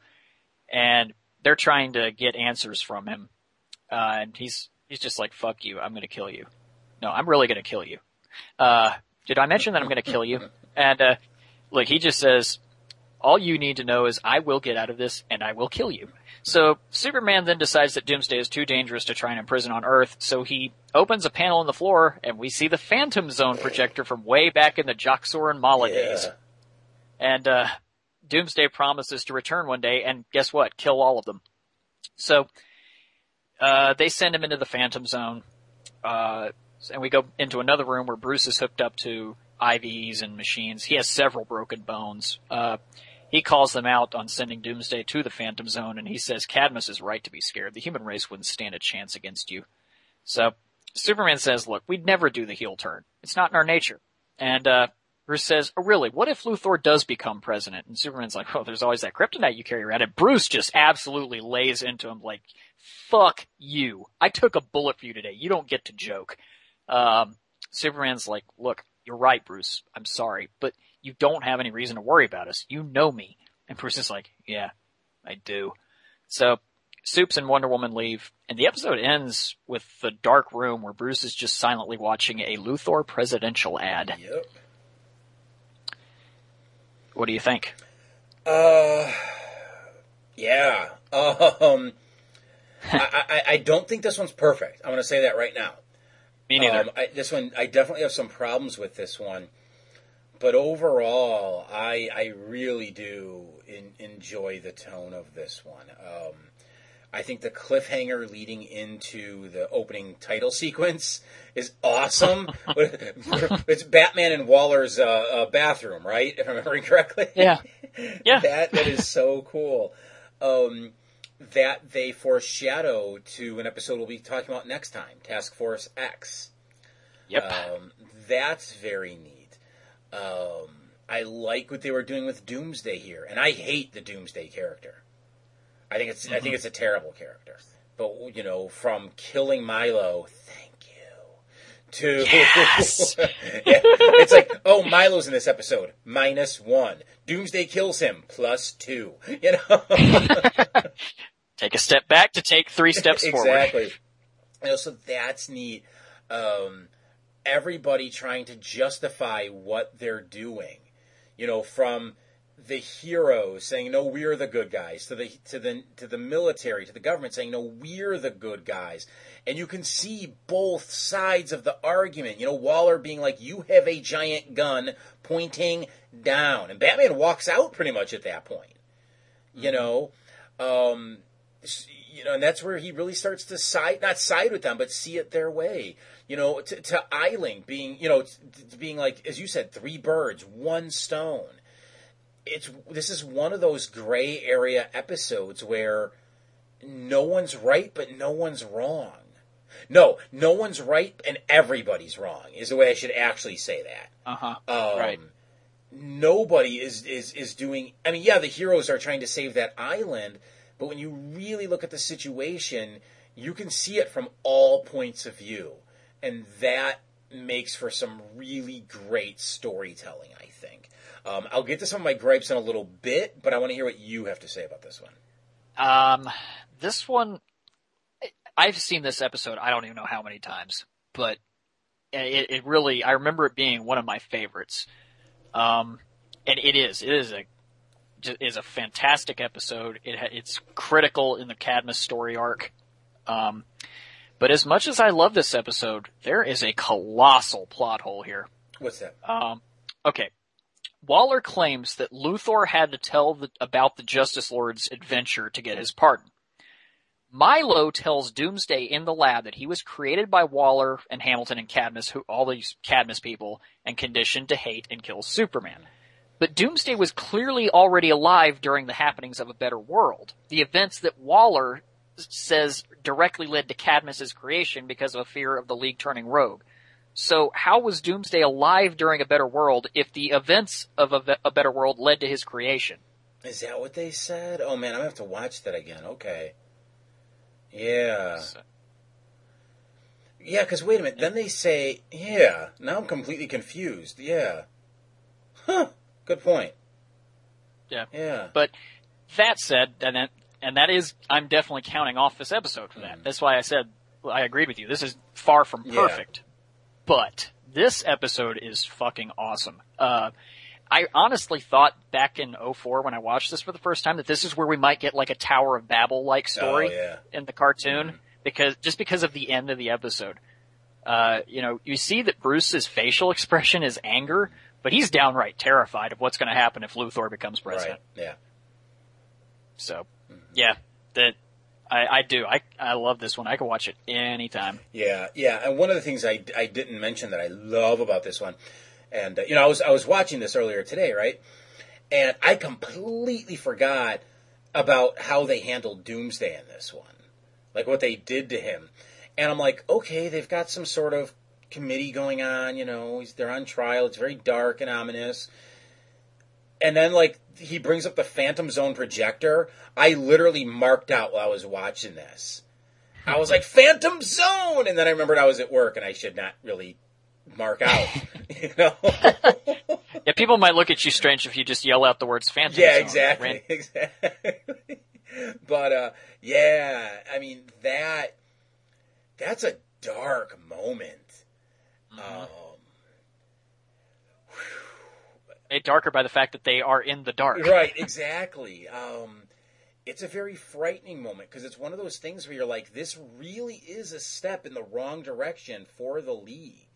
and 0.72 1.12
they're 1.42 1.56
trying 1.56 1.92
to 1.92 2.10
get 2.10 2.36
answers 2.36 2.80
from 2.80 3.06
him. 3.06 3.28
Uh, 3.92 4.16
and 4.20 4.36
he's 4.36 4.70
he's 4.88 4.98
just 4.98 5.18
like, 5.18 5.32
"Fuck 5.34 5.64
you! 5.64 5.78
I'm 5.78 5.94
gonna 5.94 6.08
kill 6.08 6.30
you." 6.30 6.46
No, 7.02 7.10
I'm 7.10 7.28
really 7.28 7.46
gonna 7.46 7.62
kill 7.62 7.84
you. 7.84 7.98
Uh, 8.58 8.92
did 9.26 9.38
I 9.38 9.46
mention 9.46 9.72
that 9.72 9.82
I'm 9.82 9.88
gonna 9.88 10.02
kill 10.02 10.24
you? 10.24 10.40
And 10.76 11.00
uh, 11.00 11.14
look, 11.70 11.88
he 11.88 11.98
just 11.98 12.18
says, 12.18 12.58
all 13.20 13.38
you 13.38 13.58
need 13.58 13.78
to 13.78 13.84
know 13.84 14.06
is 14.06 14.20
I 14.22 14.40
will 14.40 14.60
get 14.60 14.76
out 14.76 14.90
of 14.90 14.98
this 14.98 15.24
and 15.30 15.42
I 15.42 15.52
will 15.52 15.68
kill 15.68 15.90
you. 15.90 16.08
So 16.42 16.78
Superman 16.90 17.46
then 17.46 17.58
decides 17.58 17.94
that 17.94 18.04
Doomsday 18.04 18.38
is 18.38 18.50
too 18.50 18.66
dangerous 18.66 19.06
to 19.06 19.14
try 19.14 19.30
and 19.30 19.40
imprison 19.40 19.72
on 19.72 19.84
Earth, 19.84 20.16
so 20.18 20.42
he 20.42 20.74
opens 20.94 21.24
a 21.24 21.30
panel 21.30 21.62
in 21.62 21.66
the 21.66 21.72
floor 21.72 22.18
and 22.22 22.38
we 22.38 22.50
see 22.50 22.68
the 22.68 22.76
Phantom 22.76 23.30
Zone 23.30 23.56
projector 23.56 24.04
from 24.04 24.24
way 24.24 24.50
back 24.50 24.78
in 24.78 24.86
the 24.86 24.94
Jax-Ur 24.94 25.50
and 25.50 25.60
Mala 25.60 25.88
days. 25.88 26.28
And 27.18 27.48
uh 27.48 27.66
Doomsday 28.26 28.68
promises 28.68 29.24
to 29.24 29.32
return 29.32 29.66
one 29.66 29.80
day 29.80 30.02
and 30.04 30.24
guess 30.32 30.52
what? 30.52 30.76
Kill 30.76 31.00
all 31.00 31.18
of 31.18 31.24
them. 31.24 31.40
So, 32.16 32.46
uh, 33.60 33.94
they 33.94 34.08
send 34.08 34.34
him 34.34 34.44
into 34.44 34.56
the 34.56 34.66
Phantom 34.66 35.06
Zone, 35.06 35.42
uh, 36.02 36.48
and 36.90 37.00
we 37.00 37.10
go 37.10 37.24
into 37.38 37.60
another 37.60 37.84
room 37.84 38.06
where 38.06 38.16
Bruce 38.16 38.46
is 38.46 38.58
hooked 38.58 38.80
up 38.80 38.96
to 38.96 39.36
IVs 39.60 40.22
and 40.22 40.36
machines. 40.36 40.84
He 40.84 40.96
has 40.96 41.08
several 41.08 41.44
broken 41.44 41.80
bones. 41.80 42.38
Uh, 42.50 42.78
he 43.30 43.42
calls 43.42 43.72
them 43.72 43.86
out 43.86 44.14
on 44.14 44.28
sending 44.28 44.60
Doomsday 44.60 45.02
to 45.04 45.22
the 45.22 45.30
Phantom 45.30 45.68
Zone, 45.68 45.98
and 45.98 46.06
he 46.06 46.18
says 46.18 46.46
Cadmus 46.46 46.88
is 46.88 47.00
right 47.02 47.22
to 47.24 47.32
be 47.32 47.40
scared. 47.40 47.74
The 47.74 47.80
human 47.80 48.04
race 48.04 48.30
wouldn't 48.30 48.46
stand 48.46 48.74
a 48.74 48.78
chance 48.78 49.16
against 49.16 49.50
you. 49.50 49.64
So 50.24 50.52
Superman 50.94 51.38
says, 51.38 51.66
"Look, 51.66 51.82
we'd 51.86 52.06
never 52.06 52.30
do 52.30 52.46
the 52.46 52.54
heel 52.54 52.76
turn. 52.76 53.04
It's 53.22 53.36
not 53.36 53.50
in 53.50 53.56
our 53.56 53.64
nature." 53.64 54.00
And 54.38 54.66
uh, 54.68 54.86
Bruce 55.26 55.42
says, 55.42 55.72
"Oh, 55.76 55.82
really? 55.82 56.10
What 56.10 56.28
if 56.28 56.44
Luthor 56.44 56.80
does 56.80 57.04
become 57.04 57.40
president?" 57.40 57.86
And 57.86 57.98
Superman's 57.98 58.34
like, 58.34 58.54
"Well, 58.54 58.64
there's 58.64 58.82
always 58.82 59.00
that 59.00 59.14
kryptonite 59.14 59.56
you 59.56 59.64
carry 59.64 59.82
around." 59.82 60.02
And 60.02 60.14
Bruce 60.14 60.46
just 60.46 60.70
absolutely 60.74 61.40
lays 61.40 61.82
into 61.82 62.08
him 62.08 62.20
like, 62.22 62.42
"Fuck 63.08 63.46
you! 63.58 64.06
I 64.20 64.28
took 64.28 64.54
a 64.54 64.60
bullet 64.60 64.98
for 64.98 65.06
you 65.06 65.14
today. 65.14 65.32
You 65.36 65.48
don't 65.48 65.68
get 65.68 65.86
to 65.86 65.92
joke." 65.92 66.36
Um, 66.88 67.36
Superman's 67.70 68.28
like, 68.28 68.44
"Look, 68.58 68.84
you're 69.04 69.16
right, 69.16 69.44
Bruce. 69.44 69.82
I'm 69.94 70.04
sorry, 70.04 70.48
but 70.60 70.74
you 71.02 71.14
don't 71.18 71.44
have 71.44 71.60
any 71.60 71.70
reason 71.70 71.96
to 71.96 72.02
worry 72.02 72.24
about 72.24 72.48
us. 72.48 72.64
You 72.68 72.82
know 72.82 73.12
me. 73.12 73.36
And 73.68 73.78
Bruce 73.78 73.98
is 73.98 74.10
like, 74.10 74.30
yeah, 74.46 74.70
I 75.24 75.34
do. 75.44 75.72
So 76.28 76.56
Supes 77.04 77.36
and 77.36 77.48
Wonder 77.48 77.68
Woman 77.68 77.92
leave, 77.92 78.32
and 78.48 78.58
the 78.58 78.66
episode 78.66 78.98
ends 78.98 79.56
with 79.66 79.84
the 80.00 80.10
dark 80.10 80.52
room 80.52 80.82
where 80.82 80.92
Bruce 80.92 81.22
is 81.24 81.34
just 81.34 81.58
silently 81.58 81.96
watching 81.96 82.40
a 82.40 82.56
Luthor 82.56 83.06
presidential 83.06 83.78
ad. 83.78 84.14
Yep. 84.18 84.46
What 87.12 87.26
do 87.26 87.32
you 87.32 87.40
think? 87.40 87.74
Uh, 88.46 89.12
yeah. 90.36 90.88
Um, 91.60 91.92
I, 92.92 93.22
I, 93.28 93.42
I 93.52 93.56
don't 93.58 93.86
think 93.86 94.02
this 94.02 94.18
one's 94.18 94.32
perfect. 94.32 94.80
I'm 94.84 94.90
going 94.90 94.98
to 94.98 95.04
say 95.04 95.22
that 95.22 95.36
right 95.36 95.54
now. 95.54 95.74
Me 96.60 96.66
neither. 96.66 96.80
Um, 96.80 96.90
I, 96.96 97.08
this 97.14 97.32
one, 97.32 97.52
I 97.56 97.66
definitely 97.66 98.02
have 98.02 98.12
some 98.12 98.28
problems 98.28 98.78
with 98.78 98.96
this 98.96 99.18
one, 99.18 99.48
but 100.38 100.54
overall, 100.54 101.66
I 101.72 102.08
I 102.14 102.32
really 102.46 102.90
do 102.90 103.46
in, 103.66 103.92
enjoy 103.98 104.60
the 104.60 104.72
tone 104.72 105.12
of 105.12 105.34
this 105.34 105.64
one. 105.64 105.86
Um, 106.00 106.34
I 107.12 107.22
think 107.22 107.42
the 107.42 107.50
cliffhanger 107.50 108.28
leading 108.28 108.64
into 108.64 109.48
the 109.48 109.68
opening 109.70 110.16
title 110.20 110.50
sequence 110.64 111.20
is 111.54 111.72
awesome. 111.82 112.48
it's 112.76 113.84
Batman 113.84 114.32
and 114.32 114.48
Waller's 114.48 114.98
uh, 114.98 115.04
uh, 115.04 115.46
bathroom, 115.46 116.06
right? 116.06 116.34
If 116.36 116.46
I'm 116.46 116.56
remembering 116.56 116.82
correctly. 116.82 117.28
Yeah. 117.34 117.60
Yeah. 118.24 118.40
that 118.40 118.72
that 118.72 118.88
is 118.88 119.06
so 119.06 119.42
cool. 119.42 119.94
Um, 120.42 120.94
that 121.52 121.90
they 121.92 122.12
foreshadow 122.12 123.18
to 123.18 123.60
an 123.60 123.66
episode 123.66 123.98
we'll 123.98 124.06
be 124.06 124.18
talking 124.18 124.50
about 124.50 124.66
next 124.66 124.90
time, 124.90 125.18
Task 125.22 125.54
Force 125.54 125.88
X. 125.96 126.50
Yep. 127.28 127.52
Um, 127.52 127.92
that's 128.28 128.74
very 128.74 129.16
neat. 129.16 129.58
Um, 130.12 130.68
I 131.08 131.22
like 131.22 131.70
what 131.70 131.82
they 131.82 131.90
were 131.90 132.02
doing 132.02 132.26
with 132.26 132.46
Doomsday 132.46 132.98
here, 132.98 133.26
and 133.28 133.38
I 133.38 133.50
hate 133.50 133.92
the 133.92 134.00
Doomsday 134.00 134.48
character. 134.48 135.02
I 135.90 135.98
think 135.98 136.10
it's 136.10 136.30
I 136.30 136.40
think 136.40 136.54
it's 136.54 136.64
a 136.64 136.70
terrible 136.70 137.12
character. 137.12 137.58
But 137.96 138.36
you 138.36 138.42
know, 138.42 138.68
from 138.68 139.10
killing 139.16 139.64
Milo, 139.64 140.26
thank 140.28 140.72
you, 140.88 141.92
to 141.92 142.24
Yes. 142.24 143.16
yeah, 143.18 143.28
it's 143.84 144.32
like 144.32 144.50
oh 144.64 144.82
Milo's 144.82 145.26
in 145.26 145.32
this 145.32 145.46
episode 145.46 145.92
minus 146.04 146.60
one. 146.60 146.98
Doomsday 147.26 147.66
kills 147.66 148.00
him 148.00 148.24
plus 148.28 148.72
two. 148.72 149.14
You 149.42 149.52
know. 149.52 149.82
Take 151.56 151.74
a 151.74 151.78
step 151.78 152.08
back 152.08 152.32
to 152.32 152.42
take 152.42 152.68
three 152.68 152.92
steps 153.02 153.26
forward. 153.26 153.46
exactly. 153.48 153.92
You 154.62 154.70
know, 154.70 154.76
so 154.76 154.96
that's 155.06 155.48
neat. 155.48 155.84
Um, 156.30 156.88
everybody 157.46 158.10
trying 158.10 158.44
to 158.46 158.56
justify 158.56 159.46
what 159.46 159.98
they're 159.98 160.20
doing. 160.20 160.78
You 161.36 161.46
know, 161.46 161.62
from 161.62 162.14
the 162.66 162.76
heroes 162.76 163.64
saying 163.64 163.90
no, 163.90 164.04
we're 164.04 164.36
the 164.36 164.46
good 164.46 164.70
guys, 164.70 165.06
to 165.06 165.14
the 165.14 165.28
to 165.46 165.58
the 165.58 165.84
to 165.96 166.06
the 166.06 166.18
military, 166.18 166.86
to 166.86 166.92
the 166.92 167.00
government 167.00 167.34
saying 167.34 167.50
no, 167.50 167.60
we're 167.60 168.18
the 168.18 168.30
good 168.30 168.64
guys, 168.64 169.06
and 169.46 169.58
you 169.58 169.66
can 169.66 169.82
see 169.82 170.34
both 170.46 170.90
sides 170.90 171.52
of 171.52 171.64
the 171.64 171.76
argument. 171.84 172.40
You 172.40 172.46
know, 172.46 172.54
Waller 172.54 172.98
being 172.98 173.20
like, 173.20 173.40
"You 173.40 173.64
have 173.68 173.86
a 173.86 174.00
giant 174.00 174.54
gun 174.54 174.92
pointing 175.22 175.86
down," 176.22 176.70
and 176.70 176.78
Batman 176.78 177.16
walks 177.16 177.48
out 177.48 177.72
pretty 177.72 177.90
much 177.90 178.14
at 178.14 178.22
that 178.22 178.44
point. 178.44 178.72
You 179.54 179.70
know, 179.70 180.10
um, 180.58 181.18
you 182.14 182.24
know, 182.24 182.34
and 182.34 182.42
that's 182.42 182.62
where 182.62 182.78
he 182.78 182.92
really 182.92 183.14
starts 183.14 183.44
to 183.46 183.58
side, 183.58 184.00
not 184.00 184.18
side 184.18 184.52
with 184.52 184.62
them, 184.62 184.78
but 184.78 184.92
see 184.92 185.18
it 185.18 185.32
their 185.32 185.50
way. 185.50 185.96
You 186.28 186.36
know, 186.36 186.60
to, 186.60 186.80
to 186.80 187.04
Eiling 187.12 187.66
being, 187.66 187.98
you 188.00 188.08
know, 188.08 188.24
being 188.78 188.96
like, 188.96 189.26
as 189.26 189.38
you 189.38 189.46
said, 189.46 189.72
three 189.72 189.98
birds, 189.98 190.44
one 190.44 190.90
stone. 190.90 191.50
It's 192.46 192.70
this 192.90 193.10
is 193.10 193.24
one 193.24 193.52
of 193.52 193.60
those 193.60 193.86
gray 193.86 194.40
area 194.40 194.88
episodes 194.92 195.64
where 195.64 196.12
no 196.82 197.22
one's 197.22 197.56
right, 197.56 197.92
but 197.94 198.16
no 198.16 198.30
one's 198.30 198.64
wrong. 198.64 199.12
No, 199.88 200.18
no 200.30 200.52
one's 200.52 200.80
right 200.80 201.20
and 201.26 201.38
everybody's 201.48 202.18
wrong 202.18 202.46
is 202.54 202.68
the 202.68 202.76
way 202.76 202.90
I 202.90 202.94
should 202.94 203.10
actually 203.10 203.56
say 203.56 203.82
that. 203.82 204.10
Uh 204.24 204.36
huh. 204.36 204.56
Um, 204.68 204.98
right. 204.98 205.20
Nobody 205.90 206.80
is, 206.80 207.04
is 207.04 207.32
is 207.34 207.54
doing. 207.54 207.92
I 208.04 208.10
mean, 208.10 208.22
yeah, 208.22 208.38
the 208.38 208.46
heroes 208.46 208.90
are 208.90 208.98
trying 208.98 209.20
to 209.20 209.26
save 209.26 209.54
that 209.54 209.74
island, 209.78 210.38
but 210.78 210.88
when 210.88 210.98
you 210.98 211.10
really 211.10 211.66
look 211.66 211.84
at 211.84 211.90
the 211.90 211.98
situation, 211.98 212.98
you 213.36 213.54
can 213.54 213.70
see 213.70 213.98
it 213.98 214.08
from 214.08 214.28
all 214.42 214.82
points 214.82 215.24
of 215.24 215.38
view, 215.38 215.72
and 216.22 216.46
that 216.60 217.00
makes 217.32 217.74
for 217.74 217.90
some 217.90 218.22
really 218.34 218.84
great 218.88 219.40
storytelling. 219.40 220.30
I 220.40 220.46
think. 220.46 220.83
Um, 221.24 221.46
I'll 221.50 221.62
get 221.62 221.78
to 221.78 221.86
some 221.86 222.02
of 222.02 222.04
my 222.04 222.14
gripes 222.14 222.50
in 222.50 222.56
a 222.56 222.60
little 222.60 222.84
bit, 222.84 223.40
but 223.42 223.54
I 223.54 223.58
want 223.58 223.70
to 223.70 223.74
hear 223.74 223.84
what 223.84 223.98
you 223.98 224.26
have 224.26 224.40
to 224.40 224.48
say 224.48 224.64
about 224.64 224.82
this 224.82 225.00
one. 225.00 225.12
Um, 225.76 226.30
this 226.80 227.08
one, 227.08 227.40
I've 228.56 228.78
seen 228.78 229.02
this 229.02 229.22
episode. 229.22 229.58
I 229.58 229.70
don't 229.70 229.84
even 229.84 229.96
know 229.96 230.06
how 230.06 230.22
many 230.22 230.38
times, 230.38 230.84
but 231.14 231.38
it, 232.12 232.50
it 232.50 232.66
really, 232.66 233.02
I 233.02 233.12
remember 233.12 233.46
it 233.46 233.54
being 233.54 233.84
one 233.84 233.98
of 233.98 234.04
my 234.04 234.18
favorites. 234.18 234.86
Um, 235.54 235.98
and 236.46 236.58
it 236.62 236.76
is, 236.76 237.02
it 237.02 237.12
is 237.12 237.32
a, 237.32 237.46
it 238.26 238.36
is 238.40 238.56
a 238.56 238.62
fantastic 238.62 239.40
episode. 239.40 240.00
It, 240.04 240.18
ha- 240.18 240.28
it's 240.30 240.60
critical 240.74 241.36
in 241.36 241.48
the 241.48 241.54
Cadmus 241.54 241.98
story 241.98 242.36
arc. 242.36 242.72
Um, 243.26 243.64
but 244.38 244.50
as 244.50 244.66
much 244.66 244.88
as 244.88 245.00
I 245.00 245.08
love 245.08 245.32
this 245.32 245.54
episode, 245.54 246.10
there 246.22 246.42
is 246.42 246.62
a 246.62 246.72
colossal 246.72 247.66
plot 247.66 248.02
hole 248.02 248.22
here. 248.22 248.46
What's 248.78 248.98
that? 248.98 249.16
Um, 249.26 249.62
okay. 250.04 250.30
Waller 251.06 251.40
claims 251.40 251.96
that 251.96 252.12
Luthor 252.12 252.66
had 252.66 252.92
to 252.92 252.98
tell 252.98 253.34
the, 253.34 253.50
about 253.60 253.96
the 253.96 254.02
Justice 254.02 254.50
Lord's 254.50 254.88
adventure 254.90 255.50
to 255.50 255.62
get 255.62 255.78
his 255.78 255.92
pardon. 255.92 256.30
Milo 257.30 257.90
tells 257.90 258.30
Doomsday 258.30 258.84
in 258.84 259.04
the 259.04 259.12
lab 259.12 259.44
that 259.44 259.56
he 259.56 259.66
was 259.66 259.82
created 259.82 260.30
by 260.30 260.44
Waller 260.44 261.00
and 261.10 261.20
Hamilton 261.20 261.58
and 261.58 261.68
Cadmus, 261.68 262.10
who 262.10 262.20
all 262.28 262.46
these 262.46 262.76
Cadmus 262.84 263.18
people, 263.18 263.60
and 263.84 263.96
conditioned 263.96 264.50
to 264.50 264.56
hate 264.56 264.86
and 264.88 265.02
kill 265.02 265.20
Superman. 265.20 265.82
But 266.38 266.54
Doomsday 266.54 266.94
was 266.94 267.10
clearly 267.10 267.70
already 267.70 268.10
alive 268.10 268.60
during 268.60 268.86
the 268.86 268.92
happenings 268.92 269.40
of 269.40 269.48
a 269.48 269.54
better 269.54 269.78
world. 269.78 270.34
The 270.48 270.60
events 270.60 271.00
that 271.00 271.18
Waller 271.18 271.82
says 272.16 272.84
directly 273.02 273.46
led 273.46 273.66
to 273.68 273.74
Cadmus's 273.74 274.32
creation 274.32 274.86
because 274.86 275.14
of 275.16 275.22
a 275.22 275.24
fear 275.24 275.56
of 275.56 275.66
the 275.66 275.76
League 275.76 275.98
turning 275.98 276.26
rogue. 276.26 276.62
So 277.14 277.52
how 277.54 277.78
was 277.78 278.00
Doomsday 278.00 278.40
alive 278.40 278.96
during 278.96 279.20
a 279.20 279.24
better 279.24 279.46
world 279.46 279.86
if 279.94 280.12
the 280.12 280.30
events 280.30 280.88
of 280.98 281.12
a, 281.12 281.38
a 281.44 281.50
better 281.50 281.70
world 281.70 281.98
led 281.98 282.20
to 282.20 282.26
his 282.26 282.42
creation? 282.44 282.98
Is 283.44 283.60
that 283.60 283.78
what 283.78 283.94
they 283.94 284.10
said? 284.10 284.60
Oh 284.60 284.76
man, 284.76 284.90
I'm 284.90 284.98
gonna 284.98 285.04
have 285.04 285.14
to 285.14 285.24
watch 285.24 285.62
that 285.62 285.74
again. 285.74 286.02
Okay. 286.04 286.52
Yeah. 287.72 288.40
Yeah, 290.40 290.62
because 290.62 290.82
wait 290.82 291.00
a 291.00 291.02
minute. 291.02 291.18
Then 291.18 291.34
they 291.34 291.48
say, 291.48 292.00
yeah. 292.12 292.68
Now 292.78 292.98
I'm 292.98 293.06
completely 293.06 293.46
confused. 293.46 294.18
Yeah. 294.18 294.62
Huh. 295.66 295.88
Good 296.26 296.42
point. 296.42 296.72
Yeah. 297.88 298.06
Yeah. 298.12 298.48
But 298.52 298.70
that 299.36 299.58
said, 299.58 299.94
and 300.00 300.16
that, 300.16 300.30
and 300.60 300.76
that 300.76 300.90
is, 300.90 301.14
I'm 301.30 301.48
definitely 301.48 301.82
counting 301.82 302.16
off 302.16 302.38
this 302.38 302.52
episode 302.52 302.92
for 302.92 303.00
that. 303.00 303.18
Mm. 303.20 303.22
That's 303.24 303.40
why 303.40 303.56
I 303.56 303.60
said 303.62 303.86
I 304.24 304.42
agreed 304.42 304.68
with 304.68 304.78
you. 304.78 304.86
This 304.86 305.02
is 305.02 305.16
far 305.34 305.64
from 305.64 305.82
Yeah. 305.86 306.00
perfect, 306.00 306.42
but 307.06 307.50
this 307.72 308.02
episode 308.06 308.58
is 308.60 308.84
fucking 308.84 309.30
awesome. 309.36 309.82
Uh, 309.98 310.30
I 310.90 311.06
honestly 311.14 311.60
thought 311.60 311.94
back 312.10 312.38
in 312.38 312.54
04 312.74 313.02
when 313.02 313.14
I 313.14 313.18
watched 313.18 313.50
this 313.50 313.62
for 313.62 313.72
the 313.72 313.78
first 313.78 314.04
time 314.04 314.18
that 314.18 314.26
this 314.26 314.44
is 314.44 314.56
where 314.56 314.66
we 314.66 314.76
might 314.76 315.00
get 315.00 315.14
like 315.14 315.30
a 315.30 315.34
Tower 315.34 315.76
of 315.76 315.88
Babel 315.88 316.24
like 316.24 316.46
story 316.48 316.88
Oh, 316.88 316.92
yeah. 316.92 317.16
in 317.32 317.46
the 317.46 317.52
cartoon 317.52 318.20
because 318.44 318.76
just 318.82 318.98
because 318.98 319.22
of 319.22 319.32
the 319.32 319.50
end 319.50 319.70
of 319.70 319.78
the 319.78 319.90
episode. 319.90 320.38
Uh, 321.06 321.40
you 321.46 321.60
know, 321.60 321.80
you 321.84 321.96
see 321.98 322.22
that 322.22 322.40
Bruce's 322.40 322.86
facial 322.86 323.30
expression 323.30 323.82
is 323.82 323.98
anger, 324.02 324.50
but 324.82 324.90
he's 324.92 325.10
downright 325.10 325.58
terrified 325.58 326.12
of 326.12 326.20
what's 326.20 326.38
going 326.38 326.48
to 326.48 326.54
happen 326.54 326.82
if 326.82 326.94
Luthor 326.94 327.28
becomes 327.30 327.60
president. 327.60 328.00
Right. 328.16 328.24
Yeah. 328.24 328.32
So, 329.76 330.06
yeah, 330.54 330.76
that 331.14 331.34
I, 331.90 332.06
I 332.06 332.22
do. 332.22 332.44
I 332.46 332.60
I 332.78 332.94
love 332.94 333.18
this 333.18 333.36
one. 333.36 333.46
I 333.46 333.56
can 333.56 333.66
watch 333.66 333.88
it 333.88 333.96
anytime. 334.08 334.80
Yeah, 334.92 335.28
yeah. 335.34 335.68
And 335.68 335.78
one 335.78 335.90
of 335.90 335.96
the 335.96 336.02
things 336.02 336.24
I, 336.24 336.42
I 336.56 336.66
didn't 336.66 336.98
mention 336.98 337.30
that 337.30 337.40
I 337.40 337.48
love 337.48 338.00
about 338.00 338.22
this 338.22 338.40
one, 338.40 338.54
and 339.12 339.38
uh, 339.38 339.42
you 339.46 339.54
know, 339.54 339.62
I 339.62 339.66
was 339.66 339.82
I 339.82 339.90
was 339.90 340.06
watching 340.06 340.40
this 340.40 340.56
earlier 340.56 340.82
today, 340.82 341.12
right? 341.12 341.40
And 342.10 342.36
I 342.42 342.54
completely 342.54 343.56
forgot 343.56 344.20
about 344.74 345.18
how 345.20 345.44
they 345.44 345.60
handled 345.60 346.04
Doomsday 346.04 346.58
in 346.58 346.66
this 346.68 346.92
one, 346.92 347.06
like 347.74 347.86
what 347.86 348.00
they 348.00 348.16
did 348.16 348.50
to 348.50 348.60
him. 348.60 348.88
And 349.36 349.50
I'm 349.50 349.58
like, 349.58 349.84
okay, 349.88 350.28
they've 350.28 350.48
got 350.48 350.70
some 350.70 350.84
sort 350.84 351.12
of 351.12 351.32
committee 351.70 352.12
going 352.12 352.42
on. 352.42 352.76
You 352.76 352.84
know, 352.84 353.22
they're 353.36 353.50
on 353.50 353.64
trial. 353.64 354.06
It's 354.06 354.16
very 354.16 354.34
dark 354.34 354.80
and 354.80 354.90
ominous. 354.90 355.48
And 356.80 356.96
then 356.96 357.12
like 357.12 357.40
he 357.56 357.78
brings 357.78 358.04
up 358.06 358.16
the 358.16 358.24
Phantom 358.24 358.70
Zone 358.70 358.94
projector. 358.94 359.68
I 359.96 360.14
literally 360.14 360.64
marked 360.64 361.10
out 361.10 361.32
while 361.32 361.44
I 361.44 361.48
was 361.48 361.64
watching 361.64 362.14
this. 362.14 362.62
I 363.26 363.38
was 363.38 363.48
like, 363.50 363.62
Phantom 363.62 364.20
Zone! 364.20 364.86
And 364.86 364.98
then 364.98 365.06
I 365.06 365.10
remembered 365.10 365.38
I 365.38 365.46
was 365.46 365.58
at 365.60 365.72
work 365.72 365.96
and 365.96 366.04
I 366.04 366.12
should 366.12 366.36
not 366.36 366.52
really 366.62 366.98
mark 367.56 367.80
out. 367.80 368.08
you 368.60 368.70
know? 368.76 368.94
Yeah, 370.26 370.32
people 370.34 370.56
might 370.56 370.74
look 370.74 370.88
at 370.90 371.04
you 371.04 371.10
strange 371.10 371.44
if 371.44 371.54
you 371.54 371.64
just 371.64 371.84
yell 371.84 372.02
out 372.02 372.18
the 372.18 372.24
words 372.24 372.48
Phantom 372.48 372.80
yeah, 372.80 372.94
Zone. 372.94 373.02
exactly. 373.02 373.48
Ran- 373.48 373.60
Exactly. 373.68 374.52
but 375.66 375.92
uh 375.92 376.10
yeah, 376.40 377.10
I 377.30 377.38
mean 377.40 377.64
that 377.82 378.34
that's 379.36 379.64
a 379.64 379.74
dark 380.00 380.58
moment. 380.66 381.44
Um 382.12 382.46
Made 385.74 385.82
darker 385.82 386.12
by 386.12 386.22
the 386.22 386.28
fact 386.28 386.52
that 386.52 386.62
they 386.62 386.82
are 386.82 387.02
in 387.02 387.24
the 387.24 387.32
dark. 387.32 387.58
Right, 387.66 387.92
exactly. 387.96 388.86
Um, 388.86 389.42
it's 390.06 390.22
a 390.22 390.28
very 390.28 390.54
frightening 390.54 391.20
moment 391.20 391.50
because 391.50 391.64
it's 391.64 391.76
one 391.76 391.90
of 391.90 391.98
those 391.98 392.18
things 392.18 392.46
where 392.46 392.54
you're 392.54 392.64
like, 392.64 392.94
this 392.94 393.18
really 393.36 393.74
is 393.74 394.12
a 394.12 394.20
step 394.20 394.66
in 394.66 394.74
the 394.74 394.84
wrong 394.84 395.22
direction 395.22 395.86
for 395.96 396.20
the 396.20 396.32
league, 396.32 396.86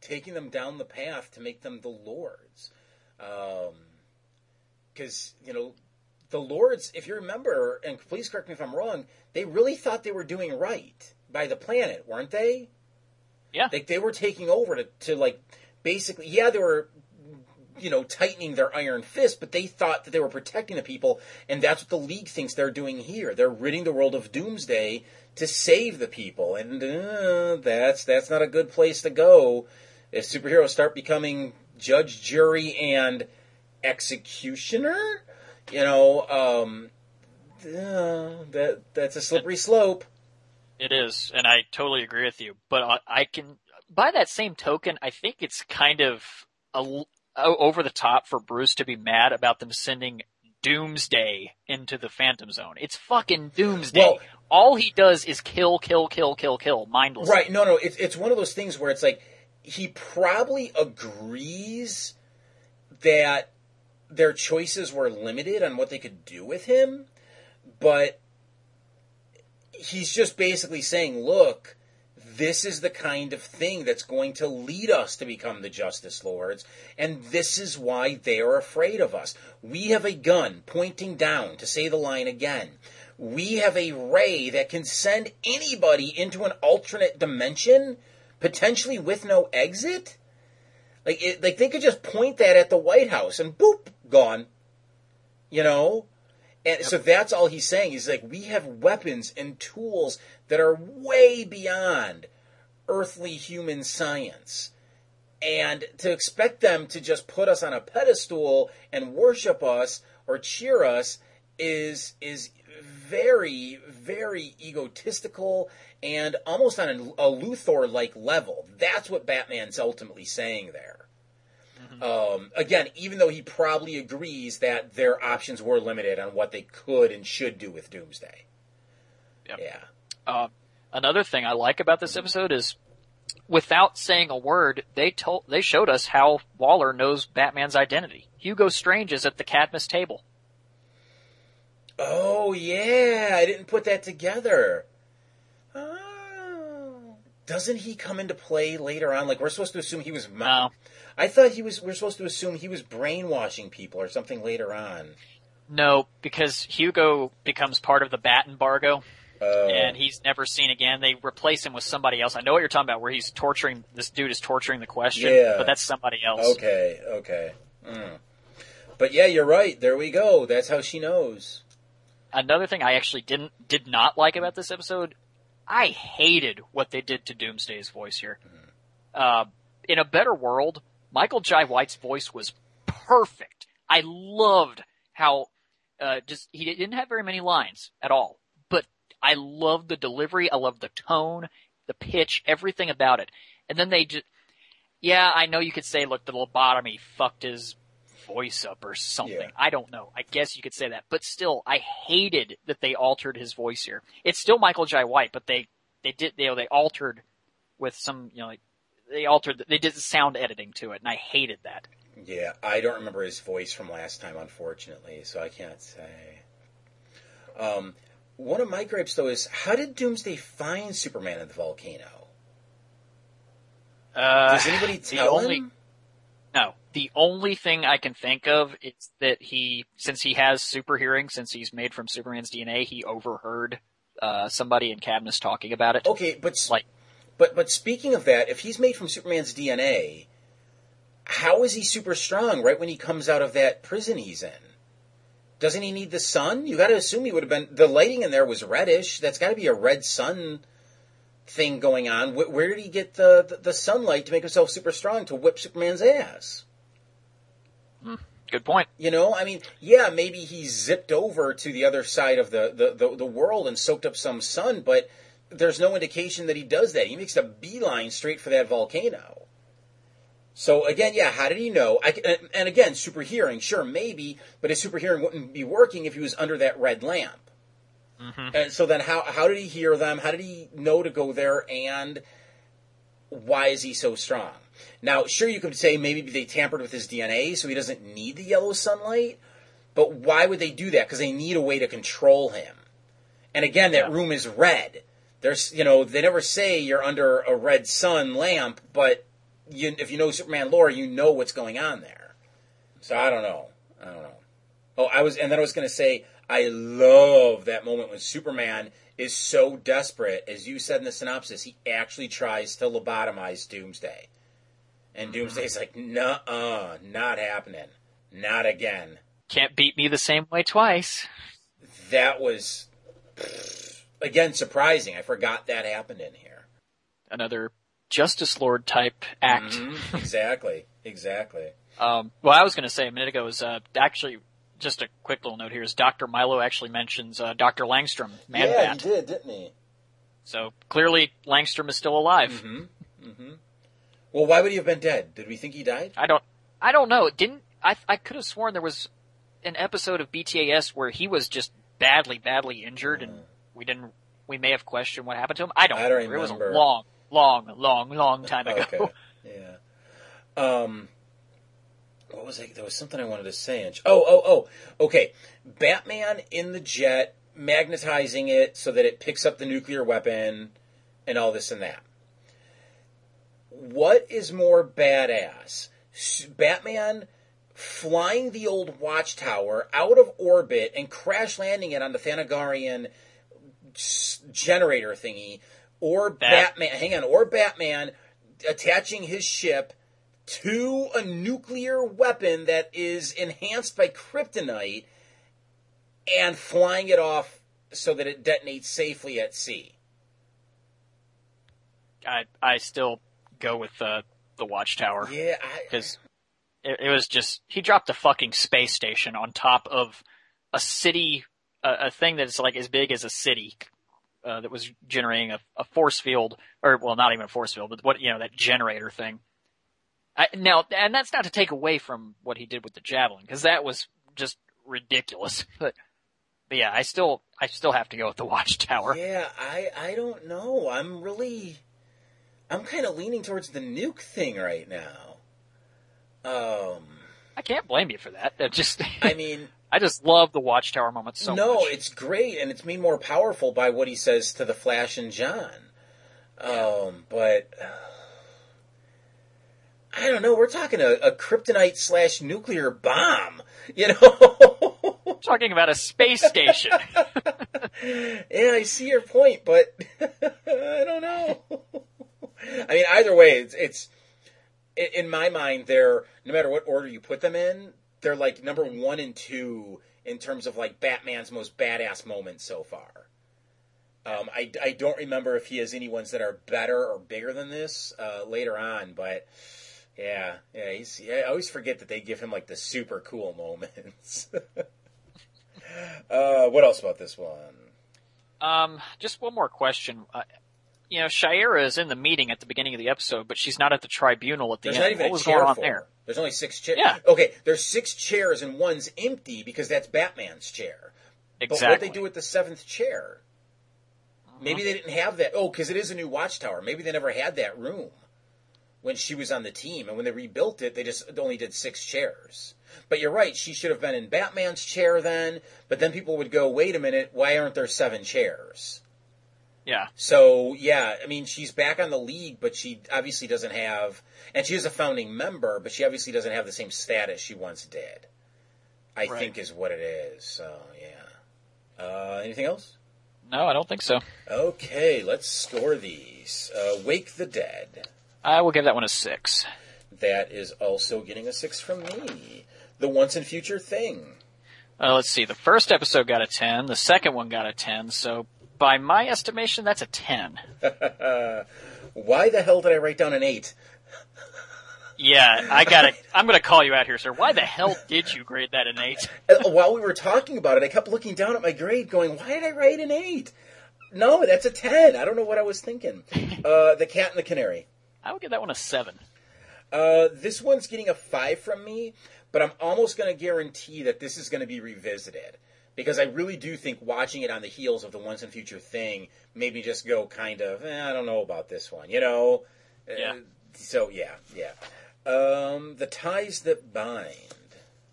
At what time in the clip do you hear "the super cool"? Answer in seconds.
482.66-483.54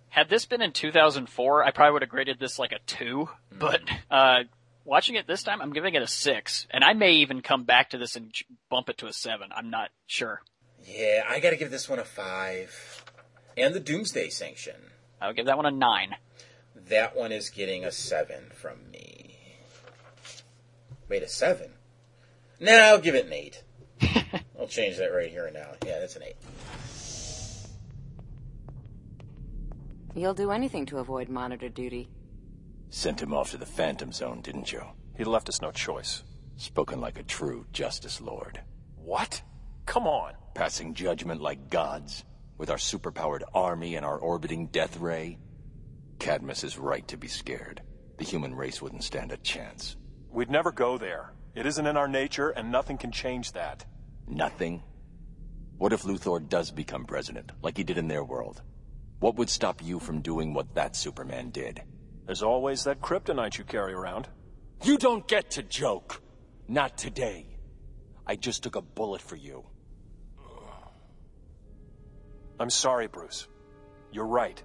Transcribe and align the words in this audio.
Had 0.10 0.30
this 0.30 0.46
been 0.46 0.62
in 0.62 0.72
2004, 0.72 1.64
I 1.64 1.72
probably 1.72 1.94
would 1.94 2.02
have 2.02 2.10
graded 2.10 2.40
this 2.40 2.60
like 2.60 2.72
a 2.72 2.80
2, 2.86 3.30
but 3.58 3.82
uh 4.10 4.44
watching 4.90 5.16
it 5.16 5.28
this 5.28 5.44
time, 5.44 5.62
I'm 5.62 5.72
giving 5.72 5.94
it 5.94 6.02
a 6.02 6.08
6. 6.08 6.68
And 6.72 6.84
I 6.84 6.94
may 6.94 7.12
even 7.14 7.42
come 7.42 7.64
back 7.64 7.92
to 7.92 7.98
this 7.98 8.16
and 8.16 8.34
j- 8.34 8.46
bump 8.70 8.90
it 8.90 8.98
to 9.00 9.08
a 9.08 9.14
7. 9.14 9.50
I'm 9.56 9.70
not 9.70 9.90
sure. 10.08 10.42
Yeah, 10.86 11.24
I 11.28 11.40
got 11.40 11.52
to 11.52 11.56
give 11.58 11.70
this 11.72 11.88
one 11.88 12.00
a 12.00 12.06
five. 12.06 13.06
And 13.56 13.76
the 13.76 13.80
Doomsday 13.80 14.30
Sanction. 14.30 14.76
I 15.22 15.28
would 15.28 15.36
give 15.36 15.46
that 15.46 15.58
one 15.58 15.66
a 15.66 15.72
9. 15.72 16.16
That 16.90 17.16
one 17.16 17.32
is 17.32 17.50
getting 17.52 17.86
a 17.86 17.92
seven 17.92 18.52
from 18.56 18.90
me. 18.92 19.38
Wait, 21.08 21.22
a 21.22 21.28
seven? 21.28 21.70
No, 22.60 22.74
I'll 22.74 23.00
give 23.00 23.14
it 23.14 23.28
an 23.28 23.34
eight. 23.34 23.64
I'll 24.60 24.68
change 24.68 24.98
that 24.98 25.14
right 25.14 25.30
here 25.30 25.46
and 25.46 25.54
now. 25.54 25.70
Yeah, 25.86 26.00
that's 26.00 26.16
an 26.16 26.24
eight. 26.24 26.36
You'll 30.16 30.34
do 30.34 30.50
anything 30.50 30.88
to 30.88 30.98
avoid 30.98 31.30
monitor 31.30 31.70
duty. 31.70 32.10
Sent 32.90 33.22
him 33.22 33.34
off 33.34 33.52
to 33.52 33.58
the 33.58 33.66
Phantom 33.68 34.12
Zone, 34.12 34.42
didn't 34.42 34.72
you? 34.72 34.82
He 35.16 35.24
left 35.24 35.48
us 35.48 35.62
no 35.62 35.72
choice. 35.72 36.24
Spoken 36.58 37.00
like 37.00 37.20
a 37.20 37.24
true 37.24 37.68
Justice 37.72 38.20
Lord. 38.20 38.62
What? 38.96 39.44
Come 39.86 40.08
on. 40.08 40.34
Passing 40.56 40.96
judgment 40.96 41.40
like 41.40 41.70
gods, 41.70 42.26
with 42.58 42.72
our 42.72 42.78
superpowered 42.78 43.44
army 43.54 43.96
and 43.96 44.06
our 44.06 44.18
orbiting 44.18 44.68
death 44.68 44.98
ray. 44.98 45.38
Cadmus 46.20 46.64
is 46.64 46.78
right 46.78 47.08
to 47.08 47.18
be 47.18 47.28
scared. 47.28 47.82
The 48.18 48.26
human 48.26 48.54
race 48.54 48.82
wouldn't 48.82 49.04
stand 49.04 49.32
a 49.32 49.38
chance. 49.38 49.96
We'd 50.30 50.52
never 50.52 50.72
go 50.72 50.98
there. 50.98 51.34
It 51.56 51.66
isn't 51.66 51.88
in 51.88 51.98
our 51.98 52.08
nature, 52.08 52.50
and 52.50 52.72
nothing 52.72 52.98
can 52.98 53.12
change 53.12 53.54
that. 53.54 53.86
Nothing? 54.28 54.84
What 55.78 55.94
if 55.94 56.04
Luthor 56.04 56.48
does 56.48 56.72
become 56.72 57.06
president, 57.06 57.52
like 57.62 57.78
he 57.78 57.84
did 57.84 57.98
in 57.98 58.10
their 58.10 58.24
world? 58.24 58.62
What 59.20 59.36
would 59.36 59.50
stop 59.50 59.82
you 59.84 60.00
from 60.00 60.22
doing 60.22 60.54
what 60.54 60.76
that 60.76 60.96
Superman 60.96 61.50
did? 61.50 61.82
There's 62.26 62.44
always 62.44 62.84
that 62.84 63.02
kryptonite 63.02 63.58
you 63.58 63.64
carry 63.64 63.94
around. 63.94 64.28
You 64.84 64.98
don't 64.98 65.28
get 65.28 65.52
to 65.52 65.64
joke! 65.64 66.22
Not 66.68 66.98
today. 66.98 67.48
I 68.28 68.36
just 68.36 68.62
took 68.62 68.76
a 68.76 68.82
bullet 68.82 69.22
for 69.22 69.36
you. 69.36 69.66
I'm 72.60 72.70
sorry, 72.70 73.08
Bruce. 73.08 73.48
You're 74.12 74.28
right. 74.28 74.62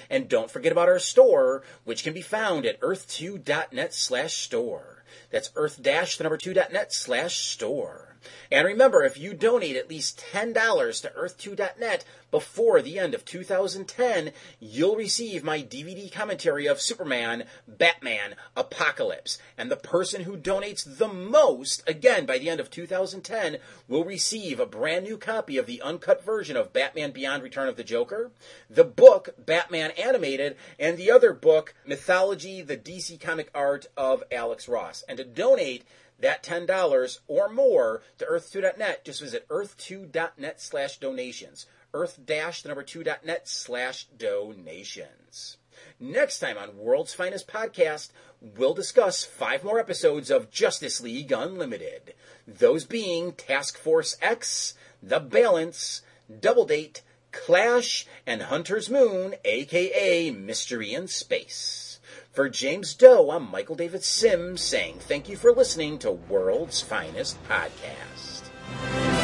And 0.08 0.28
don't 0.28 0.50
forget 0.52 0.70
about 0.70 0.88
our 0.88 1.00
store, 1.00 1.64
which 1.82 2.04
can 2.04 2.14
be 2.14 2.22
found 2.22 2.64
at 2.64 2.80
earth2.net 2.80 3.92
slash 3.92 4.34
store. 4.34 5.02
That's 5.30 5.50
earth 5.56 5.82
dash 5.82 6.18
the 6.18 6.22
number 6.22 6.36
two 6.36 6.54
dot 6.54 6.72
net 6.72 6.92
slash 6.92 7.38
store. 7.38 8.05
And 8.50 8.66
remember, 8.66 9.04
if 9.04 9.18
you 9.18 9.34
donate 9.34 9.76
at 9.76 9.90
least 9.90 10.22
$10 10.32 10.54
to 11.02 11.08
earth2.net 11.10 12.04
before 12.30 12.82
the 12.82 12.98
end 12.98 13.14
of 13.14 13.24
2010, 13.24 14.32
you'll 14.60 14.96
receive 14.96 15.44
my 15.44 15.62
DVD 15.62 16.10
commentary 16.12 16.66
of 16.66 16.80
Superman, 16.80 17.44
Batman, 17.66 18.34
Apocalypse. 18.56 19.38
And 19.56 19.70
the 19.70 19.76
person 19.76 20.22
who 20.22 20.36
donates 20.36 20.98
the 20.98 21.08
most, 21.08 21.82
again, 21.88 22.26
by 22.26 22.38
the 22.38 22.50
end 22.50 22.60
of 22.60 22.70
2010, 22.70 23.58
will 23.88 24.04
receive 24.04 24.58
a 24.58 24.66
brand 24.66 25.04
new 25.04 25.16
copy 25.16 25.56
of 25.56 25.66
the 25.66 25.80
uncut 25.80 26.24
version 26.24 26.56
of 26.56 26.72
Batman 26.72 27.12
Beyond 27.12 27.42
Return 27.42 27.68
of 27.68 27.76
the 27.76 27.84
Joker, 27.84 28.30
the 28.68 28.84
book, 28.84 29.30
Batman 29.38 29.92
Animated, 29.92 30.56
and 30.78 30.96
the 30.96 31.10
other 31.10 31.32
book, 31.32 31.74
Mythology, 31.86 32.60
the 32.60 32.76
DC 32.76 33.20
comic 33.20 33.50
art 33.54 33.86
of 33.96 34.22
Alex 34.30 34.68
Ross. 34.68 35.04
And 35.08 35.18
to 35.18 35.24
donate, 35.24 35.84
that 36.20 36.42
$10 36.42 37.18
or 37.28 37.48
more 37.48 38.02
to 38.18 38.24
earth2.net, 38.24 39.04
just 39.04 39.20
visit 39.20 39.48
earth2.net 39.48 40.60
slash 40.60 40.98
donations. 40.98 41.66
Earth 41.94 42.18
dash 42.24 42.62
the 42.62 42.68
number 42.68 42.82
2.net 42.82 43.48
slash 43.48 44.06
donations. 44.16 45.56
Next 45.98 46.40
time 46.40 46.58
on 46.58 46.76
World's 46.76 47.14
Finest 47.14 47.48
Podcast, 47.48 48.10
we'll 48.40 48.74
discuss 48.74 49.24
five 49.24 49.64
more 49.64 49.78
episodes 49.78 50.30
of 50.30 50.50
Justice 50.50 51.00
League 51.00 51.32
Unlimited. 51.32 52.14
Those 52.46 52.84
being 52.84 53.32
Task 53.32 53.78
Force 53.78 54.16
X, 54.20 54.74
The 55.02 55.20
Balance, 55.20 56.02
Double 56.40 56.64
Date, 56.64 57.02
Clash, 57.32 58.06
and 58.26 58.42
Hunter's 58.42 58.90
Moon, 58.90 59.34
aka 59.44 60.30
Mystery 60.30 60.92
in 60.92 61.08
Space. 61.08 61.85
For 62.36 62.50
James 62.50 62.92
Doe, 62.92 63.30
I'm 63.30 63.50
Michael 63.50 63.76
David 63.76 64.04
Sims 64.04 64.60
saying 64.60 64.96
thank 64.98 65.26
you 65.26 65.38
for 65.38 65.52
listening 65.52 65.98
to 66.00 66.10
World's 66.10 66.82
Finest 66.82 67.42
Podcast. 67.44 69.15